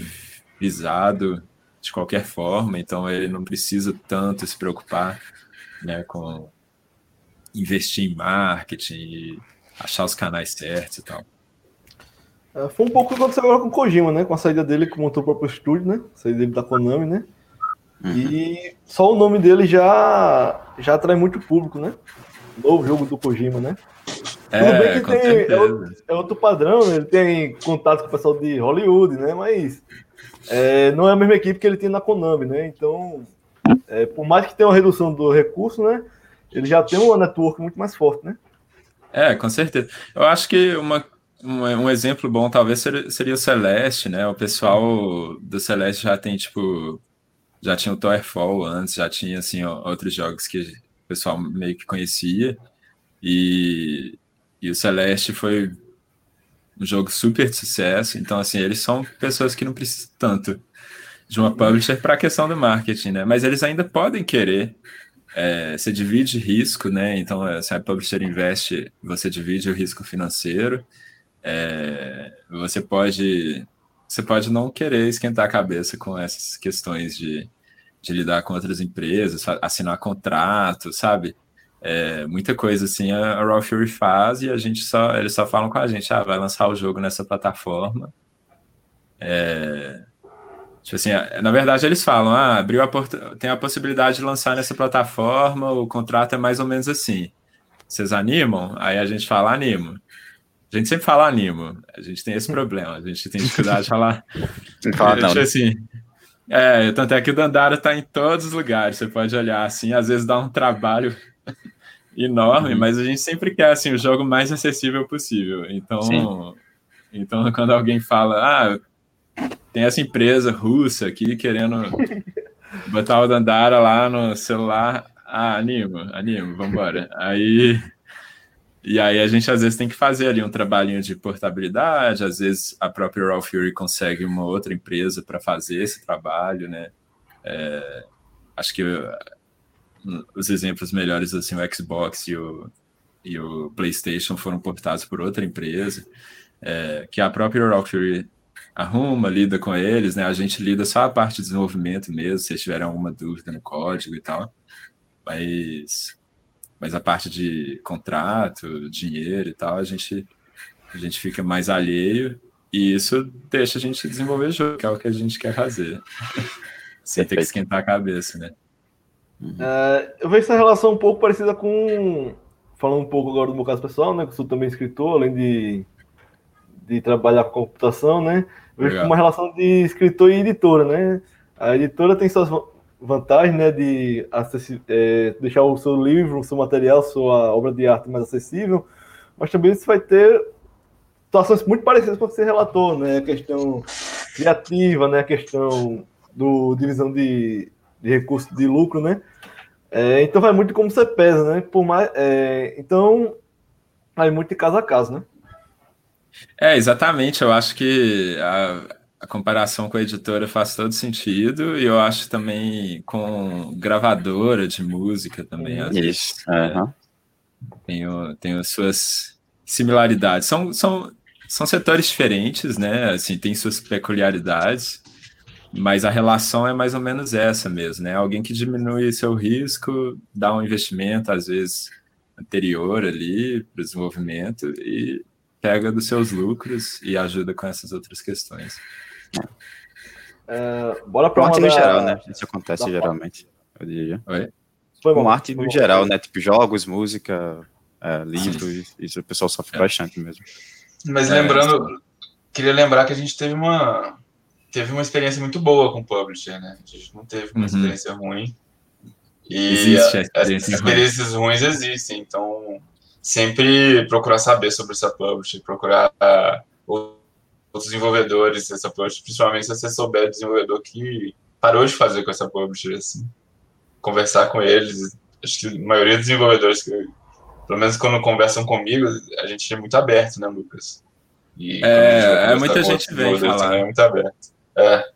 visado 0.60 1.42
de 1.82 1.92
qualquer 1.92 2.26
forma, 2.26 2.78
então 2.78 3.10
ele 3.10 3.28
não 3.28 3.44
precisa 3.44 3.94
tanto 4.08 4.46
se 4.46 4.58
preocupar 4.58 5.22
né, 5.82 6.04
com 6.04 6.50
investir 7.56 8.12
em 8.12 8.16
marketing 8.16 8.96
e 8.96 9.40
achar 9.80 10.04
os 10.04 10.14
canais 10.14 10.52
certos 10.52 10.98
e 10.98 11.04
tal. 11.04 11.24
É, 12.54 12.68
foi 12.70 12.86
um 12.86 12.90
pouco 12.90 13.14
o 13.14 13.16
que 13.16 13.22
aconteceu 13.22 13.44
agora 13.44 13.60
com 13.62 13.68
o 13.68 13.72
Kojima, 13.72 14.12
né? 14.12 14.26
Com 14.26 14.34
a 14.34 14.38
saída 14.38 14.64
dele 14.64 14.88
que 14.88 15.00
montou 15.00 15.22
o 15.22 15.26
próprio 15.26 15.50
estúdio, 15.50 15.88
né? 15.88 16.02
A 16.16 16.18
saída 16.18 16.40
dele 16.40 16.52
da 16.52 16.64
Konami, 16.64 17.06
né? 17.06 17.24
Uhum. 18.04 18.12
E 18.12 18.76
só 18.86 19.12
o 19.12 19.16
nome 19.16 19.40
dele 19.40 19.66
já, 19.66 20.74
já 20.78 20.96
atrai 20.96 21.16
muito 21.16 21.40
público, 21.40 21.80
né? 21.80 21.94
Novo 22.64 22.86
jogo 22.86 23.06
do 23.06 23.18
Kojima, 23.18 23.60
né? 23.60 23.76
É, 24.52 24.60
Tudo 24.60 24.80
bem 24.80 25.04
que 25.04 25.22
tem, 25.22 25.56
é 25.56 25.62
outro, 25.62 25.96
é, 26.08 26.14
outro, 26.14 26.36
padrão, 26.36 26.88
né? 26.88 26.96
ele 26.96 27.06
tem 27.06 27.56
contato 27.56 28.02
com 28.02 28.08
o 28.08 28.12
pessoal 28.12 28.38
de 28.38 28.58
Hollywood, 28.58 29.16
né? 29.16 29.34
Mas 29.34 29.82
é, 30.50 30.92
não 30.92 31.08
é 31.08 31.12
a 31.12 31.16
mesma 31.16 31.36
equipe 31.36 31.60
que 31.60 31.68
ele 31.68 31.78
tem 31.78 31.90
na 31.90 32.02
Konami, 32.02 32.46
né? 32.46 32.68
Então, 32.68 33.26
é, 33.88 34.06
por 34.06 34.26
mais 34.26 34.48
que 34.48 34.56
tenha 34.56 34.68
uma 34.68 34.76
redução 34.76 35.14
do 35.14 35.32
recurso, 35.32 35.84
né? 35.84 36.04
Ele 36.52 36.66
já 36.66 36.82
tem 36.82 36.98
uma 37.00 37.18
network 37.18 37.62
muito 37.62 37.78
mais 37.78 37.96
forte, 37.96 38.26
né? 38.26 38.38
É, 39.14 39.36
com 39.36 39.50
certeza. 39.50 39.90
Eu 40.16 40.24
acho 40.24 40.48
que 40.50 40.76
uma, 40.76 41.06
um, 41.44 41.90
exemplo 41.90 42.30
bom 42.30 42.50
talvez 42.50 42.80
seria, 42.80 43.10
seria, 43.10 43.34
o 43.34 43.38
Celeste, 43.38 44.10
né? 44.10 44.28
O 44.28 44.36
pessoal 44.36 45.36
do 45.40 45.60
Celeste 45.60 46.04
já 46.04 46.18
tem, 46.18 46.36
tipo, 46.38 47.00
já 47.62 47.76
tinha 47.76 47.94
o 47.94 47.98
Towerfall 47.98 48.66
antes, 48.66 48.96
já 48.96 49.10
tinha, 49.10 49.40
assim, 49.40 49.64
outros 49.64 50.14
jogos 50.14 50.48
que 50.48 50.60
o 50.60 51.08
pessoal 51.08 51.40
meio 51.40 51.78
que 51.78 51.86
conhecia. 51.86 52.58
E, 53.22 54.18
e 54.62 54.70
o 54.70 54.76
Celeste 54.76 55.34
foi 55.34 55.72
um 56.80 56.86
jogo 56.86 57.12
super 57.12 57.50
de 57.50 57.56
sucesso. 57.56 58.18
Então, 58.18 58.40
assim, 58.40 58.60
eles 58.60 58.80
são 58.80 59.06
pessoas 59.20 59.54
que 59.56 59.66
não 59.66 59.74
precisam 59.74 60.10
tanto 60.18 60.60
de 61.28 61.40
uma 61.40 61.56
publisher 61.56 61.98
para 62.02 62.16
a 62.16 62.18
questão 62.18 62.48
do 62.48 62.56
marketing, 62.56 63.12
né? 63.12 63.26
Mas 63.26 63.44
eles 63.44 63.62
ainda 63.64 63.84
podem 63.84 64.24
querer. 64.24 64.76
É, 65.36 65.78
você 65.78 65.92
divide 65.92 66.40
risco, 66.40 66.90
né? 66.90 67.18
Então, 67.20 67.48
é, 67.48 67.62
se 67.62 67.74
a 67.74 67.80
publisher 67.80 68.24
investe, 68.24 68.92
você 69.02 69.30
divide 69.30 69.70
o 69.70 69.74
risco 69.74 70.04
financeiro. 70.04 70.86
É, 71.44 72.34
você 72.50 72.82
pode 72.82 73.66
você 74.08 74.24
pode 74.24 74.52
não 74.52 74.72
querer 74.72 75.08
esquentar 75.08 75.46
a 75.46 75.50
cabeça 75.50 75.96
com 75.96 76.18
essas 76.18 76.58
questões 76.58 77.16
de, 77.16 77.48
de 78.02 78.12
lidar 78.12 78.42
com 78.42 78.56
outras 78.56 78.82
empresas, 78.82 79.46
assinar 79.62 80.00
contrato, 80.00 80.92
sabe? 80.92 81.36
É, 81.82 82.28
muita 82.28 82.54
coisa 82.54 82.86
assim 82.86 83.12
a, 83.12 83.40
a 83.40 83.46
Raw 83.46 83.62
Fury 83.62 83.88
faz 83.88 84.42
e 84.42 84.50
a 84.50 84.58
gente 84.58 84.84
só 84.84 85.16
eles 85.16 85.34
só 85.34 85.48
falam 85.48 85.70
com 85.70 85.78
a 85.78 85.88
gente, 85.88 86.14
ah, 86.14 86.24
vai 86.24 86.38
lançar 86.38 86.68
o 86.68 86.76
jogo 86.76 87.00
nessa 87.00 87.24
plataforma. 87.24 88.14
É, 89.20 90.02
tipo 90.84 90.96
assim, 90.96 91.12
na 91.42 91.52
verdade 91.52 91.86
eles 91.86 92.04
falam, 92.04 92.34
ah, 92.34 92.58
abriu 92.58 92.82
a 92.82 92.88
porta, 92.88 93.36
tem 93.38 93.50
a 93.50 93.58
possibilidade 93.58 94.18
de 94.18 94.24
lançar 94.24 94.56
nessa 94.56 94.76
plataforma, 94.76 95.72
o 95.72 95.88
contrato 95.88 96.36
é 96.36 96.38
mais 96.38 96.60
ou 96.60 96.68
menos 96.68 96.88
assim. 96.90 97.32
Vocês 97.88 98.14
animam? 98.14 98.76
Aí 98.78 99.00
a 99.00 99.06
gente 99.06 99.28
fala, 99.28 99.52
animo. 99.52 100.00
A 100.72 100.78
gente 100.78 100.88
sempre 100.88 101.04
fala 101.04 101.28
animo. 101.28 101.76
A 101.98 102.02
gente 102.02 102.24
tem 102.24 102.36
esse 102.36 102.52
problema. 102.52 102.96
A 102.96 103.02
gente 103.02 103.28
tem 103.30 103.42
dificuldade 103.42 103.84
de 103.84 103.90
falar. 103.90 104.24
Fala, 104.96 105.16
não, 105.16 105.30
tipo 105.30 105.40
assim, 105.40 105.76
é, 106.48 106.92
tanto 106.92 107.16
é 107.16 107.22
que 107.22 107.32
o 107.32 107.34
Dandara 107.34 107.76
está 107.76 107.96
em 107.96 108.04
todos 108.04 108.46
os 108.46 108.54
lugares. 108.54 108.98
Você 108.98 109.08
pode 109.08 109.36
olhar 109.36 109.66
assim, 109.66 109.94
às 109.94 110.08
vezes 110.08 110.28
dá 110.28 110.38
um 110.38 110.48
trabalho 110.48 111.16
enorme, 112.16 112.74
uhum. 112.74 112.80
mas 112.80 112.98
a 112.98 113.04
gente 113.04 113.22
sempre 113.22 113.54
quer 113.54 113.72
assim 113.72 113.94
o 113.94 113.98
jogo 113.98 114.24
mais 114.24 114.52
acessível 114.52 115.08
possível. 115.08 115.70
Então, 115.70 116.56
então 117.12 117.52
quando 117.52 117.72
alguém 117.72 118.00
fala, 118.00 118.36
ah, 118.38 118.80
tem 119.72 119.84
essa 119.84 120.02
empresa 120.02 120.52
russa 120.52 121.08
aqui 121.08 121.36
querendo 121.36 121.84
botar 122.88 123.22
o 123.22 123.28
Dandara 123.28 123.80
lá 123.80 124.10
no 124.10 124.36
celular, 124.36 125.06
ah, 125.26 125.56
animo, 125.58 126.00
animo, 126.14 126.56
vamos 126.56 126.74
embora. 126.74 127.10
Aí 127.16 127.80
e 128.84 129.00
aí 129.00 129.20
a 129.20 129.28
gente 129.28 129.50
às 129.52 129.62
vezes 129.62 129.78
tem 129.78 129.90
que 129.90 129.96
fazer 129.96 130.28
ali 130.28 130.42
um 130.42 130.50
trabalhinho 130.50 131.02
de 131.02 131.16
portabilidade, 131.16 132.24
às 132.24 132.40
vezes 132.40 132.78
a 132.80 132.90
própria 132.90 133.28
Raw 133.28 133.42
Fury 133.42 133.74
consegue 133.74 134.24
uma 134.24 134.46
outra 134.46 134.74
empresa 134.74 135.22
para 135.22 135.40
fazer 135.40 135.84
esse 135.84 136.06
trabalho, 136.06 136.70
né? 136.70 136.90
É, 137.44 138.06
acho 138.56 138.74
que 138.74 138.84
os 140.36 140.50
exemplos 140.50 140.92
melhores, 140.92 141.34
assim, 141.34 141.56
o 141.56 141.76
Xbox 141.76 142.28
e 142.28 142.36
o, 142.36 142.70
e 143.24 143.40
o 143.40 143.70
PlayStation 143.72 144.38
foram 144.38 144.60
portados 144.60 145.06
por 145.06 145.22
outra 145.22 145.44
empresa, 145.44 146.06
é, 146.62 147.08
que 147.12 147.22
a 147.22 147.30
própria 147.30 147.68
Rockfury 147.70 148.30
arruma, 148.76 149.30
lida 149.30 149.60
com 149.60 149.76
eles, 149.76 150.16
né? 150.16 150.24
A 150.24 150.34
gente 150.34 150.64
lida 150.64 150.86
só 150.86 151.04
a 151.04 151.10
parte 151.10 151.38
de 151.38 151.44
desenvolvimento 151.44 152.12
mesmo, 152.12 152.40
se 152.40 152.56
tiverem 152.56 152.86
alguma 152.86 153.12
dúvida 153.12 153.52
no 153.52 153.62
código 153.62 154.16
e 154.16 154.22
tal. 154.22 154.54
Mas, 155.26 156.18
mas 156.80 156.96
a 156.96 157.00
parte 157.00 157.30
de 157.30 157.80
contrato, 157.84 158.90
dinheiro 158.90 159.50
e 159.50 159.54
tal, 159.54 159.78
a 159.78 159.84
gente, 159.84 160.26
a 160.94 160.98
gente 160.98 161.20
fica 161.20 161.44
mais 161.44 161.70
alheio 161.70 162.40
e 162.72 162.94
isso 162.94 163.24
deixa 163.50 163.78
a 163.78 163.82
gente 163.82 164.08
desenvolver 164.08 164.52
jogo, 164.52 164.78
que 164.78 164.86
é 164.86 164.90
o 164.90 164.98
que 164.98 165.08
a 165.08 165.12
gente 165.12 165.40
quer 165.40 165.54
fazer. 165.54 166.02
Sem 167.04 167.26
ter 167.26 167.36
que 167.36 167.42
esquentar 167.42 167.80
a 167.80 167.84
cabeça, 167.84 168.38
né? 168.38 168.52
Uhum. 169.42 169.56
É, 169.60 170.16
eu 170.20 170.30
vejo 170.30 170.44
essa 170.44 170.56
relação 170.56 170.94
um 170.94 170.98
pouco 170.98 171.20
parecida 171.20 171.54
com. 171.54 172.34
Falando 172.78 173.02
um 173.02 173.06
pouco 173.06 173.30
agora 173.32 173.50
do 173.50 173.56
meu 173.56 173.66
caso 173.66 173.82
pessoal, 173.82 174.14
né? 174.14 174.26
Que 174.26 174.32
eu 174.32 174.36
sou 174.36 174.46
também 174.46 174.68
escritor, 174.68 175.16
além 175.16 175.34
de, 175.34 175.86
de 176.88 177.02
trabalhar 177.02 177.46
com 177.46 177.66
computação, 177.66 178.22
né? 178.22 178.46
Eu 178.78 178.86
vejo 178.86 179.04
uma 179.04 179.16
relação 179.16 179.54
de 179.54 179.84
escritor 179.84 180.32
e 180.32 180.40
editora, 180.40 180.86
né? 180.86 181.22
A 181.58 181.76
editora 181.76 182.16
tem 182.16 182.30
suas 182.30 182.50
vantagens, 183.00 183.56
né? 183.56 183.72
De 183.72 184.26
é, 184.88 185.36
deixar 185.42 185.64
o 185.64 185.78
seu 185.78 186.02
livro, 186.02 186.40
o 186.40 186.44
seu 186.44 186.58
material, 186.58 187.04
sua 187.04 187.54
obra 187.54 187.74
de 187.74 187.86
arte 187.86 188.10
mais 188.10 188.26
acessível, 188.26 188.88
mas 189.38 189.52
também 189.52 189.74
você 189.74 189.86
vai 189.86 190.00
ter 190.00 190.42
situações 191.26 191.64
muito 191.66 191.84
parecidas 191.84 192.18
com 192.18 192.26
o 192.26 192.28
que 192.30 192.36
você 192.36 192.46
relatou, 192.46 192.98
né? 192.98 193.18
A 193.18 193.22
questão 193.22 193.84
criativa, 194.36 195.08
né? 195.10 195.20
A 195.20 195.24
questão 195.24 196.06
do 196.34 196.76
divisão 196.76 197.12
de 197.12 197.70
de 198.02 198.10
recurso 198.10 198.54
de 198.56 198.68
lucro, 198.68 199.02
né? 199.02 199.22
É, 199.92 200.22
então 200.22 200.42
vai 200.42 200.52
muito 200.52 200.74
como 200.74 200.90
você 200.90 201.06
pesa, 201.06 201.56
né? 201.56 201.62
Por 201.62 201.84
mais, 201.84 202.10
é, 202.14 202.76
então 202.78 203.36
vai 204.16 204.30
muito 204.30 204.50
de 204.50 204.56
caso 204.56 204.78
a 204.78 204.84
caso, 204.84 205.14
né? 205.14 205.24
É, 206.60 206.78
exatamente. 206.78 207.42
Eu 207.42 207.52
acho 207.52 207.76
que 207.76 208.38
a, 208.40 208.96
a, 209.22 209.28
comparação 209.28 209.90
com 209.90 209.98
a 209.98 210.02
editora 210.02 210.48
faz 210.48 210.76
todo 210.76 210.92
sentido 210.92 211.78
e 211.78 211.86
eu 211.86 212.00
acho 212.00 212.30
também 212.30 213.02
com 213.04 213.74
gravadora 213.78 214.68
de 214.68 214.84
música 214.84 215.44
também. 215.44 215.80
Às 215.80 215.96
Isso. 215.96 216.02
Vezes, 216.02 216.46
uhum. 216.48 216.94
é, 217.88 218.36
tem, 218.40 218.64
suas 218.64 219.40
similaridades. 219.66 220.48
São, 220.48 220.72
são, 220.72 221.12
são 221.48 221.66
setores 221.66 222.08
diferentes, 222.08 222.78
né? 222.78 223.12
Assim, 223.12 223.38
tem 223.38 223.56
suas 223.56 223.80
peculiaridades. 223.80 225.02
Mas 225.72 226.04
a 226.04 226.10
relação 226.10 226.68
é 226.68 226.74
mais 226.74 226.94
ou 226.94 227.00
menos 227.00 227.34
essa 227.34 227.70
mesmo, 227.70 228.04
né? 228.04 228.16
Alguém 228.16 228.42
que 228.42 228.54
diminui 228.54 229.12
seu 229.12 229.36
risco, 229.36 230.18
dá 230.34 230.54
um 230.54 230.64
investimento, 230.64 231.32
às 231.32 231.48
vezes 231.48 231.90
anterior 232.40 233.06
ali 233.06 233.64
para 233.64 233.82
o 233.82 233.84
desenvolvimento 233.84 234.74
e 234.80 235.24
pega 235.62 235.92
dos 235.92 236.08
seus 236.08 236.32
lucros 236.32 237.02
e 237.02 237.18
ajuda 237.18 237.54
com 237.54 237.68
essas 237.68 237.92
outras 237.92 238.22
questões. 238.22 238.78
É, 240.48 241.04
bora 241.06 241.30
para 241.30 241.46
arte 241.46 241.60
no 241.60 241.70
geral, 241.70 242.04
né? 242.04 242.20
Isso 242.28 242.46
acontece 242.46 242.86
da 242.86 242.92
geralmente, 242.92 243.48
eu 243.80 243.86
diria. 243.86 244.24
Oi? 244.26 244.52
Foi 245.04 245.14
com 245.14 245.30
arte 245.30 245.54
no 245.54 245.70
geral, 245.70 246.06
né? 246.06 246.18
Tipo 246.18 246.40
jogos, 246.40 246.86
música, 246.86 247.62
é, 248.02 248.24
livros, 248.26 248.96
isso 248.98 249.20
o 249.20 249.24
pessoal 249.24 249.50
sofre 249.50 249.78
é. 249.78 249.80
bastante 249.80 250.20
mesmo. 250.20 250.44
Mas 251.06 251.30
lembrando, 251.30 252.02
queria 252.52 252.74
lembrar 252.74 253.06
que 253.06 253.14
a 253.14 253.16
gente 253.16 253.38
teve 253.38 253.54
uma 253.54 254.19
teve 254.72 254.92
uma 254.92 255.02
experiência 255.02 255.40
muito 255.42 255.60
boa 255.60 255.92
com 255.92 256.00
o 256.00 256.06
publisher, 256.06 256.60
né? 256.60 256.78
A 256.82 256.88
gente 256.88 257.16
não 257.16 257.26
teve 257.26 257.52
uma 257.54 257.62
uhum. 257.62 257.66
experiência 257.66 258.14
ruim. 258.14 258.56
E 259.50 259.74
Existe 259.74 260.18
a, 260.18 260.22
experiência 260.22 260.74
as 260.76 260.80
experiências 260.80 261.34
ruim. 261.34 261.46
ruins 261.48 261.62
existem, 261.62 262.20
então 262.22 262.82
sempre 263.22 264.08
procurar 264.08 264.38
saber 264.38 264.72
sobre 264.72 264.94
essa 264.94 265.10
publisher, 265.10 265.60
procurar 265.62 266.12
uh, 266.12 266.64
outros 266.88 267.86
desenvolvedores 267.86 268.68
dessa 268.68 268.90
publisher, 268.90 269.24
principalmente 269.24 269.66
se 269.66 269.76
você 269.76 269.90
souber 269.90 270.28
o 270.28 270.30
desenvolvedor 270.30 270.82
que 270.82 271.36
parou 271.60 271.86
de 271.86 271.94
fazer 271.94 272.24
com 272.24 272.32
essa 272.32 272.50
publisher, 272.50 272.96
assim, 272.96 273.28
conversar 274.02 274.48
com 274.48 274.62
eles. 274.62 275.18
Acho 275.44 275.60
que 275.60 275.68
a 275.68 275.80
maioria 275.80 276.18
dos 276.18 276.28
desenvolvedores 276.28 276.84
que, 276.84 276.92
pelo 277.68 277.80
menos 277.80 277.98
quando 277.98 278.22
conversam 278.22 278.66
comigo, 278.66 279.08
a 279.40 279.48
gente 279.48 279.74
é 279.74 279.78
muito 279.78 279.96
aberto, 279.96 280.40
né, 280.40 280.48
Lucas? 280.48 281.04
E, 281.58 281.84
é, 281.84 282.52
é 282.52 282.56
muita 282.56 282.82
gente 282.84 283.14
vem 283.14 283.38
falar. 283.38 283.76
É 283.76 283.84
muito 283.84 284.00
aberto. 284.00 284.59
É. 284.78 285.10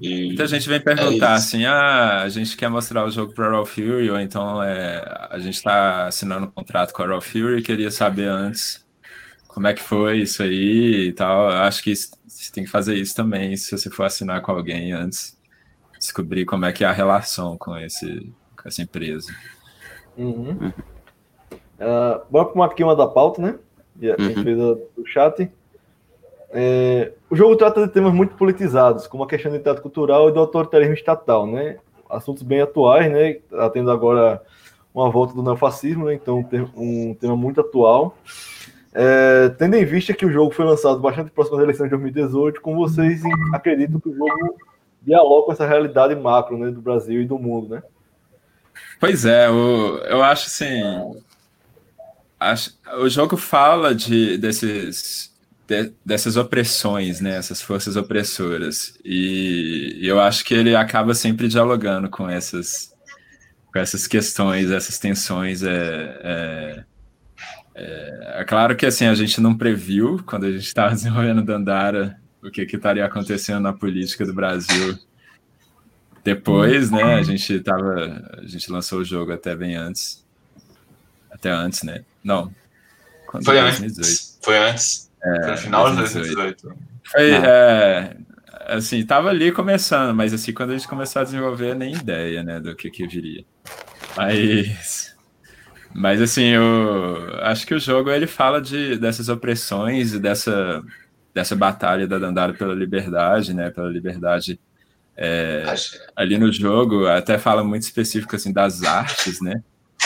E 0.00 0.26
Muita 0.28 0.46
gente 0.46 0.68
vem 0.68 0.80
perguntar 0.80 1.32
é 1.32 1.34
assim: 1.34 1.64
ah, 1.64 2.22
a 2.22 2.28
gente 2.28 2.56
quer 2.56 2.68
mostrar 2.68 3.04
o 3.04 3.10
jogo 3.10 3.34
para 3.34 3.50
Raw 3.50 3.64
Fury, 3.64 4.10
ou 4.10 4.18
então 4.18 4.62
é, 4.62 5.28
a 5.30 5.38
gente 5.38 5.54
está 5.54 6.06
assinando 6.06 6.46
um 6.46 6.50
contrato 6.50 6.92
com 6.92 7.02
a 7.02 7.06
Raw 7.06 7.20
Fury 7.20 7.58
e 7.58 7.62
queria 7.62 7.90
saber 7.90 8.28
antes 8.28 8.84
como 9.46 9.66
é 9.66 9.74
que 9.74 9.82
foi 9.82 10.18
isso 10.20 10.42
aí 10.42 11.08
e 11.08 11.12
tal. 11.12 11.48
Acho 11.48 11.82
que 11.82 11.94
você 11.94 12.50
tem 12.52 12.64
que 12.64 12.70
fazer 12.70 12.94
isso 12.96 13.14
também, 13.14 13.56
se 13.56 13.70
você 13.70 13.90
for 13.90 14.04
assinar 14.04 14.40
com 14.40 14.52
alguém 14.52 14.92
antes, 14.92 15.38
descobrir 15.98 16.44
como 16.46 16.64
é 16.64 16.72
que 16.72 16.84
é 16.84 16.86
a 16.86 16.92
relação 16.92 17.56
com, 17.58 17.76
esse, 17.76 18.32
com 18.60 18.68
essa 18.68 18.82
empresa. 18.82 19.32
Uhum. 20.16 20.72
Uh, 21.78 22.22
bora 22.30 22.46
para 22.46 22.64
aqui 22.64 22.82
uma 22.82 22.96
da 22.96 23.06
pauta, 23.06 23.42
né? 23.42 23.58
A 24.00 24.22
gente 24.22 24.38
uhum. 24.38 24.42
fez 24.42 24.56
do 24.56 25.06
chat. 25.06 25.50
É, 26.52 27.12
o 27.30 27.34
jogo 27.34 27.56
trata 27.56 27.86
de 27.86 27.92
temas 27.92 28.12
muito 28.12 28.34
politizados, 28.34 29.06
como 29.06 29.24
a 29.24 29.26
questão 29.26 29.50
do 29.50 29.58
teatro 29.58 29.82
cultural 29.82 30.28
e 30.28 30.32
do 30.32 30.40
autoritarismo 30.40 30.92
estatal, 30.92 31.46
né? 31.46 31.78
Assuntos 32.10 32.42
bem 32.42 32.60
atuais, 32.60 33.10
né? 33.10 33.34
Tá 33.50 33.70
tendo 33.70 33.90
agora 33.90 34.42
uma 34.94 35.10
volta 35.10 35.32
do 35.32 35.42
neofascismo, 35.42 36.06
né? 36.06 36.14
Então 36.14 36.46
um 36.76 37.14
tema 37.14 37.34
muito 37.34 37.62
atual. 37.62 38.18
É, 38.94 39.48
tendo 39.58 39.76
em 39.76 39.84
vista 39.86 40.12
que 40.12 40.26
o 40.26 40.30
jogo 40.30 40.52
foi 40.52 40.66
lançado 40.66 41.00
bastante 41.00 41.30
próximo 41.30 41.56
às 41.56 41.62
eleições 41.62 41.86
de 41.86 41.96
2018, 41.96 42.60
como 42.60 42.86
vocês 42.86 43.22
acreditam 43.54 43.98
que 43.98 44.10
o 44.10 44.14
jogo 44.14 44.56
dialoga 45.00 45.46
com 45.46 45.52
essa 45.52 45.66
realidade 45.66 46.14
macro 46.14 46.58
né, 46.58 46.70
do 46.70 46.82
Brasil 46.82 47.22
e 47.22 47.26
do 47.26 47.38
mundo, 47.38 47.76
né? 47.76 47.82
Pois 49.00 49.24
é, 49.24 49.48
eu, 49.48 49.98
eu 50.04 50.22
acho 50.22 50.46
assim. 50.46 50.82
Acho, 52.38 52.76
o 52.98 53.08
jogo 53.08 53.36
fala 53.36 53.94
de, 53.94 54.36
desses 54.36 55.31
de, 55.72 55.92
dessas 56.04 56.36
opressões, 56.36 57.20
né, 57.20 57.36
essas 57.36 57.62
forças 57.62 57.96
opressoras. 57.96 58.98
E 59.02 59.98
eu 60.02 60.20
acho 60.20 60.44
que 60.44 60.52
ele 60.52 60.76
acaba 60.76 61.14
sempre 61.14 61.48
dialogando 61.48 62.10
com 62.10 62.28
essas 62.28 62.92
com 63.72 63.78
essas 63.78 64.06
questões, 64.06 64.70
essas 64.70 64.98
tensões. 64.98 65.62
É, 65.62 66.20
é, 66.22 66.84
é, 67.74 68.40
é, 68.40 68.44
claro 68.44 68.76
que 68.76 68.84
assim 68.84 69.06
a 69.06 69.14
gente 69.14 69.40
não 69.40 69.56
previu 69.56 70.22
quando 70.26 70.44
a 70.44 70.52
gente 70.52 70.66
estava 70.66 70.92
desenvolvendo 70.94 71.42
Dandara 71.42 72.20
o 72.42 72.50
que, 72.50 72.66
que 72.66 72.76
estaria 72.76 73.06
acontecendo 73.06 73.60
na 73.60 73.72
política 73.72 74.26
do 74.26 74.34
Brasil. 74.34 74.98
Depois, 76.22 76.90
né? 76.90 77.14
A 77.14 77.22
gente 77.22 77.58
tava, 77.60 78.22
a 78.38 78.46
gente 78.46 78.70
lançou 78.70 79.00
o 79.00 79.04
jogo 79.04 79.32
até 79.32 79.56
bem 79.56 79.74
antes, 79.74 80.24
até 81.30 81.50
antes, 81.50 81.82
né? 81.82 82.04
Não. 82.22 82.52
Quando 83.26 83.44
foi 83.44 83.58
2018. 83.60 83.98
antes. 83.98 84.38
Foi 84.42 84.58
antes. 84.58 85.11
É, 85.24 85.56
final 85.56 85.90
de 85.90 85.96
2018. 85.98 86.74
Foi, 87.04 87.30
é, 87.30 88.16
assim, 88.66 89.04
tava 89.04 89.28
ali 89.28 89.52
começando, 89.52 90.14
mas 90.14 90.32
assim, 90.32 90.52
quando 90.52 90.70
a 90.70 90.76
gente 90.76 90.88
começou 90.88 91.20
a 91.20 91.24
desenvolver, 91.24 91.74
nem 91.74 91.94
ideia, 91.94 92.42
né, 92.42 92.60
do 92.60 92.74
que 92.74 92.90
que 92.90 93.06
viria. 93.06 93.44
Mas, 94.16 95.14
mas 95.94 96.20
assim, 96.20 96.46
eu 96.46 97.38
acho 97.40 97.66
que 97.66 97.74
o 97.74 97.78
jogo 97.78 98.10
ele 98.10 98.26
fala 98.26 98.60
de 98.60 98.96
dessas 98.96 99.28
opressões 99.28 100.14
e 100.14 100.18
dessa 100.18 100.82
dessa 101.34 101.56
batalha 101.56 102.06
da 102.06 102.18
Dandara 102.18 102.52
pela 102.52 102.74
liberdade, 102.74 103.54
né, 103.54 103.70
pela 103.70 103.88
liberdade 103.88 104.60
é, 105.16 105.64
ali 106.14 106.36
no 106.36 106.52
jogo, 106.52 107.06
até 107.06 107.38
fala 107.38 107.64
muito 107.64 107.84
específico 107.84 108.36
assim 108.36 108.52
das 108.52 108.82
artes, 108.82 109.40
né, 109.40 109.62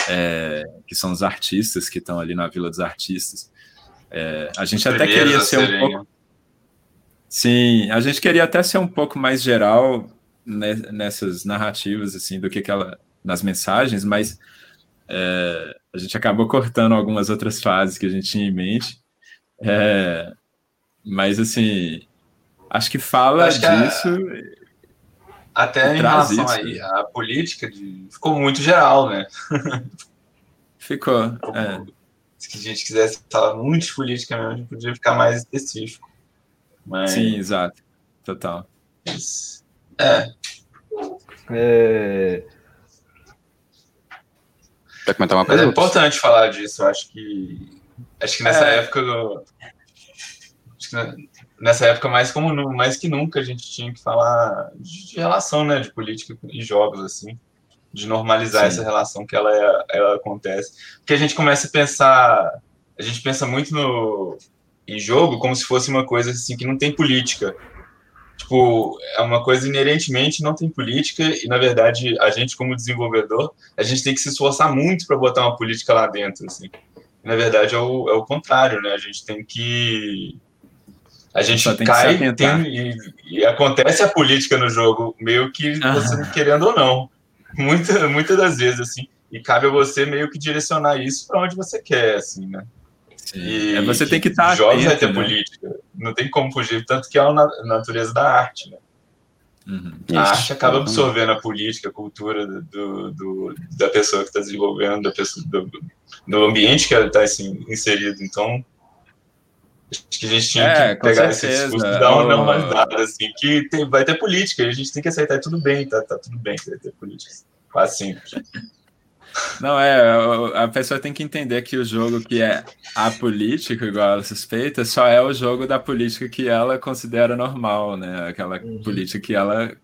é, 0.08 0.64
que 0.86 0.94
são 0.94 1.10
os 1.10 1.22
artistas 1.22 1.88
que 1.88 1.98
estão 1.98 2.20
ali 2.20 2.34
na 2.34 2.46
Vila 2.46 2.70
dos 2.70 2.78
Artistas. 2.78 3.50
É, 4.10 4.50
a 4.56 4.64
gente 4.64 4.88
até 4.88 5.06
queria 5.06 5.40
ser 5.40 5.58
um 5.58 5.80
pouco 5.80 6.06
Sim, 7.28 7.90
a 7.90 8.00
gente 8.00 8.20
queria 8.20 8.44
até 8.44 8.62
ser 8.62 8.78
um 8.78 8.86
pouco 8.86 9.18
mais 9.18 9.42
geral 9.42 10.08
nessas 10.44 11.44
narrativas, 11.44 12.14
assim, 12.14 12.38
do 12.38 12.48
que, 12.48 12.62
que 12.62 12.70
ela. 12.70 12.98
nas 13.22 13.42
mensagens, 13.42 14.04
mas 14.04 14.38
é, 15.08 15.76
a 15.92 15.98
gente 15.98 16.16
acabou 16.16 16.46
cortando 16.46 16.94
algumas 16.94 17.28
outras 17.28 17.60
fases 17.60 17.98
que 17.98 18.06
a 18.06 18.08
gente 18.08 18.30
tinha 18.30 18.46
em 18.46 18.52
mente. 18.52 19.00
É, 19.60 20.32
mas, 21.04 21.38
assim, 21.40 22.06
acho 22.70 22.90
que 22.90 22.98
fala 22.98 23.46
acho 23.46 23.60
que 23.60 23.66
disso. 23.66 24.08
A, 25.54 25.64
até 25.64 25.94
em 25.94 26.00
relação 26.00 26.44
isso. 26.44 26.54
aí 26.54 26.80
à 26.80 27.04
política, 27.04 27.68
de, 27.68 28.06
ficou 28.10 28.38
muito 28.38 28.62
geral, 28.62 29.10
né? 29.10 29.26
Ficou. 30.78 31.24
É. 31.54 31.95
Se 32.38 32.56
a 32.56 32.60
gente 32.60 32.84
quisesse 32.84 33.20
falar 33.30 33.54
muito 33.56 33.86
de 33.86 33.94
política 33.94 34.36
mesmo, 34.36 34.52
a 34.52 34.56
gente 34.56 34.68
podia 34.68 34.94
ficar 34.94 35.14
mais 35.14 35.38
específico. 35.38 36.10
Mas... 36.84 37.10
Sim, 37.10 37.36
exato. 37.36 37.82
Total. 38.24 38.68
É. 39.98 40.32
é... 41.50 42.44
Quer 45.04 45.14
comentar 45.14 45.38
uma 45.38 45.44
coisa? 45.44 45.62
Mas 45.62 45.68
é 45.68 45.70
importante 45.70 46.18
falar 46.18 46.48
disso. 46.48 46.82
Eu 46.82 46.88
acho 46.88 47.08
que. 47.10 47.80
Acho 48.20 48.36
que 48.38 48.42
nessa 48.42 48.66
é. 48.66 48.78
época. 48.78 49.00
Acho 50.76 50.90
que 50.90 51.28
nessa 51.60 51.86
época, 51.86 52.08
mais, 52.08 52.32
como, 52.32 52.52
mais 52.74 52.96
que 52.96 53.08
nunca, 53.08 53.40
a 53.40 53.42
gente 53.42 53.64
tinha 53.70 53.92
que 53.92 54.02
falar 54.02 54.70
de, 54.74 55.14
relação, 55.16 55.64
né? 55.64 55.80
De 55.80 55.92
política 55.92 56.36
e 56.44 56.62
jogos, 56.62 57.00
assim. 57.00 57.38
De 57.96 58.06
normalizar 58.06 58.62
Sim. 58.62 58.66
essa 58.68 58.82
relação 58.84 59.26
que 59.26 59.34
ela, 59.34 59.50
ela 59.90 60.16
acontece. 60.16 60.72
Porque 60.98 61.14
a 61.14 61.16
gente 61.16 61.34
começa 61.34 61.66
a 61.66 61.70
pensar. 61.70 62.60
A 62.98 63.02
gente 63.02 63.22
pensa 63.22 63.46
muito 63.46 63.74
no, 63.74 64.36
em 64.86 64.98
jogo 64.98 65.38
como 65.38 65.56
se 65.56 65.64
fosse 65.64 65.90
uma 65.90 66.04
coisa 66.04 66.30
assim 66.30 66.56
que 66.56 66.66
não 66.66 66.76
tem 66.76 66.92
política. 66.92 67.56
Tipo, 68.36 68.98
é 69.16 69.22
uma 69.22 69.42
coisa 69.42 69.66
inerentemente 69.66 70.42
não 70.42 70.54
tem 70.54 70.68
política 70.68 71.22
e 71.22 71.48
na 71.48 71.56
verdade 71.56 72.14
a 72.20 72.30
gente 72.30 72.54
como 72.54 72.76
desenvolvedor, 72.76 73.54
a 73.74 73.82
gente 73.82 74.04
tem 74.04 74.14
que 74.14 74.20
se 74.20 74.28
esforçar 74.28 74.74
muito 74.74 75.06
para 75.06 75.16
botar 75.16 75.40
uma 75.40 75.56
política 75.56 75.94
lá 75.94 76.06
dentro, 76.06 76.44
assim. 76.46 76.70
Na 77.24 77.34
verdade 77.34 77.74
é 77.74 77.78
o, 77.78 78.10
é 78.10 78.12
o 78.12 78.24
contrário, 78.24 78.80
né? 78.82 78.92
A 78.92 78.98
gente 78.98 79.24
tem 79.24 79.42
que 79.42 80.38
a 81.34 81.42
gente 81.42 81.64
cai 81.84 82.16
tem, 82.34 82.62
e, 82.62 82.96
e, 83.30 83.44
acontece 83.44 84.02
a 84.02 84.08
política 84.08 84.56
no 84.56 84.70
jogo, 84.70 85.14
meio 85.20 85.52
que 85.52 85.78
você 85.78 86.30
querendo 86.32 86.66
ou 86.68 86.74
não. 86.74 87.10
Muita, 87.56 88.08
muitas 88.08 88.36
das 88.36 88.56
vezes, 88.58 88.80
assim. 88.80 89.08
E 89.30 89.40
cabe 89.40 89.66
a 89.66 89.70
você 89.70 90.06
meio 90.06 90.30
que 90.30 90.38
direcionar 90.38 90.96
isso 90.96 91.26
para 91.26 91.40
onde 91.40 91.56
você 91.56 91.80
quer, 91.80 92.16
assim, 92.16 92.46
né? 92.46 92.64
E 93.34 93.74
é, 93.74 93.82
você 93.82 94.06
tem 94.06 94.20
que 94.20 94.28
estar. 94.28 94.50
Tá 94.50 94.54
jogos 94.54 94.84
vai 94.84 94.96
ter 94.96 95.08
né? 95.08 95.12
política. 95.12 95.74
Não 95.94 96.14
tem 96.14 96.30
como 96.30 96.52
fugir, 96.52 96.84
tanto 96.84 97.08
que 97.08 97.18
é 97.18 97.22
a 97.22 97.32
natureza 97.64 98.14
da 98.14 98.28
arte, 98.28 98.70
né? 98.70 98.76
Uhum. 99.66 99.98
A 100.14 100.20
arte 100.20 100.52
acaba 100.52 100.78
absorvendo 100.78 101.32
a 101.32 101.40
política, 101.40 101.88
a 101.88 101.92
cultura 101.92 102.46
do, 102.46 103.10
do 103.10 103.54
da 103.76 103.88
pessoa 103.88 104.22
que 104.22 104.28
está 104.28 104.38
desenvolvendo, 104.38 105.02
da 105.02 105.10
pessoa, 105.10 105.44
do, 105.48 105.68
do 106.26 106.44
ambiente 106.44 106.86
que 106.86 106.94
ela 106.94 107.08
está 107.08 107.22
assim, 107.22 107.64
inserido. 107.68 108.22
Então, 108.22 108.64
acho 109.90 110.04
que 110.08 110.26
a 110.26 110.28
gente 110.28 110.48
tinha 110.48 110.64
é, 110.64 110.94
que 110.94 111.02
pegar 111.02 111.32
certeza. 111.32 111.64
esse 111.64 111.72
discurso 111.72 111.86
e 111.96 111.98
dar 111.98 112.14
uma 112.14 112.36
normalizada, 112.36 113.02
assim, 113.02 113.32
que 113.36 113.68
tem, 113.68 113.90
vai 113.90 114.04
ter 114.04 114.14
política, 114.14 114.62
e 114.62 114.68
a 114.68 114.72
gente 114.72 114.92
tem 114.92 115.02
que 115.02 115.08
aceitar, 115.08 115.40
tudo 115.40 115.60
bem, 115.60 115.88
tá, 115.88 116.00
tá 116.00 116.16
tudo 116.16 116.38
bem 116.38 116.54
que 116.54 116.70
vai 116.70 116.78
ter 116.78 116.92
política. 116.92 117.32
Quase 117.76 117.98
simples. 117.98 118.30
Não, 119.60 119.78
é, 119.78 120.54
a 120.54 120.66
pessoa 120.66 120.98
tem 120.98 121.12
que 121.12 121.22
entender 121.22 121.60
que 121.60 121.76
o 121.76 121.84
jogo 121.84 122.22
que 122.22 122.40
é 122.40 122.64
apolítico, 122.94 123.84
igual 123.84 124.12
ela 124.12 124.22
suspeita, 124.22 124.82
só 124.82 125.06
é 125.06 125.20
o 125.20 125.30
jogo 125.30 125.66
da 125.66 125.78
política 125.78 126.26
que 126.26 126.48
ela 126.48 126.78
considera 126.78 127.36
normal, 127.36 127.98
né? 127.98 128.28
Aquela 128.28 128.58
uhum. 128.58 128.80
política 128.82 129.20
que 129.20 129.34
ela. 129.34 129.76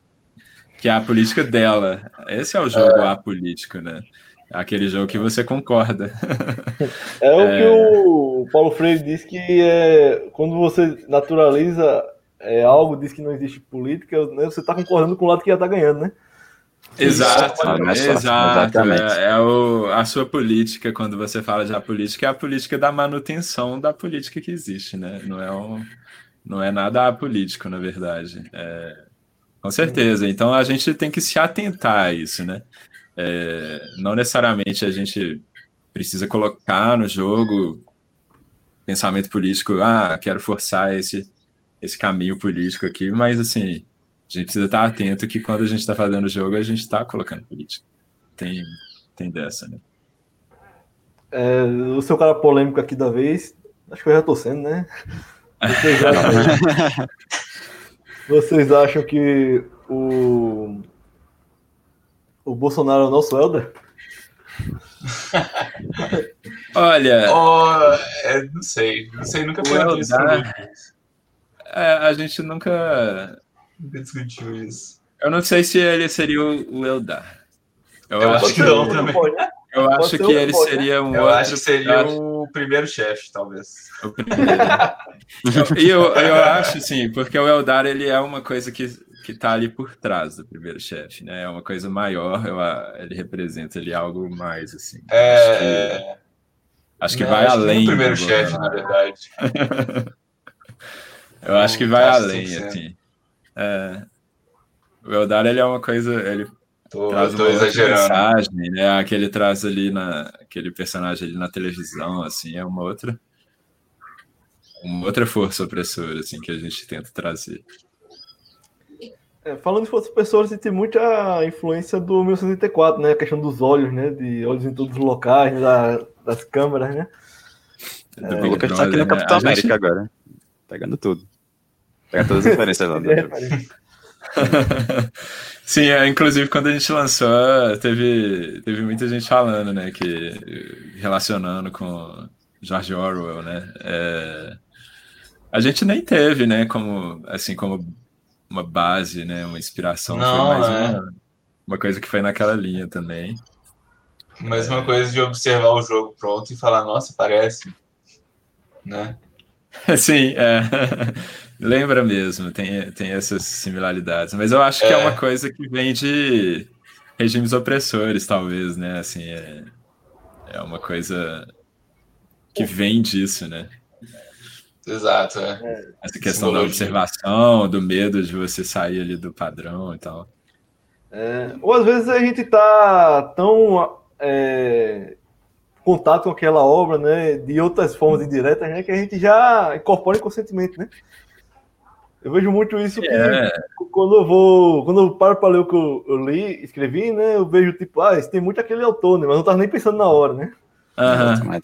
que 0.79 0.89
é 0.89 0.93
a 0.93 1.03
política 1.03 1.45
dela. 1.45 2.11
Esse 2.29 2.57
é 2.57 2.61
o 2.61 2.69
jogo 2.71 3.01
é. 3.01 3.09
apolítico, 3.09 3.79
né? 3.79 4.01
Aquele 4.51 4.89
jogo 4.89 5.07
que 5.07 5.19
você 5.19 5.45
concorda. 5.45 6.15
É 7.21 7.31
o 7.31 7.41
é... 7.43 7.59
que 7.59 7.67
o 7.69 8.49
Paulo 8.51 8.71
Freire 8.71 9.05
diz 9.05 9.23
que 9.23 9.37
é, 9.37 10.31
quando 10.33 10.57
você 10.57 11.05
naturaliza 11.11 12.03
é, 12.41 12.65
algo, 12.65 12.97
diz 12.97 13.13
que 13.13 13.21
não 13.21 13.33
existe 13.33 13.61
política, 13.61 14.27
né, 14.29 14.47
você 14.47 14.61
está 14.61 14.75
concordando 14.75 15.15
com 15.15 15.27
o 15.27 15.29
lado 15.29 15.43
que 15.43 15.51
já 15.51 15.55
está 15.55 15.67
ganhando, 15.67 16.01
né? 16.01 16.13
Exato, 16.99 17.63
exato. 17.91 18.79
É, 18.79 19.25
é 19.31 19.39
o, 19.39 19.87
a 19.87 20.05
sua 20.05 20.27
política, 20.27 20.93
quando 20.93 21.17
você 21.17 21.43
fala 21.43 21.65
de 21.65 21.75
a 21.75 21.81
política, 21.81 22.27
é 22.27 22.29
a 22.29 22.35
política 22.35 22.77
da 22.77 22.93
manutenção 22.93 23.81
da 23.81 23.93
política 23.93 24.41
que 24.41 24.51
existe, 24.51 24.97
né? 24.97 25.23
Não 25.25 25.43
é, 25.43 25.51
um, 25.51 25.85
não 26.45 26.63
é 26.63 26.71
nada 26.71 27.07
apolítico, 27.07 27.69
na 27.69 27.79
verdade. 27.79 28.43
É, 28.53 29.05
com 29.61 29.71
certeza. 29.71 30.29
Então 30.29 30.53
a 30.53 30.63
gente 30.65 30.93
tem 30.95 31.11
que 31.11 31.21
se 31.21 31.39
atentar 31.39 32.07
a 32.07 32.13
isso, 32.13 32.45
né? 32.45 32.63
É, 33.17 33.81
não 33.99 34.15
necessariamente 34.15 34.85
a 34.85 34.91
gente 34.91 35.41
precisa 35.93 36.27
colocar 36.27 36.97
no 36.97 37.09
jogo 37.09 37.83
pensamento 38.85 39.31
político, 39.31 39.81
ah, 39.83 40.19
quero 40.21 40.41
forçar 40.41 40.95
esse, 40.95 41.31
esse 41.81 41.97
caminho 41.97 42.39
político 42.39 42.85
aqui, 42.85 43.11
mas 43.11 43.39
assim 43.39 43.85
a 44.33 44.41
gente 44.41 44.47
precisa 44.47 44.65
estar 44.65 44.85
atento 44.85 45.27
que 45.27 45.41
quando 45.41 45.63
a 45.63 45.67
gente 45.67 45.81
está 45.81 45.95
fazendo 45.95 46.25
o 46.25 46.29
jogo, 46.29 46.57
a 46.57 46.63
gente 46.63 46.81
está 46.81 47.05
colocando 47.05 47.45
política. 47.45 47.85
Tem, 48.35 48.63
tem 49.15 49.31
dessa, 49.31 49.69
né? 49.69 49.79
É, 51.31 51.63
o 51.63 52.01
seu 52.01 52.17
cara 52.17 52.35
polêmico 52.35 52.81
aqui 52.81 52.97
da 52.97 53.11
vez, 53.11 53.55
acho 53.91 54.03
que 54.03 54.09
eu 54.09 54.15
já 54.15 54.21
estou 54.21 54.37
sendo, 54.37 54.63
né? 54.63 54.87
Vocês 55.61 56.05
acham, 56.05 57.07
vocês 58.29 58.73
acham 58.73 59.03
que 59.03 59.65
o, 59.89 60.81
o 62.45 62.55
Bolsonaro 62.55 63.05
é 63.05 63.07
o 63.07 63.11
nosso 63.11 63.37
Helder? 63.37 63.73
Olha. 66.75 67.33
Oh, 67.35 67.95
é, 68.25 68.45
não 68.45 68.63
sei, 68.63 69.11
não 69.13 69.25
sei, 69.25 69.45
nunca 69.45 69.63
foi 69.65 70.01
isso. 70.01 70.15
É, 71.67 71.93
a 71.95 72.13
gente 72.13 72.43
nunca 72.43 73.41
discutiu 73.83 74.65
isso. 74.65 75.01
Eu 75.21 75.31
não 75.31 75.43
sei 75.43 75.63
se 75.63 75.79
ele 75.79 76.09
seria 76.09 76.43
o 76.43 76.85
Eldar. 76.85 77.43
Eu, 78.09 78.21
eu 78.21 78.31
acho, 78.35 78.55
que 78.55 78.63
não 78.63 78.89
também. 78.89 79.15
Eu 79.73 79.89
Pode 79.89 80.05
acho 80.05 80.19
que 80.19 80.33
ele 80.33 80.53
né? 80.53 80.59
seria 80.59 81.03
um 81.03 81.15
eu 81.15 81.23
outro. 81.23 81.37
acho 81.37 81.53
que 81.53 81.61
seria 81.61 82.07
o 82.07 82.47
primeiro 82.53 82.87
chefe, 82.87 83.33
talvez. 83.33 83.89
O 84.05 84.11
primeiro. 84.11 84.53
e 85.79 85.89
eu, 85.89 86.15
eu 86.15 86.35
acho, 86.45 86.79
sim, 86.81 87.11
porque 87.11 87.39
o 87.39 87.49
Eldar 87.49 87.87
ele 87.87 88.07
é 88.07 88.21
uma 88.21 88.43
coisa 88.43 88.71
que, 88.71 88.89
que 89.25 89.33
tá 89.33 89.53
ali 89.53 89.71
por 89.71 89.97
trás 89.97 90.37
do 90.37 90.45
primeiro 90.45 90.79
chefe, 90.79 91.25
né? 91.25 91.45
É 91.45 91.49
uma 91.49 91.63
coisa 91.63 91.89
maior, 91.89 92.47
eu, 92.47 92.59
ele 93.03 93.15
representa 93.15 93.79
ali 93.79 93.95
algo 93.95 94.29
mais, 94.29 94.75
assim. 94.75 95.01
É. 95.11 95.95
Acho 95.95 95.97
que, 95.99 96.19
acho 97.01 97.17
que 97.17 97.25
vai 97.25 97.47
acho 97.47 97.55
além. 97.55 97.79
Que 97.79 97.85
o 97.85 97.87
primeiro 97.87 98.17
chefe, 98.17 98.59
na 98.59 98.69
verdade. 98.69 99.21
eu 101.41 101.57
acho 101.57 101.79
que 101.79 101.87
vai 101.87 102.05
além, 102.05 102.57
assim. 102.57 102.95
É, 103.55 104.07
o 105.05 105.13
Eldar 105.13 105.47
ele 105.47 105.61
é 105.61 105.65
uma 105.65 105.81
coisa, 105.81 106.15
ele 106.15 106.47
tô, 106.91 107.09
traz 107.09 107.35
uma 107.35 107.49
mensagem, 107.49 108.71
né? 108.71 108.99
Aquele 108.99 109.29
traz 109.29 109.65
ali 109.65 109.91
na, 109.91 110.23
aquele 110.41 110.71
personagem 110.71 111.29
ali 111.29 111.37
na 111.37 111.51
televisão, 111.51 112.23
assim, 112.23 112.57
é 112.57 112.65
uma 112.65 112.83
outra, 112.83 113.19
uma 114.85 115.07
outra 115.07 115.27
força 115.27 115.65
opressora, 115.65 116.21
assim, 116.21 116.41
que 116.41 116.51
a 116.51 116.59
gente 116.59 116.87
tenta 116.87 117.11
trazer. 117.13 117.65
É, 119.45 119.57
falando 119.57 119.85
de 119.85 119.91
forças 119.91 120.13
pessoas, 120.13 120.51
tem 120.51 120.71
muita 120.71 121.45
influência 121.45 121.99
do 121.99 122.23
1984, 122.23 123.03
né? 123.03 123.11
A 123.11 123.17
questão 123.17 123.41
dos 123.41 123.61
olhos, 123.61 123.93
né? 123.93 124.11
De 124.11 124.47
olhos 124.47 124.65
em 124.65 124.73
todos 124.73 124.97
os 124.97 125.03
locais, 125.03 125.61
da, 125.61 126.07
das 126.25 126.45
câmeras, 126.45 126.95
né? 126.95 127.09
É, 128.19 128.35
o 128.35 128.47
Lucas 128.47 128.71
tá 128.71 128.85
aqui 128.85 128.97
no 128.97 129.07
Capitão 129.07 129.39
né? 129.39 129.43
América 129.43 129.63
gente... 129.63 129.73
agora. 129.73 130.11
Pegando 130.69 130.97
tudo. 130.97 131.27
Pega 132.13 132.29
todas 132.29 132.47
as 132.47 132.53
referências 132.53 132.89
lá. 132.89 133.01
Sim, 135.65 135.87
é, 135.87 136.07
inclusive 136.07 136.49
quando 136.49 136.69
a 136.69 136.73
gente 136.73 136.93
lançou, 136.93 137.29
teve, 137.81 138.61
teve 138.63 138.83
muita 138.83 139.09
gente 139.09 139.27
falando, 139.27 139.73
né, 139.73 139.91
que 139.91 140.95
relacionando 140.97 141.71
com 141.71 142.29
George 142.61 142.95
Orwell, 142.95 143.43
né, 143.43 143.73
é, 143.81 144.57
a 145.51 145.61
gente 145.61 145.85
nem 145.85 146.03
teve, 146.03 146.47
né, 146.47 146.67
como, 146.67 147.23
assim, 147.27 147.57
como 147.57 147.87
uma 148.49 148.63
base, 148.63 149.25
né, 149.25 149.47
uma 149.47 149.59
inspiração, 149.59 150.19
Não, 150.19 150.37
foi 150.37 150.59
mais 150.59 150.67
é. 150.67 150.99
uma, 150.99 151.15
uma 151.69 151.79
coisa 151.79 152.01
que 152.01 152.09
foi 152.09 152.21
naquela 152.21 152.55
linha 152.55 152.87
também. 152.87 153.35
Mas 154.41 154.69
uma 154.69 154.85
coisa 154.85 155.11
de 155.11 155.21
observar 155.21 155.73
o 155.73 155.83
jogo 155.83 156.15
pronto 156.19 156.53
e 156.53 156.57
falar, 156.57 156.85
nossa, 156.85 157.15
parece, 157.17 157.73
né? 158.85 159.17
Sim, 159.97 160.35
é. 160.37 160.61
Lembra 161.63 162.03
mesmo, 162.05 162.51
tem, 162.51 162.91
tem 162.93 163.13
essas 163.13 163.43
similaridades. 163.45 164.35
Mas 164.35 164.53
eu 164.53 164.61
acho 164.61 164.81
que 164.81 164.87
é. 164.87 164.93
é 164.93 164.97
uma 164.97 165.13
coisa 165.17 165.53
que 165.53 165.69
vem 165.69 165.93
de 165.93 166.67
regimes 167.19 167.53
opressores, 167.53 168.27
talvez, 168.27 168.77
né? 168.77 168.99
Assim, 168.99 169.23
é, 169.25 169.65
é 170.53 170.61
uma 170.61 170.79
coisa 170.79 171.47
que 172.53 172.65
vem 172.65 173.01
disso, 173.01 173.49
né? 173.49 173.69
Exato, 174.87 175.39
é. 175.39 175.93
Essa 176.03 176.19
questão 176.19 176.49
Simbologia. 176.49 176.61
da 176.61 176.67
observação, 176.67 177.69
do 177.69 177.81
medo 177.81 178.23
de 178.23 178.35
você 178.35 178.65
sair 178.65 179.01
ali 179.01 179.17
do 179.17 179.33
padrão 179.33 179.95
e 179.95 179.99
tal. 179.99 180.29
É, 181.11 181.55
ou 181.61 181.73
às 181.75 181.85
vezes 181.85 182.09
a 182.09 182.19
gente 182.19 182.43
tá 182.43 183.23
tão 183.37 183.99
é, 184.19 185.15
contato 185.85 186.25
com 186.25 186.31
aquela 186.31 186.65
obra, 186.65 186.99
né, 186.99 187.37
de 187.37 187.61
outras 187.61 187.95
formas 187.95 188.27
indiretas, 188.27 188.69
né, 188.69 188.83
que 188.83 188.91
a 188.91 188.97
gente 188.97 189.19
já 189.19 189.77
incorpora 189.77 190.19
inconscientemente, 190.19 190.79
né? 190.79 190.89
Eu 192.25 192.31
vejo 192.33 192.51
muito 192.51 192.79
isso 192.79 193.01
que 193.01 193.09
é. 193.09 193.53
quando 193.91 194.17
eu 194.17 194.27
vou, 194.27 194.85
quando 194.85 195.01
eu 195.01 195.11
paro 195.17 195.37
para 195.37 195.49
ler 195.49 195.59
o 195.59 195.67
que 195.67 195.75
eu, 195.75 196.05
eu, 196.09 196.25
li, 196.25 196.63
escrevi, 196.63 197.13
né, 197.13 197.37
eu 197.37 197.47
vejo 197.47 197.73
tipo, 197.73 198.01
ah, 198.01 198.19
isso 198.19 198.31
tem 198.31 198.41
muito 198.41 198.61
aquele 198.61 198.85
autor, 198.85 199.19
né, 199.19 199.27
mas 199.27 199.37
não 199.37 199.43
tava 199.43 199.59
nem 199.59 199.69
pensando 199.69 199.99
na 199.99 200.07
hora, 200.07 200.33
né? 200.33 200.53
Uhum. 200.99 201.61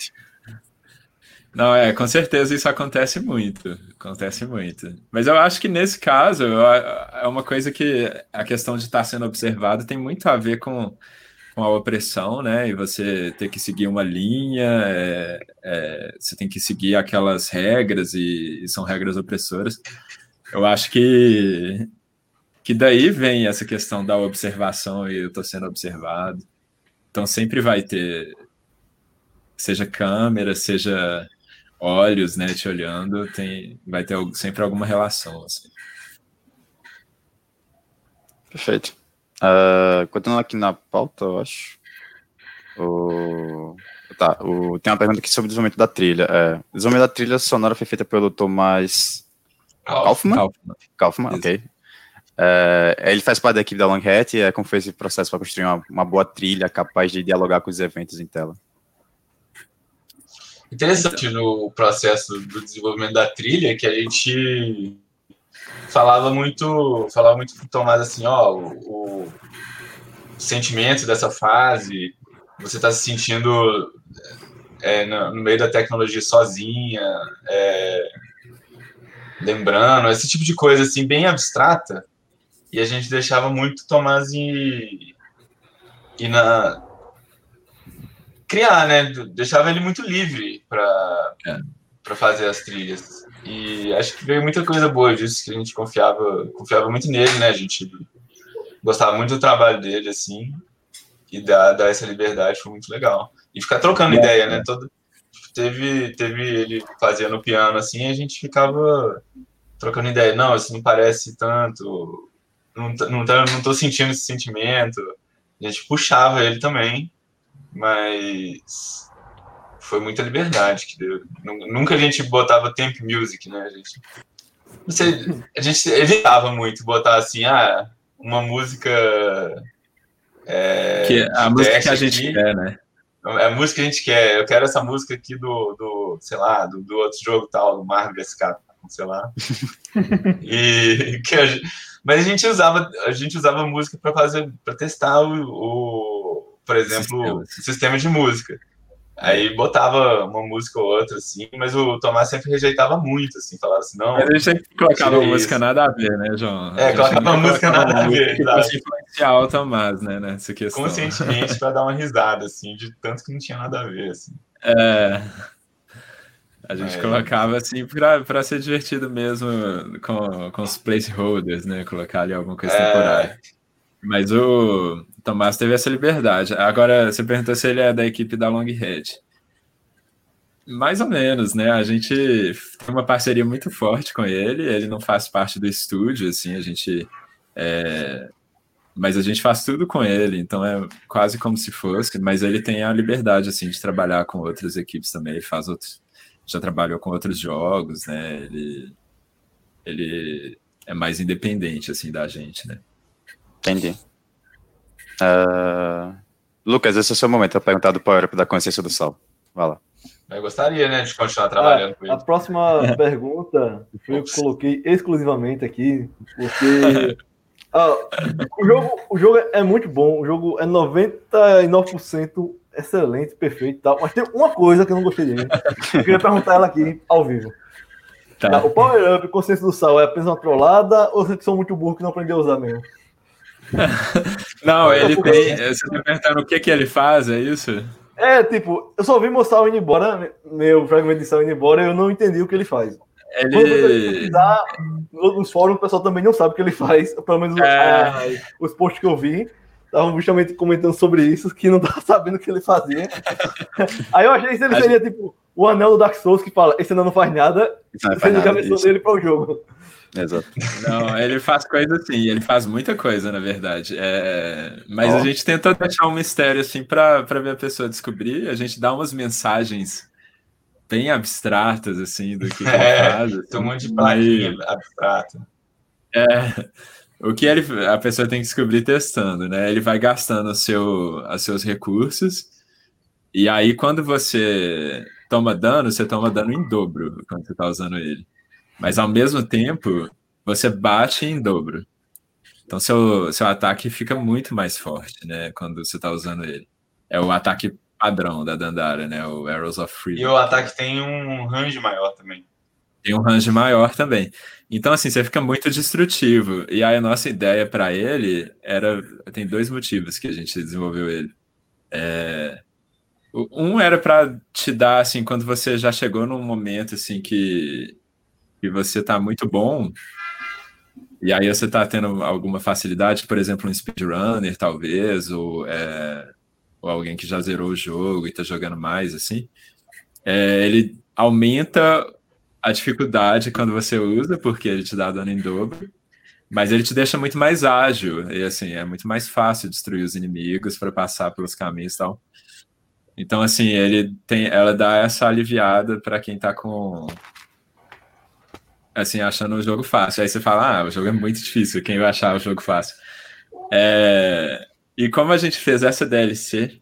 Não, 1.55 1.75
é, 1.75 1.93
com 1.93 2.07
certeza 2.07 2.55
isso 2.55 2.69
acontece 2.69 3.21
muito, 3.21 3.79
acontece 3.99 4.47
muito. 4.47 4.95
Mas 5.11 5.27
eu 5.27 5.37
acho 5.39 5.61
que 5.61 5.69
nesse 5.69 5.99
caso 5.99 6.45
é 6.45 7.27
uma 7.27 7.43
coisa 7.43 7.71
que 7.73 8.11
a 8.33 8.45
questão 8.45 8.77
de 8.77 8.85
estar 8.85 9.05
sendo 9.05 9.25
observado 9.25 9.87
tem 9.87 9.97
muito 9.97 10.27
a 10.29 10.37
ver 10.37 10.59
com 10.59 10.97
com 11.59 11.65
a 11.65 11.77
opressão, 11.77 12.41
né? 12.41 12.69
E 12.69 12.73
você 12.73 13.35
ter 13.37 13.49
que 13.49 13.59
seguir 13.59 13.89
uma 13.89 14.05
linha, 14.05 14.81
é, 14.87 15.41
é, 15.65 16.15
você 16.17 16.37
tem 16.37 16.49
que 16.49 16.61
seguir 16.61 16.95
aquelas 16.95 17.49
regras 17.49 18.15
e, 18.15 18.63
e, 18.63 18.69
são 18.69 18.85
regras 18.85 19.17
opressoras. 19.17 19.83
Eu 20.53 20.65
acho 20.65 20.91
que 20.91 21.89
que 22.69 22.75
daí 22.75 23.09
vem 23.11 23.47
essa 23.47 23.65
questão 23.65 24.05
da 24.05 24.19
observação 24.19 25.11
e 25.11 25.17
eu 25.17 25.29
estou 25.29 25.43
sendo 25.43 25.65
observado. 25.65 26.47
Então 27.11 27.27
sempre 27.27 27.63
vai 27.63 27.83
ter, 27.83 28.37
seja 29.57 29.87
câmera, 29.87 30.55
seja 30.55 31.27
olhos, 31.81 32.37
né, 32.37 32.53
te 32.53 32.69
olhando, 32.69 33.27
tem, 33.33 33.81
vai 33.87 34.05
ter 34.05 34.19
sempre 34.35 34.63
alguma 34.63 34.85
relação. 34.85 35.43
Assim. 35.45 35.71
Perfeito. 38.51 38.95
Uh, 39.43 40.07
continuando 40.09 40.41
aqui 40.43 40.57
na 40.57 40.75
pauta, 40.75 41.25
eu 41.25 41.39
acho. 41.39 41.79
O... 42.77 43.77
Tá, 44.19 44.37
o... 44.43 44.79
tem 44.79 44.93
uma 44.93 44.99
pergunta 44.99 45.21
aqui 45.21 45.31
sobre 45.31 45.47
o 45.47 45.49
desenvolvimento 45.49 45.79
da 45.79 45.89
trilha. 45.89 46.25
É, 46.25 46.57
o 46.71 46.77
desenvolvimento 46.77 47.09
da 47.09 47.15
trilha 47.15 47.39
sonora 47.39 47.75
foi 47.75 47.87
feita 47.87 48.05
pelo 48.05 48.31
Tomás 48.31 49.28
Kaufman? 49.89 50.37
Kaufman, 50.37 50.77
Kaufman 50.97 51.35
ok. 51.37 51.63
É, 52.41 52.97
ele 53.07 53.21
faz 53.21 53.39
parte 53.41 53.57
da 53.57 53.61
equipe 53.63 53.79
da 53.79 53.87
Long 53.87 54.01
Hat 54.01 54.37
e 54.37 54.41
é 54.41 54.53
como 54.53 54.67
foi 54.67 54.79
esse 54.79 54.93
processo 54.93 55.31
para 55.31 55.41
construir 55.41 55.65
uma, 55.65 55.83
uma 55.91 56.05
boa 56.05 56.25
trilha 56.25 56.69
capaz 56.69 57.11
de 57.11 57.23
dialogar 57.23 57.61
com 57.61 57.71
os 57.71 57.81
eventos 57.81 58.21
em 58.21 58.27
tela. 58.27 58.55
Interessante 60.71 61.29
no 61.31 61.71
processo 61.75 62.39
do 62.41 62.61
desenvolvimento 62.61 63.15
da 63.15 63.27
trilha 63.27 63.77
que 63.77 63.87
a 63.87 63.95
gente 63.95 64.97
falava 65.89 66.31
muito, 66.31 67.09
falava 67.13 67.37
muito 67.37 67.59
com 67.59 67.65
o 67.65 67.69
Tomás 67.69 68.01
assim, 68.01 68.27
ó, 68.27 68.53
o, 68.55 69.25
o 69.25 69.33
sentimento 70.39 71.07
dessa 71.07 71.31
fase, 71.31 72.15
você 72.61 72.77
está 72.77 72.93
se 72.93 73.03
sentindo 73.03 73.93
é, 74.83 75.07
no, 75.07 75.35
no, 75.35 75.43
meio 75.43 75.59
da 75.59 75.71
tecnologia 75.71 76.21
sozinha, 76.21 77.03
é, 77.49 78.09
lembrando, 79.41 80.09
esse 80.09 80.29
tipo 80.29 80.45
de 80.45 80.55
coisa 80.55 80.83
assim, 80.83 81.07
bem 81.07 81.27
abstrata, 81.27 82.05
e 82.73 82.81
a 82.81 82.85
gente 82.85 83.09
deixava 83.09 83.49
muito 83.49 83.87
Tomás 83.87 84.33
e, 84.33 85.15
e 86.19 86.29
na 86.29 86.83
criar, 88.47 88.89
né? 88.89 89.13
Deixava 89.35 89.71
ele 89.71 89.81
muito 89.81 90.03
livre 90.03 90.65
para 90.69 91.35
é. 91.47 91.59
para 92.03 92.17
fazer 92.17 92.47
as 92.47 92.61
trilhas. 92.61 93.27
E 93.45 93.93
acho 93.95 94.17
que 94.17 94.25
veio 94.25 94.43
muita 94.43 94.65
coisa 94.65 94.89
boa 94.89 95.15
disso, 95.15 95.45
que 95.45 95.51
a 95.51 95.55
gente 95.55 95.75
confiava, 95.75 96.47
confiava 96.55 96.91
muito 96.91 97.09
nele, 97.11 97.39
né? 97.39 97.49
A 97.49 97.53
gente 97.53 97.91
gostava 98.83 99.17
muito 99.17 99.35
do 99.35 99.41
trabalho 99.41 99.81
dele, 99.81 100.09
assim, 100.09 100.53
e 101.31 101.41
dar, 101.41 101.73
dar 101.73 101.91
essa 101.91 102.07
liberdade 102.07 102.61
foi 102.61 102.73
muito 102.73 102.91
legal. 102.91 103.33
E 103.55 103.63
ficar 103.63 103.79
trocando 103.79 104.15
é. 104.17 104.19
ideia, 104.19 104.47
né? 104.47 104.63
Todo, 104.65 104.91
teve, 105.59 106.15
teve 106.15 106.43
ele 106.43 106.85
fazendo 107.01 107.43
piano, 107.43 107.79
assim, 107.79 108.07
a 108.07 108.15
gente 108.15 108.39
ficava 108.39 109.21
trocando 109.77 110.09
ideia. 110.09 110.35
Não, 110.37 110.55
isso 110.55 110.73
não 110.73 110.81
parece 110.81 111.37
tanto, 111.37 112.31
não, 112.77 112.95
não, 113.11 113.25
tá, 113.25 113.45
não 113.47 113.61
tô 113.61 113.75
sentindo 113.75 114.13
esse 114.13 114.25
sentimento. 114.25 115.01
A 115.61 115.67
gente 115.67 115.85
puxava 115.87 116.45
ele 116.45 116.61
também, 116.61 117.11
mas 117.73 119.11
foi 119.81 119.99
muita 119.99 120.23
liberdade 120.23 120.87
que 120.87 120.97
deu. 120.97 121.23
Nunca 121.43 121.97
a 121.97 121.99
gente 121.99 122.23
botava 122.23 122.73
temp 122.73 123.01
music, 123.01 123.49
né? 123.49 123.63
A 123.63 123.71
gente, 123.71 124.01
você, 124.87 125.43
a 125.57 125.61
gente 125.61 125.89
evitava 125.89 126.53
muito 126.53 126.85
botar 126.85 127.17
assim, 127.17 127.45
ah, 127.45 127.91
uma 128.17 128.41
música. 128.43 128.91
É, 130.47 131.05
que 131.09 131.23
é 131.23 131.29
a 131.37 131.51
música 131.51 131.81
que 131.81 131.89
a 131.89 131.95
gente 131.97 132.19
aqui, 132.21 132.33
quer, 132.33 132.55
né? 132.55 132.79
É 133.37 133.47
a 133.47 133.51
música 133.51 133.77
que 133.77 133.81
a 133.83 133.91
gente 133.91 134.05
quer. 134.05 134.39
Eu 134.39 134.47
quero 134.47 134.65
essa 134.65 134.83
música 134.83 135.15
aqui 135.15 135.37
do, 135.37 135.75
do 135.79 136.19
sei 136.21 136.39
lá, 136.39 136.67
do, 136.67 136.81
do 136.81 136.97
outro 136.97 137.19
jogo 137.23 137.47
tal, 137.47 137.77
do 137.77 137.85
Marvel 137.85 138.25
SK, 138.25 138.57
sei 138.89 139.05
lá. 139.05 139.31
e 140.41 141.21
que 141.25 141.35
a 141.35 141.47
gente, 141.47 141.69
mas 142.05 142.21
a 142.21 142.23
gente 142.23 142.47
usava, 142.47 142.91
a 143.07 143.11
gente 143.11 143.37
usava 143.37 143.67
música 143.67 143.99
para 144.01 144.13
fazer, 144.13 144.51
para 144.65 144.75
testar 144.75 145.21
o, 145.21 145.43
o, 145.43 146.59
por 146.65 146.77
exemplo, 146.77 147.41
o 147.41 147.47
sistema 147.47 147.99
de 147.99 148.09
música. 148.09 148.59
Aí 149.21 149.55
botava 149.57 150.25
uma 150.25 150.47
música 150.47 150.79
ou 150.79 150.87
outra, 150.87 151.17
assim, 151.17 151.49
mas 151.57 151.75
o 151.75 151.99
Tomás 151.99 152.31
sempre 152.31 152.53
rejeitava 152.53 152.97
muito, 152.97 153.37
assim, 153.39 153.59
falava 153.59 153.81
assim, 153.81 153.99
não. 153.99 154.13
Mas 154.13 154.31
ele 154.31 154.41
sempre 154.41 154.65
colocava 154.79 155.21
música 155.21 155.59
nada 155.59 155.85
a 155.85 155.89
ver, 155.91 156.17
né, 156.17 156.37
João? 156.37 156.77
É, 156.77 156.93
colocava 156.93 157.37
música 157.37 157.71
nada 157.71 158.05
a 158.05 158.09
ver, 158.09 158.49
assim, 158.49 158.79
influenciar 158.79 159.41
o 159.41 159.49
Tomás, 159.49 160.01
né, 160.01 160.21
nessa 160.21 160.55
questão. 160.55 160.85
Conscientemente, 160.85 161.59
pra 161.59 161.73
dar 161.73 161.83
uma 161.83 161.93
risada, 161.93 162.47
assim, 162.47 162.77
de 162.77 162.95
tanto 163.01 163.25
que 163.25 163.33
não 163.33 163.41
tinha 163.41 163.59
nada 163.59 163.81
a 163.81 163.85
ver, 163.89 164.11
assim. 164.11 164.33
É. 164.63 165.21
A 166.69 166.77
gente 166.77 166.99
é. 166.99 167.01
colocava 167.01 167.57
assim 167.57 167.87
para 167.87 168.43
ser 168.43 168.59
divertido 168.61 169.09
mesmo 169.09 169.49
com, 170.03 170.51
com 170.51 170.63
os 170.63 170.77
placeholders, 170.77 171.65
né? 171.65 171.83
Colocar 171.85 172.23
ali 172.23 172.35
alguma 172.35 172.57
coisa 172.57 172.75
é. 172.75 172.87
temporária. 172.87 173.39
Mas 174.03 174.31
o 174.31 175.05
Tomás 175.29 175.59
teve 175.59 175.75
essa 175.75 175.91
liberdade. 175.91 176.55
Agora, 176.55 177.13
você 177.13 177.23
perguntou 177.23 177.55
se 177.55 177.69
ele 177.69 177.81
é 177.81 177.93
da 177.93 178.07
equipe 178.07 178.35
da 178.35 178.49
Longhead. 178.49 179.21
Mais 180.67 181.03
ou 181.03 181.07
menos, 181.07 181.53
né? 181.53 181.71
A 181.71 181.83
gente 181.83 182.15
tem 182.15 182.89
uma 182.89 183.05
parceria 183.05 183.45
muito 183.45 183.71
forte 183.71 184.15
com 184.15 184.25
ele. 184.25 184.63
Ele 184.63 184.87
não 184.87 184.99
faz 184.99 185.29
parte 185.29 185.61
do 185.61 185.67
estúdio, 185.67 186.31
assim, 186.31 186.57
a 186.57 186.63
gente. 186.63 187.07
É... 187.55 188.31
Mas 188.97 189.19
a 189.19 189.23
gente 189.23 189.43
faz 189.43 189.67
tudo 189.67 189.87
com 189.87 190.03
ele, 190.03 190.39
então 190.39 190.65
é 190.65 190.89
quase 191.07 191.37
como 191.37 191.59
se 191.59 191.71
fosse. 191.71 192.19
Mas 192.19 192.43
ele 192.43 192.63
tem 192.63 192.83
a 192.83 192.91
liberdade, 192.91 193.51
assim, 193.51 193.69
de 193.69 193.79
trabalhar 193.79 194.25
com 194.25 194.39
outras 194.39 194.79
equipes 194.79 195.13
também. 195.13 195.35
Ele 195.35 195.43
faz 195.43 195.69
outros. 195.69 196.03
Já 196.47 196.59
trabalhou 196.59 196.99
com 196.99 197.11
outros 197.11 197.39
jogos, 197.39 198.07
né? 198.07 198.45
Ele. 198.45 198.95
Ele 199.85 200.59
é 200.87 200.95
mais 200.95 201.21
independente, 201.21 201.91
assim, 201.91 202.11
da 202.11 202.27
gente, 202.27 202.67
né? 202.67 202.81
Entendi. 203.59 203.95
Uh, 205.21 206.15
Lucas, 206.65 206.97
esse 206.97 207.13
é 207.13 207.15
o 207.15 207.17
seu 207.17 207.29
momento 207.29 207.53
para 207.53 207.61
perguntar 207.61 207.93
do 207.93 208.01
Power 208.01 208.25
Up 208.25 208.37
da 208.37 208.47
consciência 208.47 208.83
do 208.83 208.91
sol. 208.91 209.17
Vai 209.55 209.69
lá. 209.69 209.79
Eu 210.31 210.43
gostaria, 210.43 210.89
né, 210.89 211.03
de 211.03 211.15
continuar 211.15 211.49
trabalhando 211.49 211.93
ah, 211.93 211.95
com 211.95 212.05
ele. 212.05 212.13
A 212.13 212.19
próxima 212.19 212.81
pergunta 212.97 213.87
foi 214.05 214.19
eu 214.19 214.25
que 214.25 214.35
coloquei 214.35 214.83
exclusivamente 214.85 215.65
aqui, 215.65 216.09
porque 216.37 217.17
Ah, 217.73 217.95
o, 218.59 218.65
jogo, 218.65 219.01
o 219.11 219.19
jogo 219.19 219.39
é 219.53 219.63
muito 219.63 219.89
bom, 219.89 220.21
o 220.21 220.27
jogo 220.27 220.59
é 220.59 220.65
99% 220.65 222.55
excelente, 222.77 223.35
perfeito 223.35 223.79
e 223.79 223.83
tal, 223.83 223.99
mas 224.01 224.13
tem 224.13 224.25
uma 224.33 224.49
coisa 224.51 224.87
que 224.87 224.93
eu 224.93 224.97
não 224.97 225.03
gostei 225.03 225.27
dele. 225.27 225.47
Eu 225.95 226.03
queria 226.03 226.19
perguntar 226.19 226.55
ela 226.55 226.67
aqui 226.67 227.01
ao 227.09 227.25
vivo. 227.25 227.53
Tá. 228.39 228.51
Tá, 228.51 228.65
o 228.65 228.71
Power 228.71 229.17
Up, 229.17 229.29
Consciência 229.29 229.67
do 229.67 229.73
Sal, 229.73 230.01
é 230.01 230.05
apenas 230.05 230.27
uma 230.29 230.41
trollada 230.41 231.11
ou 231.13 231.27
vocês 231.27 231.43
são 231.43 231.57
muito 231.57 231.75
burros 231.77 231.97
que 231.97 232.03
não 232.03 232.11
aprendeu 232.11 232.37
a 232.37 232.41
usar 232.41 232.59
mesmo? 232.59 232.81
Não, 234.65 234.93
ele 234.93 235.21
tem. 235.23 235.57
Você 235.57 235.71
está 235.71 236.03
perguntando 236.03 236.41
o 236.41 236.47
que, 236.47 236.61
que 236.61 236.71
ele 236.71 236.87
faz, 236.87 237.29
é 237.29 237.39
isso? 237.39 237.85
É, 238.17 238.43
tipo, 238.43 238.93
eu 238.99 239.05
só 239.05 239.19
vi 239.21 239.31
mostrar 239.31 239.63
o 239.63 239.69
indo 239.69 239.77
embora, 239.77 240.33
meu 240.45 240.87
fragmento 240.89 241.21
de 241.21 241.25
sal 241.25 241.43
indo 241.43 241.53
embora, 241.53 241.83
e 241.83 241.87
eu 241.87 241.95
não 241.95 242.11
entendi 242.11 242.43
o 242.43 242.49
que 242.49 242.55
ele 242.55 242.65
faz. 242.65 242.99
Ele... 243.37 244.11
Pesquisar, 244.11 244.65
nos 245.13 245.53
fóruns 245.53 245.77
o 245.77 245.81
pessoal 245.81 246.03
também 246.03 246.25
não 246.25 246.33
sabe 246.33 246.53
o 246.53 246.57
que 246.57 246.63
ele 246.63 246.73
faz, 246.73 247.15
pelo 247.23 247.39
menos 247.39 247.61
é... 247.61 248.43
os 248.59 248.73
posts 248.75 249.01
que 249.01 249.07
eu 249.07 249.17
vi 249.17 249.49
estavam 249.85 250.15
justamente 250.17 250.53
comentando 250.55 250.95
sobre 250.95 251.23
isso, 251.23 251.55
que 251.55 251.71
não 251.71 251.79
tava 251.81 252.01
sabendo 252.01 252.37
o 252.37 252.39
que 252.39 252.51
ele 252.51 252.61
fazia. 252.61 253.09
Aí 254.13 254.27
eu 254.27 254.33
achei 254.33 254.57
que 254.57 254.65
ele 254.65 254.81
seria 254.81 255.01
tipo 255.01 255.35
o 255.55 255.67
anel 255.67 255.91
do 255.91 255.99
Dark 255.99 256.15
Souls 256.15 256.43
que 256.43 256.51
fala, 256.51 256.75
esse 256.79 256.93
anel 256.93 257.05
não 257.05 257.13
faz 257.13 257.33
nada, 257.33 257.79
você 257.93 258.29
liga 258.31 258.51
a 258.51 258.53
missão 258.53 258.77
dele 258.77 259.01
para 259.01 259.13
o 259.13 259.21
jogo. 259.21 259.61
Exato. 260.23 260.49
Não, 260.83 261.19
ele 261.19 261.39
faz 261.39 261.65
coisa 261.67 261.97
assim, 261.97 262.29
ele 262.29 262.41
faz 262.41 262.67
muita 262.67 262.95
coisa, 262.95 263.31
na 263.31 263.39
verdade. 263.39 263.97
É... 263.97 264.83
Mas 264.89 265.13
oh. 265.13 265.17
a 265.19 265.21
gente 265.21 265.45
tentou 265.45 265.75
deixar 265.75 266.07
um 266.07 266.15
mistério 266.15 266.61
assim 266.61 266.83
para 266.83 267.23
ver 267.23 267.51
a 267.51 267.57
pessoa 267.57 267.89
descobrir. 267.89 268.49
A 268.49 268.55
gente 268.55 268.81
dá 268.81 268.93
umas 268.93 269.13
mensagens 269.13 270.09
bem 270.89 271.11
abstratas, 271.11 271.99
assim, 271.99 272.37
do 272.37 272.49
que, 272.49 272.59
que 272.65 272.69
é, 272.69 273.11
faz. 273.11 273.33
Assim, 273.33 273.43
tem 273.49 273.61
um 273.61 273.65
monte 273.65 273.87
de 273.87 273.95
plaquinha 273.95 274.55
mas... 274.57 274.69
abstrata. 274.69 275.47
É. 276.15 276.69
O 277.21 277.35
que 277.35 277.47
ele, 277.47 277.87
a 277.87 277.99
pessoa 277.99 278.29
tem 278.29 278.41
que 278.41 278.47
descobrir 278.47 278.83
testando, 278.83 279.49
né? 279.49 279.71
Ele 279.71 279.81
vai 279.81 279.99
gastando 279.99 280.55
seu, 280.55 281.17
os 281.17 281.43
seus 281.43 281.65
recursos, 281.65 282.47
e 283.35 283.49
aí 283.49 283.75
quando 283.75 284.05
você 284.05 285.05
toma 285.29 285.55
dano, 285.55 285.91
você 285.91 286.07
toma 286.07 286.31
dano 286.31 286.53
em 286.53 286.69
dobro 286.69 287.21
quando 287.29 287.45
você 287.45 287.53
está 287.53 287.67
usando 287.67 287.99
ele. 287.99 288.25
Mas 288.79 288.99
ao 288.99 289.09
mesmo 289.09 289.43
tempo, 289.43 290.11
você 290.45 290.71
bate 290.71 291.27
em 291.27 291.41
dobro. 291.41 291.87
Então 292.65 292.79
seu, 292.79 293.33
seu 293.33 293.47
ataque 293.47 293.91
fica 293.91 294.15
muito 294.15 294.55
mais 294.55 294.77
forte, 294.77 295.27
né? 295.27 295.51
Quando 295.53 295.85
você 295.85 295.97
está 295.97 296.11
usando 296.11 296.45
ele. 296.45 296.69
É 297.11 297.21
o 297.21 297.31
ataque 297.31 297.75
padrão 297.99 298.45
da 298.45 298.55
Dandara, 298.55 299.09
né? 299.09 299.27
O 299.27 299.47
Arrows 299.49 299.79
of 299.79 299.93
Freedom. 299.93 300.23
E 300.23 300.27
o 300.27 300.37
ataque 300.37 300.77
tem 300.77 301.01
um 301.01 301.47
range 301.47 301.81
maior 301.81 302.13
também. 302.13 302.47
Tem 303.03 303.15
um 303.15 303.23
range 303.23 303.51
maior 303.51 303.95
também. 303.95 304.31
Então, 304.71 304.93
assim, 304.93 305.09
você 305.09 305.25
fica 305.25 305.41
muito 305.41 305.71
destrutivo. 305.71 306.67
E 306.69 306.85
aí 306.85 306.97
a 306.97 307.01
nossa 307.01 307.29
ideia 307.29 307.67
para 307.67 307.93
ele 307.93 308.53
era. 308.63 309.03
Tem 309.33 309.47
dois 309.47 309.71
motivos 309.71 310.19
que 310.19 310.29
a 310.29 310.33
gente 310.33 310.53
desenvolveu 310.55 311.09
ele. 311.09 311.33
É, 311.91 312.61
um 313.33 313.81
era 313.81 313.99
para 313.99 314.39
te 314.53 314.73
dar, 314.73 315.01
assim, 315.01 315.25
quando 315.25 315.45
você 315.45 315.79
já 315.79 315.93
chegou 315.93 316.27
num 316.27 316.43
momento, 316.43 316.95
assim, 316.95 317.21
que, 317.21 317.97
que 318.61 318.71
você 318.71 319.03
tá 319.03 319.19
muito 319.21 319.49
bom, 319.49 319.93
e 321.21 321.33
aí 321.33 321.49
você 321.49 321.67
tá 321.67 321.87
tendo 321.87 322.23
alguma 322.23 322.61
facilidade, 322.61 323.27
por 323.27 323.39
exemplo, 323.39 323.69
um 323.69 323.75
speedrunner, 323.75 324.57
talvez, 324.57 325.31
ou, 325.31 325.67
é, 325.67 326.31
ou 326.81 326.91
alguém 326.91 327.17
que 327.17 327.27
já 327.27 327.41
zerou 327.41 327.71
o 327.71 327.77
jogo 327.77 328.27
e 328.27 328.33
tá 328.33 328.43
jogando 328.43 328.77
mais, 328.77 329.15
assim, 329.15 329.49
é, 330.25 330.67
ele 330.67 330.99
aumenta 331.17 332.07
a 332.63 332.73
dificuldade 332.73 333.51
quando 333.51 333.73
você 333.73 333.99
usa, 333.99 334.39
porque 334.39 334.69
ele 334.69 334.85
te 334.85 334.95
dá 334.95 335.11
dano 335.11 335.31
em 335.31 335.41
dobro, 335.41 335.91
mas 336.51 336.73
ele 336.73 336.83
te 336.83 336.95
deixa 336.95 337.19
muito 337.19 337.37
mais 337.37 337.65
ágil, 337.65 338.31
e 338.31 338.43
assim, 338.43 338.73
é 338.73 338.85
muito 338.85 339.07
mais 339.07 339.29
fácil 339.29 339.69
destruir 339.69 340.05
os 340.05 340.15
inimigos 340.15 340.79
para 340.79 340.93
passar 340.93 341.31
pelos 341.33 341.55
caminhos 341.55 341.95
e 341.95 341.99
tal. 341.99 342.23
Então, 343.21 343.43
assim, 343.43 343.67
ele 343.67 344.15
tem, 344.29 344.47
ela 344.47 344.73
dá 344.73 344.99
essa 344.99 345.27
aliviada 345.27 346.01
para 346.01 346.21
quem 346.21 346.39
tá 346.39 346.55
com. 346.55 347.09
Assim, 348.95 349.21
achando 349.21 349.55
o 349.57 349.63
jogo 349.63 349.83
fácil. 349.83 350.23
Aí 350.23 350.29
você 350.29 350.41
fala, 350.41 350.81
ah, 350.81 350.85
o 350.85 350.91
jogo 350.91 351.09
é 351.09 351.13
muito 351.13 351.39
difícil, 351.39 351.83
quem 351.83 351.99
vai 351.99 352.09
achar 352.09 352.35
o 352.35 352.39
jogo 352.39 352.63
fácil? 352.63 352.97
É... 353.73 354.67
E 354.97 355.09
como 355.09 355.33
a 355.33 355.37
gente 355.37 355.59
fez 355.59 355.83
essa 355.83 356.05
DLC, 356.05 356.81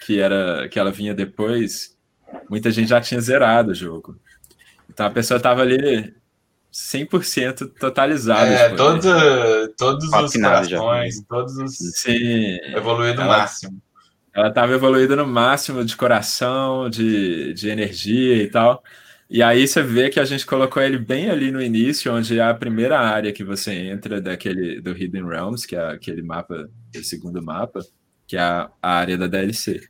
que, 0.00 0.20
era, 0.20 0.68
que 0.68 0.78
ela 0.78 0.90
vinha 0.90 1.14
depois, 1.14 1.96
muita 2.48 2.70
gente 2.70 2.88
já 2.88 3.00
tinha 3.00 3.20
zerado 3.20 3.72
o 3.72 3.74
jogo. 3.74 4.18
Então 4.88 5.06
a 5.06 5.10
pessoa 5.10 5.38
tava 5.38 5.62
ali 5.62 6.14
100% 6.72 7.72
totalizada. 7.78 8.50
É, 8.50 8.68
todo, 8.74 9.08
todos 9.76 10.04
os 10.04 10.32
corações, 10.32 11.22
todos 11.28 11.56
os. 11.56 11.76
Sim. 11.76 12.58
Evoluído 12.74 13.22
no 13.22 13.28
máximo. 13.28 13.82
Ela 14.34 14.48
estava 14.48 14.72
evoluída 14.72 15.16
no 15.16 15.26
máximo 15.26 15.84
de 15.84 15.96
coração, 15.96 16.88
de, 16.88 17.52
de 17.54 17.68
energia 17.68 18.42
e 18.42 18.48
tal. 18.48 18.82
E 19.30 19.42
aí 19.42 19.68
você 19.68 19.82
vê 19.82 20.08
que 20.08 20.18
a 20.18 20.24
gente 20.24 20.46
colocou 20.46 20.82
ele 20.82 20.98
bem 20.98 21.30
ali 21.30 21.50
no 21.50 21.60
início, 21.60 22.14
onde 22.14 22.38
é 22.38 22.42
a 22.42 22.54
primeira 22.54 22.98
área 22.98 23.32
que 23.32 23.44
você 23.44 23.72
entra 23.74 24.22
daquele 24.22 24.80
do 24.80 24.96
Hidden 24.96 25.26
Realms, 25.26 25.66
que 25.66 25.76
é 25.76 25.90
aquele 25.90 26.22
mapa, 26.22 26.68
o 26.96 27.04
segundo 27.04 27.42
mapa, 27.42 27.80
que 28.26 28.36
é 28.36 28.40
a, 28.40 28.70
a 28.82 28.90
área 28.90 29.18
da 29.18 29.26
DLC. 29.26 29.82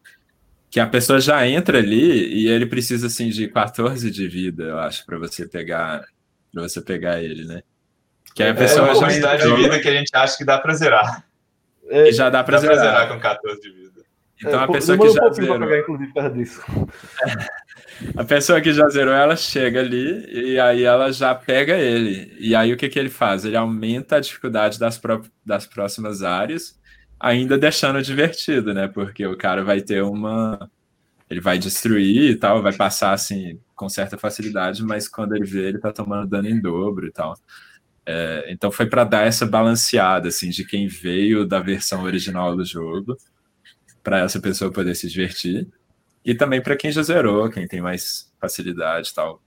Que 0.68 0.80
a 0.80 0.86
pessoa 0.86 1.20
já 1.20 1.46
entra 1.46 1.78
ali 1.78 2.34
e 2.34 2.48
ele 2.48 2.66
precisa 2.66 3.06
assim 3.06 3.28
de 3.28 3.46
14 3.46 4.10
de 4.10 4.26
vida, 4.26 4.64
eu 4.64 4.78
acho, 4.78 5.06
para 5.06 5.18
você 5.18 5.46
pegar 5.46 6.04
para 6.52 6.62
você 6.62 6.80
pegar 6.80 7.22
ele, 7.22 7.44
né? 7.44 7.62
Que 8.34 8.42
a 8.42 8.54
pessoa 8.54 8.88
é 8.88 8.92
uma 8.92 9.10
já 9.10 9.36
entrou, 9.36 9.56
de 9.56 9.62
vida 9.62 9.80
que 9.80 9.88
a 9.88 9.92
gente 9.92 10.10
acha 10.14 10.36
que 10.36 10.44
dá 10.44 10.58
para 10.58 10.74
zerar. 10.74 11.24
É, 11.88 12.10
já 12.12 12.28
dá 12.28 12.42
para 12.42 12.58
zerar. 12.58 12.76
zerar 12.76 13.08
com 13.08 13.20
14 13.20 13.60
de 13.60 13.70
vida. 13.70 14.02
Então 14.40 14.60
é, 14.60 14.64
a 14.64 14.68
pessoa 14.68 14.98
que 14.98 15.10
já 15.10 15.30
zerou. 15.30 15.58
Pegar, 15.58 15.78
inclusive, 15.80 16.12
por 16.12 16.30
disso. 16.32 16.62
a 18.16 18.24
pessoa 18.24 18.60
que 18.60 18.72
já 18.72 18.88
zerou, 18.88 19.12
ela 19.14 19.36
chega 19.36 19.80
ali 19.80 20.24
e 20.32 20.60
aí 20.60 20.84
ela 20.84 21.12
já 21.12 21.34
pega 21.34 21.76
ele. 21.76 22.34
E 22.38 22.54
aí 22.54 22.72
o 22.72 22.76
que, 22.76 22.88
que 22.88 22.98
ele 22.98 23.10
faz? 23.10 23.44
Ele 23.44 23.56
aumenta 23.56 24.16
a 24.16 24.20
dificuldade 24.20 24.78
das, 24.78 24.98
pró 24.98 25.22
das 25.44 25.66
próximas 25.66 26.22
áreas, 26.22 26.78
ainda 27.18 27.58
deixando 27.58 28.02
divertido, 28.02 28.72
né? 28.72 28.88
Porque 28.88 29.26
o 29.26 29.36
cara 29.36 29.64
vai 29.64 29.80
ter 29.80 30.02
uma. 30.02 30.70
Ele 31.28 31.40
vai 31.40 31.58
destruir 31.58 32.30
e 32.30 32.36
tal, 32.36 32.62
vai 32.62 32.72
passar 32.72 33.12
assim 33.12 33.60
com 33.74 33.88
certa 33.88 34.16
facilidade, 34.18 34.82
mas 34.82 35.08
quando 35.08 35.34
ele 35.36 35.44
vê, 35.44 35.68
ele 35.68 35.78
tá 35.78 35.92
tomando 35.92 36.28
dano 36.28 36.48
em 36.48 36.60
dobro 36.60 37.06
e 37.06 37.12
tal. 37.12 37.36
É, 38.06 38.46
então 38.48 38.70
foi 38.72 38.86
para 38.86 39.04
dar 39.04 39.26
essa 39.26 39.44
balanceada 39.46 40.28
assim 40.28 40.48
de 40.50 40.64
quem 40.64 40.88
veio 40.88 41.46
da 41.46 41.60
versão 41.60 42.04
original 42.04 42.56
do 42.56 42.64
jogo 42.64 43.16
para 44.02 44.20
essa 44.20 44.40
pessoa 44.40 44.72
poder 44.72 44.94
se 44.94 45.08
divertir. 45.08 45.68
E 46.28 46.34
também 46.34 46.60
para 46.60 46.76
quem 46.76 46.92
já 46.92 47.02
zerou, 47.02 47.48
quem 47.48 47.66
tem 47.66 47.80
mais 47.80 48.30
facilidade 48.38 49.08
e 49.08 49.14
tal. 49.14 49.40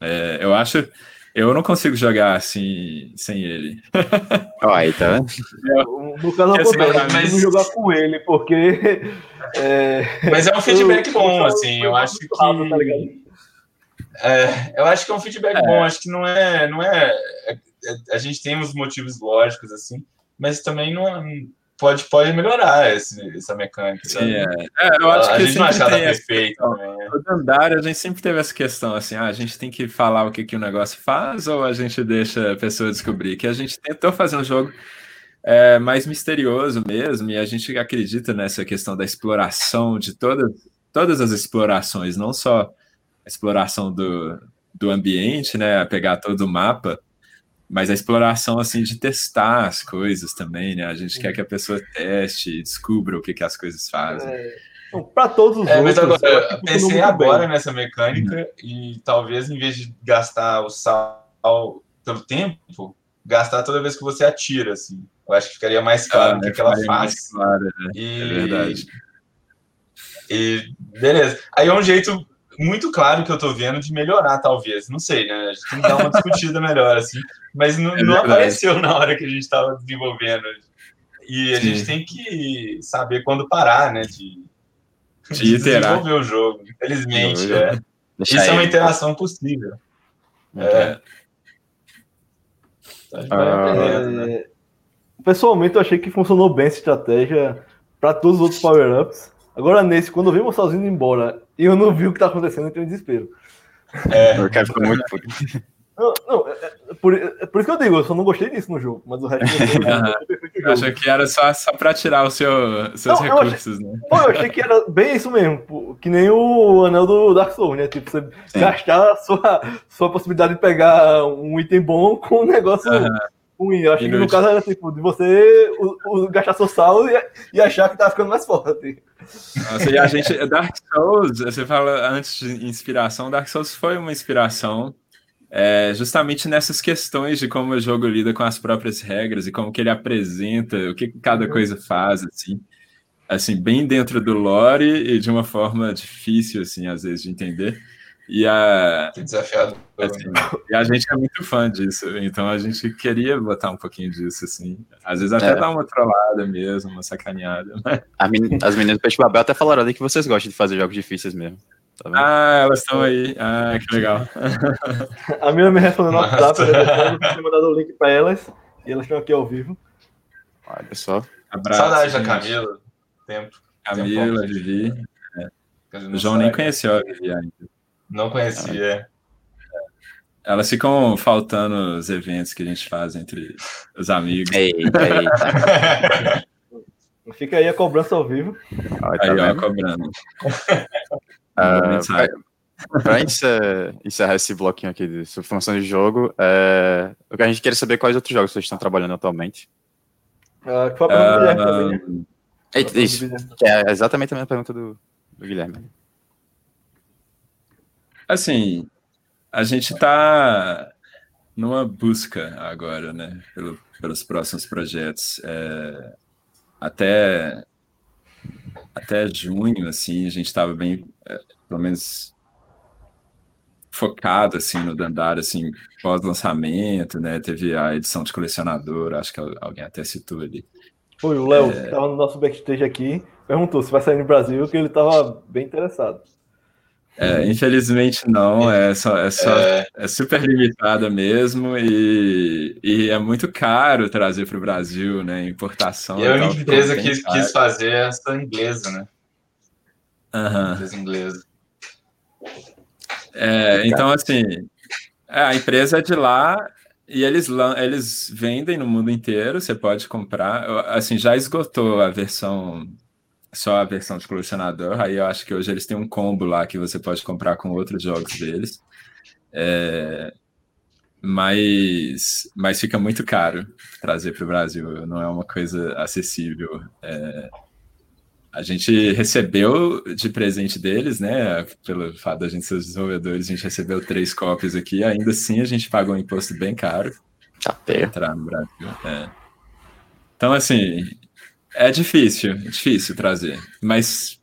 É, 0.00 0.38
eu 0.40 0.54
acho. 0.54 0.88
Eu 1.34 1.52
não 1.52 1.64
consigo 1.64 1.96
jogar 1.96 2.36
assim 2.36 3.12
sem 3.16 3.42
ele. 3.42 3.82
Aí, 4.62 4.92
tá 4.92 5.18
No 5.18 6.32
caso, 6.36 6.54
eu 6.54 6.62
assim, 6.62 6.76
mas... 7.12 7.32
não 7.32 7.40
jogar 7.40 7.64
com 7.64 7.92
ele, 7.92 8.20
porque. 8.20 9.02
É... 9.56 10.30
Mas 10.30 10.46
é 10.46 10.56
um 10.56 10.60
feedback 10.60 11.10
bom, 11.10 11.44
assim. 11.44 11.82
Eu 11.82 11.96
acho 11.96 12.16
que. 12.16 12.28
Tá 12.28 12.54
é, 14.22 14.74
eu 14.76 14.84
acho 14.84 15.06
que 15.06 15.10
é 15.10 15.14
um 15.16 15.20
feedback 15.20 15.56
é. 15.56 15.62
bom. 15.62 15.82
Acho 15.82 16.00
que 16.00 16.08
não 16.08 16.24
é, 16.24 16.68
não 16.68 16.80
é, 16.80 17.16
é. 17.48 17.58
A 18.12 18.18
gente 18.18 18.40
tem 18.40 18.56
uns 18.56 18.72
motivos 18.74 19.20
lógicos, 19.20 19.72
assim, 19.72 20.04
mas 20.38 20.62
também 20.62 20.94
não, 20.94 21.04
pode, 21.78 22.04
pode 22.04 22.32
melhorar 22.32 22.94
esse, 22.94 23.20
essa 23.36 23.54
mecânica. 23.54 24.06
Sim, 24.06 24.32
é. 24.32 24.44
é. 24.78 24.88
eu 25.00 25.10
acho 25.10 25.30
a, 25.30 25.36
que 25.36 25.42
a 25.42 25.46
gente 25.46 25.58
não 25.58 25.66
achava 25.66 25.98
perfeito. 25.98 26.68
Né? 26.68 27.08
O 27.14 27.18
Dandara, 27.20 27.78
a 27.78 27.82
gente 27.82 27.98
sempre 27.98 28.20
teve 28.20 28.38
essa 28.38 28.52
questão 28.52 28.94
assim: 28.94 29.14
ah, 29.14 29.26
a 29.26 29.32
gente 29.32 29.58
tem 29.58 29.70
que 29.70 29.88
falar 29.88 30.24
o 30.24 30.32
que, 30.32 30.44
que 30.44 30.56
o 30.56 30.58
negócio 30.58 31.00
faz 31.00 31.46
ou 31.46 31.64
a 31.64 31.72
gente 31.72 32.02
deixa 32.02 32.52
a 32.52 32.56
pessoa 32.56 32.90
descobrir? 32.90 33.36
Que 33.36 33.46
a 33.46 33.52
gente 33.52 33.80
tentou 33.80 34.12
fazer 34.12 34.36
um 34.36 34.44
jogo 34.44 34.72
é, 35.42 35.78
mais 35.78 36.06
misterioso 36.06 36.82
mesmo, 36.86 37.30
e 37.30 37.36
a 37.36 37.44
gente 37.46 37.76
acredita 37.78 38.34
nessa 38.34 38.64
questão 38.64 38.96
da 38.96 39.04
exploração 39.04 39.98
de 39.98 40.14
todas, 40.14 40.50
todas 40.92 41.20
as 41.20 41.30
explorações, 41.30 42.16
não 42.16 42.32
só 42.32 42.62
a 43.24 43.28
exploração 43.28 43.92
do, 43.92 44.38
do 44.74 44.90
ambiente, 44.90 45.56
né? 45.56 45.84
Pegar 45.84 46.16
todo 46.16 46.42
o 46.42 46.48
mapa 46.48 46.98
mas 47.68 47.90
a 47.90 47.94
exploração 47.94 48.58
assim 48.58 48.82
de 48.82 48.96
testar 48.96 49.66
as 49.66 49.82
coisas 49.82 50.32
também, 50.32 50.74
né? 50.74 50.86
A 50.86 50.94
gente 50.94 51.20
quer 51.20 51.32
que 51.32 51.40
a 51.40 51.44
pessoa 51.44 51.80
teste, 51.94 52.62
descubra 52.62 53.18
o 53.18 53.22
que, 53.22 53.34
que 53.34 53.44
as 53.44 53.56
coisas 53.56 53.90
fazem. 53.90 54.28
É, 54.28 54.56
para 55.14 55.28
todos 55.28 55.58
os 55.58 55.68
é, 55.68 55.78
outros. 55.78 55.84
Mas 55.84 55.98
agora, 55.98 56.48
eu 56.52 56.60
pensei 56.62 57.00
agora 57.00 57.40
bem. 57.40 57.48
nessa 57.48 57.72
mecânica 57.72 58.36
uhum. 58.36 58.68
e 58.68 59.02
talvez 59.04 59.50
em 59.50 59.58
vez 59.58 59.76
de 59.76 59.94
gastar 60.02 60.62
o 60.62 60.70
sal 60.70 61.28
pelo 62.04 62.20
tempo, 62.20 62.96
gastar 63.24 63.62
toda 63.62 63.82
vez 63.82 63.96
que 63.96 64.02
você 64.02 64.24
atira, 64.24 64.72
assim. 64.72 65.06
Eu 65.28 65.34
acho 65.34 65.48
que 65.48 65.54
ficaria 65.54 65.82
mais 65.82 66.08
claro 66.08 66.36
ah, 66.36 66.38
o 66.38 66.40
que, 66.40 66.50
que 66.52 66.60
ela 66.60 66.74
faz. 66.86 67.30
Claro, 67.30 67.64
né? 67.64 67.90
e... 67.94 68.22
É 68.22 68.34
verdade. 68.34 68.86
E 70.30 70.72
beleza. 70.78 71.38
Aí 71.56 71.68
é 71.68 71.74
um 71.74 71.82
jeito 71.82 72.26
muito 72.58 72.90
claro 72.90 73.24
que 73.24 73.30
eu 73.30 73.38
tô 73.38 73.52
vendo 73.52 73.78
de 73.80 73.92
melhorar, 73.92 74.38
talvez. 74.38 74.88
Não 74.88 74.98
sei, 74.98 75.26
né? 75.26 75.34
A 75.50 75.52
gente 75.54 75.70
tem 75.70 75.80
que 75.80 75.88
dar 75.88 75.96
uma 75.96 76.10
discutida 76.10 76.60
melhor, 76.60 76.96
assim. 76.96 77.20
Mas 77.54 77.78
não, 77.78 77.96
É 77.96 78.02
não 78.02 78.16
apareceu 78.16 78.78
na 78.80 78.96
hora 78.96 79.16
que 79.16 79.24
a 79.24 79.28
gente 79.28 79.42
estava 79.42 79.76
desenvolvendo. 79.76 80.42
E 81.28 81.54
a 81.54 81.60
Sim. 81.60 81.74
gente 81.74 81.86
tem 81.86 82.04
que 82.04 82.78
saber 82.82 83.22
quando 83.22 83.48
parar, 83.48 83.92
né? 83.92 84.02
De, 84.02 84.42
De 85.30 85.54
iterar. 85.56 85.82
desenvolver 85.98 86.12
o 86.12 86.22
jogo. 86.22 86.64
Infelizmente, 86.68 87.52
é. 87.52 87.78
Deixa 88.18 88.36
Isso 88.36 88.50
é 88.50 88.52
uma 88.52 88.64
interação 88.64 89.14
possível. 89.14 89.74
É. 90.56 90.98
A 93.14 93.20
gente 93.20 93.28
vai 93.28 93.48
Ah, 93.48 94.00
né? 94.06 94.32
É, 94.32 94.48
Pessoalmente, 95.24 95.74
eu 95.74 95.80
achei 95.80 95.98
que 95.98 96.10
funcionou 96.10 96.52
bem 96.52 96.66
essa 96.66 96.78
estratégia 96.78 97.62
para 98.00 98.14
todos 98.14 98.36
os 98.36 98.42
outros 98.42 98.60
power-ups. 98.60 99.32
Agora, 99.58 99.82
nesse, 99.82 100.10
quando 100.10 100.28
eu 100.28 100.32
vi 100.32 100.40
o 100.40 100.52
sozinho 100.52 100.80
indo 100.84 100.94
embora 100.94 101.42
e 101.58 101.64
eu 101.64 101.74
não 101.74 101.92
vi 101.92 102.06
o 102.06 102.12
que 102.12 102.20
tá 102.20 102.26
acontecendo, 102.26 102.62
eu 102.64 102.68
entrei 102.68 102.84
em 102.84 102.86
desespero. 102.86 103.28
É, 104.10 104.40
O 104.40 104.48
cara 104.50 104.64
ficou 104.64 104.86
muito 104.86 105.02
puto. 105.10 105.26
Não, 105.98 106.14
não 106.28 106.46
é, 106.48 106.52
é 106.90 106.94
por, 106.94 107.12
é 107.12 107.44
por 107.46 107.60
isso 107.60 107.64
que 107.68 107.70
eu 107.74 107.78
digo, 107.78 107.96
eu 107.96 108.04
só 108.04 108.14
não 108.14 108.22
gostei 108.22 108.48
disso 108.50 108.70
no 108.70 108.78
jogo, 108.78 109.02
mas 109.04 109.20
o 109.20 109.26
resto 109.26 109.60
eu 109.60 109.66
jogo. 109.66 110.72
achei 110.72 110.92
que 110.92 111.10
era 111.10 111.26
só, 111.26 111.52
só 111.52 111.72
para 111.72 111.92
tirar 111.92 112.22
o 112.24 112.30
seu, 112.30 112.96
seus 112.96 113.18
Não, 113.18 113.26
eu 113.26 113.32
achei- 113.32 113.44
recursos, 113.46 113.80
né? 113.80 113.98
Pô, 114.08 114.16
eu 114.18 114.30
achei 114.30 114.48
que 114.48 114.62
era 114.62 114.84
bem 114.88 115.16
isso 115.16 115.28
mesmo, 115.28 115.58
pô, 115.58 115.96
que 116.00 116.08
nem 116.08 116.30
o 116.30 116.84
anel 116.84 117.04
do 117.04 117.34
Dark 117.34 117.50
Souls, 117.50 117.76
né? 117.76 117.88
Tipo, 117.88 118.08
você 118.12 118.22
Sim. 118.46 118.60
gastar 118.60 119.10
a 119.10 119.16
sua, 119.16 119.60
sua 119.88 120.12
possibilidade 120.12 120.54
de 120.54 120.60
pegar 120.60 121.24
um 121.26 121.58
item 121.58 121.80
bom 121.80 122.16
com 122.16 122.42
um 122.42 122.46
negócio. 122.46 122.88
Ruim. 123.58 123.80
Eu 123.80 123.92
achei 123.92 124.08
que 124.08 124.16
no 124.16 124.28
caso 124.28 124.48
era 124.48 124.60
tipo, 124.60 124.90
de 124.90 125.00
você 125.00 125.70
o, 125.78 126.24
o- 126.24 126.28
gastar 126.30 126.54
seu 126.54 126.68
sal 126.68 127.08
e, 127.08 127.12
e 127.52 127.60
achar 127.60 127.88
que 127.88 127.98
tá 127.98 128.08
ficando 128.10 128.30
mais 128.30 128.46
forte. 128.46 129.02
Nossa, 129.56 129.90
e 129.90 129.98
a 129.98 130.06
gente, 130.06 130.46
Dark 130.46 130.74
Souls, 130.92 131.38
você 131.40 131.66
fala 131.66 132.08
antes 132.10 132.38
de 132.38 132.64
inspiração, 132.66 133.30
Dark 133.30 133.48
Souls 133.48 133.74
foi 133.74 133.98
uma 133.98 134.12
inspiração 134.12 134.94
é, 135.50 135.92
justamente 135.94 136.46
nessas 136.46 136.80
questões 136.80 137.38
de 137.38 137.48
como 137.48 137.72
o 137.72 137.80
jogo 137.80 138.06
lida 138.06 138.32
com 138.34 138.42
as 138.42 138.58
próprias 138.58 139.00
regras 139.00 139.46
e 139.46 139.52
como 139.52 139.72
que 139.72 139.80
ele 139.80 139.90
apresenta, 139.90 140.76
o 140.90 140.94
que 140.94 141.08
que 141.08 141.18
cada 141.18 141.48
coisa 141.48 141.76
faz, 141.76 142.22
assim, 142.24 142.60
assim, 143.28 143.60
bem 143.60 143.86
dentro 143.86 144.20
do 144.20 144.34
lore 144.34 144.84
e 144.84 145.18
de 145.18 145.30
uma 145.30 145.44
forma 145.44 145.92
difícil, 145.92 146.62
assim, 146.62 146.86
às 146.86 147.02
vezes, 147.02 147.22
de 147.22 147.30
entender. 147.30 147.80
E 148.28 148.46
a, 148.46 149.10
que 149.14 149.22
desafiador. 149.22 149.76
assim, 149.98 150.30
e 150.70 150.74
a 150.76 150.84
gente 150.84 151.06
é 151.10 151.16
muito 151.16 151.42
fã 151.42 151.70
disso, 151.70 152.16
então 152.18 152.46
a 152.48 152.58
gente 152.58 152.90
queria 152.94 153.40
botar 153.40 153.70
um 153.70 153.76
pouquinho 153.76 154.10
disso, 154.10 154.44
assim, 154.44 154.84
às 155.02 155.20
vezes 155.20 155.32
até 155.32 155.48
É. 155.52 155.54
dar 155.56 155.70
uma 155.70 155.82
trollada 155.86 156.46
mesmo, 156.46 156.90
uma 156.90 157.02
sacaneada. 157.02 157.72
As 158.18 158.30
meni- 158.30 158.58
As 158.62 158.76
meninas 158.76 158.98
do 158.98 159.00
Peixe 159.00 159.16
Babel 159.16 159.40
até 159.40 159.54
falaram 159.54 159.80
ali 159.82 159.94
que 159.94 160.00
vocês 160.00 160.26
gostam 160.26 160.50
de 160.50 160.56
fazer 160.56 160.76
jogos 160.76 160.94
difíceis 160.94 161.32
mesmo. 161.34 161.56
Tá 162.02 162.10
vendo? 162.10 162.18
Ah, 162.18 162.60
elas 162.64 162.80
estão 162.80 163.00
aí. 163.00 163.34
Ah, 163.40 163.78
que 163.78 163.94
legal. 163.96 164.28
A 165.40 165.50
minha 165.50 165.70
me 165.70 165.80
respondeu 165.80 166.12
no. 166.12 166.18
WhatsApp, 166.18 166.60
eu 166.60 167.18
tinha 167.18 167.42
mandado 167.42 167.70
o 167.70 167.74
link 167.80 167.92
pra 167.94 168.10
elas 168.10 168.52
e 168.86 168.92
elas 168.92 169.04
estão 169.06 169.18
aqui 169.18 169.32
ao 169.32 169.46
vivo. 169.46 169.76
Olha, 170.66 170.84
pessoal. 170.84 171.26
Abraço. 171.50 171.80
Saudade 171.80 172.12
da. 172.12 172.22
Camila. 172.22 172.78
Tempo. 173.26 173.56
Camila, 173.84 174.46
Vivi. 174.46 174.92
não 175.92 176.16
João 176.18 176.36
nem 176.36 176.52
conheceu 176.52 176.94
a 176.94 177.00
Vivi 177.02 177.32
ainda. 177.34 177.52
Não 178.10 178.30
conhecia. 178.30 179.08
Elas 180.44 180.70
ficam 180.70 181.16
faltando 181.16 181.98
os 181.98 182.08
eventos 182.08 182.54
que 182.54 182.62
a 182.62 182.66
gente 182.66 182.88
faz 182.88 183.14
entre 183.14 183.54
os 183.96 184.08
amigos. 184.08 184.50
Eita, 184.54 185.08
eita. 185.08 186.44
Fica 187.34 187.58
aí 187.58 187.68
a 187.68 187.74
cobrança 187.74 188.14
ao 188.14 188.26
vivo. 188.26 188.56
Olha, 189.02 189.18
tá 189.18 189.32
Aí, 189.32 189.40
ó, 189.40 189.54
cobrando. 189.54 190.10
Ah, 191.60 191.88
mensagem. 191.88 192.36
Para 193.02 193.20
encerrar, 193.20 193.94
encerrar 194.04 194.34
esse 194.36 194.54
bloquinho 194.54 194.92
aqui 194.92 195.08
de 195.08 195.26
sobre 195.26 195.48
formação 195.48 195.74
de 195.74 195.84
jogo, 195.84 196.32
é, 196.38 197.10
o 197.28 197.36
que 197.36 197.42
a 197.42 197.48
gente 197.48 197.60
quer 197.60 197.74
saber 197.74 197.98
quais 197.98 198.14
outros 198.14 198.32
jogos 198.32 198.52
vocês 198.52 198.64
estão 198.64 198.78
trabalhando 198.78 199.14
atualmente. 199.14 199.68
Ah, 200.64 200.88
que 200.88 200.96
foi 200.96 201.06
a 201.06 201.08
pergunta 201.08 201.32
do 201.32 201.40
Guilherme 201.40 201.64
também, 201.64 201.88
né? 201.88 202.24
Ah, 202.72 202.78
Eita, 202.78 203.00
isso, 203.00 203.28
que 203.56 203.66
é 203.66 203.90
exatamente 203.90 204.32
a 204.32 204.36
mesma 204.36 204.46
pergunta 204.46 204.72
do, 204.72 204.96
do 205.36 205.46
Guilherme. 205.46 205.90
Assim, 208.28 208.86
a 209.52 209.64
gente 209.64 209.94
está 209.94 210.92
numa 211.56 211.86
busca 211.86 212.56
agora, 212.60 213.12
né? 213.12 213.42
pelo- 213.54 213.78
pelos 214.00 214.22
próximos 214.22 214.66
projetos. 214.66 215.40
É, 215.44 216.14
até, 216.80 217.64
até 218.94 219.26
junho, 219.28 219.88
assim, 219.88 220.26
a 220.26 220.30
gente 220.30 220.46
estava 220.46 220.74
bem, 220.74 221.04
é, 221.26 221.38
pelo 221.68 221.80
menos 221.80 222.34
focado 223.90 224.56
assim 224.56 224.78
no 224.78 224.94
Dandara 224.94 225.40
assim 225.40 225.72
pós-lançamento, 226.02 227.18
né? 227.20 227.40
Teve 227.40 227.76
a 227.76 227.94
edição 227.96 228.22
de 228.22 228.32
colecionador, 228.32 229.14
acho 229.14 229.32
que 229.32 229.40
alguém 229.60 229.82
até 229.84 230.04
citou 230.04 230.40
ali. 230.40 230.64
Foi 231.20 231.36
o 231.36 231.48
Léo, 231.48 231.72
que 231.72 231.90
tava 231.90 232.06
no 232.06 232.16
nosso 232.16 232.38
backstage 232.38 232.84
aqui, 232.84 233.22
perguntou 233.46 233.82
se 233.82 233.90
vai 233.90 234.00
sair 234.00 234.16
no 234.18 234.24
Brasil, 234.24 234.68
que 234.68 234.76
ele 234.76 234.88
tava 234.88 235.42
bem 235.48 235.66
interessado. 235.66 236.22
É, 237.20 237.44
infelizmente 237.44 238.30
não, 238.30 238.70
é 238.70 238.94
só, 238.94 239.18
é 239.18 239.28
só 239.28 239.50
É, 239.58 239.86
é 239.96 240.06
super 240.06 240.40
limitada 240.40 241.10
mesmo 241.10 241.76
e, 241.76 242.78
e 242.80 243.10
é 243.10 243.18
muito 243.18 243.50
caro 243.50 244.08
trazer 244.08 244.46
para 244.46 244.56
o 244.56 244.60
Brasil, 244.60 245.24
né? 245.24 245.44
Importação. 245.48 246.20
e 246.20 246.28
a 246.28 246.36
e 246.36 246.38
tal, 246.38 246.48
única 246.48 246.62
empresa 246.62 246.94
que 246.94 247.22
caro. 247.22 247.40
quis 247.40 247.50
fazer 247.50 247.90
é 247.90 248.06
essa 248.06 248.36
inglesa, 248.36 248.92
né? 248.92 249.08
Aham. 250.32 250.74
Empresa 250.74 250.96
inglesa. 250.96 251.44
É, 253.34 253.84
então, 253.86 254.12
assim, 254.12 254.42
é, 255.28 255.42
a 255.42 255.54
empresa 255.56 255.98
é 255.98 256.02
de 256.02 256.14
lá 256.14 256.56
e 257.08 257.24
eles, 257.24 257.48
eles 257.76 258.30
vendem 258.32 258.76
no 258.78 258.86
mundo 258.86 259.10
inteiro, 259.10 259.60
você 259.60 259.74
pode 259.74 260.06
comprar. 260.06 260.86
Assim, 260.86 261.18
já 261.18 261.36
esgotou 261.36 262.00
a 262.00 262.10
versão, 262.10 262.86
só 263.52 263.76
a 263.76 263.84
versão 263.84 264.18
de 264.18 264.28
colecionador, 264.28 265.00
aí 265.00 265.16
eu 265.16 265.26
acho 265.26 265.44
que 265.46 265.54
hoje 265.54 265.70
eles 265.70 265.86
têm 265.86 265.96
um 265.96 266.08
combo 266.08 266.44
lá 266.44 266.66
que 266.66 266.78
você 266.78 266.98
pode 266.98 267.22
comprar 267.22 267.56
com 267.56 267.70
outros 267.70 268.02
jogos 268.02 268.38
deles. 268.38 268.82
É, 269.52 270.32
mas, 271.20 272.48
mas 272.54 272.80
fica 272.80 272.98
muito 272.98 273.24
caro 273.24 273.66
trazer 274.00 274.32
para 274.32 274.44
o 274.44 274.48
Brasil, 274.48 275.06
não 275.06 275.20
é 275.20 275.26
uma 275.26 275.44
coisa 275.44 275.94
acessível. 275.94 276.80
É, 277.02 277.50
a 278.52 278.62
gente 278.62 279.12
recebeu 279.12 280.02
de 280.14 280.28
presente 280.28 280.78
deles, 280.78 281.20
né? 281.20 281.64
Pelo 281.84 282.16
fato 282.18 282.40
da 282.40 282.48
gente 282.48 282.64
ser 282.64 282.74
os 282.74 282.86
desenvolvedores, 282.86 283.46
a 283.46 283.50
gente 283.50 283.64
recebeu 283.64 284.04
três 284.04 284.32
cópias 284.32 284.74
aqui. 284.74 285.04
Ainda 285.04 285.30
assim, 285.30 285.60
a 285.60 285.64
gente 285.64 285.90
pagou 285.90 286.14
um 286.14 286.18
imposto 286.18 286.54
bem 286.58 286.74
caro 286.74 287.12
Tá 287.62 287.72
para 287.72 288.00
entrar 288.02 288.34
no 288.34 288.44
Brasil. 288.44 288.88
é. 289.04 289.30
Então, 290.36 290.52
assim, 290.52 291.04
é 291.78 291.92
difícil, 291.92 292.52
é 292.52 292.54
difícil 292.56 293.14
trazer. 293.14 293.60
Mas, 293.80 294.40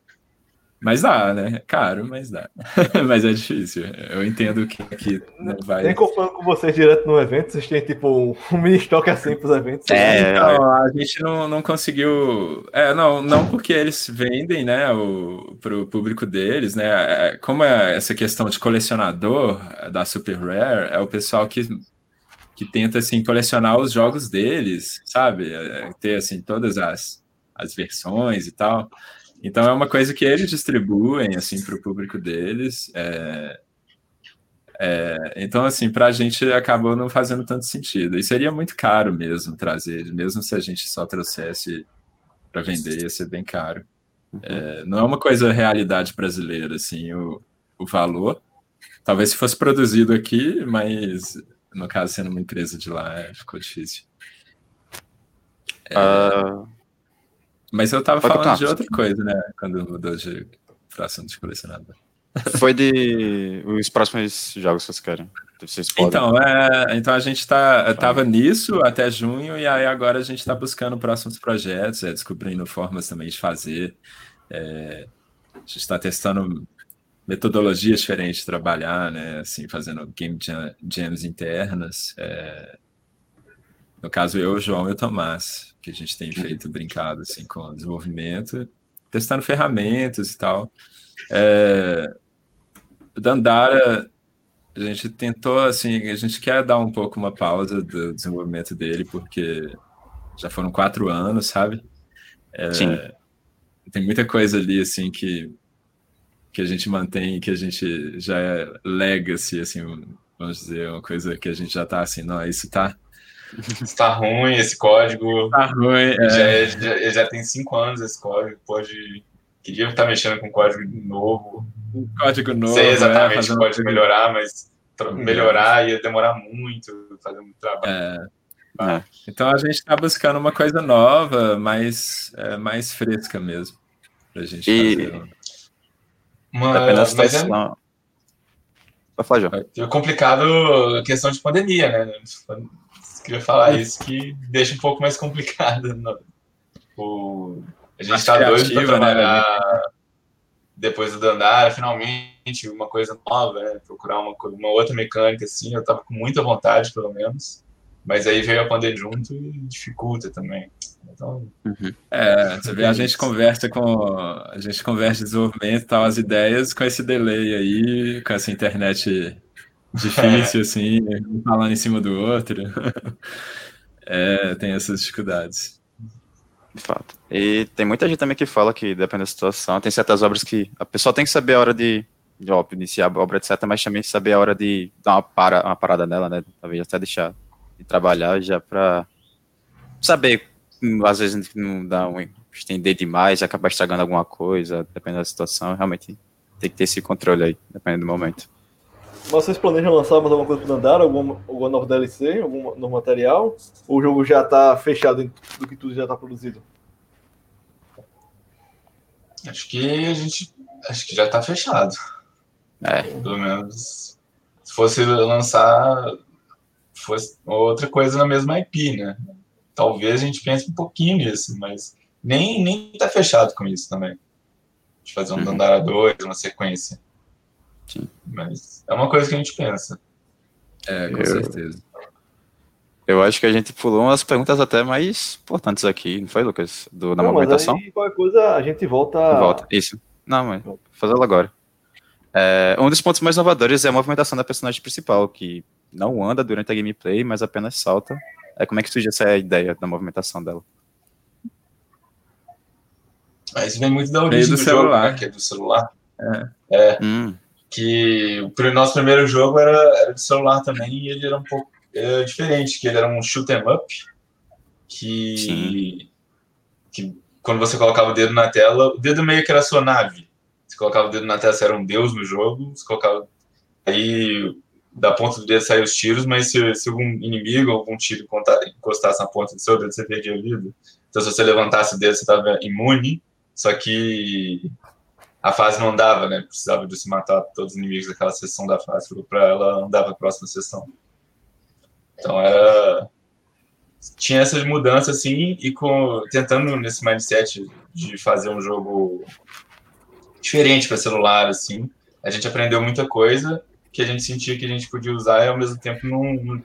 mas 0.80 1.02
dá, 1.02 1.34
né? 1.34 1.56
É 1.56 1.58
caro, 1.58 2.06
mas 2.06 2.30
dá. 2.30 2.48
mas 3.06 3.26
é 3.26 3.32
difícil. 3.32 3.84
Eu 4.08 4.24
entendo 4.24 4.66
que 4.66 4.82
aqui 4.82 5.22
não 5.38 5.54
vai. 5.62 5.82
Nem 5.82 5.94
comprando 5.94 6.30
com 6.30 6.42
vocês 6.42 6.74
direto 6.74 7.06
no 7.06 7.20
evento, 7.20 7.52
vocês 7.52 7.66
têm 7.66 7.82
tipo 7.82 8.08
um, 8.50 8.58
mini 8.58 8.78
estoque 8.78 9.10
assim 9.10 9.36
pros 9.36 9.54
eventos. 9.54 9.90
É, 9.90 10.30
Então, 10.30 10.72
a 10.72 10.90
gente 10.94 11.22
não, 11.22 11.46
não 11.46 11.60
conseguiu. 11.60 12.66
É, 12.72 12.94
não, 12.94 13.20
não 13.20 13.46
porque 13.48 13.74
eles 13.74 14.08
vendem, 14.10 14.64
né, 14.64 14.90
o, 14.92 15.58
pro 15.60 15.86
público 15.86 16.24
deles, 16.24 16.74
né? 16.74 16.86
é, 16.86 17.36
Como 17.36 17.62
é 17.62 17.96
essa 17.96 18.14
questão 18.14 18.48
de 18.48 18.58
colecionador 18.58 19.60
é, 19.78 19.90
da 19.90 20.06
Super 20.06 20.38
Rare, 20.38 20.90
é 20.90 20.98
o 21.00 21.06
pessoal 21.06 21.46
que, 21.46 21.68
que 22.54 22.64
tenta 22.64 22.98
assim 22.98 23.22
colecionar 23.22 23.78
os 23.78 23.92
jogos 23.92 24.30
deles, 24.30 25.02
sabe? 25.04 25.52
É, 25.52 25.90
ter 26.00 26.14
assim 26.14 26.40
todas 26.40 26.78
as, 26.78 27.22
as 27.58 27.74
versões 27.74 28.46
e 28.46 28.52
tal. 28.52 28.90
Então 29.42 29.64
é 29.64 29.72
uma 29.72 29.88
coisa 29.88 30.14
que 30.14 30.24
eles 30.24 30.50
distribuem 30.50 31.36
assim 31.36 31.62
para 31.62 31.74
o 31.74 31.82
público 31.82 32.18
deles. 32.18 32.90
é, 32.94 33.60
é, 34.78 35.32
então, 35.36 35.64
assim, 35.64 35.90
para 35.90 36.06
a 36.06 36.12
gente 36.12 36.44
acabou 36.52 36.94
não 36.94 37.08
fazendo 37.08 37.44
tanto 37.44 37.64
sentido. 37.64 38.18
E 38.18 38.22
seria 38.22 38.52
muito 38.52 38.76
caro 38.76 39.12
mesmo 39.12 39.56
trazer, 39.56 40.12
mesmo 40.12 40.42
se 40.42 40.54
a 40.54 40.60
gente 40.60 40.88
só 40.88 41.06
trouxesse 41.06 41.86
para 42.52 42.62
vender, 42.62 43.02
ia 43.02 43.08
ser 43.08 43.28
bem 43.28 43.42
caro. 43.42 43.84
É, 44.42 44.84
não 44.84 44.98
é 44.98 45.02
uma 45.02 45.18
coisa 45.18 45.50
realidade 45.50 46.12
brasileira, 46.14 46.76
assim, 46.76 47.12
o, 47.12 47.42
o 47.78 47.86
valor. 47.86 48.42
Talvez 49.02 49.30
se 49.30 49.36
fosse 49.36 49.56
produzido 49.56 50.12
aqui, 50.12 50.64
mas 50.66 51.38
no 51.74 51.88
caso, 51.88 52.12
sendo 52.12 52.30
uma 52.30 52.40
empresa 52.40 52.76
de 52.76 52.90
lá, 52.90 53.18
é, 53.18 53.32
ficou 53.32 53.58
difícil. 53.58 54.04
Ah, 55.94 56.64
Mas 57.72 57.92
eu 57.92 58.02
tava 58.02 58.20
Pode 58.20 58.34
falando 58.34 58.50
continuar. 58.50 58.74
de 58.74 58.82
outra 58.82 58.96
coisa, 58.96 59.24
né? 59.24 59.42
Quando 59.58 59.90
mudou 59.90 60.16
de 60.16 60.46
fração 60.88 61.24
de 61.26 61.38
colecionador. 61.38 61.94
foi 62.58 62.74
de 62.74 63.62
os 63.64 63.88
próximos 63.88 64.52
jogos 64.56 64.84
que 64.84 64.92
vocês 64.92 65.00
querem. 65.00 65.30
Vocês 65.60 65.90
podem. 65.90 66.08
Então, 66.08 66.36
é, 66.36 66.96
então 66.96 67.14
a 67.14 67.18
gente 67.18 67.46
tá, 67.46 67.94
tava 67.94 68.24
nisso 68.24 68.80
até 68.84 69.10
junho, 69.10 69.56
e 69.56 69.66
aí 69.66 69.86
agora 69.86 70.18
a 70.18 70.22
gente 70.22 70.40
está 70.40 70.54
buscando 70.54 70.98
próximos 70.98 71.38
projetos, 71.38 72.02
é, 72.02 72.12
descobrindo 72.12 72.66
formas 72.66 73.08
também 73.08 73.28
de 73.28 73.38
fazer. 73.38 73.96
É, 74.50 75.06
a 75.54 75.58
gente 75.60 75.78
está 75.78 75.98
testando 75.98 76.66
metodologias 77.26 78.00
diferentes 78.00 78.40
de 78.40 78.46
trabalhar, 78.46 79.10
né? 79.10 79.40
Assim, 79.40 79.68
fazendo 79.68 80.06
game 80.08 80.38
jams 80.88 81.24
internas. 81.24 82.14
É... 82.18 82.78
No 84.02 84.08
caso, 84.08 84.38
eu, 84.38 84.52
o 84.52 84.60
João 84.60 84.88
e 84.88 84.92
o 84.92 84.94
Tomás, 84.94 85.74
que 85.86 85.90
a 85.92 85.94
gente 85.94 86.18
tem 86.18 86.32
feito 86.32 86.68
brincado 86.68 87.20
assim, 87.20 87.44
com 87.46 87.72
desenvolvimento, 87.72 88.68
testando 89.08 89.42
ferramentas 89.42 90.32
e 90.32 90.38
tal. 90.38 90.72
É... 91.30 92.12
Dandara, 93.14 94.10
a 94.74 94.80
gente 94.80 95.08
tentou, 95.08 95.60
assim, 95.60 96.10
a 96.10 96.16
gente 96.16 96.40
quer 96.40 96.64
dar 96.64 96.78
um 96.78 96.90
pouco 96.90 97.20
uma 97.20 97.32
pausa 97.32 97.80
do 97.80 98.12
desenvolvimento 98.12 98.74
dele, 98.74 99.04
porque 99.04 99.72
já 100.36 100.50
foram 100.50 100.72
quatro 100.72 101.08
anos, 101.08 101.46
sabe? 101.46 101.80
É... 102.52 102.72
Sim. 102.72 102.98
Tem 103.92 104.04
muita 104.04 104.24
coisa 104.24 104.58
ali, 104.58 104.80
assim, 104.80 105.08
que 105.08 105.54
que 106.52 106.62
a 106.62 106.64
gente 106.64 106.88
mantém, 106.88 107.38
que 107.38 107.50
a 107.50 107.54
gente 107.54 108.18
já 108.18 108.38
é 108.38 108.66
legacy, 108.82 109.60
assim, 109.60 109.82
vamos 110.38 110.56
dizer, 110.60 110.88
uma 110.88 111.02
coisa 111.02 111.36
que 111.36 111.50
a 111.50 111.52
gente 111.52 111.74
já 111.74 111.84
tá 111.84 112.00
assim, 112.00 112.22
não, 112.22 112.42
isso 112.46 112.70
tá. 112.70 112.96
Está 113.82 114.08
ruim 114.08 114.56
esse 114.56 114.76
código. 114.76 115.46
Está 115.46 115.66
ruim. 115.66 116.16
É. 116.20 116.28
Já, 116.28 116.42
é, 116.42 116.66
já, 116.66 117.10
já, 117.10 117.28
tem 117.28 117.44
cinco 117.44 117.76
anos 117.76 118.00
esse 118.00 118.20
código. 118.20 118.58
Pode. 118.66 119.24
Queria 119.62 119.88
estar 119.88 120.06
mexendo 120.06 120.40
com 120.40 120.50
código 120.50 120.82
novo. 120.84 121.66
Um 121.94 122.08
código 122.18 122.54
novo. 122.54 122.74
Sei 122.74 122.90
exatamente 122.90 123.50
é, 123.50 123.56
pode 123.56 123.82
melhorar, 123.82 124.32
mas 124.32 124.70
melhorar 125.14 125.88
ia 125.88 126.00
demorar 126.00 126.34
muito, 126.34 127.18
fazer 127.22 127.40
muito 127.40 127.56
trabalho. 127.60 127.92
É. 127.92 128.26
Ah. 128.78 129.02
Então 129.26 129.48
a 129.48 129.56
gente 129.56 129.70
está 129.70 129.96
buscando 129.96 130.38
uma 130.38 130.52
coisa 130.52 130.82
nova, 130.82 131.56
mais, 131.56 132.32
é, 132.36 132.56
mais 132.56 132.92
fresca 132.92 133.40
mesmo. 133.40 133.76
Pra 134.32 134.44
gente 134.44 134.70
e... 134.70 134.96
fazer. 134.96 135.36
Mas, 136.52 137.14
mas 137.14 137.34
é... 137.34 137.48
Vai 139.16 139.24
falar, 139.24 139.40
João. 139.40 139.52
É 139.78 139.86
complicado 139.86 140.42
a 140.96 141.02
questão 141.02 141.30
de 141.30 141.40
pandemia, 141.40 141.90
né? 141.90 142.12
Queria 143.26 143.40
falar 143.40 143.72
isso 143.72 143.98
que 144.04 144.34
deixa 144.48 144.76
um 144.76 144.78
pouco 144.78 145.02
mais 145.02 145.16
complicado. 145.16 145.92
No, 145.96 146.16
o, 146.96 147.64
a 147.98 148.02
gente 148.04 148.18
está 148.18 148.38
doido 148.38 148.72
para 148.72 148.82
né, 148.82 148.86
trabalhar 148.86 149.42
né? 149.42 149.82
depois 150.76 151.12
do 151.12 151.18
Dandara, 151.18 151.72
finalmente, 151.72 152.68
uma 152.68 152.86
coisa 152.86 153.18
nova, 153.28 153.60
né? 153.64 153.80
Procurar 153.84 154.20
uma, 154.20 154.36
uma 154.40 154.68
outra 154.68 154.94
mecânica, 154.94 155.44
assim. 155.44 155.74
Eu 155.74 155.80
estava 155.80 156.04
com 156.04 156.14
muita 156.14 156.40
vontade, 156.40 156.92
pelo 156.92 157.12
menos. 157.12 157.64
Mas 158.04 158.28
aí 158.28 158.42
veio 158.42 158.60
a 158.60 158.68
pandemia 158.68 158.96
junto 158.96 159.34
e 159.34 159.58
dificulta 159.62 160.30
também. 160.30 160.70
Então, 161.12 161.48
uhum. 161.64 161.92
é, 162.08 162.56
você 162.56 162.72
vê, 162.72 162.84
a 162.84 162.92
gente 162.92 163.18
conversa 163.18 163.68
com 163.68 164.16
a 164.16 164.56
gente 164.58 164.84
conversa 164.84 165.24
desenvolvimento 165.24 165.86
tal, 165.86 166.04
as 166.04 166.16
ideias 166.16 166.72
com 166.72 166.84
esse 166.84 167.02
delay 167.02 167.54
aí, 167.56 168.22
com 168.22 168.32
essa 168.32 168.52
internet 168.52 169.36
difícil, 169.96 170.60
assim, 170.60 171.00
um 171.28 171.42
falando 171.42 171.72
em 171.72 171.76
cima 171.76 172.00
do 172.00 172.18
outro. 172.18 172.62
é, 174.06 174.54
tem 174.54 174.72
essas 174.72 175.00
dificuldades. 175.00 175.80
De 176.74 176.82
fato. 176.82 177.16
E 177.30 177.66
tem 177.74 177.86
muita 177.86 178.06
gente 178.06 178.18
também 178.18 178.36
que 178.36 178.46
fala 178.46 178.74
que 178.74 178.94
depende 178.94 179.22
da 179.22 179.26
situação, 179.26 179.80
tem 179.80 179.90
certas 179.90 180.22
obras 180.22 180.44
que 180.44 180.70
a 180.78 180.84
pessoa 180.84 181.12
tem 181.12 181.24
que 181.24 181.30
saber 181.30 181.54
a 181.54 181.60
hora 181.60 181.74
de, 181.74 182.04
de 182.38 182.52
iniciar 182.72 183.06
a 183.06 183.18
obra, 183.18 183.38
etc., 183.38 183.62
mas 183.66 183.82
também 183.82 184.02
saber 184.02 184.34
a 184.34 184.38
hora 184.38 184.54
de 184.54 184.92
dar 185.02 185.14
uma, 185.14 185.22
para, 185.22 185.64
uma 185.64 185.74
parada 185.74 186.06
nela, 186.06 186.28
né? 186.28 186.44
Talvez 186.60 186.82
até 186.82 186.98
deixar 186.98 187.34
de 187.78 187.84
trabalhar 187.84 188.40
já 188.40 188.60
para 188.60 189.06
saber, 190.00 190.48
às 191.06 191.18
vezes 191.18 191.50
não 191.54 191.86
dá 191.86 192.06
um 192.06 192.16
estender 192.52 192.94
demais, 192.94 193.42
acabar 193.42 193.68
estragando 193.68 194.02
alguma 194.02 194.24
coisa, 194.24 194.86
dependendo 194.92 195.20
da 195.20 195.24
situação, 195.24 195.74
realmente 195.74 196.18
tem 196.58 196.70
que 196.70 196.76
ter 196.76 196.84
esse 196.84 197.00
controle 197.02 197.42
aí, 197.42 197.58
dependendo 197.72 198.06
do 198.06 198.06
momento. 198.06 198.48
Vocês 199.28 199.58
planejam 199.58 199.92
lançar 199.92 200.20
mais 200.20 200.30
alguma 200.30 200.46
coisa 200.46 200.62
para 200.62 200.74
andar, 200.74 201.00
alguma, 201.00 201.34
alguma 201.48 201.68
nova 201.68 201.86
DLC, 201.86 202.40
algum 202.40 202.76
novo 202.76 202.94
material? 202.94 203.56
Ou 203.88 203.98
o 203.98 204.02
jogo 204.02 204.24
já 204.24 204.42
está 204.42 204.76
fechado 204.76 205.30
do 205.58 205.66
que 205.66 205.76
tudo 205.76 205.94
já 205.94 206.02
está 206.02 206.16
produzido? 206.16 206.62
Acho 209.46 209.68
que 209.68 210.06
a 210.06 210.14
gente. 210.14 210.54
Acho 210.88 211.06
que 211.06 211.14
já 211.14 211.26
está 211.26 211.42
fechado. 211.42 211.94
É. 212.82 213.02
Pelo 213.02 213.38
menos. 213.38 214.16
Se 214.62 214.72
fosse 214.72 215.04
lançar 215.04 216.16
fosse 217.06 217.38
outra 217.44 217.88
coisa 217.88 218.18
na 218.18 218.26
mesma 218.26 218.58
IP, 218.58 218.96
né? 218.96 219.16
Talvez 219.74 220.22
a 220.22 220.26
gente 220.26 220.42
pense 220.42 220.70
um 220.70 220.74
pouquinho 220.74 221.18
nisso, 221.18 221.56
mas 221.58 221.94
nem, 222.22 222.62
nem 222.62 222.92
tá 222.92 223.08
fechado 223.08 223.54
com 223.54 223.66
isso 223.66 223.88
também. 223.88 224.18
De 225.04 225.12
fazer 225.12 225.34
um 225.34 225.36
uhum. 225.36 225.44
Dandara 225.44 225.80
2, 225.80 226.16
uma 226.24 226.34
sequência. 226.34 227.00
Sim. 227.86 228.08
Mas 228.26 228.84
é 228.88 228.94
uma 228.94 229.08
coisa 229.08 229.28
que 229.28 229.34
a 229.34 229.38
gente 229.38 229.54
pensa. 229.54 229.98
É, 230.86 231.08
com 231.08 231.18
eu, 231.18 231.26
certeza. 231.26 231.82
Eu 233.06 233.22
acho 233.22 233.38
que 233.38 233.46
a 233.46 233.52
gente 233.52 233.72
pulou 233.72 234.02
umas 234.02 234.24
perguntas 234.24 234.58
até 234.58 234.82
mais 234.82 235.38
importantes 235.42 235.84
aqui, 235.84 236.20
não 236.20 236.28
foi, 236.28 236.42
Lucas? 236.42 236.88
Do, 236.92 237.14
na 237.14 237.22
não, 237.22 237.32
movimentação? 237.32 237.74
Mas 237.74 237.84
aí, 237.84 237.92
qualquer 237.92 238.16
coisa 238.16 238.54
a 238.54 238.62
gente 238.62 238.84
volta. 238.86 239.18
Volta, 239.38 239.66
isso. 239.70 240.00
Não, 240.26 240.44
mas 240.46 240.62
vou 240.62 240.80
fazê-lo 240.90 241.22
agora. 241.22 241.52
É, 242.34 242.76
um 242.80 242.90
dos 242.90 243.00
pontos 243.00 243.20
mais 243.20 243.36
inovadores 243.36 243.84
é 243.84 243.88
a 243.88 243.92
movimentação 243.92 244.36
da 244.36 244.42
personagem 244.42 244.82
principal, 244.82 245.28
que 245.28 245.64
não 245.92 246.22
anda 246.28 246.42
durante 246.42 246.72
a 246.72 246.74
gameplay, 246.74 247.22
mas 247.22 247.42
apenas 247.42 247.76
salta. 247.76 248.18
É, 248.58 248.66
como 248.66 248.80
é 248.80 248.82
que 248.82 248.90
surge 248.90 249.08
essa 249.08 249.36
ideia 249.36 249.76
da 249.80 249.86
movimentação 249.86 250.42
dela? 250.42 250.62
Mas 253.54 253.78
vem 253.78 253.90
muito 253.90 254.10
da 254.10 254.24
origem 254.24 254.50
do, 254.50 254.56
do 254.56 254.62
celular. 254.62 255.02
jogo, 255.02 255.12
né, 255.12 255.18
que 255.18 255.24
é 255.24 255.28
do 255.28 255.40
celular. 255.40 255.92
É. 256.20 256.48
é 256.70 256.98
hum. 257.00 257.34
Que 257.68 258.40
o 258.40 258.72
nosso 258.72 258.94
primeiro 258.94 259.26
jogo 259.26 259.58
era, 259.58 259.76
era 260.00 260.12
de 260.12 260.20
celular 260.20 260.62
também, 260.62 260.90
e 260.90 261.08
ele 261.10 261.26
era 261.26 261.36
um 261.36 261.42
pouco 261.42 261.70
era 261.94 262.24
diferente, 262.24 262.78
que 262.78 262.88
ele 262.88 262.98
era 262.98 263.08
um 263.08 263.22
shoot 263.22 263.50
'em 263.50 263.62
up, 263.66 263.86
que, 264.86 266.10
que 266.92 267.18
quando 267.42 267.58
você 267.58 267.78
colocava 267.78 268.10
o 268.10 268.14
dedo 268.14 268.32
na 268.34 268.48
tela, 268.48 268.88
o 268.88 268.98
dedo 268.98 269.22
meio 269.22 269.44
que 269.44 269.50
era 269.50 269.60
a 269.60 269.64
sua 269.64 269.80
nave. 269.80 270.28
Você 270.66 270.76
colocava 270.76 271.08
o 271.08 271.10
dedo 271.10 271.26
na 271.26 271.38
tela, 271.38 271.52
você 271.52 271.64
era 271.64 271.76
um 271.76 271.84
deus 271.84 272.14
no 272.14 272.24
jogo, 272.24 272.74
você 272.74 272.84
colocava... 272.84 273.26
Aí 273.86 274.54
da 274.92 275.12
ponta 275.12 275.40
do 275.40 275.46
dedo 275.46 275.60
sair 275.60 275.82
os 275.82 275.94
tiros, 275.94 276.24
mas 276.24 276.50
se, 276.50 276.74
se 276.74 276.88
algum 276.88 277.02
inimigo, 277.02 277.70
algum 277.70 277.98
tiro 277.98 278.26
encostasse 278.78 279.20
na 279.20 279.26
ponta 279.26 279.54
do 279.54 279.60
seu 279.60 279.78
dedo, 279.78 279.92
você 279.92 280.06
perdia 280.06 280.34
a 280.34 280.40
vida. 280.40 280.70
Então, 281.10 281.20
se 281.20 281.30
você 281.30 281.42
levantasse 281.42 281.94
o 281.94 281.98
dedo, 281.98 282.14
você 282.14 282.22
estava 282.22 282.58
imune, 282.62 283.22
só 283.54 283.74
que 283.74 284.70
a 285.42 285.52
fase 285.52 285.78
não 285.78 285.90
andava, 285.90 286.28
né? 286.28 286.42
Precisava 286.42 286.86
de 286.86 286.96
se 286.96 287.08
matar 287.08 287.40
todos 287.54 287.72
os 287.72 287.78
inimigos 287.78 288.08
daquela 288.08 288.32
sessão 288.32 288.66
da 288.66 288.78
fase 288.78 289.08
para 289.28 289.48
ela 289.48 289.84
andar 289.84 290.02
para 290.02 290.12
a 290.12 290.16
próxima 290.16 290.46
sessão. 290.46 290.88
Então, 292.18 292.40
era. 292.40 293.08
Tinha 294.16 294.40
essas 294.40 294.64
mudanças 294.64 295.16
assim, 295.16 295.56
e 295.60 295.72
com, 295.72 296.22
tentando 296.30 296.76
nesse 296.76 297.04
mindset 297.04 297.66
de 297.92 298.16
fazer 298.16 298.50
um 298.50 298.60
jogo 298.60 299.24
diferente 300.40 300.86
para 300.86 300.96
celular, 300.96 301.48
assim, 301.48 301.90
a 302.22 302.30
gente 302.30 302.46
aprendeu 302.46 302.80
muita 302.80 303.06
coisa 303.08 303.64
que 303.92 304.02
a 304.02 304.04
gente 304.04 304.22
sentia 304.22 304.58
que 304.58 304.64
a 304.64 304.68
gente 304.68 304.90
podia 304.90 305.12
usar 305.12 305.44
e 305.44 305.48
ao 305.48 305.56
mesmo 305.56 305.78
tempo 305.78 306.06
não. 306.06 306.62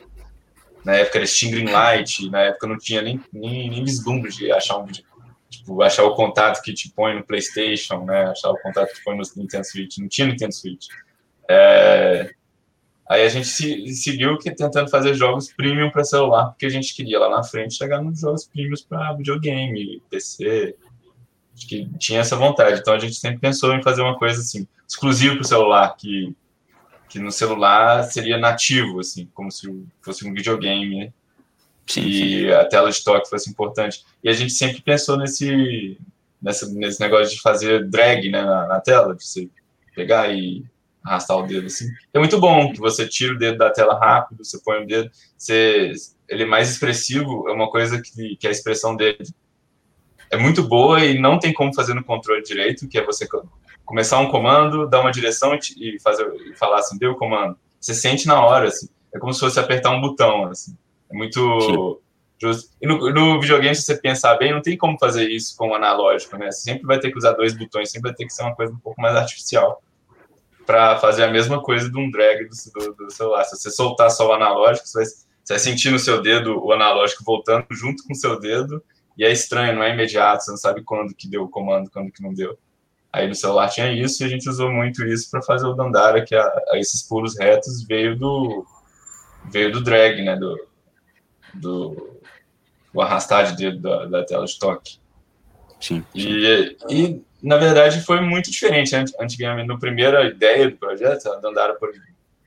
Na 0.83 0.95
época 0.95 1.19
era 1.19 1.25
Stinging 1.27 1.69
Light, 1.71 2.29
na 2.29 2.41
época 2.41 2.67
não 2.67 2.77
tinha 2.77 3.01
nem, 3.01 3.21
nem, 3.31 3.69
nem 3.69 3.85
vislumbre 3.85 4.31
de 4.31 4.51
achar 4.51 4.77
um 4.79 4.85
tipo, 5.51 5.83
achar 5.83 6.03
o 6.03 6.15
contato 6.15 6.61
que 6.63 6.73
te 6.73 6.89
põe 6.91 7.13
no 7.13 7.23
PlayStation, 7.23 8.03
né? 8.05 8.23
Achar 8.23 8.49
o 8.49 8.57
contato 8.57 8.87
que 8.87 8.95
te 8.95 9.03
põe 9.03 9.15
no 9.15 9.23
Nintendo 9.35 9.65
Switch. 9.65 9.97
Não 9.99 10.07
tinha 10.07 10.27
Nintendo 10.27 10.53
Switch. 10.53 10.87
É... 11.49 12.31
Aí 13.09 13.25
a 13.25 13.29
gente 13.29 13.47
se, 13.47 13.87
seguiu 13.89 14.37
que 14.37 14.49
tentando 14.55 14.89
fazer 14.89 15.13
jogos 15.13 15.51
premium 15.51 15.91
para 15.91 16.03
celular, 16.03 16.47
porque 16.47 16.65
a 16.65 16.69
gente 16.69 16.95
queria 16.95 17.19
lá 17.19 17.29
na 17.29 17.43
frente 17.43 17.75
chegar 17.75 18.01
nos 18.01 18.21
jogos 18.21 18.45
premiums 18.45 18.81
para 18.81 19.13
videogame, 19.13 20.01
PC. 20.09 20.75
Acho 21.53 21.67
que 21.67 21.89
tinha 21.99 22.21
essa 22.21 22.37
vontade. 22.37 22.79
Então 22.79 22.93
a 22.93 22.99
gente 22.99 23.15
sempre 23.15 23.39
pensou 23.39 23.73
em 23.73 23.83
fazer 23.83 24.01
uma 24.01 24.17
coisa 24.17 24.39
assim, 24.39 24.65
exclusiva 24.87 25.35
para 25.35 25.43
o 25.43 25.47
celular, 25.47 25.95
que 25.97 26.33
que 27.11 27.19
no 27.19 27.29
celular 27.29 28.03
seria 28.05 28.37
nativo, 28.37 29.01
assim, 29.01 29.29
como 29.33 29.51
se 29.51 29.67
fosse 30.01 30.25
um 30.25 30.33
videogame, 30.33 30.97
né? 30.97 31.13
Sim, 31.87 32.01
e 32.01 32.39
sim. 32.41 32.51
a 32.51 32.65
tela 32.65 32.91
de 32.91 33.03
toque 33.03 33.29
fosse 33.29 33.49
importante. 33.49 34.03
E 34.23 34.29
a 34.29 34.33
gente 34.33 34.53
sempre 34.53 34.81
pensou 34.81 35.17
nesse, 35.17 35.97
nessa, 36.41 36.67
nesse 36.71 36.99
negócio 36.99 37.35
de 37.35 37.41
fazer 37.41 37.87
drag 37.89 38.29
né, 38.29 38.43
na, 38.43 38.67
na, 38.67 38.79
tela, 38.79 39.15
de 39.15 39.23
você 39.25 39.49
pegar 39.95 40.33
e 40.33 40.63
arrastar 41.03 41.37
o 41.37 41.47
dedo 41.47 41.67
assim. 41.67 41.87
É 42.13 42.19
muito 42.19 42.39
bom 42.39 42.71
que 42.71 42.79
você 42.79 43.07
tira 43.07 43.33
o 43.33 43.37
dedo 43.37 43.57
da 43.57 43.71
tela 43.71 43.97
rápido, 43.99 44.43
você 44.43 44.59
põe 44.63 44.83
o 44.83 44.87
dedo, 44.87 45.09
você, 45.37 45.91
ele 46.29 46.43
é 46.43 46.45
mais 46.45 46.69
expressivo, 46.69 47.49
é 47.49 47.51
uma 47.51 47.69
coisa 47.69 48.01
que, 48.01 48.35
que 48.37 48.47
a 48.47 48.51
expressão 48.51 48.95
dele 48.95 49.23
é 50.29 50.37
muito 50.37 50.63
boa 50.63 51.03
e 51.03 51.19
não 51.19 51.37
tem 51.37 51.51
como 51.51 51.73
fazer 51.73 51.93
no 51.93 52.03
controle 52.03 52.41
direito, 52.41 52.87
que 52.87 52.97
é 52.97 53.05
você 53.05 53.27
começar 53.83 54.19
um 54.19 54.29
comando, 54.29 54.87
dar 54.87 55.01
uma 55.01 55.11
direção 55.11 55.57
e 55.77 55.99
fazer 55.99 56.25
e 56.49 56.55
falar 56.55 56.79
assim, 56.79 56.97
deu 56.97 57.11
o 57.11 57.17
comando. 57.17 57.57
Você 57.79 57.93
sente 57.93 58.25
na 58.27 58.43
hora, 58.45 58.69
assim. 58.69 58.87
É 59.13 59.19
como 59.19 59.33
se 59.33 59.41
fosse 59.41 59.59
apertar 59.59 59.91
um 59.91 59.99
botão, 59.99 60.45
assim. 60.45 60.77
É 61.11 61.17
muito 61.17 62.01
justo. 62.41 62.73
E 62.81 62.87
no, 62.87 63.11
no, 63.11 63.39
videogame, 63.39 63.75
se 63.75 63.83
você 63.83 63.95
pensar 63.95 64.35
bem, 64.37 64.51
não 64.51 64.61
tem 64.61 64.75
como 64.75 64.97
fazer 64.97 65.29
isso 65.29 65.55
com 65.55 65.69
o 65.69 65.75
analógico, 65.75 66.35
né? 66.37 66.51
Você 66.51 66.61
sempre 66.61 66.87
vai 66.87 66.99
ter 66.99 67.11
que 67.11 67.17
usar 67.17 67.33
dois 67.33 67.55
botões, 67.55 67.91
sempre 67.91 68.09
vai 68.09 68.15
ter 68.15 68.25
que 68.25 68.33
ser 68.33 68.41
uma 68.41 68.55
coisa 68.55 68.73
um 68.73 68.79
pouco 68.79 68.99
mais 68.99 69.15
artificial. 69.15 69.81
para 70.65 70.97
fazer 70.99 71.23
a 71.23 71.29
mesma 71.29 71.61
coisa 71.61 71.89
de 71.89 71.97
um 71.97 72.09
drag 72.09 72.47
do, 72.47 72.93
do, 72.93 73.11
celular. 73.11 73.43
Se 73.43 73.57
você 73.57 73.69
soltar 73.69 74.09
só 74.09 74.29
o 74.29 74.33
analógico, 74.33 74.87
você 74.87 74.99
vai, 74.99 75.05
você 75.05 75.53
vai 75.53 75.59
sentir 75.59 75.91
no 75.91 75.99
seu 75.99 76.21
dedo 76.21 76.63
o 76.63 76.71
analógico 76.71 77.23
voltando 77.23 77.65
junto 77.71 78.03
com 78.03 78.13
o 78.13 78.15
seu 78.15 78.39
dedo, 78.39 78.81
e 79.17 79.23
é 79.23 79.31
estranho, 79.31 79.75
não 79.75 79.83
é 79.83 79.93
imediato, 79.93 80.43
você 80.43 80.51
não 80.51 80.57
sabe 80.57 80.83
quando 80.83 81.13
que 81.13 81.27
deu 81.27 81.43
o 81.43 81.49
comando, 81.49 81.91
quando 81.91 82.11
que 82.11 82.23
não 82.23 82.33
deu. 82.33 82.57
Aí 83.11 83.27
no 83.27 83.35
celular 83.35 83.69
tinha 83.69 83.91
isso 83.91 84.23
e 84.23 84.25
a 84.25 84.29
gente 84.29 84.47
usou 84.47 84.71
muito 84.71 85.05
isso 85.05 85.29
para 85.29 85.41
fazer 85.41 85.67
o 85.67 85.73
Dandara, 85.73 86.23
que 86.23 86.33
a, 86.33 86.45
a, 86.71 86.79
esses 86.79 87.03
pulos 87.03 87.37
retos 87.37 87.85
veio 87.85 88.17
do 88.17 88.65
veio 89.49 89.71
do 89.71 89.83
drag, 89.83 90.23
né, 90.23 90.35
do, 90.37 90.55
do, 91.53 92.19
do 92.93 93.01
arrastar 93.01 93.45
de 93.45 93.55
dedo 93.55 93.79
da, 93.79 94.05
da 94.05 94.25
tela 94.25 94.45
de 94.45 94.57
toque. 94.57 94.99
Sim. 95.79 96.03
E, 96.13 96.77
e, 96.89 97.21
na 97.41 97.57
verdade, 97.57 98.01
foi 98.01 98.21
muito 98.21 98.51
diferente. 98.51 98.95
Antigamente, 99.19 99.67
na 99.67 99.77
primeira 99.77 100.25
ideia 100.25 100.69
do 100.69 100.77
projeto, 100.77 101.27
a 101.27 101.37
Dandara, 101.37 101.77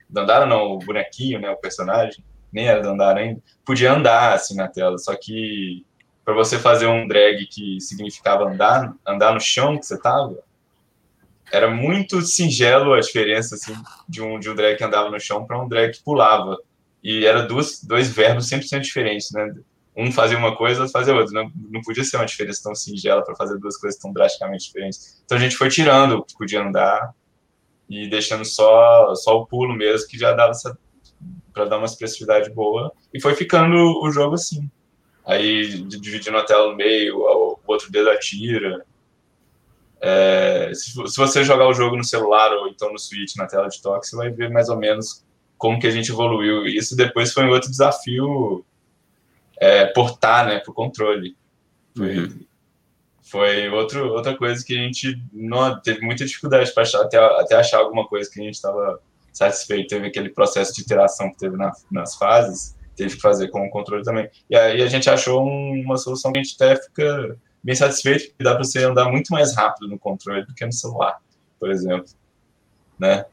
Dandara 0.09 0.47
não, 0.47 0.73
o 0.73 0.79
bonequinho, 0.79 1.41
né, 1.41 1.51
o 1.51 1.57
personagem, 1.57 2.25
nem 2.53 2.69
era 2.69 2.81
Dandara 2.81 3.21
ainda, 3.21 3.43
podia 3.65 3.93
andar 3.93 4.35
assim 4.35 4.55
na 4.55 4.69
tela, 4.69 4.97
só 4.97 5.15
que 5.17 5.85
para 6.25 6.33
você 6.33 6.59
fazer 6.59 6.87
um 6.87 7.07
drag 7.07 7.45
que 7.47 7.81
significava 7.81 8.45
andar, 8.45 8.95
andar 9.07 9.35
no 9.35 9.41
chão 9.41 9.77
que 9.77 9.85
você 9.85 10.01
tava, 10.01 10.39
era 11.53 11.69
muito 11.71 12.23
singelo 12.23 12.95
a 12.95 13.01
diferença 13.01 13.57
assim, 13.57 13.75
de, 14.09 14.23
um, 14.23 14.39
de 14.39 14.49
um 14.49 14.55
drag 14.55 14.77
que 14.77 14.85
andava 14.85 15.11
no 15.11 15.21
chão 15.21 15.45
para 15.45 15.61
um 15.61 15.69
drag 15.69 15.93
que 15.93 16.03
pulava. 16.03 16.57
E 17.05 17.27
era 17.27 17.43
duas, 17.43 17.85
dois 17.85 18.09
verbos 18.09 18.49
100% 18.49 18.81
diferentes, 18.81 19.31
né? 19.31 19.55
um 19.97 20.11
fazia 20.11 20.37
uma 20.37 20.57
coisa, 20.57 20.81
outro 20.81 20.93
fazia 20.93 21.15
outra. 21.15 21.33
Não, 21.33 21.53
não 21.71 21.81
podia 21.83 22.03
ser 22.03 22.17
uma 22.17 22.27
diferença 22.27 22.63
tão 22.65 22.75
singela 22.75 23.23
para 23.23 23.37
fazer 23.37 23.59
duas 23.59 23.77
coisas 23.77 24.01
tão 24.01 24.13
drasticamente 24.13 24.67
diferentes. 24.67 25.23
Então 25.25 25.39
a 25.39 25.41
gente 25.41 25.57
foi 25.57 25.69
tirando 25.69 26.17
o 26.17 26.25
que 26.25 26.37
podia 26.37 26.63
andar 26.63 27.15
e 27.89 28.09
deixando 28.09 28.45
só, 28.45 29.15
só 29.15 29.39
o 29.39 29.47
pulo 29.47 29.75
mesmo, 29.75 30.09
que 30.09 30.19
já 30.19 30.33
dava 30.33 30.53
para 31.53 31.67
dar 31.67 31.77
uma 31.79 31.87
expressividade 31.87 32.51
boa. 32.51 32.93
E 33.13 33.21
foi 33.21 33.35
ficando 33.35 33.77
o 34.03 34.11
jogo 34.11 34.35
assim. 34.35 34.69
Aí 35.25 35.83
dividindo 35.85 36.37
a 36.37 36.45
tela 36.45 36.71
no 36.71 36.77
meio, 36.77 37.19
o 37.19 37.61
outro 37.67 37.91
dedo 37.91 38.11
atira. 38.11 38.85
É, 40.01 40.71
se, 40.75 40.91
se, 40.91 41.17
você 41.17 41.45
jogar 41.45 41.67
o 41.67 41.73
jogo 41.73 41.97
no 41.97 42.05
celular 42.05 42.53
ou 42.53 42.69
então 42.69 42.93
no 42.93 42.99
Switch, 42.99 43.37
na 43.37 43.47
tela 43.47 43.69
de 43.69 43.81
toque, 43.81 44.07
você 44.07 44.17
vai 44.17 44.31
ver 44.31 44.51
mais 44.51 44.69
ou 44.69 44.77
menos 44.77 45.24
como 45.65 45.81
que 45.81 45.87
a 45.87 45.91
gente 45.91 46.13
evoluiu. 46.13 46.67
Isso 46.67 46.95
depois 46.95 47.33
foi 47.33 47.47
um 47.47 47.49
outro 47.49 47.71
desafio 47.71 48.63
é, 49.59 49.87
portar 49.87 50.47
né, 50.47 50.59
para 50.59 50.71
o 50.71 50.75
controle. 50.75 51.35
Foi, 51.97 52.19
uhum. 52.19 52.41
foi 53.23 53.69
outro, 53.71 54.13
outra 54.13 54.37
coisa 54.37 54.63
que 54.63 54.75
a 54.75 54.83
gente 54.83 55.19
não, 55.33 55.81
teve 55.81 56.03
muita 56.03 56.27
dificuldade 56.27 56.71
para 56.75 56.83
achar, 56.83 57.01
até, 57.01 57.17
até 57.17 57.55
achar 57.57 57.79
alguma 57.79 58.07
coisa 58.07 58.31
que 58.31 58.39
a 58.39 58.45
gente 58.45 58.57
estava 58.57 59.01
satisfeito. 59.33 59.89
Teve 59.89 60.09
aquele 60.09 60.29
processo 60.29 60.75
de 60.75 60.83
iteração 60.83 61.31
que 61.33 61.39
teve 61.39 61.57
na, 61.57 61.73
nas 61.91 62.15
fases, 62.15 62.77
teve 62.95 63.15
que 63.15 63.23
fazer 63.23 63.49
com 63.49 63.67
o 63.67 63.71
controle 63.71 64.05
também. 64.05 64.29
E 64.51 64.55
aí 64.55 64.83
a 64.83 64.87
gente 64.87 65.09
achou 65.09 65.49
um, 65.49 65.81
uma 65.81 65.97
solução 65.97 66.31
que 66.31 66.41
a 66.41 66.43
gente 66.43 66.57
até 66.61 66.77
fica 66.77 67.39
bem 67.63 67.75
satisfeito, 67.75 68.37
que 68.37 68.45
dá 68.45 68.53
para 68.55 68.65
você 68.65 68.85
andar 68.85 69.11
muito 69.11 69.33
mais 69.33 69.57
rápido 69.57 69.89
no 69.89 69.99
controle 69.99 70.45
do 70.45 70.55
que 70.55 70.67
no 70.67 70.73
celular, 70.75 71.23
por 71.59 71.71
exemplo. 71.71 72.13
Né? 72.99 73.25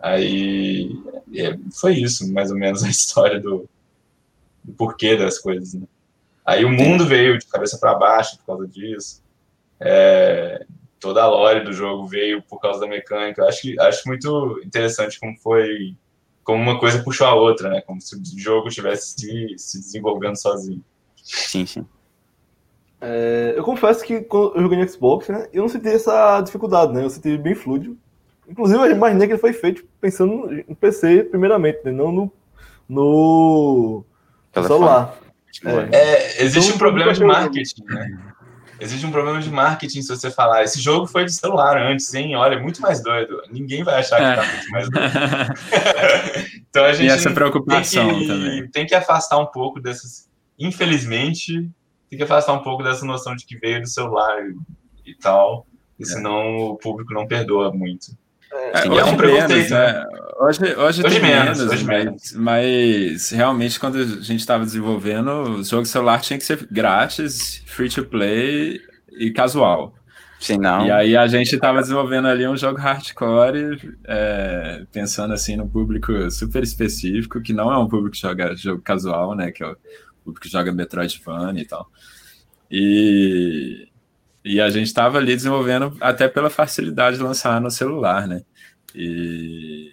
Aí 0.00 0.90
é, 1.34 1.56
foi 1.72 1.94
isso, 1.94 2.32
mais 2.32 2.50
ou 2.50 2.56
menos, 2.56 2.84
a 2.84 2.88
história 2.90 3.40
do, 3.40 3.68
do 4.62 4.72
porquê 4.72 5.16
das 5.16 5.38
coisas. 5.38 5.74
Né? 5.74 5.86
Aí 6.44 6.64
o 6.64 6.70
mundo 6.70 7.06
veio 7.06 7.38
de 7.38 7.46
cabeça 7.46 7.78
para 7.78 7.94
baixo 7.94 8.38
por 8.38 8.46
causa 8.46 8.68
disso. 8.68 9.22
É, 9.80 10.66
toda 11.00 11.22
a 11.22 11.26
lore 11.26 11.64
do 11.64 11.72
jogo 11.72 12.06
veio 12.06 12.42
por 12.42 12.60
causa 12.60 12.80
da 12.80 12.86
mecânica. 12.86 13.42
Eu 13.42 13.48
acho, 13.48 13.80
acho 13.80 14.08
muito 14.08 14.60
interessante 14.64 15.18
como 15.18 15.36
foi, 15.38 15.96
como 16.42 16.62
uma 16.62 16.78
coisa 16.78 17.02
puxou 17.02 17.26
a 17.26 17.34
outra, 17.34 17.70
né? 17.70 17.80
Como 17.80 18.00
se 18.00 18.16
o 18.16 18.20
jogo 18.38 18.68
estivesse 18.68 19.14
se, 19.18 19.54
se 19.58 19.78
desenvolvendo 19.78 20.36
sozinho. 20.36 20.84
Sim, 21.22 21.66
sim. 21.66 21.86
É, 23.00 23.52
eu 23.56 23.62
confesso 23.62 24.02
que 24.02 24.22
quando 24.22 24.56
eu 24.56 24.62
joguei 24.62 24.78
no 24.78 24.88
Xbox, 24.88 25.28
né, 25.28 25.46
eu 25.52 25.62
não 25.62 25.68
senti 25.68 25.88
essa 25.88 26.40
dificuldade, 26.40 26.92
né? 26.92 27.04
Eu 27.04 27.10
senti 27.10 27.36
bem 27.36 27.54
fluido. 27.54 27.98
Inclusive, 28.48 28.78
eu 28.78 28.90
imaginei 28.92 29.26
que 29.26 29.32
ele 29.32 29.40
foi 29.40 29.52
feito 29.52 29.84
pensando 30.00 30.50
no 30.68 30.76
PC, 30.76 31.24
primeiramente, 31.24 31.80
né? 31.84 31.92
Não 31.92 32.12
no, 32.12 32.32
no 32.88 34.04
celular. 34.54 35.18
É. 35.64 35.96
É, 35.96 36.42
existe 36.42 36.68
então, 36.68 36.76
um 36.76 36.78
problema 36.78 37.12
de 37.12 37.24
marketing, 37.24 37.84
né? 37.84 38.34
Existe 38.80 39.06
um 39.06 39.12
problema 39.12 39.40
de 39.40 39.50
marketing 39.50 40.02
se 40.02 40.08
você 40.08 40.30
falar, 40.30 40.64
esse 40.64 40.80
jogo 40.80 41.06
foi 41.06 41.24
de 41.24 41.32
celular 41.32 41.78
antes, 41.78 42.12
hein? 42.12 42.34
Olha, 42.34 42.56
é 42.56 42.60
muito 42.60 42.82
mais 42.82 43.02
doido. 43.02 43.40
Ninguém 43.50 43.84
vai 43.84 44.00
achar 44.00 44.16
que 44.16 44.40
tá 44.40 44.52
muito 44.52 44.70
mais 44.70 44.90
doido. 44.90 45.14
então 46.68 46.84
a 46.84 46.92
gente 46.92 47.06
e 47.06 47.10
essa 47.10 47.30
preocupação 47.30 48.08
tem 48.08 48.18
que, 48.18 48.26
também. 48.26 48.68
tem 48.68 48.86
que 48.86 48.94
afastar 48.94 49.38
um 49.38 49.46
pouco 49.46 49.80
dessas. 49.80 50.28
Infelizmente, 50.58 51.70
tem 52.10 52.18
que 52.18 52.24
afastar 52.24 52.52
um 52.52 52.62
pouco 52.62 52.82
dessa 52.82 53.06
noção 53.06 53.34
de 53.36 53.46
que 53.46 53.56
veio 53.56 53.80
do 53.80 53.88
celular 53.88 54.44
e, 54.44 55.12
e 55.12 55.14
tal, 55.14 55.66
e 55.98 56.02
é. 56.02 56.06
senão 56.06 56.56
o 56.58 56.76
público 56.76 57.14
não 57.14 57.26
perdoa 57.26 57.72
muito. 57.72 58.06
É, 58.54 58.82
Sim, 58.82 58.88
hoje 58.90 59.00
é 59.00 59.04
um 59.04 59.16
menos, 59.16 59.70
né? 59.70 60.04
Hoje, 60.38 60.60
hoje, 60.64 60.76
hoje 60.78 61.02
tem 61.02 61.20
menos, 61.20 61.58
menos, 61.58 61.72
hoje 61.72 61.84
mas, 61.84 62.04
menos, 62.04 62.32
mas 62.32 63.30
realmente 63.30 63.80
quando 63.80 63.98
a 63.98 64.04
gente 64.04 64.40
estava 64.40 64.64
desenvolvendo, 64.64 65.28
o 65.28 65.64
jogo 65.64 65.86
celular 65.86 66.20
tinha 66.20 66.38
que 66.38 66.44
ser 66.44 66.66
grátis, 66.70 67.62
free 67.66 67.88
to 67.88 68.04
play 68.04 68.80
e 69.18 69.30
casual. 69.30 69.94
Sim, 70.38 70.58
não. 70.58 70.86
E 70.86 70.90
aí 70.90 71.16
a 71.16 71.26
gente 71.26 71.54
estava 71.54 71.80
desenvolvendo 71.80 72.28
ali 72.28 72.46
um 72.46 72.56
jogo 72.56 72.78
hardcore, 72.78 73.96
é, 74.06 74.84
pensando 74.92 75.32
assim 75.32 75.56
no 75.56 75.66
público 75.66 76.30
super 76.30 76.62
específico, 76.62 77.40
que 77.40 77.52
não 77.52 77.72
é 77.72 77.78
um 77.78 77.88
público 77.88 78.10
que 78.10 78.20
joga 78.20 78.54
jogo 78.54 78.82
casual, 78.82 79.34
né? 79.34 79.50
Que 79.50 79.62
é 79.64 79.68
o 79.68 79.76
público 80.22 80.40
que 80.42 80.52
joga 80.52 80.70
Metroidvania 80.70 81.62
e 81.62 81.66
tal. 81.66 81.88
E, 82.70 83.88
e 84.44 84.60
a 84.60 84.68
gente 84.68 84.86
estava 84.86 85.18
ali 85.18 85.34
desenvolvendo 85.34 85.96
até 86.00 86.28
pela 86.28 86.50
facilidade 86.50 87.16
de 87.16 87.22
lançar 87.22 87.60
no 87.60 87.70
celular, 87.70 88.28
né? 88.28 88.42
E, 88.94 89.90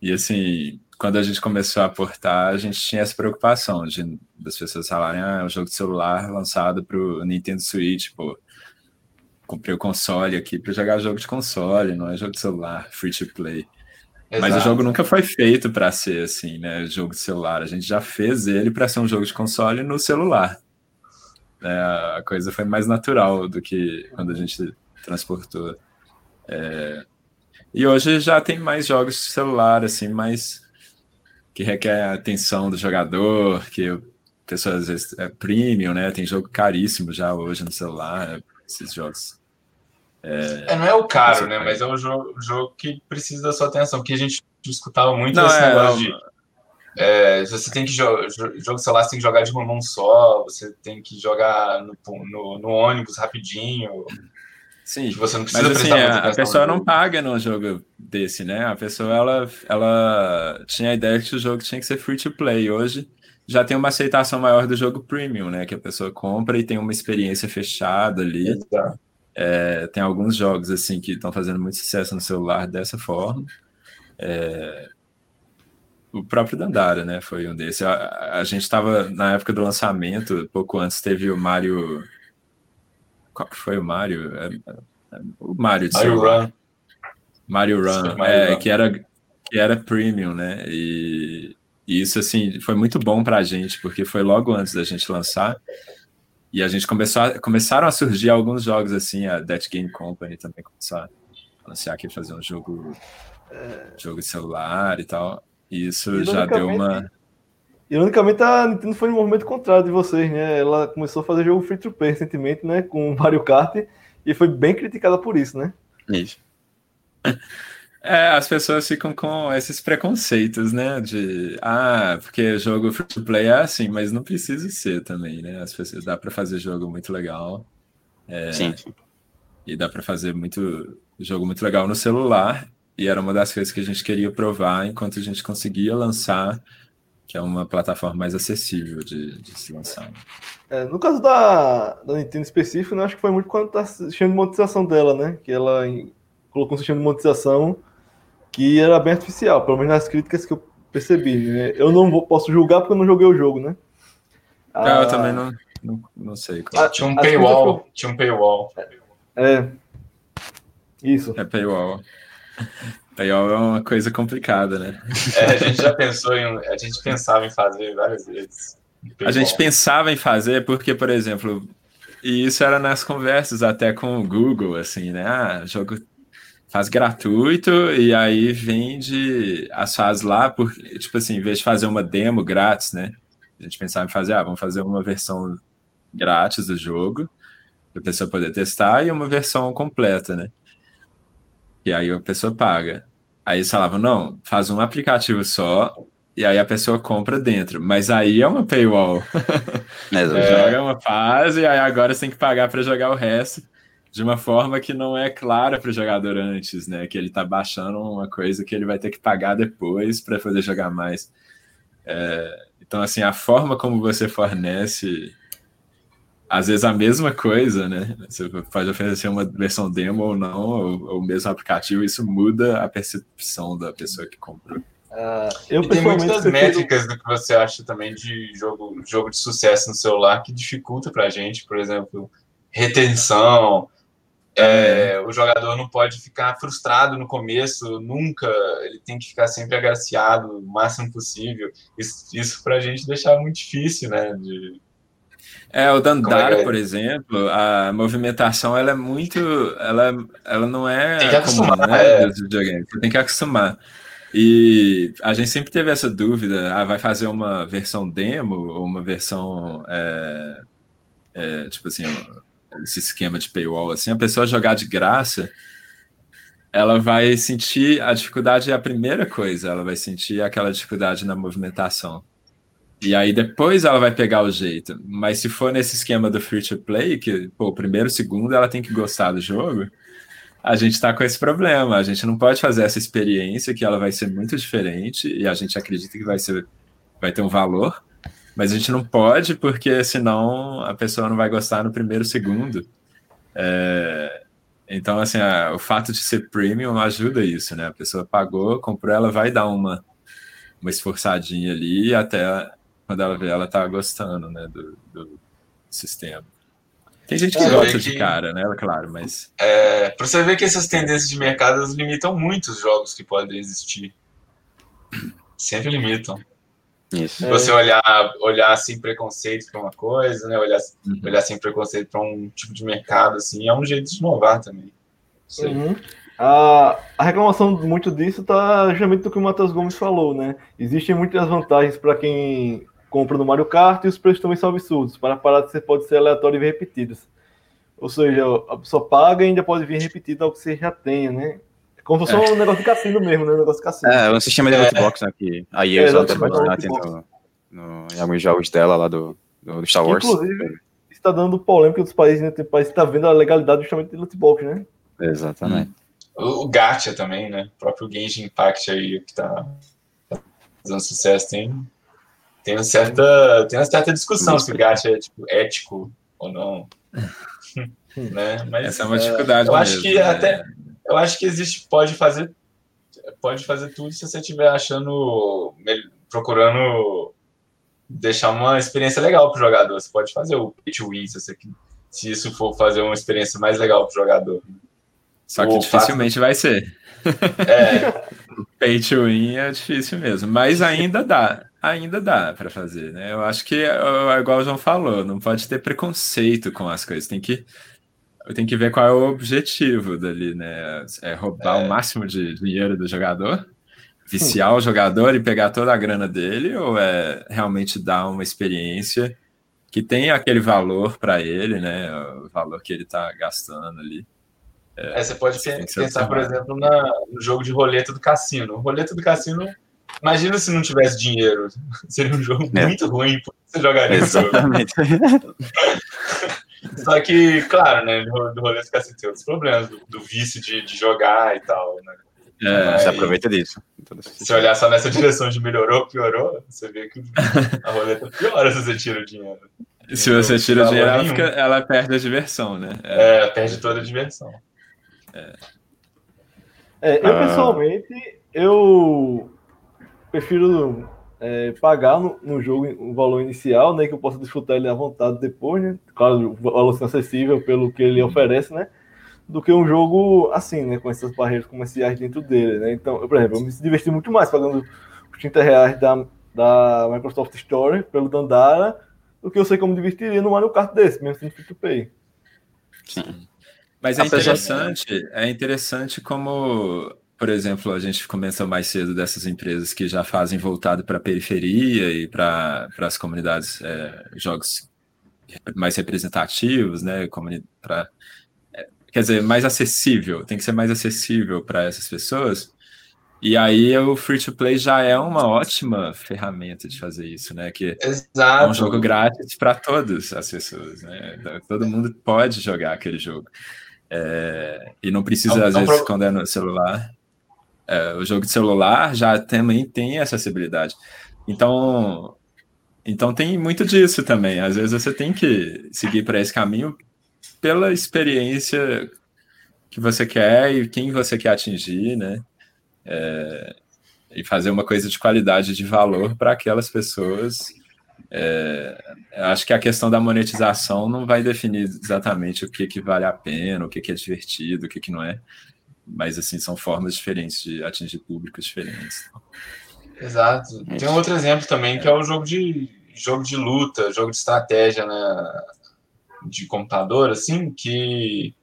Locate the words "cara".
308.18-308.52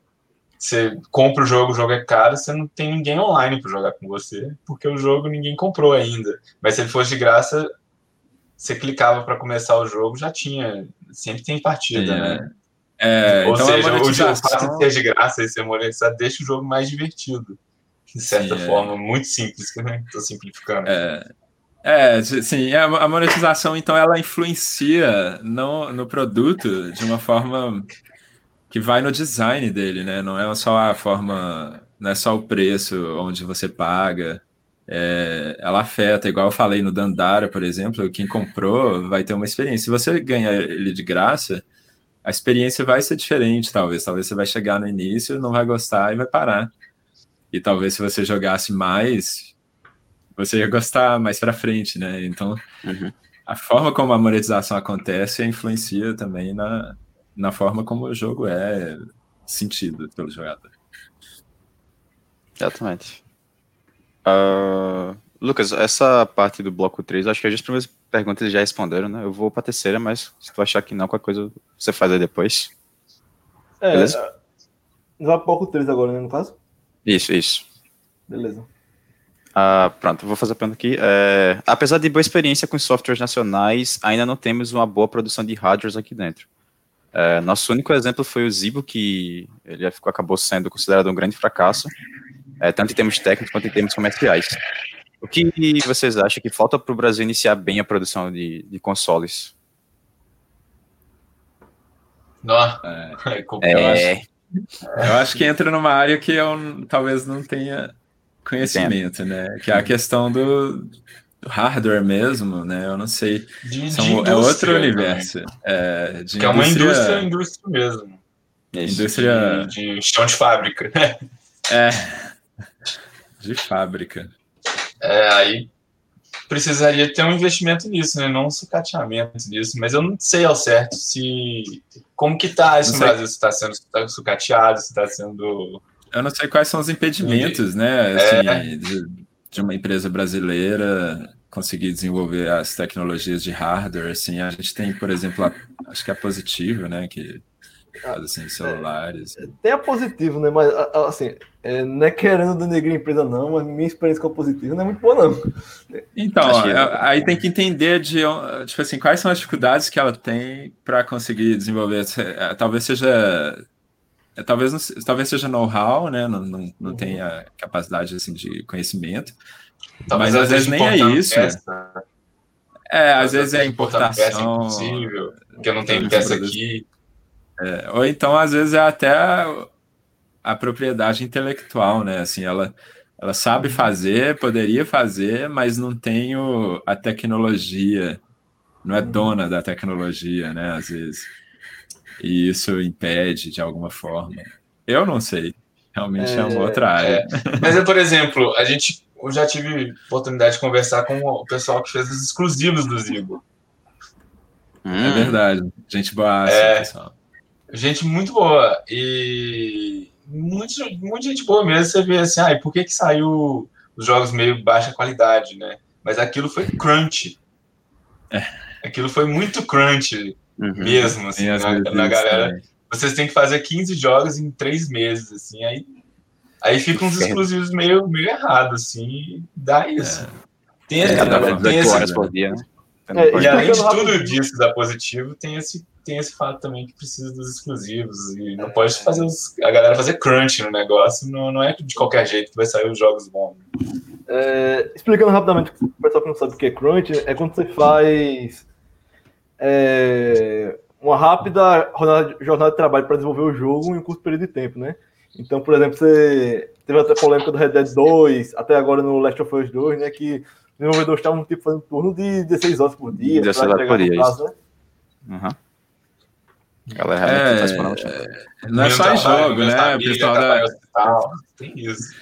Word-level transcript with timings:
você 0.58 0.98
compra 1.12 1.44
o 1.44 1.46
jogo, 1.48 1.72
o 1.72 1.76
jogo 1.76 1.92
é 1.92 2.04
caro, 2.04 2.38
você 2.38 2.54
não 2.54 2.68
tem 2.68 2.92
ninguém 2.92 3.20
online 3.20 3.62
para 3.62 3.72
jogar 3.72 3.92
com 3.94 4.08
você, 4.08 4.54
porque 4.66 4.88
o 4.88 4.98
jogo 4.98 5.28
ninguém 5.28 5.56
comprou 5.56 5.94
ainda. 5.94 6.40
Mas 6.62 6.76
se 6.76 6.82
ele 6.82 6.90
fosse 6.90 7.10
de 7.10 7.18
graça, 7.18 7.70
você 8.56 8.76
clicava 8.76 9.24
para 9.24 9.38
começar 9.38 9.78
o 9.78 9.86
jogo, 9.86 10.18
já 10.18 10.32
tinha, 10.32 10.88
sempre 11.12 11.44
tem 11.44 11.62
partida, 11.62 12.18
né? 12.18 12.52
É, 12.98 13.46
Ou 13.46 13.54
então 13.54 13.68
a 13.68 13.72
seja, 13.72 13.94
o 13.94 14.14
jogo, 14.14 14.32
o 14.32 14.36
fato 14.36 14.70
de 14.70 14.78
ser 14.78 15.02
de 15.02 15.04
graça 15.10 15.44
e 15.44 15.50
ser 15.50 15.64
monetizado 15.64 16.16
deixa 16.18 16.44
o 16.44 16.46
jogo 16.46 16.64
mais 16.64 16.90
divertido. 16.90 17.58
De 18.14 18.22
certa 18.22 18.56
Sim, 18.56 18.64
é. 18.64 18.66
forma, 18.66 18.96
muito 18.96 19.28
simples, 19.28 19.72
que 19.72 19.82
eu 19.82 19.86
estou 19.86 20.22
simplificando. 20.22 20.88
É, 20.88 21.32
é, 21.84 22.22
sim, 22.24 22.74
a 22.74 22.86
a 22.86 23.08
monetização, 23.08 23.76
então, 23.76 23.98
ela 23.98 24.18
influencia 24.18 25.38
no, 25.44 25.92
no 25.92 26.08
produto 26.08 26.92
de 26.94 27.04
uma 27.04 27.20
forma 27.20 27.86
que 28.70 28.80
vai 28.80 29.02
no 29.02 29.12
design 29.12 29.70
dele, 29.70 30.04
né? 30.04 30.22
Não 30.22 30.40
é 30.40 30.56
só 30.56 30.78
a 30.78 30.94
forma, 30.94 31.82
não 32.00 32.12
é 32.12 32.16
só 32.16 32.36
o 32.36 32.44
preço 32.44 32.96
onde 33.20 33.44
você 33.44 33.68
paga, 33.68 34.42
é, 34.88 35.58
ela 35.60 35.82
afeta, 35.82 36.30
igual 36.30 36.48
eu 36.48 36.52
falei 36.52 36.82
no 36.82 36.92
Dandara, 36.92 37.48
por 37.50 37.64
exemplo, 37.64 38.10
quem 38.10 38.28
comprou 38.28 39.08
vai 39.10 39.24
ter 39.24 39.34
uma 39.34 39.46
experiência. 39.46 39.86
Se 39.86 39.90
você 39.90 40.20
ganhar 40.20 40.54
ele 40.54 40.94
de 40.94 41.04
graça, 41.04 41.64
a 42.26 42.30
experiência 42.32 42.84
vai 42.84 43.02
ser 43.02 43.16
diferente, 43.16 43.72
talvez. 43.72 44.04
Talvez 44.04 44.26
você 44.28 44.34
vai 44.36 44.46
chegar 44.48 44.80
no 44.80 44.88
início, 44.88 45.40
não 45.40 45.52
vai 45.52 45.64
gostar 45.64 46.12
e 46.12 46.18
vai 46.18 46.26
parar. 46.26 46.72
E 47.54 47.62
talvez 47.62 47.94
se 47.94 48.02
você 48.02 48.26
jogasse 48.26 48.74
mais, 48.74 49.56
você 50.36 50.58
ia 50.58 50.68
gostar 50.68 51.20
mais 51.20 51.40
para 51.40 51.54
frente, 51.54 52.00
né? 52.00 52.26
Então, 52.26 52.56
Uhum. 52.84 53.14
a 53.46 53.56
forma 53.56 53.94
como 53.94 54.12
a 54.12 54.18
monetização 54.18 54.76
acontece 54.76 55.46
influencia 55.46 56.16
também 56.16 56.54
na, 56.54 56.96
na 57.36 57.52
forma 57.52 57.84
como 57.84 58.06
o 58.06 58.14
jogo 58.16 58.48
é 58.48 58.98
sentido 59.46 60.10
pelo 60.16 60.32
jogador. 60.32 60.72
Exatamente. 62.56 63.24
Ah, 64.26 65.16
Lucas, 65.42 65.72
essa 65.72 66.26
parte 66.26 66.64
do 66.64 66.72
bloco 66.72 67.04
3, 67.04 67.28
acho 67.28 67.42
que 67.42 67.48
as 67.48 67.62
primeiras 67.62 67.90
perguntas 68.10 68.42
eles 68.42 68.54
já 68.54 68.60
responderam, 68.60 69.10
né? 69.10 69.24
Eu 69.24 69.32
vou 69.32 69.52
pra 69.52 69.62
terceira, 69.62 70.00
mas 70.00 70.34
se 70.40 70.54
tu 70.54 70.62
achar 70.62 70.82
que 70.82 70.96
não, 70.96 71.08
qualquer 71.08 71.26
coisa 71.26 71.52
você 71.78 71.92
faz 71.92 72.12
aí 72.12 72.20
depois. 72.20 72.72
É, 73.82 73.92
Beleza? 73.92 74.36
já 75.20 75.38
pouco 75.38 75.68
3 75.68 75.88
agora, 75.90 76.12
né, 76.12 76.20
no 76.20 76.30
caso? 76.30 76.56
Isso, 77.06 77.34
isso. 77.34 77.66
Beleza. 78.28 78.66
Ah, 79.54 79.92
pronto, 80.02 80.26
vou 80.26 80.36
fazer 80.36 80.52
a 80.54 80.56
pergunta 80.56 80.78
aqui. 80.78 80.98
É, 81.00 81.62
apesar 81.66 81.98
de 81.98 82.10
boa 82.10 82.20
experiência 82.20 82.68
com 82.68 82.78
softwares 82.78 83.20
nacionais, 83.20 84.00
ainda 84.04 84.26
não 84.26 84.36
temos 84.36 84.74
uma 84.74 84.86
boa 84.86 85.08
produção 85.08 85.46
de 85.46 85.54
hardwares 85.54 85.96
aqui 85.96 86.14
dentro. 86.14 86.48
É, 87.14 87.40
nosso 87.40 87.72
único 87.72 87.94
exemplo 87.94 88.26
foi 88.26 88.46
o 88.46 88.52
Zibo, 88.52 88.84
que 88.84 89.48
ele 89.64 89.90
ficou, 89.92 90.10
acabou 90.10 90.36
sendo 90.36 90.70
considerado 90.70 91.10
um 91.10 91.16
grande 91.16 91.38
fracasso, 91.38 91.88
é, 92.60 92.74
tanto 92.74 92.92
em 92.92 92.96
termos 92.96 93.18
técnicos 93.18 93.52
quanto 93.52 93.68
em 93.68 93.72
termos 93.72 93.94
comerciais. 93.94 94.50
O 95.22 95.28
que 95.28 95.52
vocês 95.86 96.18
acham 96.18 96.42
que 96.42 96.50
falta 96.50 96.78
para 96.78 96.94
o 96.94 96.96
Brasil 96.96 97.24
iniciar 97.24 97.56
bem 97.56 97.80
a 97.80 97.84
produção 97.84 98.32
de, 98.32 98.64
de 98.70 98.80
consoles? 98.80 99.56
Não, 102.44 102.56
É, 102.84 103.16
é. 103.64 104.12
É, 104.14 104.22
eu 105.10 105.14
acho 105.16 105.36
que 105.36 105.44
entra 105.44 105.72
numa 105.72 105.92
área 105.92 106.18
que 106.18 106.32
eu 106.32 106.86
talvez 106.88 107.26
não 107.26 107.44
tenha 107.44 107.94
conhecimento, 108.48 109.26
né? 109.26 109.58
Que 109.64 109.72
é 109.72 109.74
a 109.76 109.84
questão 109.84 110.32
do, 110.32 110.88
hardware 111.48 112.04
mesmo, 112.04 112.64
né? 112.64 112.86
Eu 112.86 112.98
não 112.98 113.08
sei. 113.08 113.48
De, 113.64 113.92
São- 113.92 114.24
de 114.24 114.30
é 114.30 114.36
outro 114.36 114.74
também. 114.74 114.92
universo. 114.92 115.44
É, 115.64 116.24
de 116.24 116.40
Que 116.40 116.46
é 116.46 116.50
uma 116.50 116.68
indústria, 116.68 117.22
indústria 117.22 117.70
mesmo. 117.72 118.20
isso. 118.74 119.02
indústria 119.02 119.66
De, 119.68 119.96
de 119.96 120.00
chão 120.02 120.26
de 120.26 120.34
fábrica. 120.36 120.92
é, 121.72 121.90
de 123.40 123.56
fábrica. 123.56 124.30
É, 125.06 125.34
aí 125.34 125.70
precisaria 126.48 127.12
ter 127.12 127.24
um 127.24 127.34
investimento 127.34 127.90
nisso, 127.90 128.20
né? 128.20 128.28
Não 128.28 128.48
um 128.48 128.52
sucateamento 128.52 129.50
nisso. 129.50 129.80
Mas 129.80 129.94
eu 129.94 130.02
não 130.02 130.16
sei 130.20 130.46
ao 130.46 130.56
certo 130.56 130.96
se. 130.96 131.84
Como 132.16 132.38
que 132.38 132.50
tá 132.50 132.80
isso 132.80 132.94
no. 132.94 133.00
Brasil? 133.00 133.28
Se 133.28 133.34
está 133.34 133.52
sendo 133.52 133.76
sucateado, 134.10 134.80
se 134.80 134.88
está 134.88 135.08
sendo. 135.08 135.82
Eu 136.14 136.24
não 136.24 136.30
sei 136.30 136.48
quais 136.48 136.68
são 136.68 136.80
os 136.80 136.90
impedimentos, 136.90 137.76
né? 137.76 138.16
Assim, 138.16 138.78
de, 138.78 139.08
de 139.52 139.62
uma 139.62 139.74
empresa 139.74 140.10
brasileira 140.10 141.34
conseguir 141.50 141.92
desenvolver 141.92 142.50
as 142.50 142.76
tecnologias 142.76 143.44
de 143.44 143.52
hardware. 143.52 144.12
Assim, 144.12 144.40
a 144.40 144.50
gente 144.50 144.74
tem, 144.74 144.94
por 144.94 145.10
exemplo, 145.10 145.46
a, 145.46 145.54
acho 145.88 146.04
que 146.04 146.12
a 146.12 146.16
Positivo, 146.16 146.88
né? 146.88 147.08
Que 147.08 147.42
assim, 148.04 148.48
celulares. 148.50 149.36
Tem 149.62 149.72
a 149.72 149.78
positivo, 149.78 150.40
né? 150.40 150.50
Mas, 150.50 150.72
assim, 150.94 151.36
é, 151.64 151.84
não 151.84 152.06
é 152.06 152.12
querendo 152.12 152.56
denegrir 152.56 152.94
a 152.94 152.96
empresa, 152.98 153.24
não, 153.24 153.52
mas 153.52 153.66
minha 153.66 153.88
experiência 153.88 154.22
com 154.22 154.28
a 154.28 154.34
positivo 154.34 154.76
não 154.76 154.82
é 154.82 154.86
muito 154.86 155.00
boa, 155.00 155.16
não. 155.16 155.54
Então, 156.16 156.62
que... 156.62 156.70
É, 156.70 156.98
aí 157.02 157.26
tem 157.26 157.36
que 157.36 157.48
entender 157.48 158.00
de, 158.00 158.22
tipo 158.66 158.82
assim, 158.82 159.00
quais 159.00 159.20
são 159.20 159.32
as 159.32 159.38
dificuldades 159.38 159.90
que 159.90 160.00
ela 160.00 160.14
tem 160.14 160.74
para 160.84 161.04
conseguir 161.04 161.56
desenvolver. 161.58 162.06
É, 162.18 162.54
talvez 162.54 162.84
seja. 162.84 163.66
Talvez, 164.46 164.92
talvez 165.06 165.30
seja 165.30 165.48
know-how, 165.48 166.10
né? 166.10 166.28
Não, 166.28 166.42
não, 166.42 166.74
não 166.80 166.92
uhum. 166.92 166.98
tenha 166.98 167.46
capacidade 167.58 168.14
assim, 168.16 168.34
de 168.34 168.64
conhecimento. 168.64 169.34
Talvez 170.08 170.34
mas 170.34 170.44
às 170.44 170.50
vezes 170.50 170.68
nem 170.68 170.86
é 170.86 170.98
isso. 170.98 171.36
Peça. 171.36 172.04
É, 172.92 173.14
às 173.14 173.32
vezes 173.32 173.54
é 173.54 173.66
importação. 173.66 174.26
Peça 174.26 174.42
impossível, 174.42 175.34
porque 175.54 175.70
eu 175.70 175.74
não 175.74 175.86
tenho 175.86 176.10
peça 176.10 176.36
aqui. 176.36 176.86
É, 177.60 177.90
ou 177.92 178.06
então, 178.06 178.38
às 178.38 178.52
vezes, 178.52 178.74
é 178.74 178.80
até 178.80 179.10
a, 179.10 179.68
a, 180.44 180.56
propriedade 180.56 181.24
intelectual, 181.24 182.04
né? 182.04 182.20
Assim, 182.20 182.44
ela, 182.44 182.74
ela 183.18 183.34
sabe 183.34 183.70
fazer, 183.70 184.38
poderia 184.38 184.86
fazer, 184.86 185.48
mas 185.48 185.78
não 185.78 185.96
tem 185.96 186.36
o, 186.36 186.82
a 186.86 186.96
tecnologia, 186.96 188.20
não 188.84 188.96
é 188.96 189.02
dona 189.02 189.48
da 189.48 189.62
tecnologia, 189.62 190.54
né? 190.54 190.72
Às 190.72 190.90
vezes. 190.90 191.26
E 192.22 192.50
isso 192.50 192.80
impede 192.82 193.52
de 193.52 193.62
alguma 193.62 193.90
forma. 193.90 194.42
Eu 194.86 195.06
não 195.06 195.20
sei. 195.20 195.54
Realmente 195.94 196.32
é, 196.32 196.38
é 196.38 196.44
uma 196.44 196.60
outra 196.60 196.90
área. 196.90 197.26
É. 197.32 197.60
Mas, 197.62 197.82
por 197.84 197.96
exemplo, 197.98 198.54
a 198.58 198.66
gente, 198.66 199.06
eu 199.22 199.32
já 199.32 199.46
tive 199.48 199.94
oportunidade 200.08 200.56
de 200.56 200.62
conversar 200.62 201.04
com 201.06 201.20
o 201.20 201.46
pessoal 201.46 201.82
que 201.82 201.92
fez 201.92 202.10
os 202.12 202.22
exclusivos 202.22 202.86
do 202.86 203.00
Zibo. 203.00 203.44
Hum. 204.84 204.94
É 204.94 205.12
verdade. 205.14 205.62
Gente 205.88 206.14
boa, 206.14 206.50
é, 206.50 206.80
pessoal. 206.80 207.16
Gente 207.76 208.06
muito 208.06 208.34
boa. 208.34 208.84
E 208.90 210.12
muito, 210.28 210.74
muita 211.00 211.28
gente 211.28 211.46
boa 211.46 211.66
mesmo. 211.66 211.86
Você 211.86 212.04
vê 212.04 212.18
assim, 212.20 212.42
ah, 212.42 212.52
e 212.52 212.60
por 212.60 212.72
que, 212.72 212.84
que 212.84 212.94
saiu 212.94 213.70
os 213.96 214.06
jogos 214.06 214.32
meio 214.32 214.64
baixa 214.64 214.94
qualidade, 214.94 215.58
né? 215.58 215.78
Mas 216.04 216.18
aquilo 216.18 216.50
foi 216.50 216.68
crunch. 216.68 217.40
É. 218.30 218.44
Aquilo 218.84 219.10
foi 219.10 219.26
muito 219.26 219.64
crunch 219.64 220.36
uhum. 220.60 220.74
mesmo, 220.76 221.28
assim, 221.28 221.48
na, 221.48 221.80
na 221.80 222.08
galera. 222.08 222.48
Também. 222.50 222.64
Vocês 222.92 223.14
têm 223.14 223.28
que 223.28 223.34
fazer 223.34 223.60
15 223.60 223.94
jogos 223.96 224.38
em 224.38 224.52
3 224.52 224.90
meses, 224.90 225.32
assim, 225.32 225.64
aí, 225.66 225.86
aí 226.62 226.80
ficam 226.80 227.08
uns 227.08 227.20
exclusivos 227.20 227.72
meio, 227.72 228.08
meio 228.08 228.30
errados, 228.30 228.84
assim, 228.84 229.44
dá 229.56 229.88
isso. 229.88 230.22
É. 230.22 230.46
Tem, 230.88 231.02
é, 231.02 231.08
tem, 231.08 231.62
tem 231.62 231.80
esse, 231.80 232.14
por 232.14 232.32
dia, 232.32 232.52
né? 232.52 232.64
É, 233.08 233.40
e 233.40 233.48
além 233.48 233.72
de 233.72 233.80
tudo 233.80 234.24
disso 234.24 234.58
da 234.58 234.74
positivo, 234.74 235.36
tem 235.36 235.56
esse 235.56 235.86
tem 236.06 236.18
esse 236.18 236.36
fato 236.36 236.62
também 236.62 236.86
que 236.86 236.94
precisa 236.94 237.34
dos 237.34 237.56
exclusivos 237.56 238.36
e 238.38 238.56
não 238.56 238.70
pode 238.70 238.94
fazer 239.04 239.26
os, 239.26 239.58
a 239.60 239.72
galera 239.72 239.96
fazer 239.96 240.20
crunch 240.20 240.62
no 240.64 240.72
negócio, 240.72 241.30
não, 241.30 241.52
não 241.52 241.64
é 241.64 241.74
de 241.74 241.96
qualquer 241.96 242.26
jeito 242.28 242.52
que 242.52 242.56
vai 242.56 242.66
sair 242.66 242.90
os 242.90 242.98
jogos 242.98 243.28
bons. 243.28 243.58
É, 244.28 244.92
explicando 244.96 245.32
rapidamente 245.32 245.72
para 245.72 245.88
o 245.88 246.02
pessoal 246.02 246.22
que 246.22 246.30
não 246.30 246.36
sabe 246.36 246.54
o 246.54 246.58
que 246.58 246.68
é 246.68 246.72
crunch, 246.72 247.12
é 247.26 247.34
quando 247.34 247.56
você 247.56 247.66
faz 247.66 248.68
é, 249.60 250.78
uma 251.02 251.18
rápida 251.18 251.92
jornada, 251.98 252.38
jornada 252.40 252.72
de 252.72 252.78
trabalho 252.78 253.08
para 253.08 253.16
desenvolver 253.16 253.42
o 253.42 253.54
jogo 253.54 253.96
em 253.96 253.98
um 253.98 254.04
curto 254.04 254.22
período 254.22 254.42
de 254.42 254.48
tempo, 254.48 254.78
né? 254.80 254.96
Então, 255.38 255.60
por 255.60 255.74
exemplo, 255.74 255.98
você 255.98 256.72
teve 256.86 257.00
até 257.00 257.16
polêmica 257.16 257.52
do 257.52 257.58
Red 257.58 257.70
Dead 257.70 257.94
2, 257.94 258.56
até 258.56 258.76
agora 258.76 259.02
no 259.02 259.20
Last 259.20 259.42
of 259.42 259.56
Us 259.56 259.72
2, 259.72 260.00
né? 260.00 260.10
Que 260.10 260.36
os 260.36 260.80
desenvolvedores 260.80 261.20
estavam 261.20 261.44
tipo, 261.44 261.64
fazendo 261.64 261.82
turno 261.82 262.14
de 262.14 262.44
16 262.46 262.80
horas 262.80 262.96
por 262.96 263.12
dia. 263.12 263.42
16 263.42 263.72
horas 263.72 263.88
por 263.88 263.98
dia. 263.98 264.16
Prazo, 264.16 264.46
né? 264.46 264.52
Uhum. 265.28 265.65
Galera 266.88 267.32
é, 267.32 267.58
faz 267.58 267.72
é, 267.72 268.48
Não 268.70 268.84
é 268.84 268.90
só 268.92 269.14
em 269.14 269.18
jogo, 269.18 269.64
né? 269.64 269.96
O 269.96 270.00
pessoal 270.00 270.34
da. 270.34 270.64
Tem 271.58 271.74
isso. 271.76 272.14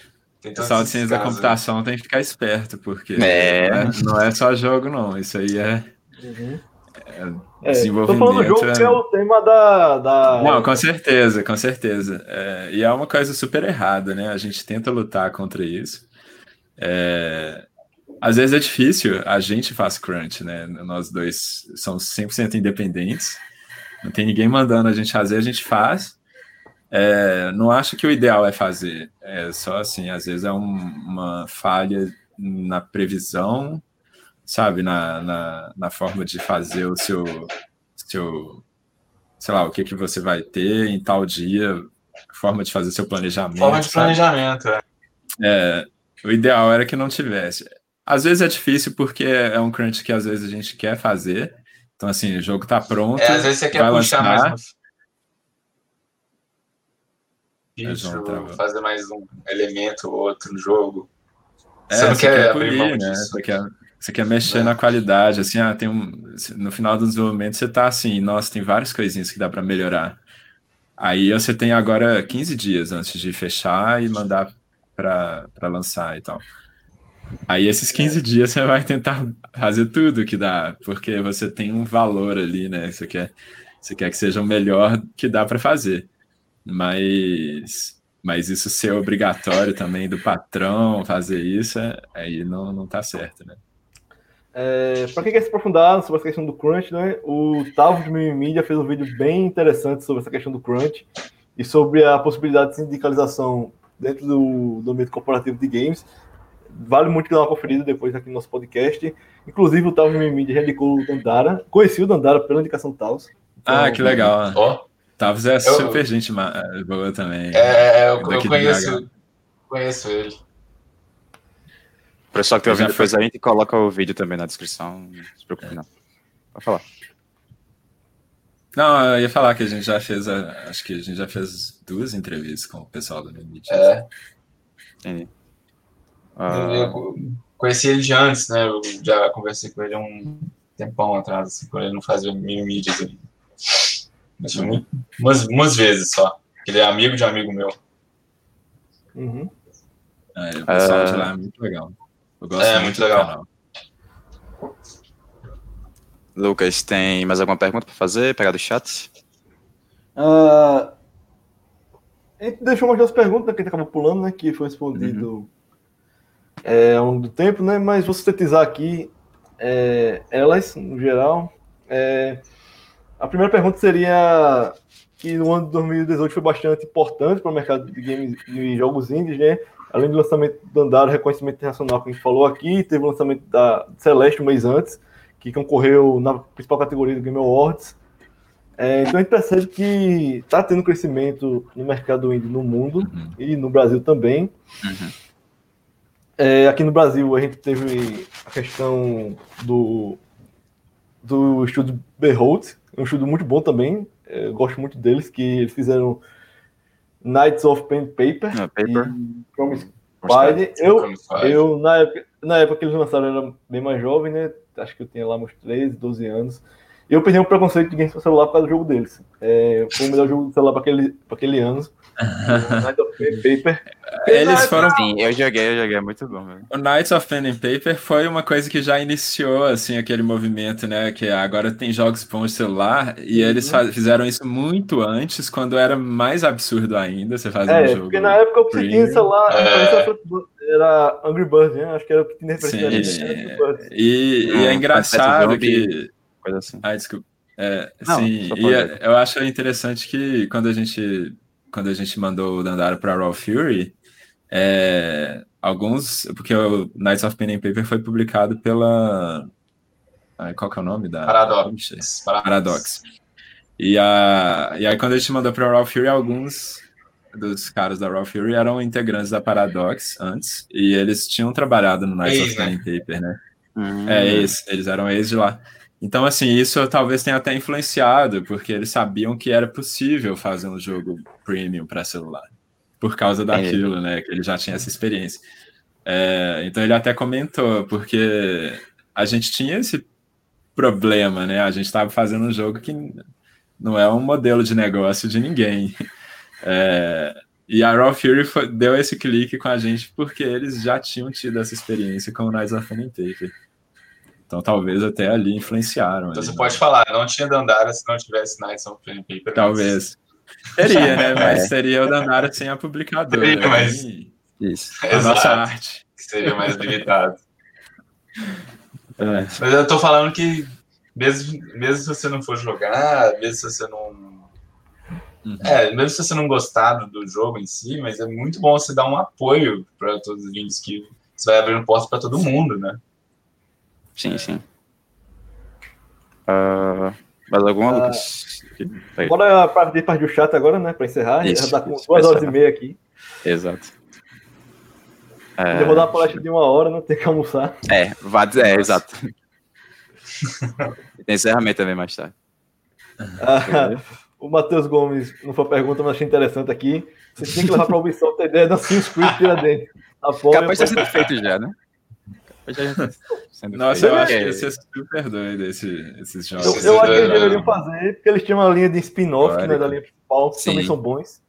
Tem 0.41 0.51
o 0.51 0.55
pessoal 0.55 0.83
de 0.83 0.89
ciência 0.89 1.17
da 1.17 1.23
computação 1.23 1.83
tem 1.83 1.95
que 1.95 2.03
ficar 2.03 2.19
esperto, 2.19 2.77
porque 2.77 3.13
é. 3.15 3.69
Não, 3.69 3.77
é, 3.77 3.91
não, 4.03 4.21
é, 4.21 4.31
só 4.31 4.53
jogo, 4.55 4.89
não. 4.89 5.17
Isso 5.17 5.37
aí 5.37 5.57
é. 5.57 5.83
Uhum. 6.23 6.59
É, 7.61 7.71
desenvolvimento. 7.71 8.19
Tô 8.19 8.25
falando 8.25 8.43
do 8.43 8.59
jogo 8.59 8.71
é... 8.71 8.73
que 8.73 8.83
é 8.83 8.89
o 8.89 9.03
tema 9.03 9.41
da, 9.41 9.97
da. 9.99 10.41
Não, 10.43 10.63
com 10.63 10.75
certeza, 10.75 11.43
com 11.43 11.57
certeza. 11.57 12.23
É, 12.27 12.69
e 12.71 12.83
é 12.83 12.91
uma 12.91 13.07
coisa 13.07 13.33
super 13.33 13.63
errada, 13.63 14.15
né? 14.15 14.29
A 14.29 14.37
gente 14.37 14.65
tenta 14.65 14.91
lutar 14.91 15.31
contra 15.31 15.63
isso. 15.63 16.07
É, 16.77 17.65
às 18.21 18.37
vezes 18.37 18.53
é 18.53 18.59
difícil, 18.59 19.21
a 19.25 19.39
gente 19.39 19.73
faz 19.73 19.97
crunch, 19.97 20.43
né? 20.43 20.65
Nós 20.67 21.11
dois 21.11 21.69
somos 21.75 22.03
100% 22.05 22.55
independentes. 22.55 23.37
Não 24.03 24.11
tem 24.11 24.25
ninguém 24.25 24.47
mandando 24.47 24.89
a 24.89 24.93
gente 24.93 25.11
fazer, 25.11 25.37
a 25.37 25.41
gente 25.41 25.63
faz. 25.63 26.17
É, 26.91 27.51
não 27.53 27.71
acho 27.71 27.95
que 27.95 28.05
o 28.05 28.11
ideal 28.11 28.45
é 28.45 28.51
fazer. 28.51 29.11
É 29.21 29.51
só 29.51 29.77
assim, 29.77 30.09
às 30.09 30.25
vezes 30.25 30.43
é 30.43 30.51
um, 30.51 30.59
uma 30.59 31.47
falha 31.47 32.13
na 32.37 32.81
previsão, 32.81 33.81
sabe, 34.45 34.83
na, 34.83 35.21
na, 35.21 35.73
na, 35.75 35.89
forma 35.89 36.25
de 36.25 36.37
fazer 36.37 36.85
o 36.85 36.95
seu, 36.95 37.23
seu, 37.95 38.63
sei 39.39 39.53
lá, 39.53 39.63
o 39.63 39.71
que, 39.71 39.83
que 39.83 39.95
você 39.95 40.19
vai 40.19 40.41
ter 40.41 40.87
em 40.87 41.01
tal 41.01 41.25
dia, 41.25 41.81
forma 42.33 42.63
de 42.63 42.71
fazer 42.71 42.91
seu 42.91 43.07
planejamento. 43.07 43.59
Forma 43.59 43.79
de 43.79 43.89
planejamento, 43.89 44.67
é. 44.69 44.81
é. 45.41 45.85
O 46.23 46.31
ideal 46.31 46.71
era 46.71 46.85
que 46.85 46.95
não 46.95 47.09
tivesse. 47.09 47.65
Às 48.05 48.23
vezes 48.23 48.41
é 48.41 48.47
difícil 48.47 48.93
porque 48.95 49.25
é 49.25 49.59
um 49.59 49.71
crunch 49.71 50.03
que 50.03 50.11
às 50.11 50.25
vezes 50.25 50.47
a 50.47 50.51
gente 50.51 50.75
quer 50.75 50.97
fazer, 50.97 51.55
então, 52.03 52.09
assim, 52.09 52.35
o 52.35 52.41
jogo 52.41 52.67
tá 52.67 52.81
pronto. 52.81 53.21
É, 53.21 53.27
às 53.27 53.43
vezes 53.43 53.59
você 53.59 53.69
quer 53.69 53.89
puxar 53.89 54.21
lançar. 54.21 54.49
mais 54.49 54.75
é, 57.79 58.55
fazer 58.55 58.81
mais 58.81 59.09
um 59.09 59.25
elemento 59.47 60.09
ou 60.09 60.13
outro 60.13 60.51
no 60.51 60.59
jogo. 60.59 61.09
É, 61.89 61.95
você 61.95 62.05
não 62.05 62.15
quer, 62.17 62.47
quer 62.47 62.53
polir, 62.53 62.97
né? 62.97 63.15
Você 63.15 63.41
quer, 63.41 63.61
você 63.97 64.11
quer 64.11 64.25
mexer 64.25 64.57
é. 64.57 64.63
na 64.63 64.75
qualidade, 64.75 65.39
assim, 65.39 65.59
ah, 65.59 65.73
tem 65.73 65.87
um, 65.87 66.11
no 66.57 66.71
final 66.73 66.97
do 66.97 67.07
desenvolvimento 67.07 67.55
você 67.55 67.69
tá 67.69 67.87
assim, 67.87 68.19
nossa, 68.19 68.51
tem 68.51 68.61
várias 68.61 68.91
coisinhas 68.91 69.31
que 69.31 69.39
dá 69.39 69.49
para 69.49 69.61
melhorar. 69.61 70.19
Aí 70.97 71.31
você 71.31 71.53
tem 71.53 71.71
agora 71.71 72.21
15 72.21 72.53
dias 72.57 72.91
antes 72.91 73.19
de 73.19 73.31
fechar 73.31 74.03
e 74.03 74.09
mandar 74.09 74.53
para 74.93 75.47
lançar 75.69 76.17
e 76.17 76.21
tal. 76.21 76.37
Aí 77.47 77.67
esses 77.67 77.91
15 77.91 78.21
dias 78.21 78.51
você 78.51 78.63
vai 78.65 78.83
tentar 78.83 79.27
fazer 79.53 79.87
tudo 79.87 80.25
que 80.25 80.37
dá, 80.37 80.75
porque 80.83 81.21
você 81.21 81.49
tem 81.49 81.71
um 81.73 81.83
valor 81.83 82.37
ali, 82.37 82.69
né? 82.69 82.91
Você 82.91 83.07
quer, 83.07 83.31
você 83.81 83.95
quer 83.95 84.09
que 84.09 84.17
seja 84.17 84.41
o 84.41 84.45
melhor 84.45 85.01
que 85.15 85.27
dá 85.27 85.45
para 85.45 85.59
fazer. 85.59 86.07
Mas, 86.65 88.01
mas 88.21 88.49
isso 88.49 88.69
ser 88.69 88.93
obrigatório 88.93 89.73
também 89.73 90.07
do 90.07 90.19
patrão 90.19 91.03
fazer 91.03 91.41
isso, 91.41 91.79
é, 91.79 92.01
aí 92.13 92.43
não, 92.43 92.71
não 92.71 92.87
tá 92.87 93.03
certo, 93.03 93.45
né? 93.45 93.55
É, 94.55 95.07
para 95.13 95.23
quem 95.23 95.31
quer 95.31 95.41
se 95.41 95.47
aprofundar 95.47 96.01
sobre 96.03 96.17
essa 96.17 96.27
questão 96.27 96.45
do 96.45 96.53
crunch, 96.53 96.93
né? 96.93 97.17
O 97.23 97.65
Tavo 97.75 98.03
de 98.03 98.11
Mimimídia 98.11 98.63
fez 98.63 98.77
um 98.77 98.85
vídeo 98.85 99.17
bem 99.17 99.45
interessante 99.45 100.03
sobre 100.03 100.21
essa 100.21 100.29
questão 100.29 100.51
do 100.51 100.59
crunch 100.59 101.05
e 101.57 101.63
sobre 101.65 102.03
a 102.03 102.19
possibilidade 102.19 102.71
de 102.71 102.75
sindicalização 102.77 103.71
dentro 103.99 104.25
do, 104.25 104.81
do 104.83 104.91
ambiente 104.91 105.09
corporativo 105.09 105.57
de 105.57 105.67
games 105.67 106.05
vale 106.79 107.09
muito 107.09 107.29
dar 107.29 107.39
uma 107.39 107.47
conferida 107.47 107.83
depois 107.83 108.15
aqui 108.15 108.27
no 108.27 108.33
nosso 108.33 108.49
podcast. 108.49 109.13
Inclusive, 109.47 109.87
o 109.87 109.91
Taos 109.91 110.13
Mídia 110.13 110.61
indicou 110.61 110.99
o 110.99 111.05
Dandara. 111.05 111.65
Conheci 111.69 112.01
o 112.01 112.07
Dandara 112.07 112.39
pela 112.39 112.59
indicação 112.59 112.91
do 112.91 112.97
Taos. 112.97 113.29
Então, 113.61 113.75
ah, 113.75 113.91
que 113.91 114.01
legal. 114.01 114.51
Ó. 114.55 114.73
Oh. 114.73 114.93
Taos 115.17 115.45
é 115.45 115.55
eu, 115.55 115.61
super 115.61 116.05
gente 116.05 116.31
boa 116.31 117.11
também. 117.13 117.51
É, 117.55 118.09
eu, 118.09 118.21
eu 118.21 118.47
conheço, 118.47 119.09
conheço 119.69 120.09
ele. 120.09 120.35
O 122.29 122.33
pessoal 122.33 122.59
que 122.59 122.65
tá 122.65 122.71
ouvindo 122.71 122.87
depois 122.87 123.13
a 123.13 123.21
gente 123.21 123.37
coloca 123.37 123.77
o 123.77 123.91
vídeo 123.91 124.15
também 124.15 124.37
na 124.37 124.45
descrição. 124.45 124.99
Não 125.01 125.23
se 125.37 125.45
preocupe, 125.45 125.75
não. 125.75 125.85
Pode 126.51 126.65
falar. 126.65 126.81
Não, 128.75 129.13
eu 129.13 129.21
ia 129.21 129.29
falar 129.29 129.53
que 129.53 129.63
a 129.63 129.67
gente 129.67 129.83
já 129.83 129.99
fez, 129.99 130.27
acho 130.27 130.83
que 130.83 130.93
a 130.93 130.97
gente 130.97 131.15
já 131.15 131.27
fez 131.27 131.79
duas 131.85 132.15
entrevistas 132.15 132.65
com 132.65 132.79
o 132.79 132.85
pessoal 132.85 133.21
do 133.21 133.29
Limite. 133.29 133.71
É. 133.71 134.03
Entendi. 134.97 135.29
Ah. 136.35 136.69
Eu 136.73 137.17
conheci 137.57 137.87
ele 137.87 138.01
de 138.01 138.13
antes, 138.13 138.49
né? 138.49 138.67
Eu 138.67 138.81
já 139.01 139.29
conversei 139.29 139.69
com 139.69 139.83
ele 139.83 139.93
há 139.93 139.99
um 139.99 140.37
tempão 140.75 141.15
atrás, 141.15 141.47
assim, 141.47 141.67
quando 141.67 141.85
ele 141.85 141.93
não 141.93 142.01
fazia 142.01 142.33
mini-mídias 142.33 143.01
ali. 143.01 143.19
Mas 144.39 144.53
foi 144.53 144.65
muito, 144.65 144.87
umas, 145.19 145.47
umas 145.47 145.75
vezes 145.75 146.11
só. 146.11 146.39
Ele 146.67 146.79
é 146.79 146.85
amigo 146.85 147.15
de 147.15 147.23
um 147.23 147.27
amigo 147.27 147.53
meu. 147.53 147.69
Uhum. 149.15 149.49
É, 150.35 150.49
o 150.57 150.65
pessoal 150.65 151.05
de 151.05 151.11
lá 151.13 151.29
é 151.29 151.37
muito 151.37 151.61
legal. 151.61 151.91
Eu 152.41 152.47
gosto 152.47 152.63
é, 152.63 152.73
muito, 152.79 152.83
muito 152.83 153.01
legal. 153.01 153.47
Lucas, 156.35 156.81
tem 156.81 157.25
mais 157.25 157.39
alguma 157.39 157.57
pergunta 157.57 157.85
para 157.85 157.93
fazer? 157.93 158.35
Pegar 158.35 158.51
do 158.51 158.57
chat? 158.57 159.11
Uh, 160.17 160.91
a 162.39 162.43
gente 162.45 162.63
deixou 162.63 162.89
umas 162.89 162.97
duas 162.97 163.11
perguntas 163.11 163.47
né, 163.47 163.53
que 163.53 163.61
a 163.61 163.63
gente 163.63 163.73
acabou 163.73 163.85
pulando, 163.85 164.21
né? 164.23 164.31
Que 164.31 164.51
foi 164.51 164.67
respondido 164.67 165.29
uhum 165.29 165.52
é, 166.63 166.95
ao 166.95 167.05
longo 167.05 167.21
do 167.21 167.29
tempo, 167.29 167.63
né? 167.63 167.77
Mas 167.77 168.05
vou 168.05 168.13
sintetizar 168.13 168.61
aqui 168.61 169.09
é, 169.59 170.21
elas, 170.29 170.75
no 170.75 170.99
geral. 170.99 171.53
É, 171.87 172.39
a 173.19 173.27
primeira 173.27 173.51
pergunta 173.51 173.77
seria 173.77 174.73
que 175.17 175.37
no 175.37 175.53
ano 175.53 175.67
de 175.67 175.71
2018 175.71 176.33
foi 176.33 176.43
bastante 176.43 176.85
importante 176.85 177.41
para 177.41 177.49
o 177.49 177.53
mercado 177.53 177.89
de 177.89 178.01
games 178.01 178.37
de 178.45 178.75
jogos 178.75 179.09
indies, 179.09 179.39
né? 179.39 179.57
Além 179.93 180.09
do 180.09 180.17
lançamento 180.17 180.59
do 180.73 180.81
Andaro, 180.81 181.11
reconhecimento 181.11 181.55
internacional 181.55 182.01
que 182.01 182.09
a 182.09 182.13
gente 182.13 182.21
falou 182.21 182.45
aqui, 182.45 182.83
teve 182.83 183.03
o 183.03 183.07
lançamento 183.07 183.43
da 183.47 183.87
Celeste 183.97 184.41
um 184.41 184.45
mês 184.45 184.65
antes, 184.65 184.99
que 185.39 185.53
concorreu 185.53 186.19
na 186.19 186.39
principal 186.39 186.77
categoria 186.79 187.15
do 187.15 187.21
Game 187.21 187.37
Awards. 187.37 187.95
É, 188.77 189.03
então 189.03 189.15
a 189.15 189.19
gente 189.19 189.29
percebe 189.29 189.67
que 189.67 190.37
está 190.39 190.63
tendo 190.63 190.83
crescimento 190.83 191.65
no 191.75 191.85
mercado 191.85 192.33
indie 192.33 192.49
no 192.49 192.63
mundo 192.63 192.99
uhum. 192.99 193.31
e 193.37 193.55
no 193.55 193.69
Brasil 193.69 194.01
também. 194.01 194.49
Uhum. 194.83 195.09
É, 196.37 196.67
aqui 196.67 196.83
no 196.83 196.91
Brasil 196.91 197.35
a 197.35 197.41
gente 197.41 197.57
teve 197.57 198.27
a 198.45 198.51
questão 198.51 199.37
do, 199.63 200.17
do 201.21 201.63
estúdio 201.65 201.99
Behold, 202.17 202.75
um 202.97 203.03
estúdio 203.03 203.27
muito 203.27 203.45
bom 203.45 203.61
também. 203.61 204.07
É, 204.25 204.49
gosto 204.49 204.79
muito 204.79 204.97
deles, 204.97 205.29
que 205.29 205.41
eles 205.41 205.73
fizeram 205.73 206.21
Knights 207.23 207.63
of 207.65 207.83
Pen 207.83 208.07
Paper, 208.07 208.51
ah, 208.61 208.67
paper. 208.67 209.07
e 209.07 209.43
Promise 209.55 210.73
Eu, 210.77 211.13
eu 211.43 211.77
na, 211.77 211.97
época, 211.97 212.25
na 212.41 212.57
época 212.59 212.79
que 212.79 212.85
eles 212.85 212.95
lançaram, 212.95 213.27
eu 213.27 213.37
era 213.37 213.53
bem 213.69 213.81
mais 213.81 214.01
jovem, 214.01 214.31
né? 214.31 214.51
Acho 214.77 214.95
que 214.95 215.03
eu 215.03 215.07
tinha 215.07 215.27
lá 215.27 215.35
uns 215.35 215.53
13, 215.61 215.97
12 215.97 216.25
anos. 216.25 216.63
Eu 217.09 217.21
perdi 217.21 217.37
um 217.37 217.43
preconceito 217.43 217.89
de 217.89 217.95
games 217.95 218.11
para 218.11 218.21
celular 218.21 218.47
por 218.47 218.53
causa 218.53 218.67
do 218.67 218.69
jogo 218.69 218.85
deles. 218.85 219.21
É, 219.39 219.85
foi 219.91 220.07
o 220.07 220.11
melhor 220.11 220.27
jogo 220.27 220.47
de 220.47 220.53
celular 220.53 220.71
para 220.71 220.81
aquele, 220.81 221.15
aquele 221.29 221.59
ano. 221.59 221.81
Knights 222.19 222.99
of 222.99 223.17
Pen 223.17 223.35
Paper. 223.37 223.81
Eles 224.27 224.65
foram. 224.65 224.89
Sim, 224.91 225.19
eu 225.19 225.31
joguei, 225.31 225.69
eu 225.69 225.81
joguei, 225.81 225.97
é 225.97 226.01
muito 226.01 226.27
bom. 226.27 226.45
Velho. 226.45 226.65
O 226.69 226.77
Knights 226.77 227.11
of 227.11 227.27
Pen 227.27 227.47
and 227.47 227.55
Paper 227.55 227.95
foi 227.95 228.27
uma 228.27 228.43
coisa 228.43 228.69
que 228.69 228.81
já 228.81 228.99
iniciou 228.99 229.65
assim 229.65 229.97
aquele 229.97 230.21
movimento, 230.21 230.87
né? 230.87 231.11
Que 231.11 231.29
agora 231.29 231.71
tem 231.71 231.91
jogos 231.91 232.23
bons 232.23 232.51
de 232.51 232.57
celular 232.57 233.15
e 233.17 233.43
uhum. 233.43 233.49
eles 233.49 233.71
fizeram 233.91 234.25
isso 234.25 234.45
muito 234.45 235.01
antes, 235.01 235.49
quando 235.49 235.77
era 235.77 235.95
mais 235.95 236.43
absurdo 236.43 236.95
ainda. 236.95 237.37
Você 237.37 237.49
fazer 237.51 237.71
é, 237.71 237.83
um 237.83 237.87
jogo. 237.87 238.01
Porque 238.03 238.19
na 238.19 238.35
época 238.35 238.65
que 238.69 238.87
tinha 238.87 239.07
celular 239.07 239.53
é... 239.53 240.73
era 240.73 241.21
Angry 241.25 241.45
Birds, 241.45 241.75
né? 241.75 241.85
Acho 241.85 242.05
que 242.05 242.13
era 242.13 242.21
o 242.21 242.25
que 242.25 242.35
tinha. 242.35 242.57
Sim, 242.59 242.77
e, 243.91 244.51
e 244.53 244.67
é 244.67 244.73
engraçado 244.73 245.57
que. 245.57 246.11
Coisa 246.41 246.59
assim. 246.59 246.79
Ah, 246.83 246.95
desculpa. 246.95 247.25
É, 247.55 247.91
Não, 248.07 248.17
sim, 248.17 248.49
e 248.57 248.73
é, 248.73 248.97
eu 249.01 249.15
acho 249.15 249.43
interessante 249.43 250.07
que 250.07 250.47
quando 250.47 250.67
a 250.67 250.73
gente 250.73 251.35
quando 251.73 251.89
a 251.89 251.93
gente 251.93 252.19
mandou 252.19 252.59
o 252.59 252.63
Dandara 252.63 252.97
para 252.97 253.15
Raw 253.15 253.33
Fury, 253.33 253.95
é, 254.49 255.43
alguns, 255.59 256.27
porque 256.35 256.53
o 256.53 256.89
Knights 256.93 257.23
of 257.23 257.35
Pen 257.35 257.55
and 257.55 257.59
Paper 257.59 257.83
foi 257.83 257.97
publicado 257.97 258.59
pela 258.59 259.49
qual 260.55 260.69
que 260.69 260.77
é 260.77 260.81
o 260.81 260.85
nome 260.85 261.09
da 261.09 261.25
Paradox. 261.25 262.23
Paradox. 262.23 263.01
E, 263.79 263.97
a, 263.97 264.75
e 264.77 264.85
aí 264.85 264.95
quando 264.97 265.13
a 265.13 265.17
gente 265.17 265.31
mandou 265.31 265.51
para 265.51 265.71
Raw 265.71 265.83
Fury, 265.83 266.07
alguns 266.07 266.79
dos 267.35 267.71
caras 267.71 267.97
da 267.97 268.07
Raw 268.07 268.23
Fury 268.23 268.53
eram 268.53 268.79
integrantes 268.79 269.31
da 269.31 269.41
Paradox 269.41 270.19
antes, 270.21 270.67
e 270.71 270.93
eles 270.93 271.27
tinham 271.27 271.51
trabalhado 271.51 272.05
no 272.05 272.15
Knights 272.15 272.49
of 272.49 272.55
Pen 272.55 272.75
and 272.75 272.77
Paper, 272.77 273.19
né? 273.19 273.39
Hum. 273.75 274.07
É, 274.07 274.27
ex, 274.35 274.63
eles 274.67 274.85
eram 274.85 275.09
ex 275.09 275.29
de 275.29 275.35
lá. 275.35 275.59
Então, 276.03 276.25
assim, 276.25 276.49
isso 276.49 276.85
talvez 276.89 277.23
tenha 277.23 277.37
até 277.37 277.55
influenciado, 277.55 278.43
porque 278.43 278.73
eles 278.73 278.89
sabiam 278.89 279.37
que 279.37 279.49
era 279.49 279.65
possível 279.65 280.35
fazer 280.35 280.67
um 280.67 280.77
jogo 280.77 281.17
premium 281.45 281.85
para 281.85 282.03
celular, 282.03 282.43
por 282.99 283.15
causa 283.15 283.45
daquilo, 283.45 283.95
é. 283.95 284.01
né? 284.01 284.21
Que 284.21 284.29
ele 284.29 284.43
já 284.43 284.57
tinha 284.57 284.75
essa 284.75 284.89
experiência. 284.89 285.39
É, 286.03 286.61
então, 286.65 286.83
ele 286.83 286.91
até 286.91 287.13
comentou, 287.13 287.85
porque 287.85 288.77
a 289.15 289.23
gente 289.23 289.49
tinha 289.49 289.77
esse 289.77 290.05
problema, 290.75 291.45
né? 291.45 291.61
A 291.61 291.71
gente 291.71 291.85
estava 291.85 292.09
fazendo 292.09 292.43
um 292.47 292.51
jogo 292.51 292.81
que 292.81 292.93
não 293.79 293.97
é 293.97 294.11
um 294.11 294.19
modelo 294.19 294.61
de 294.61 294.75
negócio 294.75 295.29
de 295.29 295.39
ninguém. 295.39 295.95
É, 296.65 297.35
e 297.67 297.83
a 297.83 297.93
Raw 297.93 298.13
Fury 298.13 298.45
foi, 298.45 298.71
deu 298.71 298.95
esse 298.95 299.17
clique 299.17 299.57
com 299.57 299.67
a 299.67 299.77
gente 299.77 300.13
porque 300.15 300.43
eles 300.43 300.81
já 300.81 300.97
tinham 300.97 301.29
tido 301.29 301.59
essa 301.59 301.73
experiência 301.73 302.31
com 302.31 302.43
o 302.43 302.51
Knights 302.51 302.71
of 302.71 302.87
Paper. 302.87 303.51
Então 304.45 304.61
talvez 304.61 305.03
até 305.03 305.27
ali 305.27 305.55
influenciaram. 305.55 306.29
Então 306.29 306.41
ali, 306.41 306.45
você 306.45 306.51
né? 306.51 306.57
pode 306.57 306.77
falar, 306.77 307.05
não 307.09 307.25
tinha 307.25 307.47
Dandara 307.47 307.91
se 307.93 308.03
não 308.07 308.17
tivesse 308.17 308.59
Knights 308.61 308.85
of 308.85 309.01
Pen 309.03 309.23
Paper. 309.23 309.53
Talvez. 309.53 310.17
Seria, 310.75 311.15
né? 311.15 311.33
Mas 311.35 311.63
é. 311.63 311.67
seria 311.67 312.03
o 312.03 312.09
Dandara 312.09 312.51
sem 312.51 312.69
a 312.69 312.77
publicadora. 312.77 313.45
Seria, 313.45 313.67
mas... 313.67 314.03
Isso. 314.59 314.93
A 315.01 315.07
Exato. 315.07 315.27
nossa 315.27 315.49
arte. 315.49 316.05
Seria 316.15 316.55
mais 316.55 316.75
limitado. 316.75 317.35
É. 319.17 319.47
Mas 319.59 319.73
eu 319.73 319.85
tô 319.85 319.99
falando 319.99 320.31
que 320.31 320.65
mesmo, 321.15 321.59
mesmo 321.75 321.97
se 321.97 322.07
você 322.07 322.29
não 322.29 322.41
for 322.41 322.57
jogar, 322.57 323.33
mesmo 323.39 323.55
se 323.55 323.63
você 323.63 323.87
não. 323.87 324.33
Uhum. 325.45 325.57
É, 325.65 325.93
mesmo 325.93 326.09
se 326.09 326.23
você 326.23 326.33
não 326.33 326.47
gostar 326.47 326.93
do 327.05 327.27
jogo 327.27 327.59
em 327.59 327.65
si, 327.65 327.99
mas 327.99 328.19
é 328.19 328.25
muito 328.25 328.59
bom 328.59 328.71
você 328.71 328.95
dar 328.95 329.09
um 329.09 329.17
apoio 329.17 329.85
para 329.99 330.19
todos 330.21 330.45
os 330.45 330.51
vídeos 330.51 330.79
que 330.79 331.05
você 331.35 331.51
vai 331.51 331.59
abrindo 331.59 331.85
porta 331.85 332.07
para 332.07 332.19
todo 332.19 332.39
mundo, 332.39 332.79
né? 332.79 332.97
Sim, 334.15 334.37
sim. 334.37 334.61
Uh, 336.47 337.13
mais 337.49 337.63
alguma, 337.63 337.91
uh, 337.91 337.95
Lucas? 337.95 338.63
Bora 339.27 339.67
partir 339.67 340.01
para 340.03 340.23
o 340.23 340.27
chat 340.27 340.53
agora, 340.55 340.79
né? 340.79 340.93
Para 340.93 341.05
encerrar. 341.05 341.45
Isso, 341.45 341.67
já 341.67 341.79
tá 341.79 341.85
com 341.85 341.95
isso, 341.95 342.07
duas 342.07 342.25
horas 342.25 342.43
e 342.43 342.47
meia 342.47 342.69
aqui. 342.69 342.97
Exato. 343.45 343.91
É... 345.57 345.81
Eu 345.81 345.85
vou 345.85 345.95
dar 345.95 346.05
uma 346.05 346.11
palestra 346.11 346.41
de 346.41 346.49
uma 346.49 346.65
hora, 346.65 346.89
não 346.89 347.01
tem 347.01 347.17
que 347.17 347.27
almoçar. 347.27 347.77
É, 347.91 348.11
vai, 348.21 348.47
é 348.57 348.75
exato. 348.75 349.15
tem 351.25 351.35
encerramento 351.35 351.77
também 351.77 351.95
mais 351.95 352.15
tarde. 352.15 352.33
Ah, 353.39 353.95
o 354.39 354.49
Matheus 354.49 354.87
Gomes 354.87 355.33
não 355.43 355.53
foi 355.53 355.65
pergunta, 355.65 356.01
mas 356.01 356.15
achei 356.15 356.27
interessante 356.27 356.71
aqui. 356.71 357.07
Você 357.35 357.55
tem 357.55 357.65
que 357.65 357.71
levar 357.71 357.85
para 357.85 357.95
o 357.95 357.99
Ubisoft 357.99 358.41
a 358.41 358.45
ideia 358.45 358.67
da 358.67 358.77
Sims 358.77 359.07
Creed 359.09 359.61
dentro. 359.61 359.93
Apoio, 360.21 360.53
Capaz 360.59 360.79
de 360.79 360.85
ter 360.85 360.87
sido 360.87 361.05
feito 361.05 361.35
já, 361.37 361.59
né? 361.59 361.71
Nossa, 363.71 364.07
eu 364.07 364.15
acho 364.15 364.31
que 364.31 364.39
ia 364.39 364.53
ser 364.53 364.71
super 364.71 365.29
doido 365.29 365.63
esse, 365.63 366.15
esses 366.19 366.47
jogos. 366.47 366.83
Eu, 366.83 366.93
eu 366.93 367.01
acho 367.01 367.11
que 367.11 367.17
eles 367.17 367.29
deveriam 367.29 367.63
fazer, 367.63 368.13
porque 368.15 368.29
eles 368.29 368.43
tinham 368.43 368.59
uma 368.59 368.73
linha 368.73 368.89
de 368.89 368.99
spin-off, 368.99 369.55
né, 369.67 369.77
da 369.77 369.87
linha 369.87 370.01
principal, 370.01 370.51
que 370.51 370.61
Sim. 370.61 370.71
também 370.71 370.85
são 370.85 370.97
bons. 370.97 371.41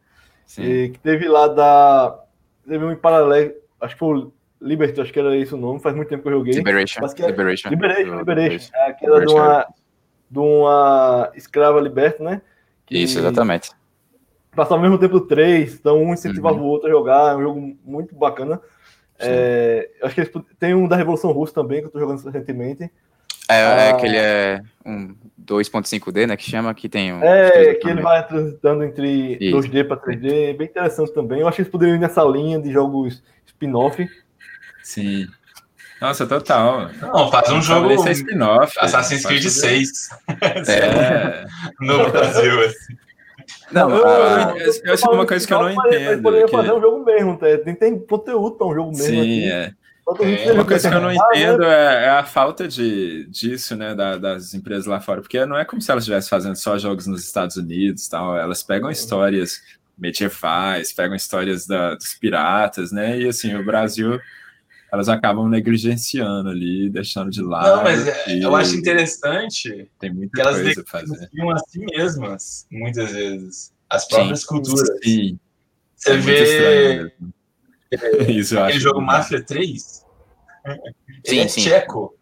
E, 0.58 0.90
que 0.90 0.98
teve 0.98 1.28
lá 1.28 1.48
da. 1.48 2.20
Teve 2.66 2.84
um 2.84 2.92
em 2.92 2.96
paralelo, 2.96 3.52
acho 3.80 3.94
que 3.94 3.98
foi 3.98 4.18
o 4.18 4.32
Liberty, 4.60 5.00
acho 5.00 5.12
que 5.12 5.18
era 5.18 5.36
isso 5.36 5.56
o 5.56 5.58
nome, 5.58 5.80
faz 5.80 5.94
muito 5.94 6.08
tempo 6.08 6.22
que 6.22 6.28
eu 6.28 6.38
joguei. 6.38 6.54
Liberation. 6.54 7.00
Mas 7.02 7.12
que 7.12 7.22
era, 7.22 7.30
Liberation. 7.30 7.68
Liberation, 7.68 8.18
Liberation. 8.18 8.70
É, 8.74 8.92
que 8.92 9.06
era 9.06 9.26
de 9.26 9.32
uma, 9.32 9.66
de 10.30 10.38
uma 10.38 11.32
escrava 11.34 11.80
liberta, 11.80 12.22
né? 12.22 12.42
Que 12.86 12.98
isso, 12.98 13.18
exatamente. 13.18 13.70
Passava 14.54 14.76
ao 14.76 14.82
mesmo 14.82 14.98
tempo 14.98 15.20
três, 15.20 15.74
então 15.74 16.02
um 16.02 16.14
incentivava 16.14 16.56
uhum. 16.56 16.62
o 16.62 16.66
outro 16.66 16.88
a 16.88 16.90
jogar, 16.90 17.32
é 17.32 17.36
um 17.36 17.42
jogo 17.42 17.76
muito 17.84 18.14
bacana. 18.14 18.60
É, 19.28 19.90
acho 20.02 20.14
que 20.14 20.20
eles, 20.22 20.32
tem 20.58 20.74
um 20.74 20.88
da 20.88 20.96
Revolução 20.96 21.32
Russa 21.32 21.54
também, 21.54 21.80
que 21.80 21.86
eu 21.86 21.90
tô 21.90 21.98
jogando 21.98 22.24
recentemente. 22.24 22.90
É, 23.48 23.54
é 23.54 23.64
ah, 23.64 23.80
é 23.82 23.90
aquele 23.90 24.16
é 24.16 24.62
um 24.84 25.14
2.5D, 25.44 26.26
né, 26.26 26.36
que 26.36 26.50
chama, 26.50 26.72
que 26.74 26.88
tem 26.88 27.12
um... 27.12 27.22
É, 27.22 27.74
que 27.74 27.88
ele 27.88 28.00
vai 28.00 28.26
transitando 28.26 28.84
entre 28.84 29.36
Isso. 29.40 29.56
2D 29.56 29.86
para 29.86 29.98
3D, 29.98 30.56
bem 30.56 30.66
interessante 30.66 31.12
também. 31.12 31.40
Eu 31.40 31.48
acho 31.48 31.56
que 31.56 31.62
eles 31.62 31.72
poderiam 31.72 31.96
ir 31.96 32.00
nessa 32.00 32.22
linha 32.24 32.60
de 32.60 32.72
jogos 32.72 33.22
spin-off. 33.46 34.08
Sim. 34.82 35.26
Nossa, 36.00 36.26
total. 36.26 36.90
Não, 37.00 37.30
faz 37.30 37.50
um 37.50 37.62
jogo 37.62 37.90
é 37.90 38.12
spin-off. 38.12 38.78
Assassin's 38.78 39.24
Creed 39.24 39.44
6. 39.44 40.08
É. 40.68 41.44
no 41.80 42.10
Brasil, 42.10 42.60
assim. 42.64 42.96
Não, 43.70 43.90
eu, 43.90 44.06
ah, 44.06 44.54
eu, 44.56 44.66
eu, 44.66 44.94
eu 44.94 45.10
uma 45.12 45.26
coisa 45.26 45.46
que 45.46 45.52
eu 45.52 45.58
não 45.58 45.70
entendo. 45.70 46.22
Poderia 46.22 46.46
que... 46.46 46.52
fazer 46.52 46.72
um 46.72 46.80
jogo 46.80 47.04
mesmo, 47.04 47.36
tá? 47.38 47.46
tem, 47.58 47.74
tem 47.74 47.98
conteúdo 47.98 48.56
para 48.56 48.66
um 48.66 48.74
jogo 48.74 48.90
mesmo. 48.90 49.04
Sim, 49.04 49.20
aqui. 49.20 49.50
é. 49.50 49.72
É, 50.20 50.52
uma 50.52 50.66
coisa 50.66 50.90
que 50.90 50.94
eu 50.94 51.00
não 51.00 51.10
entendo 51.10 51.64
é, 51.64 52.04
é, 52.04 52.08
a 52.10 52.24
falta 52.24 52.68
de, 52.68 53.26
disso, 53.30 53.74
né, 53.74 53.94
da, 53.94 54.18
das 54.18 54.52
empresas 54.52 54.84
lá 54.84 55.00
fora, 55.00 55.22
porque 55.22 55.46
não 55.46 55.56
é 55.56 55.64
como 55.64 55.80
se 55.80 55.90
elas 55.90 56.02
estivessem 56.02 56.28
fazendo 56.28 56.56
só 56.56 56.76
jogos 56.76 57.06
nos 57.06 57.24
Estados 57.24 57.56
Unidos 57.56 58.06
tal, 58.06 58.36
elas 58.36 58.62
pegam 58.62 58.90
histórias 58.90 59.62
medievais, 59.96 60.92
pegam 60.92 61.16
histórias 61.16 61.66
da, 61.66 61.94
dos 61.94 62.12
piratas, 62.14 62.92
né, 62.92 63.18
e 63.18 63.28
assim, 63.28 63.54
o 63.54 63.64
Brasil, 63.64 64.20
elas 64.92 65.08
acabam 65.08 65.48
negligenciando 65.48 66.48
ali, 66.50 66.88
deixando 66.88 67.30
de 67.30 67.42
lado. 67.42 67.76
Não, 67.76 67.82
mas 67.82 68.06
é, 68.06 68.44
eu 68.44 68.54
acho 68.54 68.76
interessante 68.76 69.90
tem 69.98 70.12
muita 70.12 70.32
que 70.34 70.40
elas 70.40 70.62
coisa 70.62 70.84
fazer. 70.86 71.28
assim 71.54 71.84
mesmas, 71.90 72.66
muitas 72.70 73.12
vezes, 73.12 73.72
as 73.90 74.06
próprias 74.06 74.40
sim, 74.40 74.46
culturas. 74.46 74.88
Sim. 75.02 75.38
Você 75.96 76.10
é 76.10 76.16
vê 76.16 77.12
Isso, 78.28 78.58
Aquele 78.58 78.80
jogo 78.80 79.00
Mafia 79.00 79.42
3? 79.42 80.04
Sim, 81.24 81.38
é 81.40 81.48
sim. 81.48 81.60
tcheco. 81.62 82.16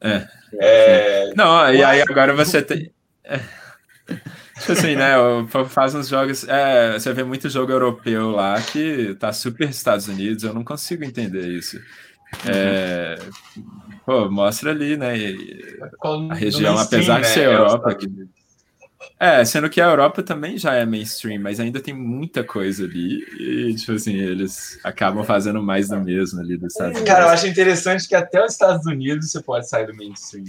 É. 0.00 0.28
é. 0.60 1.34
Não, 1.34 1.72
e 1.72 1.82
aí 1.82 2.02
agora 2.02 2.34
você 2.34 2.62
tem. 2.62 2.92
É. 4.56 4.60
Tipo 4.60 4.72
assim, 4.72 4.96
né? 4.96 5.14
Faz 5.68 5.94
uns 5.94 6.08
jogos. 6.08 6.46
É, 6.48 6.98
você 6.98 7.12
vê 7.12 7.24
muito 7.24 7.48
jogo 7.48 7.72
europeu 7.72 8.30
lá 8.30 8.60
que 8.60 9.14
tá 9.16 9.32
super 9.32 9.68
Estados 9.68 10.08
Unidos, 10.08 10.44
eu 10.44 10.54
não 10.54 10.64
consigo 10.64 11.04
entender 11.04 11.46
isso. 11.48 11.78
É, 12.46 13.16
pô, 14.04 14.28
mostra 14.30 14.70
ali, 14.70 14.96
né? 14.96 15.14
A 16.30 16.34
região, 16.34 16.78
apesar 16.78 17.20
de 17.20 17.28
ser 17.28 17.44
Europa. 17.44 17.94
Que... 17.94 18.08
É, 19.18 19.44
sendo 19.44 19.70
que 19.70 19.80
a 19.80 19.86
Europa 19.86 20.22
também 20.22 20.58
já 20.58 20.74
é 20.74 20.84
mainstream, 20.84 21.40
mas 21.40 21.60
ainda 21.60 21.80
tem 21.80 21.94
muita 21.94 22.42
coisa 22.42 22.84
ali. 22.84 23.24
E, 23.38 23.74
tipo 23.76 23.92
assim, 23.92 24.16
eles 24.16 24.78
acabam 24.82 25.24
fazendo 25.24 25.62
mais 25.62 25.88
do 25.88 26.00
mesmo 26.00 26.40
ali 26.40 26.56
dos 26.56 26.72
Estados 26.72 26.96
Unidos. 26.96 27.08
Cara, 27.08 27.26
eu 27.26 27.28
acho 27.30 27.46
interessante 27.46 28.08
que 28.08 28.14
até 28.14 28.44
os 28.44 28.52
Estados 28.52 28.86
Unidos 28.86 29.30
você 29.30 29.42
pode 29.42 29.68
sair 29.68 29.86
do 29.86 29.94
mainstream. 29.94 30.44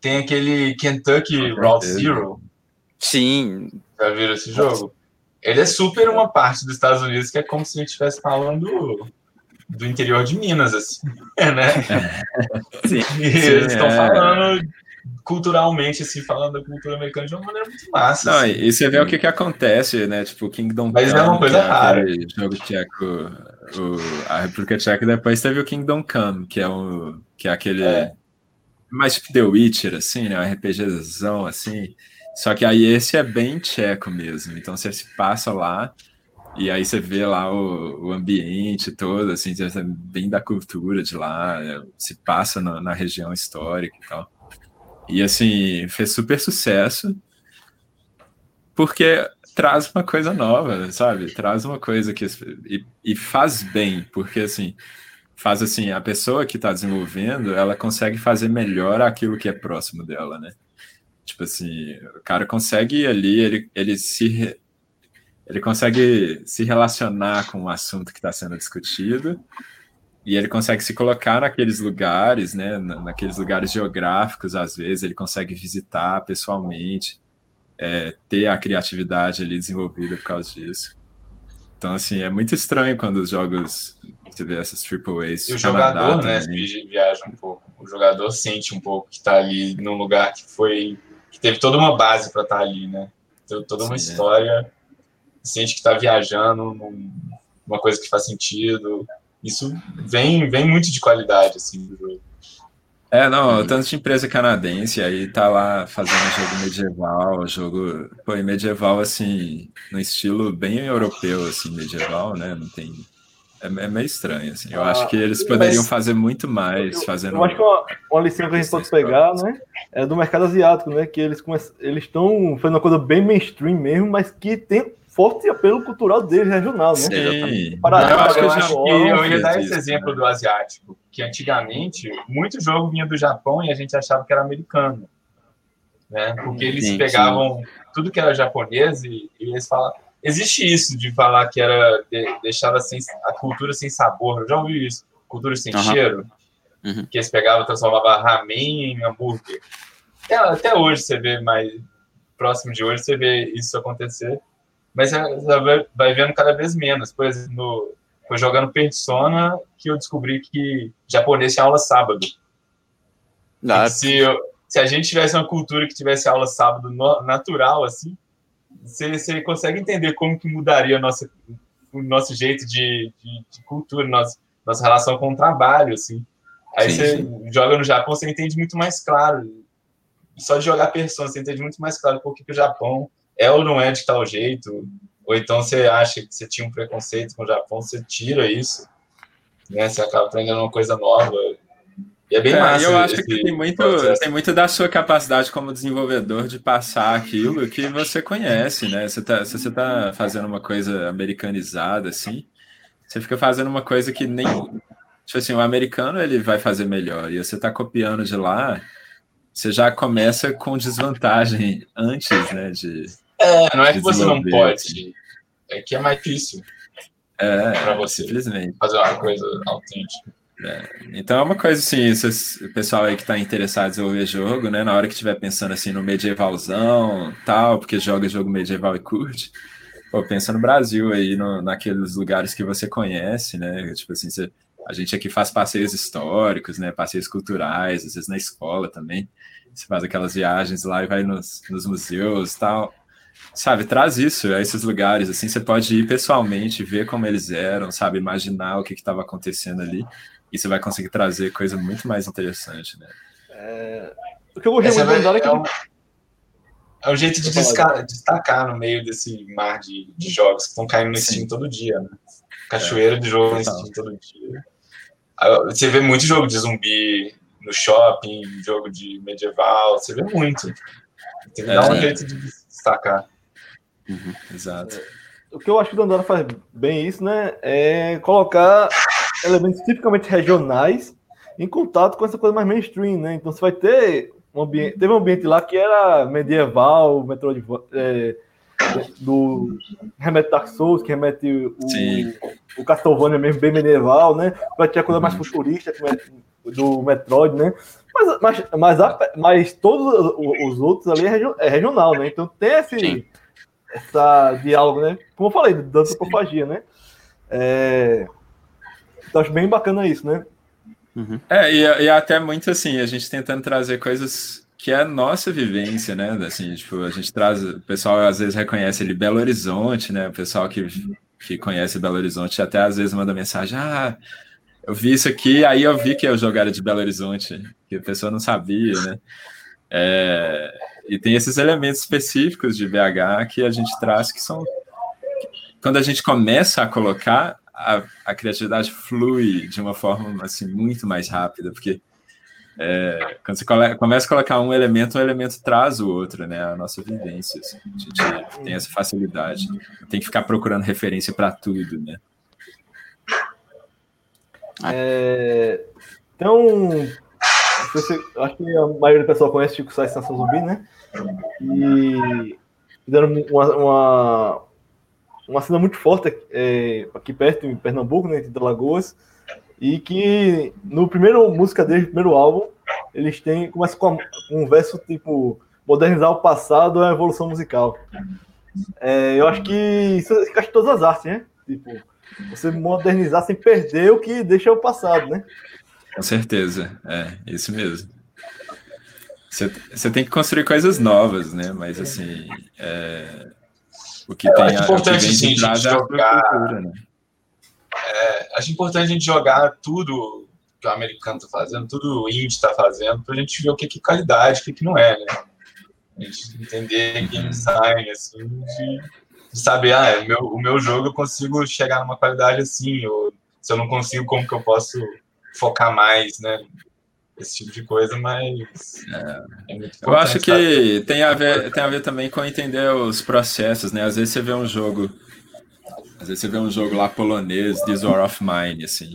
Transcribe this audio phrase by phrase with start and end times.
[0.00, 2.40] Tem aquele Kentucky Route Zero.
[3.00, 3.70] Sim.
[3.98, 4.94] Já viram esse jogo?
[5.42, 8.20] Ele é super uma parte dos Estados Unidos que é como se a gente estivesse
[8.20, 9.10] falando
[9.68, 11.00] do interior de Minas, assim,
[11.38, 11.72] né?
[12.86, 13.96] Sim, e eles estão é...
[13.96, 14.68] falando
[15.24, 18.30] culturalmente, assim, falando da cultura americana de uma maneira muito massa.
[18.30, 18.50] Não, assim.
[18.50, 20.24] e você vê o que que acontece, né?
[20.24, 22.04] Tipo, Kingdom Mas Come, é uma coisa é rara.
[22.36, 23.96] jogo tcheco, o,
[24.28, 27.84] a República Tcheca, depois teve o Kingdom Come, que é, um, que é aquele...
[27.84, 28.12] É.
[28.90, 30.38] Mais tipo The Witcher, assim, né?
[30.38, 31.94] Um RPGzão, assim.
[32.34, 34.56] Só que aí esse é bem tcheco mesmo.
[34.56, 35.94] Então você se passa lá
[36.56, 41.62] e aí você vê lá o, o ambiente todo, assim, bem da cultura de lá,
[41.62, 44.30] é, se passa na, na região histórica e tal.
[45.08, 47.16] E assim, fez super sucesso,
[48.74, 51.32] porque traz uma coisa nova, sabe?
[51.32, 52.26] Traz uma coisa que.
[52.66, 54.74] E, e faz bem, porque assim,
[55.36, 60.04] faz assim, a pessoa que está desenvolvendo, ela consegue fazer melhor aquilo que é próximo
[60.04, 60.52] dela, né?
[61.30, 64.56] Tipo assim, o cara consegue ali, ele, ele se
[65.46, 69.42] ele consegue se relacionar com o assunto que está sendo discutido
[70.24, 75.54] e ele consegue se colocar naqueles lugares, né, naqueles lugares geográficos, às vezes, ele consegue
[75.54, 77.20] visitar pessoalmente,
[77.78, 80.96] é, ter a criatividade ali desenvolvida por causa disso.
[81.78, 83.98] Então, assim, é muito estranho quando os jogos,
[84.30, 85.48] você vê essas triple A's.
[85.48, 87.62] E o jogador, né, viaja um pouco.
[87.78, 90.98] O jogador sente um pouco que está ali num lugar que foi,
[91.40, 93.08] teve toda uma base para estar tá ali, né?
[93.46, 94.12] Teve toda uma Sim, é.
[94.12, 94.70] história, é.
[95.42, 96.74] sente que está viajando
[97.66, 99.06] numa coisa que faz sentido,
[99.42, 99.72] isso
[100.06, 102.20] vem, vem muito de qualidade, assim, do jogo.
[103.10, 109.00] É, não, tanto de empresa canadense, aí tá lá fazendo jogo medieval, jogo, pô, medieval,
[109.00, 112.94] assim, no estilo bem europeu, assim, medieval, né, não tem,
[113.62, 117.02] é, é meio estranho, assim, eu ah, acho que eles poderiam fazer muito mais, eu,
[117.02, 117.36] fazendo...
[117.36, 119.60] Eu acho que uma, uma lição que a gente pode pegar, né,
[119.92, 121.42] é do mercado asiático, né, que eles
[121.78, 126.48] eles estão fazendo uma coisa bem mainstream mesmo, mas que tem forte apelo cultural dele
[126.48, 126.98] regional, né?
[127.00, 127.78] Sim.
[127.80, 131.22] Para eu acho que eu, acho que eu ia dar esse exemplo do asiático, que
[131.22, 135.08] antigamente muito jogo vinha do Japão e a gente achava que era americano,
[136.08, 136.34] né?
[136.44, 137.64] Porque eles sim, pegavam sim.
[137.92, 139.92] tudo que era japonês e, e, eles falam
[140.22, 144.56] existe isso de falar que era de, deixava sem a cultura sem sabor, eu já
[144.56, 145.82] ouvi isso, cultura sem uhum.
[145.82, 146.26] cheiro,
[146.84, 147.06] uhum.
[147.06, 149.60] que eles pegavam e transformavam ramen em hambúrguer.
[150.24, 151.70] Até, até hoje você vê mais
[152.36, 154.40] próximo de hoje você vê isso acontecer
[154.94, 157.12] mas você vai vendo cada vez menos.
[157.12, 157.94] Por exemplo,
[158.26, 162.20] foi jogando Persona que eu descobri que japonês tinha aula sábado.
[163.68, 167.84] Ah, se, eu, se a gente tivesse uma cultura que tivesse aula sábado no, natural,
[167.84, 168.16] assim,
[168.82, 171.30] você, você consegue entender como que mudaria a nossa,
[171.92, 176.24] o nosso jeito de, de, de cultura, nossa, nossa relação com o trabalho, assim.
[176.76, 177.52] Aí sim, você sim.
[177.52, 179.64] joga no Japão, você entende muito mais claro.
[180.36, 183.64] Só de jogar Persona, você entende muito mais claro porque que o Japão é ou
[183.64, 184.88] não é de tal jeito,
[185.24, 188.88] ou então você acha que você tinha um preconceito com o Japão, você tira isso,
[189.68, 189.88] né?
[189.88, 191.36] Você acaba aprendendo uma coisa nova.
[192.30, 192.84] E é bem é, massa.
[192.84, 193.82] Eu acho que tem muito,
[194.20, 199.08] tem muito da sua capacidade como desenvolvedor de passar aquilo que você conhece, né?
[199.08, 202.46] Você tá, se você está fazendo uma coisa americanizada, assim,
[203.06, 204.46] você fica fazendo uma coisa que nem.
[205.26, 208.80] Tipo assim, o americano ele vai fazer melhor, e você está copiando de lá,
[209.52, 212.70] você já começa com desvantagem antes, né?
[212.70, 213.06] De,
[213.40, 215.14] é, não é que você não pode,
[215.70, 216.62] é que é mais difícil
[217.38, 218.76] é, para você simplesmente.
[218.78, 220.39] fazer uma coisa autêntica.
[220.62, 222.12] É, então é uma coisa assim,
[222.64, 224.84] o pessoal aí que está interessado em desenvolver jogo, né?
[224.84, 229.50] Na hora que estiver pensando assim no medievalzão, tal, porque joga jogo medieval e curte,
[230.10, 233.92] pô, pensa no Brasil aí, no, naqueles lugares que você conhece, né?
[233.94, 234.52] Tipo assim, você,
[234.86, 236.92] a gente aqui faz passeios históricos, né?
[236.92, 239.28] Passeios culturais, às vezes na escola também.
[239.74, 242.92] Você faz aquelas viagens lá e vai nos, nos museus tal
[243.54, 247.90] sabe, traz isso a esses lugares, assim, você pode ir pessoalmente, ver como eles eram,
[247.90, 250.04] sabe, imaginar o que estava acontecendo ali,
[250.52, 253.08] e você vai conseguir trazer coisa muito mais interessante, né?
[253.50, 254.12] É...
[254.54, 255.48] O que eu gostei muito é, é, que...
[255.48, 255.62] é, um,
[257.04, 260.86] é um jeito de destacar, destacar no meio desse mar de, de jogos que estão
[260.86, 261.32] caindo no Sim.
[261.32, 262.08] Steam todo dia, né?
[262.68, 264.64] Cachoeira é, de jogo no Steam todo dia.
[265.66, 270.66] Você vê muito jogo de zumbi no shopping, jogo de medieval, você vê muito.
[271.54, 272.00] Tem que dar um é.
[272.00, 273.26] jeito de destacar.
[274.08, 274.96] Uhum, exato.
[274.96, 275.20] É,
[275.52, 277.54] o que eu acho que o Dandara faz bem isso, né?
[277.62, 278.88] É colocar
[279.44, 281.16] elementos tipicamente regionais
[281.58, 283.34] em contato com essa coisa mais mainstream, né?
[283.34, 288.36] Então você vai ter um ambiente, teve um ambiente lá que era medieval, Metroid é,
[289.20, 289.76] do
[290.18, 292.32] remete Dark Souls, que remete o, Sim.
[292.78, 294.54] o Castlevania mesmo, bem medieval, né?
[294.78, 295.92] Vai ter a coisa mais futurista
[296.64, 297.72] do Metroid, né?
[298.14, 302.26] Mas, mas, mas, a, mas todos os outros ali é, é regional, né?
[302.26, 303.24] Então tem esse, Sim.
[303.92, 305.18] essa diálogo, né?
[305.36, 306.82] Como eu falei, da antropofagia, né?
[307.48, 308.26] É,
[309.30, 310.44] então acho bem bacana isso, né?
[311.16, 311.40] Uhum.
[311.48, 315.52] É, e, e até muito assim, a gente tentando trazer coisas que é a nossa
[315.52, 316.30] vivência, né?
[316.46, 320.28] Assim, tipo, a gente traz, o pessoal às vezes reconhece ele Belo Horizonte, né?
[320.28, 320.86] O pessoal que,
[321.46, 324.16] que conhece Belo Horizonte até às vezes manda mensagem, ah,
[324.86, 328.00] eu vi isso aqui, aí eu vi que eu jogava de Belo Horizonte, que a
[328.00, 329.18] pessoa não sabia, né?
[329.90, 330.72] É,
[331.08, 334.64] e tem esses elementos específicos de BH que a gente traz que são
[335.82, 341.06] quando a gente começa a colocar a, a criatividade flui de uma forma assim muito
[341.06, 342.00] mais rápida, porque
[342.78, 343.64] é, quando você
[343.96, 346.62] começa a colocar um elemento, um elemento traz o outro, né?
[346.62, 347.60] A nossa vivência.
[347.60, 349.66] Assim, a gente tem essa facilidade.
[350.08, 352.16] Tem que ficar procurando referência para tudo, né?
[354.84, 355.84] É,
[356.36, 356.90] então,
[358.38, 360.86] acho que a maioria do pessoal conhece Chico Sainz Estação Zumbi, né?
[361.60, 362.58] E
[363.04, 364.62] fizeram uma, uma,
[365.50, 369.16] uma cena muito forte é, aqui perto, em Pernambuco, né, de Lagoas,
[369.80, 372.68] e que no primeiro música deles, primeiro álbum,
[373.12, 374.16] eles têm, começa com
[374.52, 377.98] um verso tipo modernizar o passado é a evolução musical.
[379.00, 381.44] É, eu acho que isso encaixa em todas as artes, né?
[381.66, 382.00] Tipo,
[382.50, 385.42] você modernizar sem perder o que deixa o passado, né?
[386.14, 388.08] Com certeza, é isso mesmo.
[389.50, 391.72] Você, você tem que construir coisas novas, né?
[391.72, 392.48] Mas assim,
[392.78, 393.50] é,
[394.30, 396.42] o que tem acho importante a, sim, a jogar.
[396.42, 396.92] Cultura, né?
[397.96, 400.48] é, acho importante a gente jogar tudo
[400.80, 403.76] que o americano está fazendo, tudo o indie está fazendo, para a gente ver o
[403.76, 405.26] que é qualidade, o que, que não é, né?
[406.16, 409.02] A gente entender game design, assim, de,
[409.52, 413.32] de saber, ah, o meu, o meu jogo eu consigo chegar numa qualidade assim, ou
[413.60, 414.98] se eu não consigo, como que eu posso
[415.58, 416.58] focar mais, né?
[417.42, 421.88] Esse tipo de coisa, mas é, é eu acho que tem a ver tem a
[421.88, 424.02] ver também com entender os processos, né?
[424.02, 425.10] Às vezes você vê um jogo,
[426.18, 429.14] às vezes você vê um jogo lá polonês, This War of Mine, assim.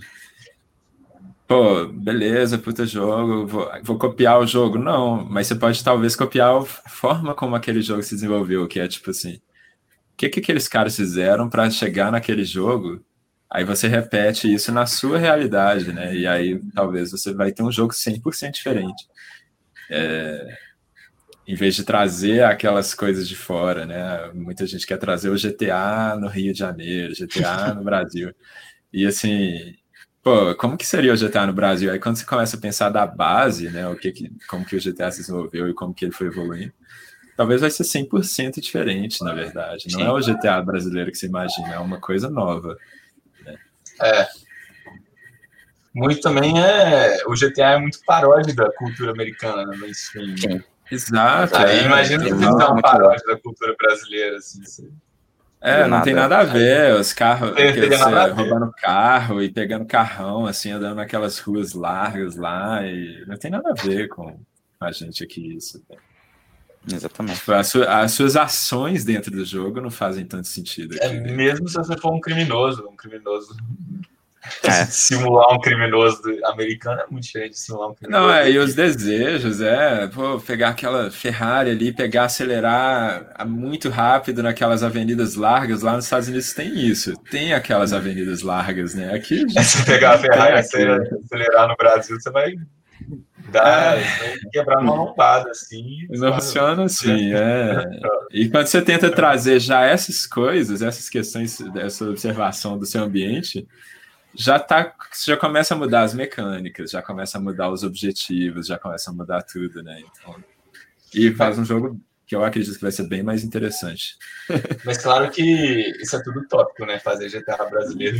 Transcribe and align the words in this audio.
Pô, 1.47 1.85
beleza, 1.87 2.57
puta 2.57 2.85
jogo, 2.87 3.45
vou, 3.45 3.71
vou 3.83 3.97
copiar 3.99 4.39
o 4.39 4.47
jogo. 4.47 4.79
Não, 4.79 5.23
mas 5.29 5.45
você 5.47 5.55
pode 5.55 5.83
talvez 5.83 6.15
copiar 6.15 6.55
a 6.55 6.63
forma 6.63 7.35
como 7.35 7.55
aquele 7.55 7.81
jogo 7.81 8.01
se 8.01 8.15
desenvolveu, 8.15 8.67
que 8.67 8.79
é 8.79 8.87
tipo 8.87 9.11
assim, 9.11 9.35
o 9.35 10.17
que, 10.17 10.29
que 10.29 10.39
aqueles 10.39 10.67
caras 10.67 10.95
fizeram 10.95 11.47
para 11.49 11.69
chegar 11.69 12.11
naquele 12.11 12.43
jogo 12.43 13.03
Aí 13.49 13.63
você 13.63 13.87
repete 13.87 14.51
isso 14.51 14.71
na 14.71 14.85
sua 14.85 15.17
realidade, 15.17 15.93
né? 15.93 16.15
E 16.15 16.27
aí 16.27 16.59
talvez 16.73 17.11
você 17.11 17.33
vai 17.33 17.51
ter 17.51 17.63
um 17.63 17.71
jogo 17.71 17.93
100% 17.93 18.51
diferente. 18.51 19.07
É, 19.89 20.57
em 21.47 21.55
vez 21.55 21.75
de 21.75 21.83
trazer 21.83 22.43
aquelas 22.43 22.93
coisas 22.93 23.27
de 23.27 23.35
fora, 23.35 23.85
né? 23.85 24.31
Muita 24.33 24.65
gente 24.65 24.87
quer 24.87 24.97
trazer 24.97 25.29
o 25.29 25.37
GTA 25.37 26.17
no 26.19 26.27
Rio 26.27 26.51
de 26.51 26.59
Janeiro, 26.59 27.13
GTA 27.13 27.73
no 27.73 27.83
Brasil. 27.85 28.33
E 28.91 29.05
assim, 29.05 29.75
pô, 30.23 30.55
como 30.55 30.75
que 30.75 30.85
seria 30.85 31.13
o 31.13 31.17
GTA 31.17 31.45
no 31.45 31.53
Brasil? 31.53 31.91
Aí 31.91 31.99
quando 31.99 32.15
você 32.15 32.25
começa 32.25 32.57
a 32.57 32.59
pensar 32.59 32.89
da 32.89 33.05
base, 33.05 33.69
né? 33.69 33.87
O 33.87 33.95
que, 33.95 34.11
que 34.11 34.31
como 34.47 34.65
que 34.65 34.75
o 34.75 34.81
GTA 34.81 35.11
se 35.11 35.19
desenvolveu 35.19 35.69
e 35.69 35.73
como 35.73 35.93
que 35.93 36.05
ele 36.05 36.11
foi 36.11 36.27
evoluindo, 36.27 36.73
talvez 37.37 37.61
vai 37.61 37.69
ser 37.69 37.83
100% 37.83 38.59
diferente, 38.59 39.23
na 39.23 39.33
verdade. 39.33 39.85
Não 39.91 40.01
é 40.01 40.11
o 40.11 40.19
GTA 40.19 40.61
brasileiro 40.63 41.11
que 41.11 41.17
você 41.17 41.27
imagina, 41.27 41.75
é 41.75 41.79
uma 41.79 41.99
coisa 41.99 42.27
nova. 42.27 42.75
É. 44.01 44.27
Muito 45.93 46.21
também 46.21 46.61
é. 46.61 47.17
O 47.25 47.33
GTA 47.33 47.71
é 47.71 47.77
muito 47.77 47.99
paródia 48.05 48.53
da 48.53 48.71
cultura 48.73 49.11
americana, 49.11 49.65
né? 49.65 49.87
Enfim. 49.87 50.37
Sim. 50.37 50.63
Exato. 50.91 51.57
Aí 51.57 51.79
é, 51.79 51.85
imagina 51.85 52.23
se 52.23 52.31
fizer 52.31 52.45
uma 52.45 52.81
paródia 52.81 53.25
da 53.25 53.37
cultura 53.37 53.75
brasileira, 53.77 54.37
assim. 54.37 54.61
assim. 54.61 54.91
É, 55.61 55.81
não 55.81 55.89
nada. 55.89 56.03
tem 56.03 56.13
nada 56.13 56.37
a 56.37 56.43
ver, 56.43 56.93
os 56.93 57.11
carros 57.11 57.51
roubando 58.35 58.71
carro 58.73 59.41
e 59.41 59.49
pegando 59.49 59.83
carrão, 59.85 60.45
assim, 60.45 60.69
andando 60.69 60.97
naquelas 60.97 61.39
ruas 61.39 61.73
largas 61.73 62.35
lá, 62.35 62.85
e 62.85 63.23
não 63.25 63.35
tem 63.35 63.49
nada 63.49 63.71
a 63.71 63.73
ver 63.73 64.07
com 64.07 64.39
a 64.79 64.91
gente 64.91 65.23
aqui, 65.23 65.55
isso. 65.55 65.81
Exatamente. 66.91 67.39
Tipo, 67.39 67.53
as, 67.53 67.75
as, 67.75 68.11
suas 68.11 68.35
ações 68.35 69.03
dentro 69.03 69.31
do 69.31 69.43
jogo 69.43 69.81
não 69.81 69.89
fazem 69.89 70.25
tanto 70.25 70.47
sentido. 70.47 70.95
É, 71.01 71.09
mesmo 71.09 71.67
se 71.67 71.75
você 71.75 71.97
for 71.97 72.13
um 72.13 72.19
criminoso, 72.19 72.87
um 72.87 72.95
criminoso. 72.95 73.55
É. 74.63 74.85
Simular 74.85 75.51
um 75.51 75.59
criminoso 75.59 76.21
americano 76.45 77.01
é 77.01 77.07
muito 77.09 77.23
diferente 77.23 77.53
de 77.53 77.59
simular 77.59 77.89
um 77.89 77.95
criminoso. 77.95 78.27
Não, 78.27 78.31
é, 78.31 78.51
e 78.51 78.59
os 78.59 78.75
desejos, 78.75 79.59
é, 79.59 80.07
pô, 80.07 80.39
pegar 80.39 80.69
aquela 80.69 81.09
Ferrari 81.09 81.71
ali, 81.71 81.91
pegar, 81.91 82.25
acelerar 82.25 83.45
muito 83.47 83.89
rápido 83.89 84.43
naquelas 84.43 84.83
avenidas 84.83 85.35
largas, 85.35 85.81
lá 85.81 85.95
nos 85.95 86.05
Estados 86.05 86.27
Unidos 86.27 86.53
tem 86.53 86.79
isso, 86.79 87.17
tem 87.31 87.53
aquelas 87.53 87.91
avenidas 87.91 88.43
largas, 88.43 88.93
né? 88.93 89.15
Aqui. 89.15 89.45
Se 89.63 89.83
pegar 89.83 90.13
a 90.13 90.17
Ferrari 90.19 90.53
e 90.53 90.59
acelerar 90.59 91.67
no 91.67 91.75
Brasil, 91.75 92.19
você 92.19 92.29
vai 92.29 92.53
Dá, 93.49 93.95
é. 93.95 94.37
quebrar 94.51 94.79
uma 94.79 94.95
lombada, 94.95 95.51
assim. 95.51 96.07
Não 96.09 96.33
funciona 96.33 96.83
assim, 96.83 97.33
é. 97.33 97.83
E 98.31 98.49
quando 98.49 98.67
você 98.67 98.81
tenta 98.81 99.11
trazer 99.11 99.59
já 99.59 99.85
essas 99.85 100.25
coisas, 100.25 100.81
essas 100.81 101.09
questões, 101.09 101.59
essa 101.75 102.09
observação 102.09 102.77
do 102.77 102.85
seu 102.85 103.03
ambiente, 103.03 103.67
já 104.33 104.59
tá, 104.59 104.93
já 105.25 105.37
começa 105.37 105.75
a 105.75 105.77
mudar 105.77 106.01
as 106.01 106.13
mecânicas, 106.13 106.91
já 106.91 107.01
começa 107.01 107.37
a 107.37 107.41
mudar 107.41 107.69
os 107.69 107.83
objetivos, 107.83 108.67
já 108.67 108.77
começa 108.77 109.11
a 109.11 109.13
mudar 109.13 109.43
tudo, 109.43 109.83
né? 109.83 110.01
Então, 110.01 110.35
e 111.13 111.31
faz 111.31 111.57
um 111.57 111.63
jogo 111.63 111.99
que 112.27 112.35
eu 112.35 112.43
acredito 112.43 112.75
que 112.75 112.81
vai 112.81 112.91
ser 112.91 113.07
bem 113.07 113.21
mais 113.21 113.43
interessante. 113.43 114.17
Mas 114.83 114.97
claro 114.97 115.29
que 115.29 115.41
isso 116.01 116.15
é 116.15 116.23
tudo 116.23 116.47
tópico, 116.47 116.85
né? 116.85 116.99
Fazer 116.99 117.29
GTA 117.29 117.63
brasileiro. 117.65 118.17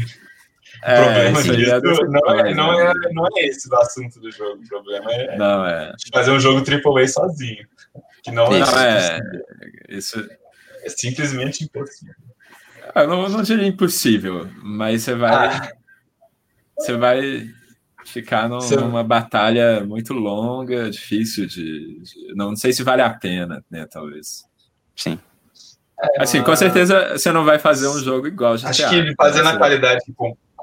O 0.86 0.88
é, 0.88 1.04
problema 1.04 1.42
disso 1.42 1.72
é 1.72 2.08
não, 2.08 2.40
é, 2.40 2.54
não, 2.54 2.80
é, 2.80 2.94
não 3.12 3.26
é 3.26 3.46
esse 3.48 3.68
o 3.68 3.76
assunto 3.76 4.20
do 4.20 4.32
jogo. 4.32 4.62
O 4.64 4.68
problema 4.68 5.12
é, 5.12 5.36
não, 5.36 5.66
é. 5.66 5.92
fazer 6.14 6.30
um 6.30 6.40
jogo 6.40 6.60
AAA 6.60 7.08
sozinho. 7.08 7.68
Que 8.22 8.30
não, 8.30 8.46
é 8.54 8.60
não 8.60 8.80
é, 8.80 9.20
isso 9.90 10.20
é 10.84 10.90
simplesmente 10.90 11.64
impossível. 11.64 12.14
Ah, 12.94 13.02
eu 13.02 13.08
não, 13.08 13.28
não 13.28 13.42
diria 13.42 13.66
impossível, 13.66 14.48
mas 14.62 15.02
você 15.02 15.16
vai. 15.16 15.48
Ah. 15.48 15.72
Você 16.78 16.96
vai 16.96 17.50
ficar 18.06 18.48
no, 18.48 18.62
você... 18.62 18.76
numa 18.76 19.04
batalha 19.04 19.84
muito 19.84 20.14
longa, 20.14 20.90
difícil 20.92 21.48
de, 21.48 22.00
de, 22.00 22.36
Não 22.36 22.56
sei 22.56 22.74
se 22.74 22.84
vale 22.84 23.02
a 23.02 23.10
pena, 23.10 23.66
né? 23.72 23.88
Talvez. 23.90 24.46
Sim. 24.96 25.18
É, 26.00 26.22
assim, 26.22 26.44
com 26.44 26.56
certeza 26.56 27.18
você 27.18 27.32
não 27.32 27.44
vai 27.44 27.58
fazer 27.58 27.88
um 27.88 27.98
jogo 27.98 28.28
igual 28.28 28.56
GTA. 28.56 28.70
Acho 28.70 28.90
que 28.90 29.16
fazer 29.16 29.42
na 29.42 29.58
qualidade 29.58 30.04
que 30.06 30.14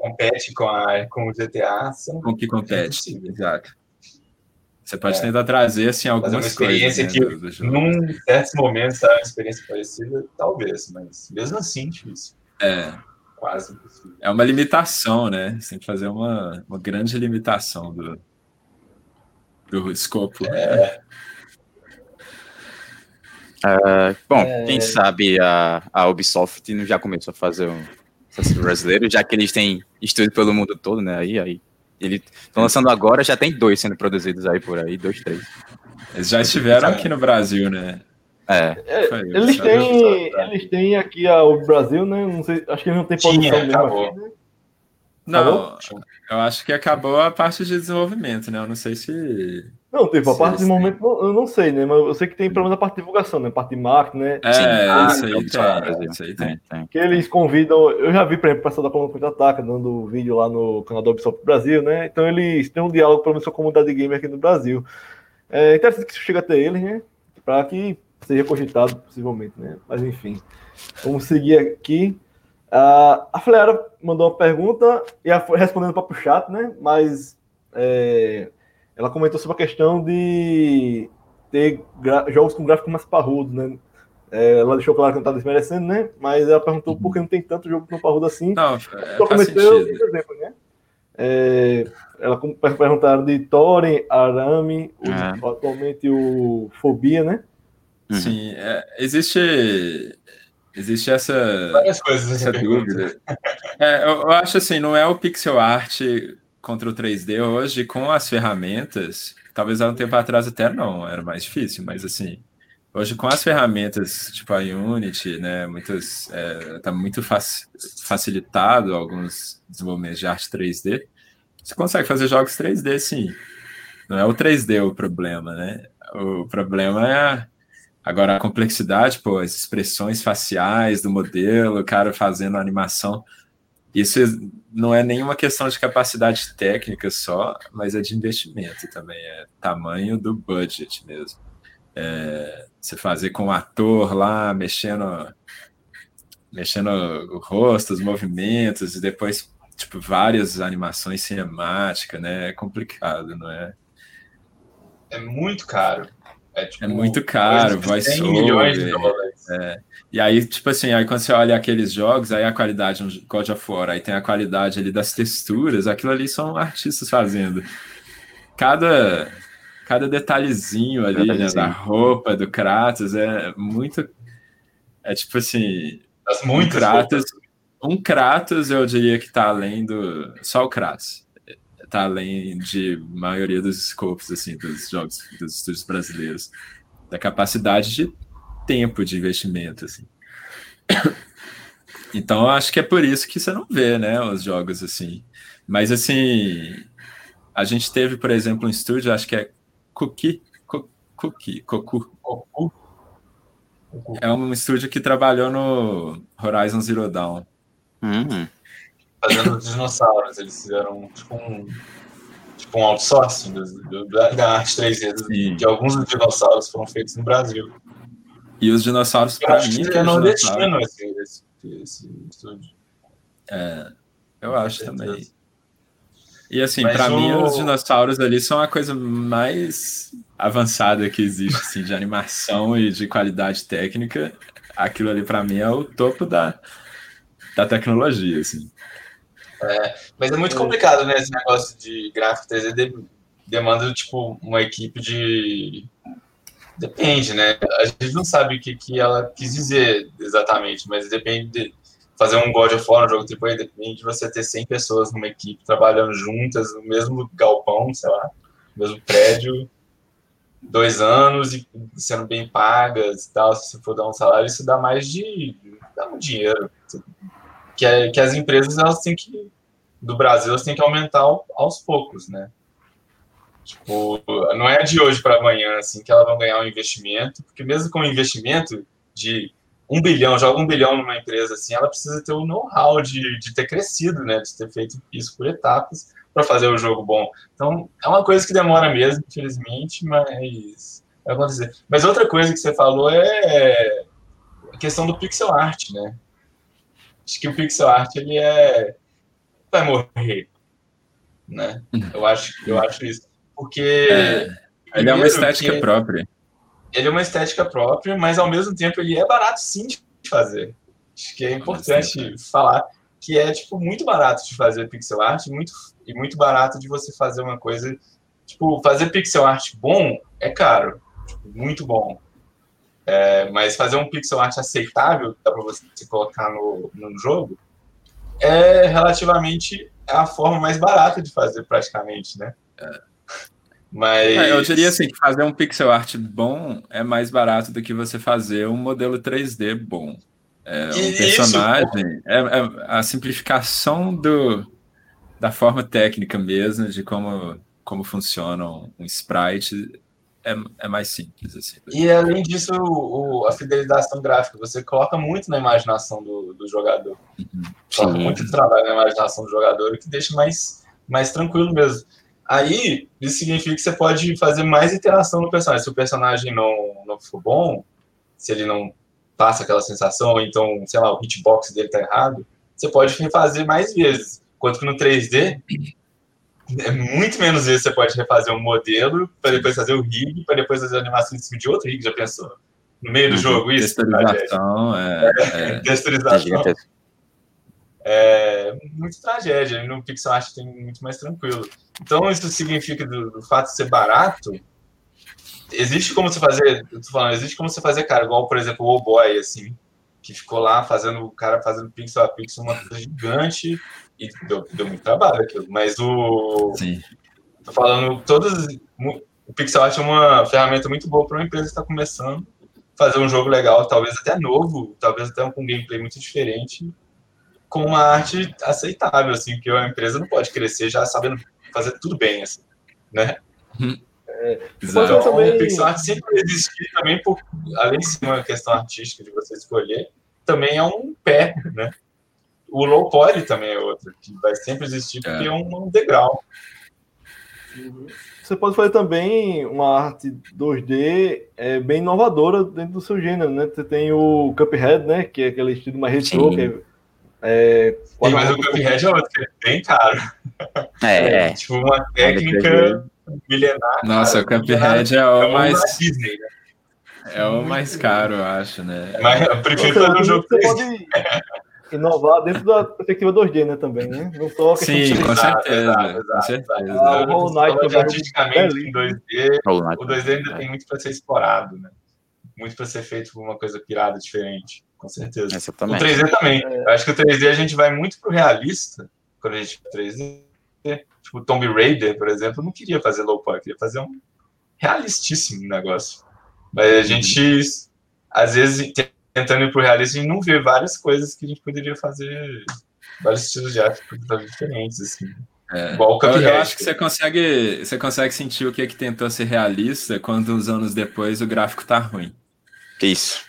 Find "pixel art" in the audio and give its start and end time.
105.19-106.01, 295.19-295.91, 297.55-298.15, 314.89-315.47, 319.11-319.77, 324.11-324.59, 335.53-336.17, 390.03-390.53, 409.53-409.97, 425.59-425.97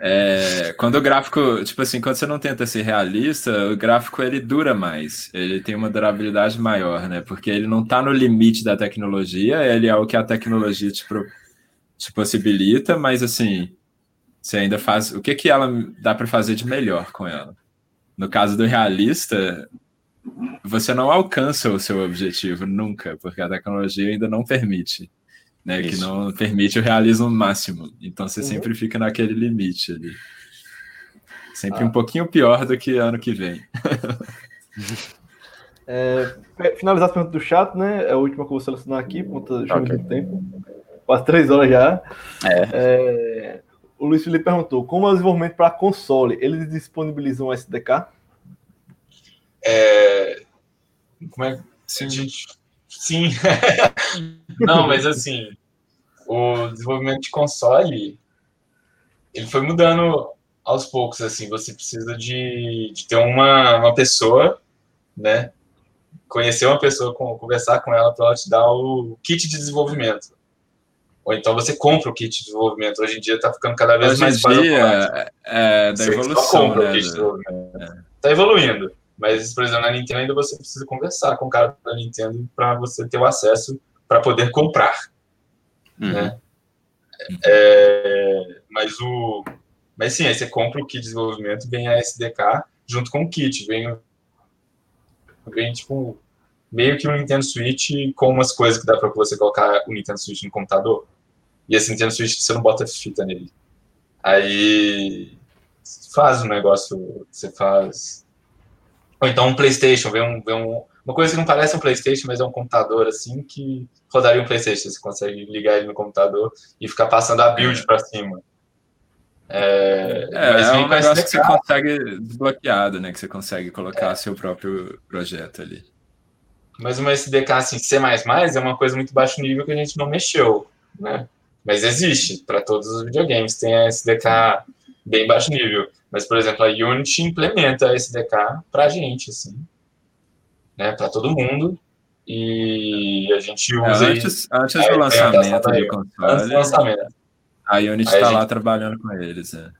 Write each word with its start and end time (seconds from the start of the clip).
É, 0.00 0.72
quando 0.74 0.94
o 0.94 1.00
gráfico, 1.00 1.62
tipo 1.64 1.82
assim, 1.82 2.00
quando 2.00 2.14
você 2.14 2.26
não 2.26 2.38
tenta 2.38 2.64
ser 2.66 2.82
realista, 2.82 3.68
o 3.68 3.76
gráfico 3.76 4.22
ele 4.22 4.38
dura 4.40 4.72
mais, 4.72 5.28
ele 5.34 5.60
tem 5.60 5.74
uma 5.74 5.90
durabilidade 5.90 6.60
maior, 6.60 7.08
né? 7.08 7.20
Porque 7.20 7.50
ele 7.50 7.66
não 7.66 7.82
está 7.82 8.00
no 8.00 8.12
limite 8.12 8.62
da 8.62 8.76
tecnologia, 8.76 9.64
ele 9.64 9.88
é 9.88 9.96
o 9.96 10.06
que 10.06 10.16
a 10.16 10.22
tecnologia 10.22 10.90
te, 10.92 11.04
te 11.96 12.12
possibilita, 12.12 12.96
mas 12.96 13.22
assim, 13.22 13.74
você 14.40 14.58
ainda 14.58 14.78
faz. 14.78 15.12
O 15.12 15.20
que, 15.20 15.34
que 15.34 15.50
ela 15.50 15.68
dá 16.00 16.14
para 16.14 16.26
fazer 16.26 16.54
de 16.54 16.66
melhor 16.66 17.10
com 17.12 17.26
ela? 17.26 17.56
No 18.16 18.28
caso 18.28 18.56
do 18.56 18.66
realista, 18.66 19.68
você 20.64 20.94
não 20.94 21.10
alcança 21.10 21.70
o 21.70 21.78
seu 21.78 22.04
objetivo 22.04 22.66
nunca, 22.66 23.16
porque 23.20 23.40
a 23.40 23.48
tecnologia 23.48 24.08
ainda 24.10 24.28
não 24.28 24.44
permite 24.44 25.10
né? 25.68 25.82
Isso. 25.82 25.96
Que 25.96 26.00
não 26.00 26.32
permite 26.32 26.78
o 26.78 26.82
realismo 26.82 27.28
máximo. 27.28 27.92
Então 28.00 28.26
você 28.26 28.40
uhum. 28.40 28.46
sempre 28.46 28.74
fica 28.74 28.98
naquele 28.98 29.34
limite 29.34 29.92
ali. 29.92 30.12
Sempre 31.54 31.84
ah. 31.84 31.86
um 31.86 31.90
pouquinho 31.90 32.26
pior 32.26 32.64
do 32.64 32.78
que 32.78 32.96
ano 32.96 33.18
que 33.18 33.34
vem. 33.34 33.62
é, 35.86 36.34
finalizar 36.78 37.08
as 37.08 37.14
perguntas 37.14 37.38
do 37.38 37.46
chat, 37.46 37.76
né? 37.76 38.06
É 38.06 38.12
a 38.12 38.16
última 38.16 38.44
que 38.44 38.46
eu 38.46 38.58
vou 38.58 38.60
selecionar 38.60 38.98
aqui, 38.98 39.22
por 39.22 39.42
conta 39.42 39.58
do 39.58 39.74
okay. 39.74 39.98
tempo. 39.98 40.42
Quase 41.04 41.24
três 41.26 41.50
horas 41.50 41.68
já. 41.68 42.02
É. 42.44 42.68
É, 42.72 43.62
o 43.98 44.06
Luiz 44.06 44.24
Felipe 44.24 44.44
perguntou: 44.44 44.84
como 44.86 45.06
é 45.06 45.10
o 45.10 45.12
desenvolvimento 45.12 45.54
para 45.54 45.70
console? 45.70 46.38
Eles 46.40 46.70
disponibilizam 46.70 47.48
o 47.48 47.52
SDK? 47.52 48.06
É, 49.62 50.42
como 51.30 51.46
é? 51.46 51.62
Sim. 51.86 52.08
Gente, 52.08 52.46
sim. 52.88 53.30
Não, 54.60 54.86
mas 54.86 55.06
assim, 55.06 55.50
o 56.26 56.68
desenvolvimento 56.68 57.22
de 57.22 57.30
console 57.30 58.18
ele 59.34 59.46
foi 59.46 59.60
mudando 59.60 60.30
aos 60.64 60.86
poucos, 60.86 61.20
assim, 61.20 61.48
você 61.48 61.72
precisa 61.72 62.16
de, 62.16 62.92
de 62.94 63.06
ter 63.06 63.16
uma, 63.16 63.76
uma 63.76 63.94
pessoa, 63.94 64.60
né, 65.16 65.50
conhecer 66.28 66.66
uma 66.66 66.78
pessoa, 66.78 67.14
conversar 67.14 67.80
com 67.80 67.94
ela 67.94 68.12
para 68.12 68.26
ela 68.26 68.34
te 68.34 68.50
dar 68.50 68.66
o 68.70 69.18
kit 69.22 69.48
de 69.48 69.56
desenvolvimento. 69.56 70.36
Ou 71.24 71.34
então 71.34 71.54
você 71.54 71.76
compra 71.76 72.10
o 72.10 72.14
kit 72.14 72.38
de 72.38 72.44
desenvolvimento. 72.46 73.02
Hoje 73.02 73.18
em 73.18 73.20
dia 73.20 73.34
está 73.34 73.52
ficando 73.52 73.76
cada 73.76 73.96
vez 73.96 74.12
Hoje 74.12 74.20
mais 74.20 74.40
fácil. 74.40 74.64
É, 74.64 75.30
é, 75.44 75.92
da 75.92 76.04
evolução, 76.06 76.74
né? 76.74 76.98
Está 78.16 78.30
evoluindo. 78.30 78.90
Mas, 79.18 79.52
por 79.52 79.64
exemplo, 79.64 79.82
na 79.82 79.90
Nintendo 79.90 80.20
ainda 80.20 80.34
você 80.34 80.56
precisa 80.56 80.86
conversar 80.86 81.36
com 81.36 81.46
o 81.46 81.50
cara 81.50 81.76
da 81.84 81.94
Nintendo 81.94 82.48
para 82.54 82.76
você 82.76 83.06
ter 83.08 83.18
o 83.18 83.26
acesso 83.26 83.80
para 84.06 84.20
poder 84.20 84.50
comprar. 84.50 85.10
Uhum. 86.00 86.12
Né? 86.12 86.38
É, 87.44 88.60
mas 88.70 88.98
o. 89.00 89.44
Mas 89.96 90.12
sim, 90.12 90.26
aí 90.26 90.34
você 90.34 90.46
compra 90.46 90.80
o 90.80 90.86
kit 90.86 91.00
de 91.00 91.06
desenvolvimento, 91.06 91.68
vem 91.68 91.88
a 91.88 91.98
SDK 91.98 92.62
junto 92.86 93.10
com 93.10 93.24
o 93.24 93.28
kit, 93.28 93.66
vem, 93.66 93.96
vem 95.52 95.72
tipo 95.72 96.16
meio 96.70 96.96
que 96.96 97.08
um 97.08 97.16
Nintendo 97.16 97.44
Switch 97.44 97.90
com 98.14 98.28
umas 98.28 98.52
coisas 98.52 98.80
que 98.80 98.86
dá 98.86 98.96
para 98.96 99.08
você 99.08 99.36
colocar 99.36 99.82
o 99.88 99.92
Nintendo 99.92 100.20
Switch 100.20 100.44
no 100.44 100.50
computador. 100.50 101.06
E 101.68 101.74
esse 101.74 101.90
Nintendo 101.90 102.12
Switch 102.12 102.38
você 102.38 102.52
não 102.52 102.62
bota 102.62 102.86
fita 102.86 103.24
nele. 103.24 103.52
Aí 104.22 105.36
faz 106.14 106.42
um 106.42 106.48
negócio, 106.48 107.26
você 107.30 107.50
faz. 107.50 108.26
Ou 109.20 109.28
então 109.28 109.48
um 109.48 109.54
PlayStation, 109.54 110.10
vê, 110.10 110.20
um, 110.20 110.40
vê 110.40 110.52
um, 110.52 110.82
uma 111.04 111.14
coisa 111.14 111.32
que 111.32 111.38
não 111.38 111.44
parece 111.44 111.76
um 111.76 111.80
PlayStation, 111.80 112.26
mas 112.26 112.40
é 112.40 112.44
um 112.44 112.52
computador 112.52 113.06
assim 113.06 113.42
que 113.42 113.88
rodaria 114.12 114.42
um 114.42 114.46
PlayStation. 114.46 114.90
Você 114.90 115.00
consegue 115.00 115.44
ligar 115.46 115.78
ele 115.78 115.86
no 115.86 115.94
computador 115.94 116.52
e 116.80 116.88
ficar 116.88 117.06
passando 117.06 117.40
a 117.40 117.50
build 117.50 117.84
para 117.84 117.98
cima. 117.98 118.40
É, 119.48 120.28
é, 120.30 120.60
é 120.60 120.72
um 120.72 120.88
negócio 120.88 121.24
que 121.24 121.30
você 121.30 121.42
consegue 121.42 122.20
desbloqueado, 122.20 123.00
né? 123.00 123.12
Que 123.12 123.18
você 123.18 123.26
consegue 123.26 123.70
colocar 123.70 124.10
é. 124.10 124.14
seu 124.14 124.34
próprio 124.34 125.00
projeto 125.08 125.62
ali. 125.62 125.82
Mas 126.78 126.98
uma 126.98 127.12
SDK 127.12 127.52
assim, 127.52 127.78
C++ 127.78 127.96
é 127.96 128.60
uma 128.60 128.76
coisa 128.76 128.94
muito 128.94 129.12
baixo 129.12 129.40
nível 129.40 129.64
que 129.64 129.72
a 129.72 129.76
gente 129.76 129.96
não 129.96 130.06
mexeu, 130.06 130.70
né? 131.00 131.26
Mas 131.64 131.82
existe 131.82 132.44
para 132.46 132.60
todos 132.60 132.86
os 132.86 133.04
videogames, 133.04 133.58
tem 133.58 133.74
a 133.74 133.88
SDK 133.88 134.62
bem 135.04 135.26
baixo 135.26 135.50
nível. 135.50 135.88
Mas, 136.10 136.26
por 136.26 136.38
exemplo, 136.38 136.64
a 136.64 136.68
Unity 136.68 137.22
implementa 137.22 137.90
a 137.90 137.94
SDK 137.94 138.62
para 138.70 138.84
a 138.84 138.88
gente, 138.88 139.30
assim, 139.30 139.58
né? 140.76 140.92
Para 140.92 141.08
todo 141.08 141.30
mundo. 141.30 141.78
E 142.26 143.32
a 143.32 143.40
gente 143.40 143.74
é, 143.74 143.90
usa. 143.90 144.06
É, 144.06 144.10
antes, 144.12 144.48
antes 144.52 144.88
do 144.88 144.98
lançamento 144.98 145.70
do 145.70 145.88
console. 145.88 146.32
Antes 146.32 146.48
do 146.48 146.54
lançamento. 146.54 147.14
A 147.66 147.78
Unity 147.78 148.14
está 148.14 148.30
lá 148.30 148.46
trabalhando 148.46 148.98
com 148.98 149.12
eles. 149.12 149.54
É. 149.54 149.70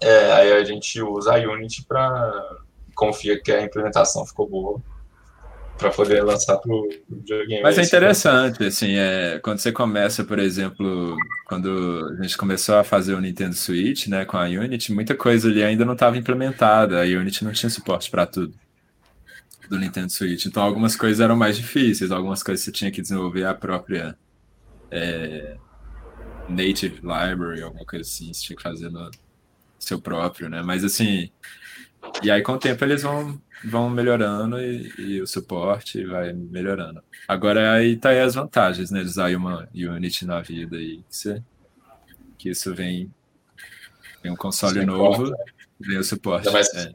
é, 0.00 0.32
aí 0.32 0.52
a 0.52 0.64
gente 0.64 1.00
usa 1.00 1.34
a 1.34 1.38
Unity 1.38 1.84
para 1.86 2.58
confia 2.94 3.40
que 3.40 3.52
a 3.52 3.62
implementação 3.62 4.26
ficou 4.26 4.48
boa 4.48 4.82
para 5.78 5.90
poder 5.90 6.22
lançar 6.22 6.58
para 6.58 6.72
o 6.72 6.88
videogame. 7.08 7.62
Mas 7.62 7.78
é 7.78 7.82
interessante, 7.82 8.64
assim, 8.64 8.96
é, 8.96 9.38
quando 9.38 9.58
você 9.58 9.70
começa, 9.70 10.24
por 10.24 10.38
exemplo, 10.38 11.16
quando 11.46 12.16
a 12.18 12.22
gente 12.22 12.36
começou 12.36 12.74
a 12.74 12.84
fazer 12.84 13.14
o 13.14 13.20
Nintendo 13.20 13.54
Switch, 13.54 14.08
né, 14.08 14.24
com 14.24 14.36
a 14.36 14.44
Unity, 14.44 14.92
muita 14.92 15.14
coisa 15.14 15.48
ali 15.48 15.62
ainda 15.62 15.84
não 15.84 15.92
estava 15.92 16.18
implementada, 16.18 17.00
a 17.00 17.04
Unity 17.04 17.44
não 17.44 17.52
tinha 17.52 17.70
suporte 17.70 18.10
para 18.10 18.26
tudo 18.26 18.52
do 19.70 19.78
Nintendo 19.78 20.10
Switch, 20.10 20.46
então 20.46 20.62
algumas 20.62 20.96
coisas 20.96 21.20
eram 21.20 21.36
mais 21.36 21.56
difíceis, 21.56 22.10
algumas 22.10 22.42
coisas 22.42 22.64
você 22.64 22.72
tinha 22.72 22.90
que 22.90 23.02
desenvolver 23.02 23.44
a 23.44 23.54
própria 23.54 24.16
é, 24.90 25.56
native 26.48 26.96
library, 26.96 27.62
alguma 27.62 27.84
coisa 27.84 28.02
assim, 28.02 28.32
você 28.32 28.46
tinha 28.46 28.56
que 28.56 28.62
fazer 28.62 28.88
no 28.90 29.10
seu 29.78 30.00
próprio, 30.00 30.48
né, 30.48 30.62
mas 30.62 30.84
assim, 30.84 31.30
e 32.22 32.30
aí 32.30 32.40
com 32.42 32.52
o 32.52 32.58
tempo 32.58 32.82
eles 32.82 33.02
vão 33.02 33.38
vão 33.64 33.90
melhorando 33.90 34.60
e, 34.60 34.92
e, 34.98 35.22
o 35.22 35.26
suporte 35.26 36.04
vai 36.04 36.32
melhorando. 36.32 37.02
Agora 37.26 37.72
aí 37.72 37.96
tá 37.96 38.10
aí 38.10 38.20
as 38.20 38.34
vantagens, 38.34 38.90
né? 38.90 39.00
De 39.00 39.06
usar 39.06 39.34
uma 39.34 39.68
Unity 39.74 40.24
na 40.24 40.40
vida 40.40 40.76
aí. 40.76 41.02
Que, 41.10 41.42
que 42.38 42.50
isso 42.50 42.74
vem, 42.74 43.12
vem 44.22 44.32
um 44.32 44.36
console 44.36 44.84
novo, 44.84 45.26
importa. 45.26 45.44
vem 45.80 45.98
o 45.98 46.04
suporte. 46.04 46.48
É. 46.48 46.92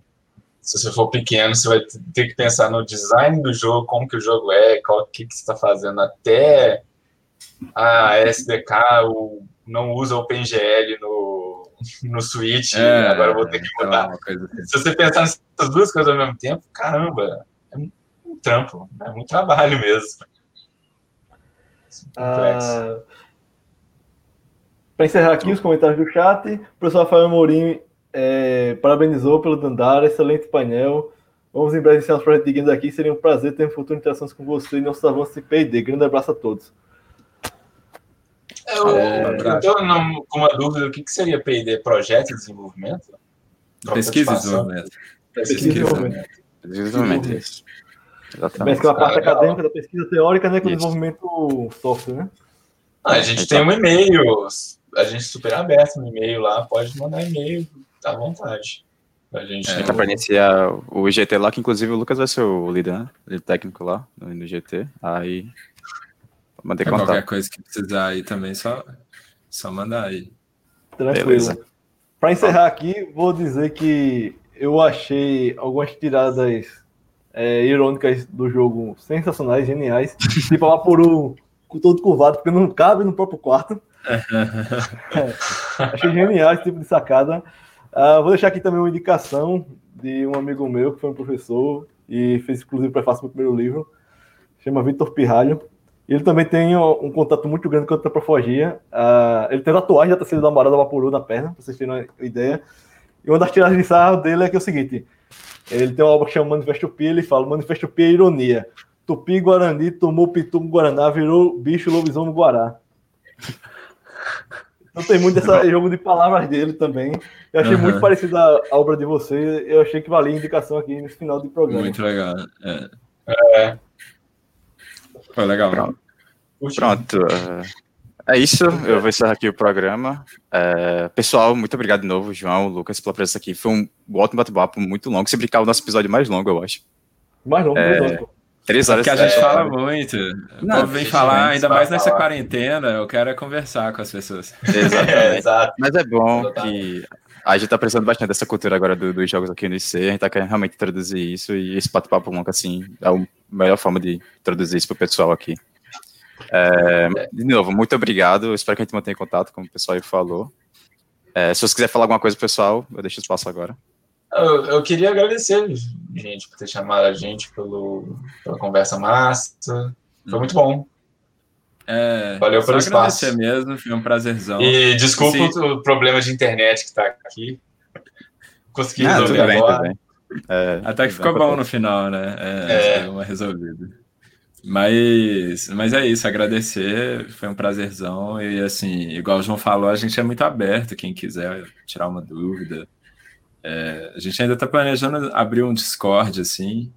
Se 0.61 0.79
você 0.79 0.93
for 0.93 1.09
pequeno, 1.09 1.53
você 1.53 1.67
vai 1.67 1.81
ter 2.13 2.27
que 2.27 2.35
pensar 2.35 2.71
no 2.71 2.85
design 2.85 3.41
do 3.41 3.53
jogo, 3.53 3.85
como 3.85 4.07
que 4.07 4.15
o 4.15 4.21
jogo 4.21 4.49
é, 4.51 4.81
qual 4.81 5.05
que, 5.07 5.25
que 5.25 5.33
você 5.33 5.41
está 5.41 5.57
fazendo, 5.57 5.99
até 5.99 6.83
a 7.75 8.19
SDK 8.19 8.73
o, 9.05 9.45
não 9.67 9.91
usa 9.91 10.15
OpenGL 10.15 10.99
no 11.01 11.32
no 12.03 12.21
Switch, 12.21 12.75
é, 12.75 13.07
agora 13.07 13.31
eu 13.31 13.35
vou 13.35 13.47
ter 13.47 13.61
que 13.61 13.67
mudar. 13.83 14.09
Assim. 14.11 14.65
Se 14.65 14.79
você 14.79 14.95
pensar 14.95 15.21
nessas 15.21 15.73
duas 15.73 15.91
coisas 15.91 16.11
ao 16.11 16.17
mesmo 16.17 16.37
tempo, 16.37 16.63
caramba, 16.73 17.45
é 17.71 17.77
um 17.77 18.37
trampo, 18.41 18.89
é 19.01 19.11
muito 19.11 19.27
trabalho 19.27 19.79
mesmo. 19.79 20.25
Ah, 22.17 22.97
Para 24.97 25.05
encerrar 25.05 25.33
aqui 25.33 25.51
os 25.51 25.59
comentários 25.59 25.97
do 25.97 26.11
chat, 26.11 26.47
o 26.47 26.59
professor 26.79 27.03
Rafael 27.03 27.29
Mourinho 27.29 27.79
é, 28.11 28.75
parabenizou 28.75 29.41
pelo 29.41 29.55
Dandara, 29.55 30.05
excelente 30.05 30.47
painel. 30.47 31.11
Vamos 31.51 31.73
em 31.73 31.81
breve 31.81 31.97
iniciar 31.97 32.15
os 32.17 32.23
projetos 32.23 32.45
de 32.45 32.53
games 32.53 32.69
aqui. 32.69 32.91
Seria 32.91 33.13
um 33.13 33.17
prazer 33.17 33.55
ter 33.55 33.67
um 33.67 33.71
futuro 33.71 33.99
interações 33.99 34.33
com 34.33 34.43
você 34.43 34.77
e 34.77 34.81
nossos 34.81 35.03
avanços 35.03 35.35
de 35.35 35.41
P&D. 35.41 35.81
Grande 35.81 36.03
abraço 36.03 36.31
a 36.31 36.35
todos. 36.35 36.73
Eu, 38.89 38.97
é, 38.97 39.55
estou 39.55 39.75
com 40.27 40.39
uma 40.39 40.49
dúvida, 40.49 40.87
o 40.87 40.91
que, 40.91 41.03
que 41.03 41.11
seria 41.11 41.41
P&D? 41.41 41.77
Projeto 41.79 42.27
de 42.27 42.35
desenvolvimento? 42.35 43.13
Pesquisa 43.93 44.31
e 44.31 44.35
desenvolvimento. 44.35 44.91
Pesquisa 45.33 45.67
e 45.67 45.73
desenvolvimento. 45.73 46.29
Pesquisa 46.61 46.79
e 46.79 46.83
desenvolvimento, 46.83 47.33
isso. 47.33 47.63
Exatamente. 48.35 48.77
Mas 48.77 48.85
a 48.89 48.93
parte 48.93 49.17
ah, 49.17 49.21
acadêmica 49.21 49.63
da 49.63 49.69
pesquisa 49.69 50.09
teórica, 50.09 50.49
né, 50.49 50.59
com 50.59 50.67
o 50.67 50.71
desenvolvimento 50.71 51.69
software, 51.81 52.15
né? 52.15 52.29
Ah, 53.03 53.13
a 53.13 53.21
gente 53.21 53.47
tem 53.47 53.61
um 53.61 53.71
e-mail, 53.71 54.47
a 54.95 55.03
gente 55.03 55.17
é 55.17 55.19
super 55.19 55.53
aberto 55.53 55.97
no 55.97 56.07
e-mail 56.07 56.41
lá, 56.41 56.65
pode 56.65 56.97
mandar 56.97 57.21
e-mail 57.21 57.67
à 58.03 58.15
vontade. 58.15 58.85
A 59.33 59.43
gente 59.45 59.69
é, 59.69 59.83
para 59.83 60.05
iniciar 60.05 60.69
o 60.87 61.09
GT 61.09 61.37
lá, 61.37 61.51
que 61.51 61.59
inclusive 61.59 61.91
o 61.91 61.95
Lucas 61.95 62.19
vai 62.19 62.27
ser 62.27 62.41
o 62.41 62.71
líder, 62.71 62.93
né? 62.93 63.09
Líder 63.27 63.41
técnico 63.41 63.83
lá 63.83 64.07
no 64.17 64.47
GT. 64.47 64.87
Aí 65.01 65.47
Mandei 66.63 66.85
é 66.85 66.89
contato. 66.89 67.07
Qualquer 67.07 67.25
coisa 67.25 67.49
que 67.49 67.61
precisar 67.61 68.07
aí 68.07 68.23
também, 68.23 68.55
só, 68.55 68.83
só 69.49 69.69
mandar 69.69 70.05
aí. 70.05 70.31
Tranquilo. 70.97 71.57
Para 72.19 72.31
encerrar 72.31 72.65
aqui, 72.65 73.11
vou 73.13 73.33
dizer 73.33 73.71
que 73.71 74.35
eu 74.55 74.79
achei 74.79 75.55
algumas 75.57 75.91
tiradas 75.91 76.83
é, 77.33 77.65
irônicas 77.65 78.25
do 78.25 78.49
jogo 78.49 78.95
sensacionais, 78.97 79.67
geniais. 79.67 80.15
tipo 80.47 80.65
a 80.65 80.75
Lapuru 80.75 81.35
todo 81.81 82.01
curvado, 82.01 82.37
porque 82.37 82.51
não 82.51 82.69
cabe 82.69 83.03
no 83.03 83.13
próprio 83.13 83.39
quarto. 83.39 83.81
é, 84.07 85.83
achei 85.83 86.11
genial 86.11 86.53
esse 86.53 86.63
tipo 86.63 86.79
de 86.79 86.85
sacada. 86.85 87.43
Uh, 87.91 88.21
vou 88.21 88.29
deixar 88.29 88.47
aqui 88.47 88.59
também 88.59 88.79
uma 88.79 88.89
indicação 88.89 89.65
de 89.95 90.25
um 90.25 90.35
amigo 90.35 90.67
meu 90.69 90.93
que 90.93 91.01
foi 91.01 91.09
um 91.09 91.13
professor 91.13 91.87
e 92.07 92.39
fez 92.39 92.61
inclusive 92.61 92.91
prefácio 92.91 93.21
para 93.21 93.27
o 93.27 93.31
primeiro 93.31 93.55
livro. 93.55 93.87
Chama 94.59 94.83
Vitor 94.83 95.11
Pirralho. 95.11 95.61
Ele 96.07 96.23
também 96.23 96.45
tem 96.45 96.75
um 96.75 97.11
contato 97.11 97.47
muito 97.47 97.69
grande 97.69 97.87
com 97.87 97.93
a 97.93 97.97
antropofagia. 97.97 98.79
Uh, 98.91 99.51
ele 99.53 99.61
tem 99.61 99.73
tatuagem 99.73 100.11
da 100.11 100.17
terceira 100.17 100.41
namorada 100.41 100.75
Vaporu 100.75 101.09
na 101.09 101.19
perna, 101.19 101.53
pra 101.53 101.63
vocês 101.63 101.77
terem 101.77 101.93
uma 101.93 102.05
ideia. 102.19 102.61
E 103.23 103.29
uma 103.29 103.39
das 103.39 103.51
tiragens 103.51 103.81
de 103.81 103.87
sarro 103.87 104.17
dele 104.17 104.43
é 104.43 104.49
que 104.49 104.55
é 104.55 104.59
o 104.59 104.61
seguinte: 104.61 105.05
ele 105.71 105.93
tem 105.93 106.03
uma 106.03 106.11
obra 106.11 106.27
que 106.27 106.33
chama 106.33 106.49
Manifesto 106.49 106.89
Pi, 106.89 107.05
ele 107.05 107.23
fala: 107.23 107.47
Manifesto 107.47 107.87
Pi 107.87 108.03
é 108.03 108.11
ironia. 108.11 108.67
Tupi 109.05 109.39
Guarani 109.39 109.91
tomou 109.91 110.29
Pitu 110.29 110.59
Guaraná, 110.59 111.09
virou 111.09 111.57
bicho 111.57 111.91
lobisomem 111.91 112.33
Guará. 112.33 112.77
Então 114.91 115.03
tem 115.03 115.19
muito 115.19 115.39
esse 115.39 115.71
jogo 115.71 115.89
de 115.89 115.97
palavras 115.97 116.47
dele 116.47 116.73
também. 116.73 117.13
Eu 117.51 117.61
achei 117.61 117.73
uhum. 117.73 117.81
muito 117.81 117.99
parecida 117.99 118.39
a 118.71 118.77
obra 118.77 118.95
de 118.95 119.03
você. 119.05 119.65
Eu 119.67 119.81
achei 119.81 120.01
que 120.01 120.09
valia 120.09 120.33
a 120.33 120.37
indicação 120.37 120.77
aqui 120.77 121.01
no 121.01 121.09
final 121.09 121.41
do 121.41 121.49
programa. 121.49 121.81
Muito 121.81 122.01
legal. 122.01 122.35
É. 122.63 122.89
é. 123.55 123.79
Foi 125.33 125.45
legal. 125.45 125.71
Pronto. 125.71 125.99
Pronto. 126.75 127.19
É, 128.27 128.35
é 128.35 128.39
isso. 128.39 128.63
Eu 128.63 128.99
vou 128.99 129.09
encerrar 129.09 129.33
aqui 129.33 129.49
o 129.49 129.53
programa. 129.53 130.23
É, 130.51 131.09
pessoal, 131.09 131.55
muito 131.55 131.73
obrigado 131.73 132.01
de 132.01 132.07
novo, 132.07 132.33
João, 132.33 132.67
Lucas, 132.67 132.99
pela 132.99 133.13
presença 133.13 133.37
aqui. 133.37 133.53
Foi 133.53 133.71
um 133.71 133.89
ótimo 134.13 134.37
bate-papo, 134.37 134.79
muito 134.79 135.09
longo. 135.09 135.29
Se 135.29 135.35
brincar, 135.35 135.61
o 135.61 135.65
nosso 135.65 135.83
episódio 135.83 136.09
mais 136.09 136.29
longo, 136.29 136.49
eu 136.49 136.63
acho. 136.63 136.81
Mais 137.45 137.65
longo, 137.65 137.77
é, 137.77 137.99
longo. 137.99 138.29
Três 138.65 138.87
horas. 138.87 139.05
Porque 139.05 139.21
a 139.21 139.27
gente 139.27 139.37
é, 139.37 139.41
fala 139.41 139.65
muito. 139.65 140.17
Não, 140.61 140.87
vem 140.87 141.03
falar, 141.03 141.49
ainda 141.49 141.67
mais 141.67 141.89
nessa 141.89 142.05
falar. 142.05 142.17
quarentena, 142.17 142.87
eu 142.91 143.07
quero 143.07 143.29
é 143.29 143.33
conversar 143.33 143.91
com 143.91 144.01
as 144.01 144.09
pessoas. 144.09 144.53
Exatamente. 144.63 145.11
é, 145.17 145.37
exato. 145.37 145.73
Mas 145.77 145.93
é 145.93 146.03
bom 146.05 146.49
que 146.53 147.05
a 147.45 147.57
gente 147.57 147.69
tá 147.69 147.77
precisando 147.77 148.05
bastante 148.05 148.27
dessa 148.29 148.45
cultura 148.45 148.75
agora 148.75 148.95
do, 148.95 149.13
dos 149.13 149.29
jogos 149.29 149.49
aqui 149.49 149.67
no 149.67 149.75
IC, 149.75 149.97
a 149.97 150.11
gente 150.11 150.19
tá 150.19 150.29
querendo 150.29 150.49
realmente 150.49 150.77
traduzir 150.77 151.33
isso, 151.33 151.55
e 151.55 151.77
esse 151.77 151.91
bate-papo 151.91 152.31
longo, 152.31 152.49
assim, 152.49 152.85
é 153.01 153.09
a 153.09 153.27
melhor 153.51 153.77
forma 153.77 153.99
de 153.99 154.21
traduzir 154.43 154.77
isso 154.77 154.87
pro 154.87 154.95
pessoal 154.95 155.31
aqui. 155.31 155.55
É, 156.51 157.09
de 157.31 157.43
novo, 157.43 157.71
muito 157.71 157.95
obrigado, 157.95 158.53
espero 158.53 158.75
que 158.75 158.81
a 158.81 158.85
gente 158.85 158.93
mantenha 158.93 159.15
contato, 159.15 159.51
como 159.51 159.67
o 159.67 159.69
pessoal 159.69 159.95
aí 159.95 160.01
falou. 160.01 160.51
É, 161.35 161.53
se 161.53 161.67
você 161.67 161.73
quiser 161.73 161.87
falar 161.87 162.05
alguma 162.05 162.19
coisa, 162.19 162.37
pessoal, 162.37 162.85
eu 162.93 163.01
deixo 163.01 163.19
o 163.19 163.21
espaço 163.21 163.49
agora. 163.49 163.75
Eu, 164.31 164.65
eu, 164.65 164.83
queria 164.83 165.09
agradecer, 165.09 165.67
gente, 166.15 166.49
por 166.49 166.57
ter 166.57 166.67
chamado 166.67 167.05
a 167.05 167.13
gente 167.13 167.51
pelo, 167.53 168.17
pela 168.43 168.57
conversa 168.57 168.97
massa. 168.97 169.95
Foi 170.27 170.39
muito 170.39 170.53
bom. 170.53 170.87
É, 171.85 172.37
Valeu 172.39 172.63
pelo 172.65 172.77
espaço. 172.77 173.37
mesmo, 173.37 173.77
foi 173.77 173.93
um 173.93 174.01
prazerzão. 174.01 174.61
E 174.61 174.95
desculpa 174.95 175.37
Sim. 175.51 175.59
o 175.59 175.81
problema 175.81 176.21
de 176.21 176.31
internet 176.31 176.79
que 176.79 176.89
está 176.89 177.03
aqui. 177.25 177.59
Consegui 178.71 179.05
ah, 179.05 179.19
resolver 179.19 179.47
bem, 179.47 179.57
agora. 179.57 179.93
É, 180.49 180.81
Até 180.83 181.07
que 181.07 181.13
ficou 181.13 181.33
bom 181.33 181.55
no 181.55 181.65
final, 181.65 182.09
né? 182.09 182.35
É, 182.39 182.97
é. 182.99 183.09
uma 183.09 183.23
resolvida. 183.23 183.89
Mas, 184.63 185.67
mas 185.67 185.91
é 185.91 186.07
isso, 186.07 186.25
agradecer, 186.25 187.29
foi 187.31 187.49
um 187.49 187.53
prazerzão. 187.53 188.41
E 188.41 188.61
assim, 188.61 189.09
igual 189.09 189.39
o 189.39 189.43
João 189.43 189.57
falou, 189.57 189.89
a 189.89 189.95
gente 189.95 190.17
é 190.17 190.23
muito 190.23 190.41
aberto, 190.41 190.95
quem 190.95 191.13
quiser 191.13 191.65
tirar 191.85 192.07
uma 192.07 192.21
dúvida. 192.21 192.87
É, 193.61 194.13
a 194.15 194.19
gente 194.19 194.41
ainda 194.41 194.53
está 194.53 194.65
planejando 194.65 195.29
abrir 195.33 195.63
um 195.63 195.73
Discord, 195.73 196.39
assim, 196.39 196.91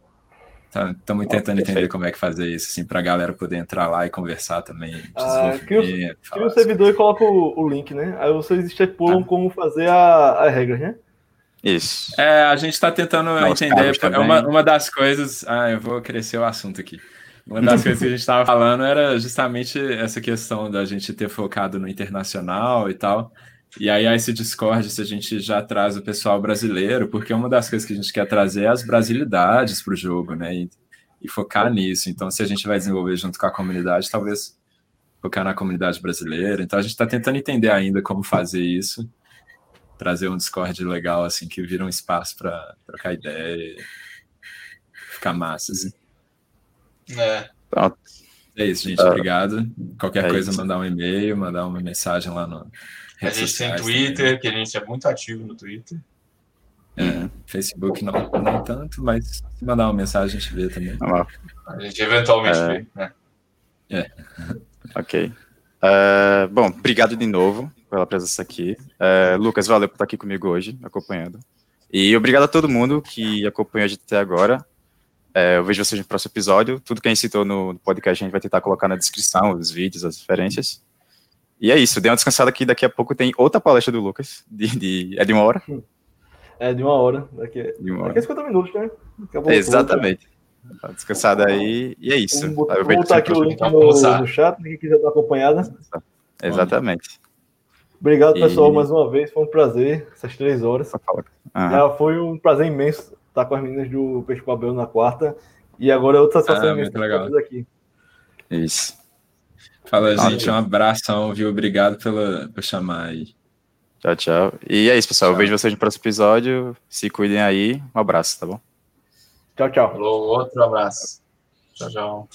Estamos 0.99 1.27
tá, 1.27 1.37
tentando 1.37 1.61
entender 1.61 1.89
como 1.89 2.05
é 2.05 2.13
que 2.13 2.19
fazer 2.19 2.47
isso, 2.47 2.69
assim, 2.71 2.85
para 2.85 2.99
a 2.99 3.03
galera 3.03 3.33
poder 3.33 3.57
entrar 3.57 3.89
lá 3.89 4.07
e 4.07 4.11
conversar 4.11 4.63
também. 4.63 5.03
Ah, 5.15 5.59
cria 5.67 6.17
o 6.37 6.51
servidor 6.51 6.91
e 6.91 6.95
coloca 6.95 7.25
o, 7.25 7.55
o, 7.57 7.69
link, 7.69 7.95
né? 7.95 8.17
Aí 8.21 8.33
vocês 8.33 8.65
estipulam 8.65 9.21
ah. 9.21 9.25
como 9.25 9.51
fazer 9.51 9.89
a, 9.89 10.33
a 10.33 10.51
regra, 10.51 10.77
né? 10.77 10.95
Isso. 11.63 12.13
É, 12.21 12.45
a 12.45 12.57
gente 12.57 12.75
está 12.75 12.93
tentando 12.93 13.31
entender. 13.47 13.93
É 14.03 14.19
uma, 14.19 14.47
uma 14.47 14.63
das 14.63 14.89
coisas. 14.89 15.45
Ah, 15.49 15.71
eu 15.71 15.81
vou 15.81 16.01
crescer 16.01 16.39
o 16.39 16.45
assunto 16.45 16.81
aqui. 16.81 17.01
Uma 17.47 17.63
das 17.63 17.83
coisas 17.83 18.01
que 18.01 18.07
a 18.07 18.11
gente 18.11 18.21
estava 18.21 18.45
falando 18.45 18.85
era 18.85 19.19
justamente 19.19 19.79
essa 19.79 20.21
questão 20.21 20.71
da 20.71 20.85
gente 20.85 21.13
ter 21.13 21.29
focado 21.29 21.79
no 21.79 21.89
internacional 21.89 22.91
e 22.91 22.95
tal. 22.95 23.33
E 23.79 23.91
aí, 23.91 24.07
esse 24.07 24.33
Discord, 24.33 24.89
se 24.89 25.03
a 25.03 25.05
gente 25.05 25.39
já 25.39 25.63
traz 25.63 25.97
o 25.97 26.03
pessoal 26.03 26.41
brasileiro, 26.41 27.09
porque 27.09 27.33
uma 27.33 27.49
das 27.49 27.69
coisas 27.69 27.87
que 27.87 27.93
a 27.93 27.97
gente 27.97 28.13
quer 28.13 28.27
trazer 28.27 28.65
é 28.65 28.69
as 28.69 28.83
brasilidades 28.83 29.83
para 29.83 29.93
o 29.93 29.97
jogo, 29.97 30.35
né? 30.35 30.55
E, 30.55 30.71
e, 31.23 31.29
focar 31.29 31.71
nisso. 31.73 32.09
Então, 32.09 32.31
se 32.31 32.43
a 32.43 32.47
gente 32.47 32.67
vai 32.67 32.79
desenvolver 32.79 33.17
junto 33.17 33.39
com 33.39 33.47
a 33.47 33.51
comunidade, 33.51 34.11
talvez 34.11 34.59
focar 35.21 35.45
na 35.45 35.55
comunidade 35.55 36.01
brasileira. 36.01 36.63
Então, 36.63 36.79
a 36.79 36.83
gente 36.83 36.93
está 36.93 37.07
tentando 37.07 37.37
entender 37.37 37.71
ainda 37.71 38.01
como 38.01 38.23
fazer 38.23 38.63
isso. 38.63 39.09
Trazer 39.99 40.29
um 40.29 40.37
Discord 40.37 40.83
legal, 40.85 41.25
assim, 41.25 41.47
que 41.49 41.63
vira 41.63 41.85
um 41.85 41.89
espaço 41.89 42.37
para 42.37 42.77
trocar 42.87 43.13
ideia 43.13 43.57
e 43.57 43.77
ficar 45.13 45.35
massa, 45.35 45.73
assim. 45.73 45.93
É. 47.19 47.51
Pronto. 47.71 47.97
É 48.57 48.65
isso, 48.65 48.89
gente. 48.89 49.03
Obrigado. 49.03 49.71
Qualquer 50.01 50.25
é 50.25 50.29
coisa, 50.29 50.51
isso. 50.51 50.59
mandar 50.59 50.79
um 50.79 50.85
e-mail, 50.85 51.37
mandar 51.37 51.67
uma 51.67 51.81
mensagem 51.81 52.33
lá 52.33 52.47
no. 52.47 52.71
A 53.23 53.31
gente 53.31 53.57
tem 53.57 53.75
Twitter, 53.77 54.17
também. 54.17 54.39
que 54.41 54.49
a 54.49 54.51
gente 54.51 54.77
é 54.77 54.85
muito 54.85 55.09
ativo 55.09 55.47
no 55.47 55.55
Twitter. 55.55 55.99
É, 56.97 57.29
Facebook 57.47 58.03
não, 58.03 58.13
não 58.13 58.65
tanto, 58.65 59.03
mas 59.03 59.43
se 59.59 59.65
mandar 59.65 59.85
uma 59.85 59.93
mensagem 59.93 60.39
a 60.39 60.41
gente 60.41 60.55
vê 60.55 60.69
também. 60.69 60.97
A 61.67 61.81
gente 61.81 62.01
eventualmente 62.01 62.59
é... 62.59 62.69
vê, 62.69 62.87
né? 62.95 63.13
É. 63.91 64.11
Ok. 64.95 65.27
Uh, 65.27 66.49
bom, 66.51 66.67
obrigado 66.67 67.15
de 67.15 67.27
novo 67.27 67.71
pela 67.91 68.07
presença 68.07 68.43
aqui. 68.43 68.77
Uh, 68.99 69.37
Lucas, 69.39 69.67
valeu 69.67 69.89
por 69.89 69.95
estar 69.95 70.05
aqui 70.05 70.17
comigo 70.17 70.49
hoje, 70.49 70.79
acompanhando. 70.83 71.39
E 71.93 72.17
obrigado 72.17 72.45
a 72.45 72.49
todo 72.49 72.69
mundo 72.69 73.01
que 73.01 73.47
acompanhou 73.47 73.85
a 73.85 73.89
gente 73.89 74.03
até 74.05 74.19
agora. 74.19 74.65
É, 75.33 75.59
eu 75.59 75.65
vejo 75.65 75.85
vocês 75.85 76.01
no 76.01 76.07
próximo 76.07 76.33
episódio. 76.33 76.81
Tudo 76.81 77.01
que 77.01 77.09
a 77.09 77.11
gente 77.11 77.21
citou 77.21 77.45
no 77.45 77.79
podcast 77.85 78.23
a 78.23 78.27
gente 78.27 78.33
vai 78.33 78.41
tentar 78.41 78.63
colocar 78.63 78.89
na 78.89 78.97
descrição, 78.97 79.53
os 79.53 79.71
vídeos, 79.71 80.03
as 80.03 80.19
referências. 80.19 80.83
E 81.61 81.71
é 81.71 81.79
isso, 81.79 82.01
dei 82.01 82.11
uma 82.11 82.17
descansada 82.17 82.51
aqui, 82.51 82.65
daqui 82.65 82.85
a 82.85 82.91
pouco 82.91 83.15
tem 83.15 83.33
outra 83.37 83.61
palestra 83.61 83.93
do 83.93 84.01
Lucas, 84.01 84.45
de, 84.51 84.79
de, 84.79 85.19
é 85.19 85.25
de 85.25 85.33
uma 85.33 85.43
hora? 85.43 85.63
É, 86.59 86.75
de 86.75 86.83
uma 86.83 86.93
hora, 86.93 87.29
daqui, 87.33 87.75
de 87.81 87.91
uma 87.91 88.05
hora. 88.05 88.09
daqui 88.09 88.19
a 88.19 88.23
50 88.23 88.45
minutos, 88.45 88.75
né? 88.75 88.91
Exatamente. 89.49 90.29
Tá 90.81 90.89
descansada 90.89 91.49
aí, 91.49 91.97
e 91.99 92.13
é 92.13 92.17
isso. 92.17 92.53
Vou, 92.53 92.67
vou 92.67 92.97
botar 92.97 93.19
aqui 93.19 93.33
o 93.33 93.45
link 93.45 93.61
no, 93.61 94.19
no 94.19 94.27
chat, 94.27 94.63
quem 94.63 94.77
quiser 94.77 94.99
dar 95.01 95.09
acompanhada. 95.09 95.63
Exatamente. 96.43 97.21
Obrigado, 98.01 98.35
pessoal, 98.35 98.71
e... 98.71 98.75
mais 98.75 98.91
uma 98.91 99.11
vez, 99.11 99.33
foi 99.33 99.43
um 99.43 99.47
prazer, 99.47 100.09
essas 100.13 100.37
três 100.37 100.63
horas. 100.63 100.93
Uhum. 100.93 101.71
Já 101.71 101.91
foi 101.91 102.19
um 102.19 102.39
prazer 102.39 102.67
imenso 102.67 103.17
estar 103.29 103.45
com 103.47 103.55
as 103.55 103.63
meninas 103.63 103.91
do 103.91 104.25
Peixe 104.27 104.43
Babel 104.43 104.73
na 104.75 104.87
quarta. 104.87 105.37
E 105.79 105.91
agora 105.91 106.19
é 106.19 106.21
outra 106.21 106.41
satisfação 106.41 106.71
ah, 106.71 106.99
legal. 106.99 107.37
aqui. 107.37 107.67
Isso. 108.51 108.97
Fala, 109.89 110.17
gente. 110.17 110.49
Um 110.51 110.55
abração, 110.55 111.33
viu? 111.33 111.49
Obrigado 111.49 111.97
pela, 112.03 112.49
por 112.49 112.63
chamar 112.63 113.07
aí. 113.07 113.35
Tchau, 114.01 114.17
tchau. 114.17 114.53
E 114.69 114.91
é 114.91 114.97
isso, 114.97 115.09
pessoal. 115.09 115.31
Tchau. 115.31 115.35
Eu 115.35 115.39
vejo 115.39 115.59
vocês 115.59 115.73
no 115.73 115.79
próximo 115.79 116.03
episódio. 116.03 116.77
Se 116.89 117.09
cuidem 117.09 117.41
aí. 117.41 117.83
Um 117.95 118.01
abraço, 118.01 118.39
tá 118.39 118.47
bom? 118.47 118.61
Tchau, 119.57 119.71
tchau. 119.71 119.93
Falou, 119.93 120.23
outro 120.29 120.63
abraço. 120.63 121.23
Tchau, 121.75 121.91
tchau. 121.91 122.29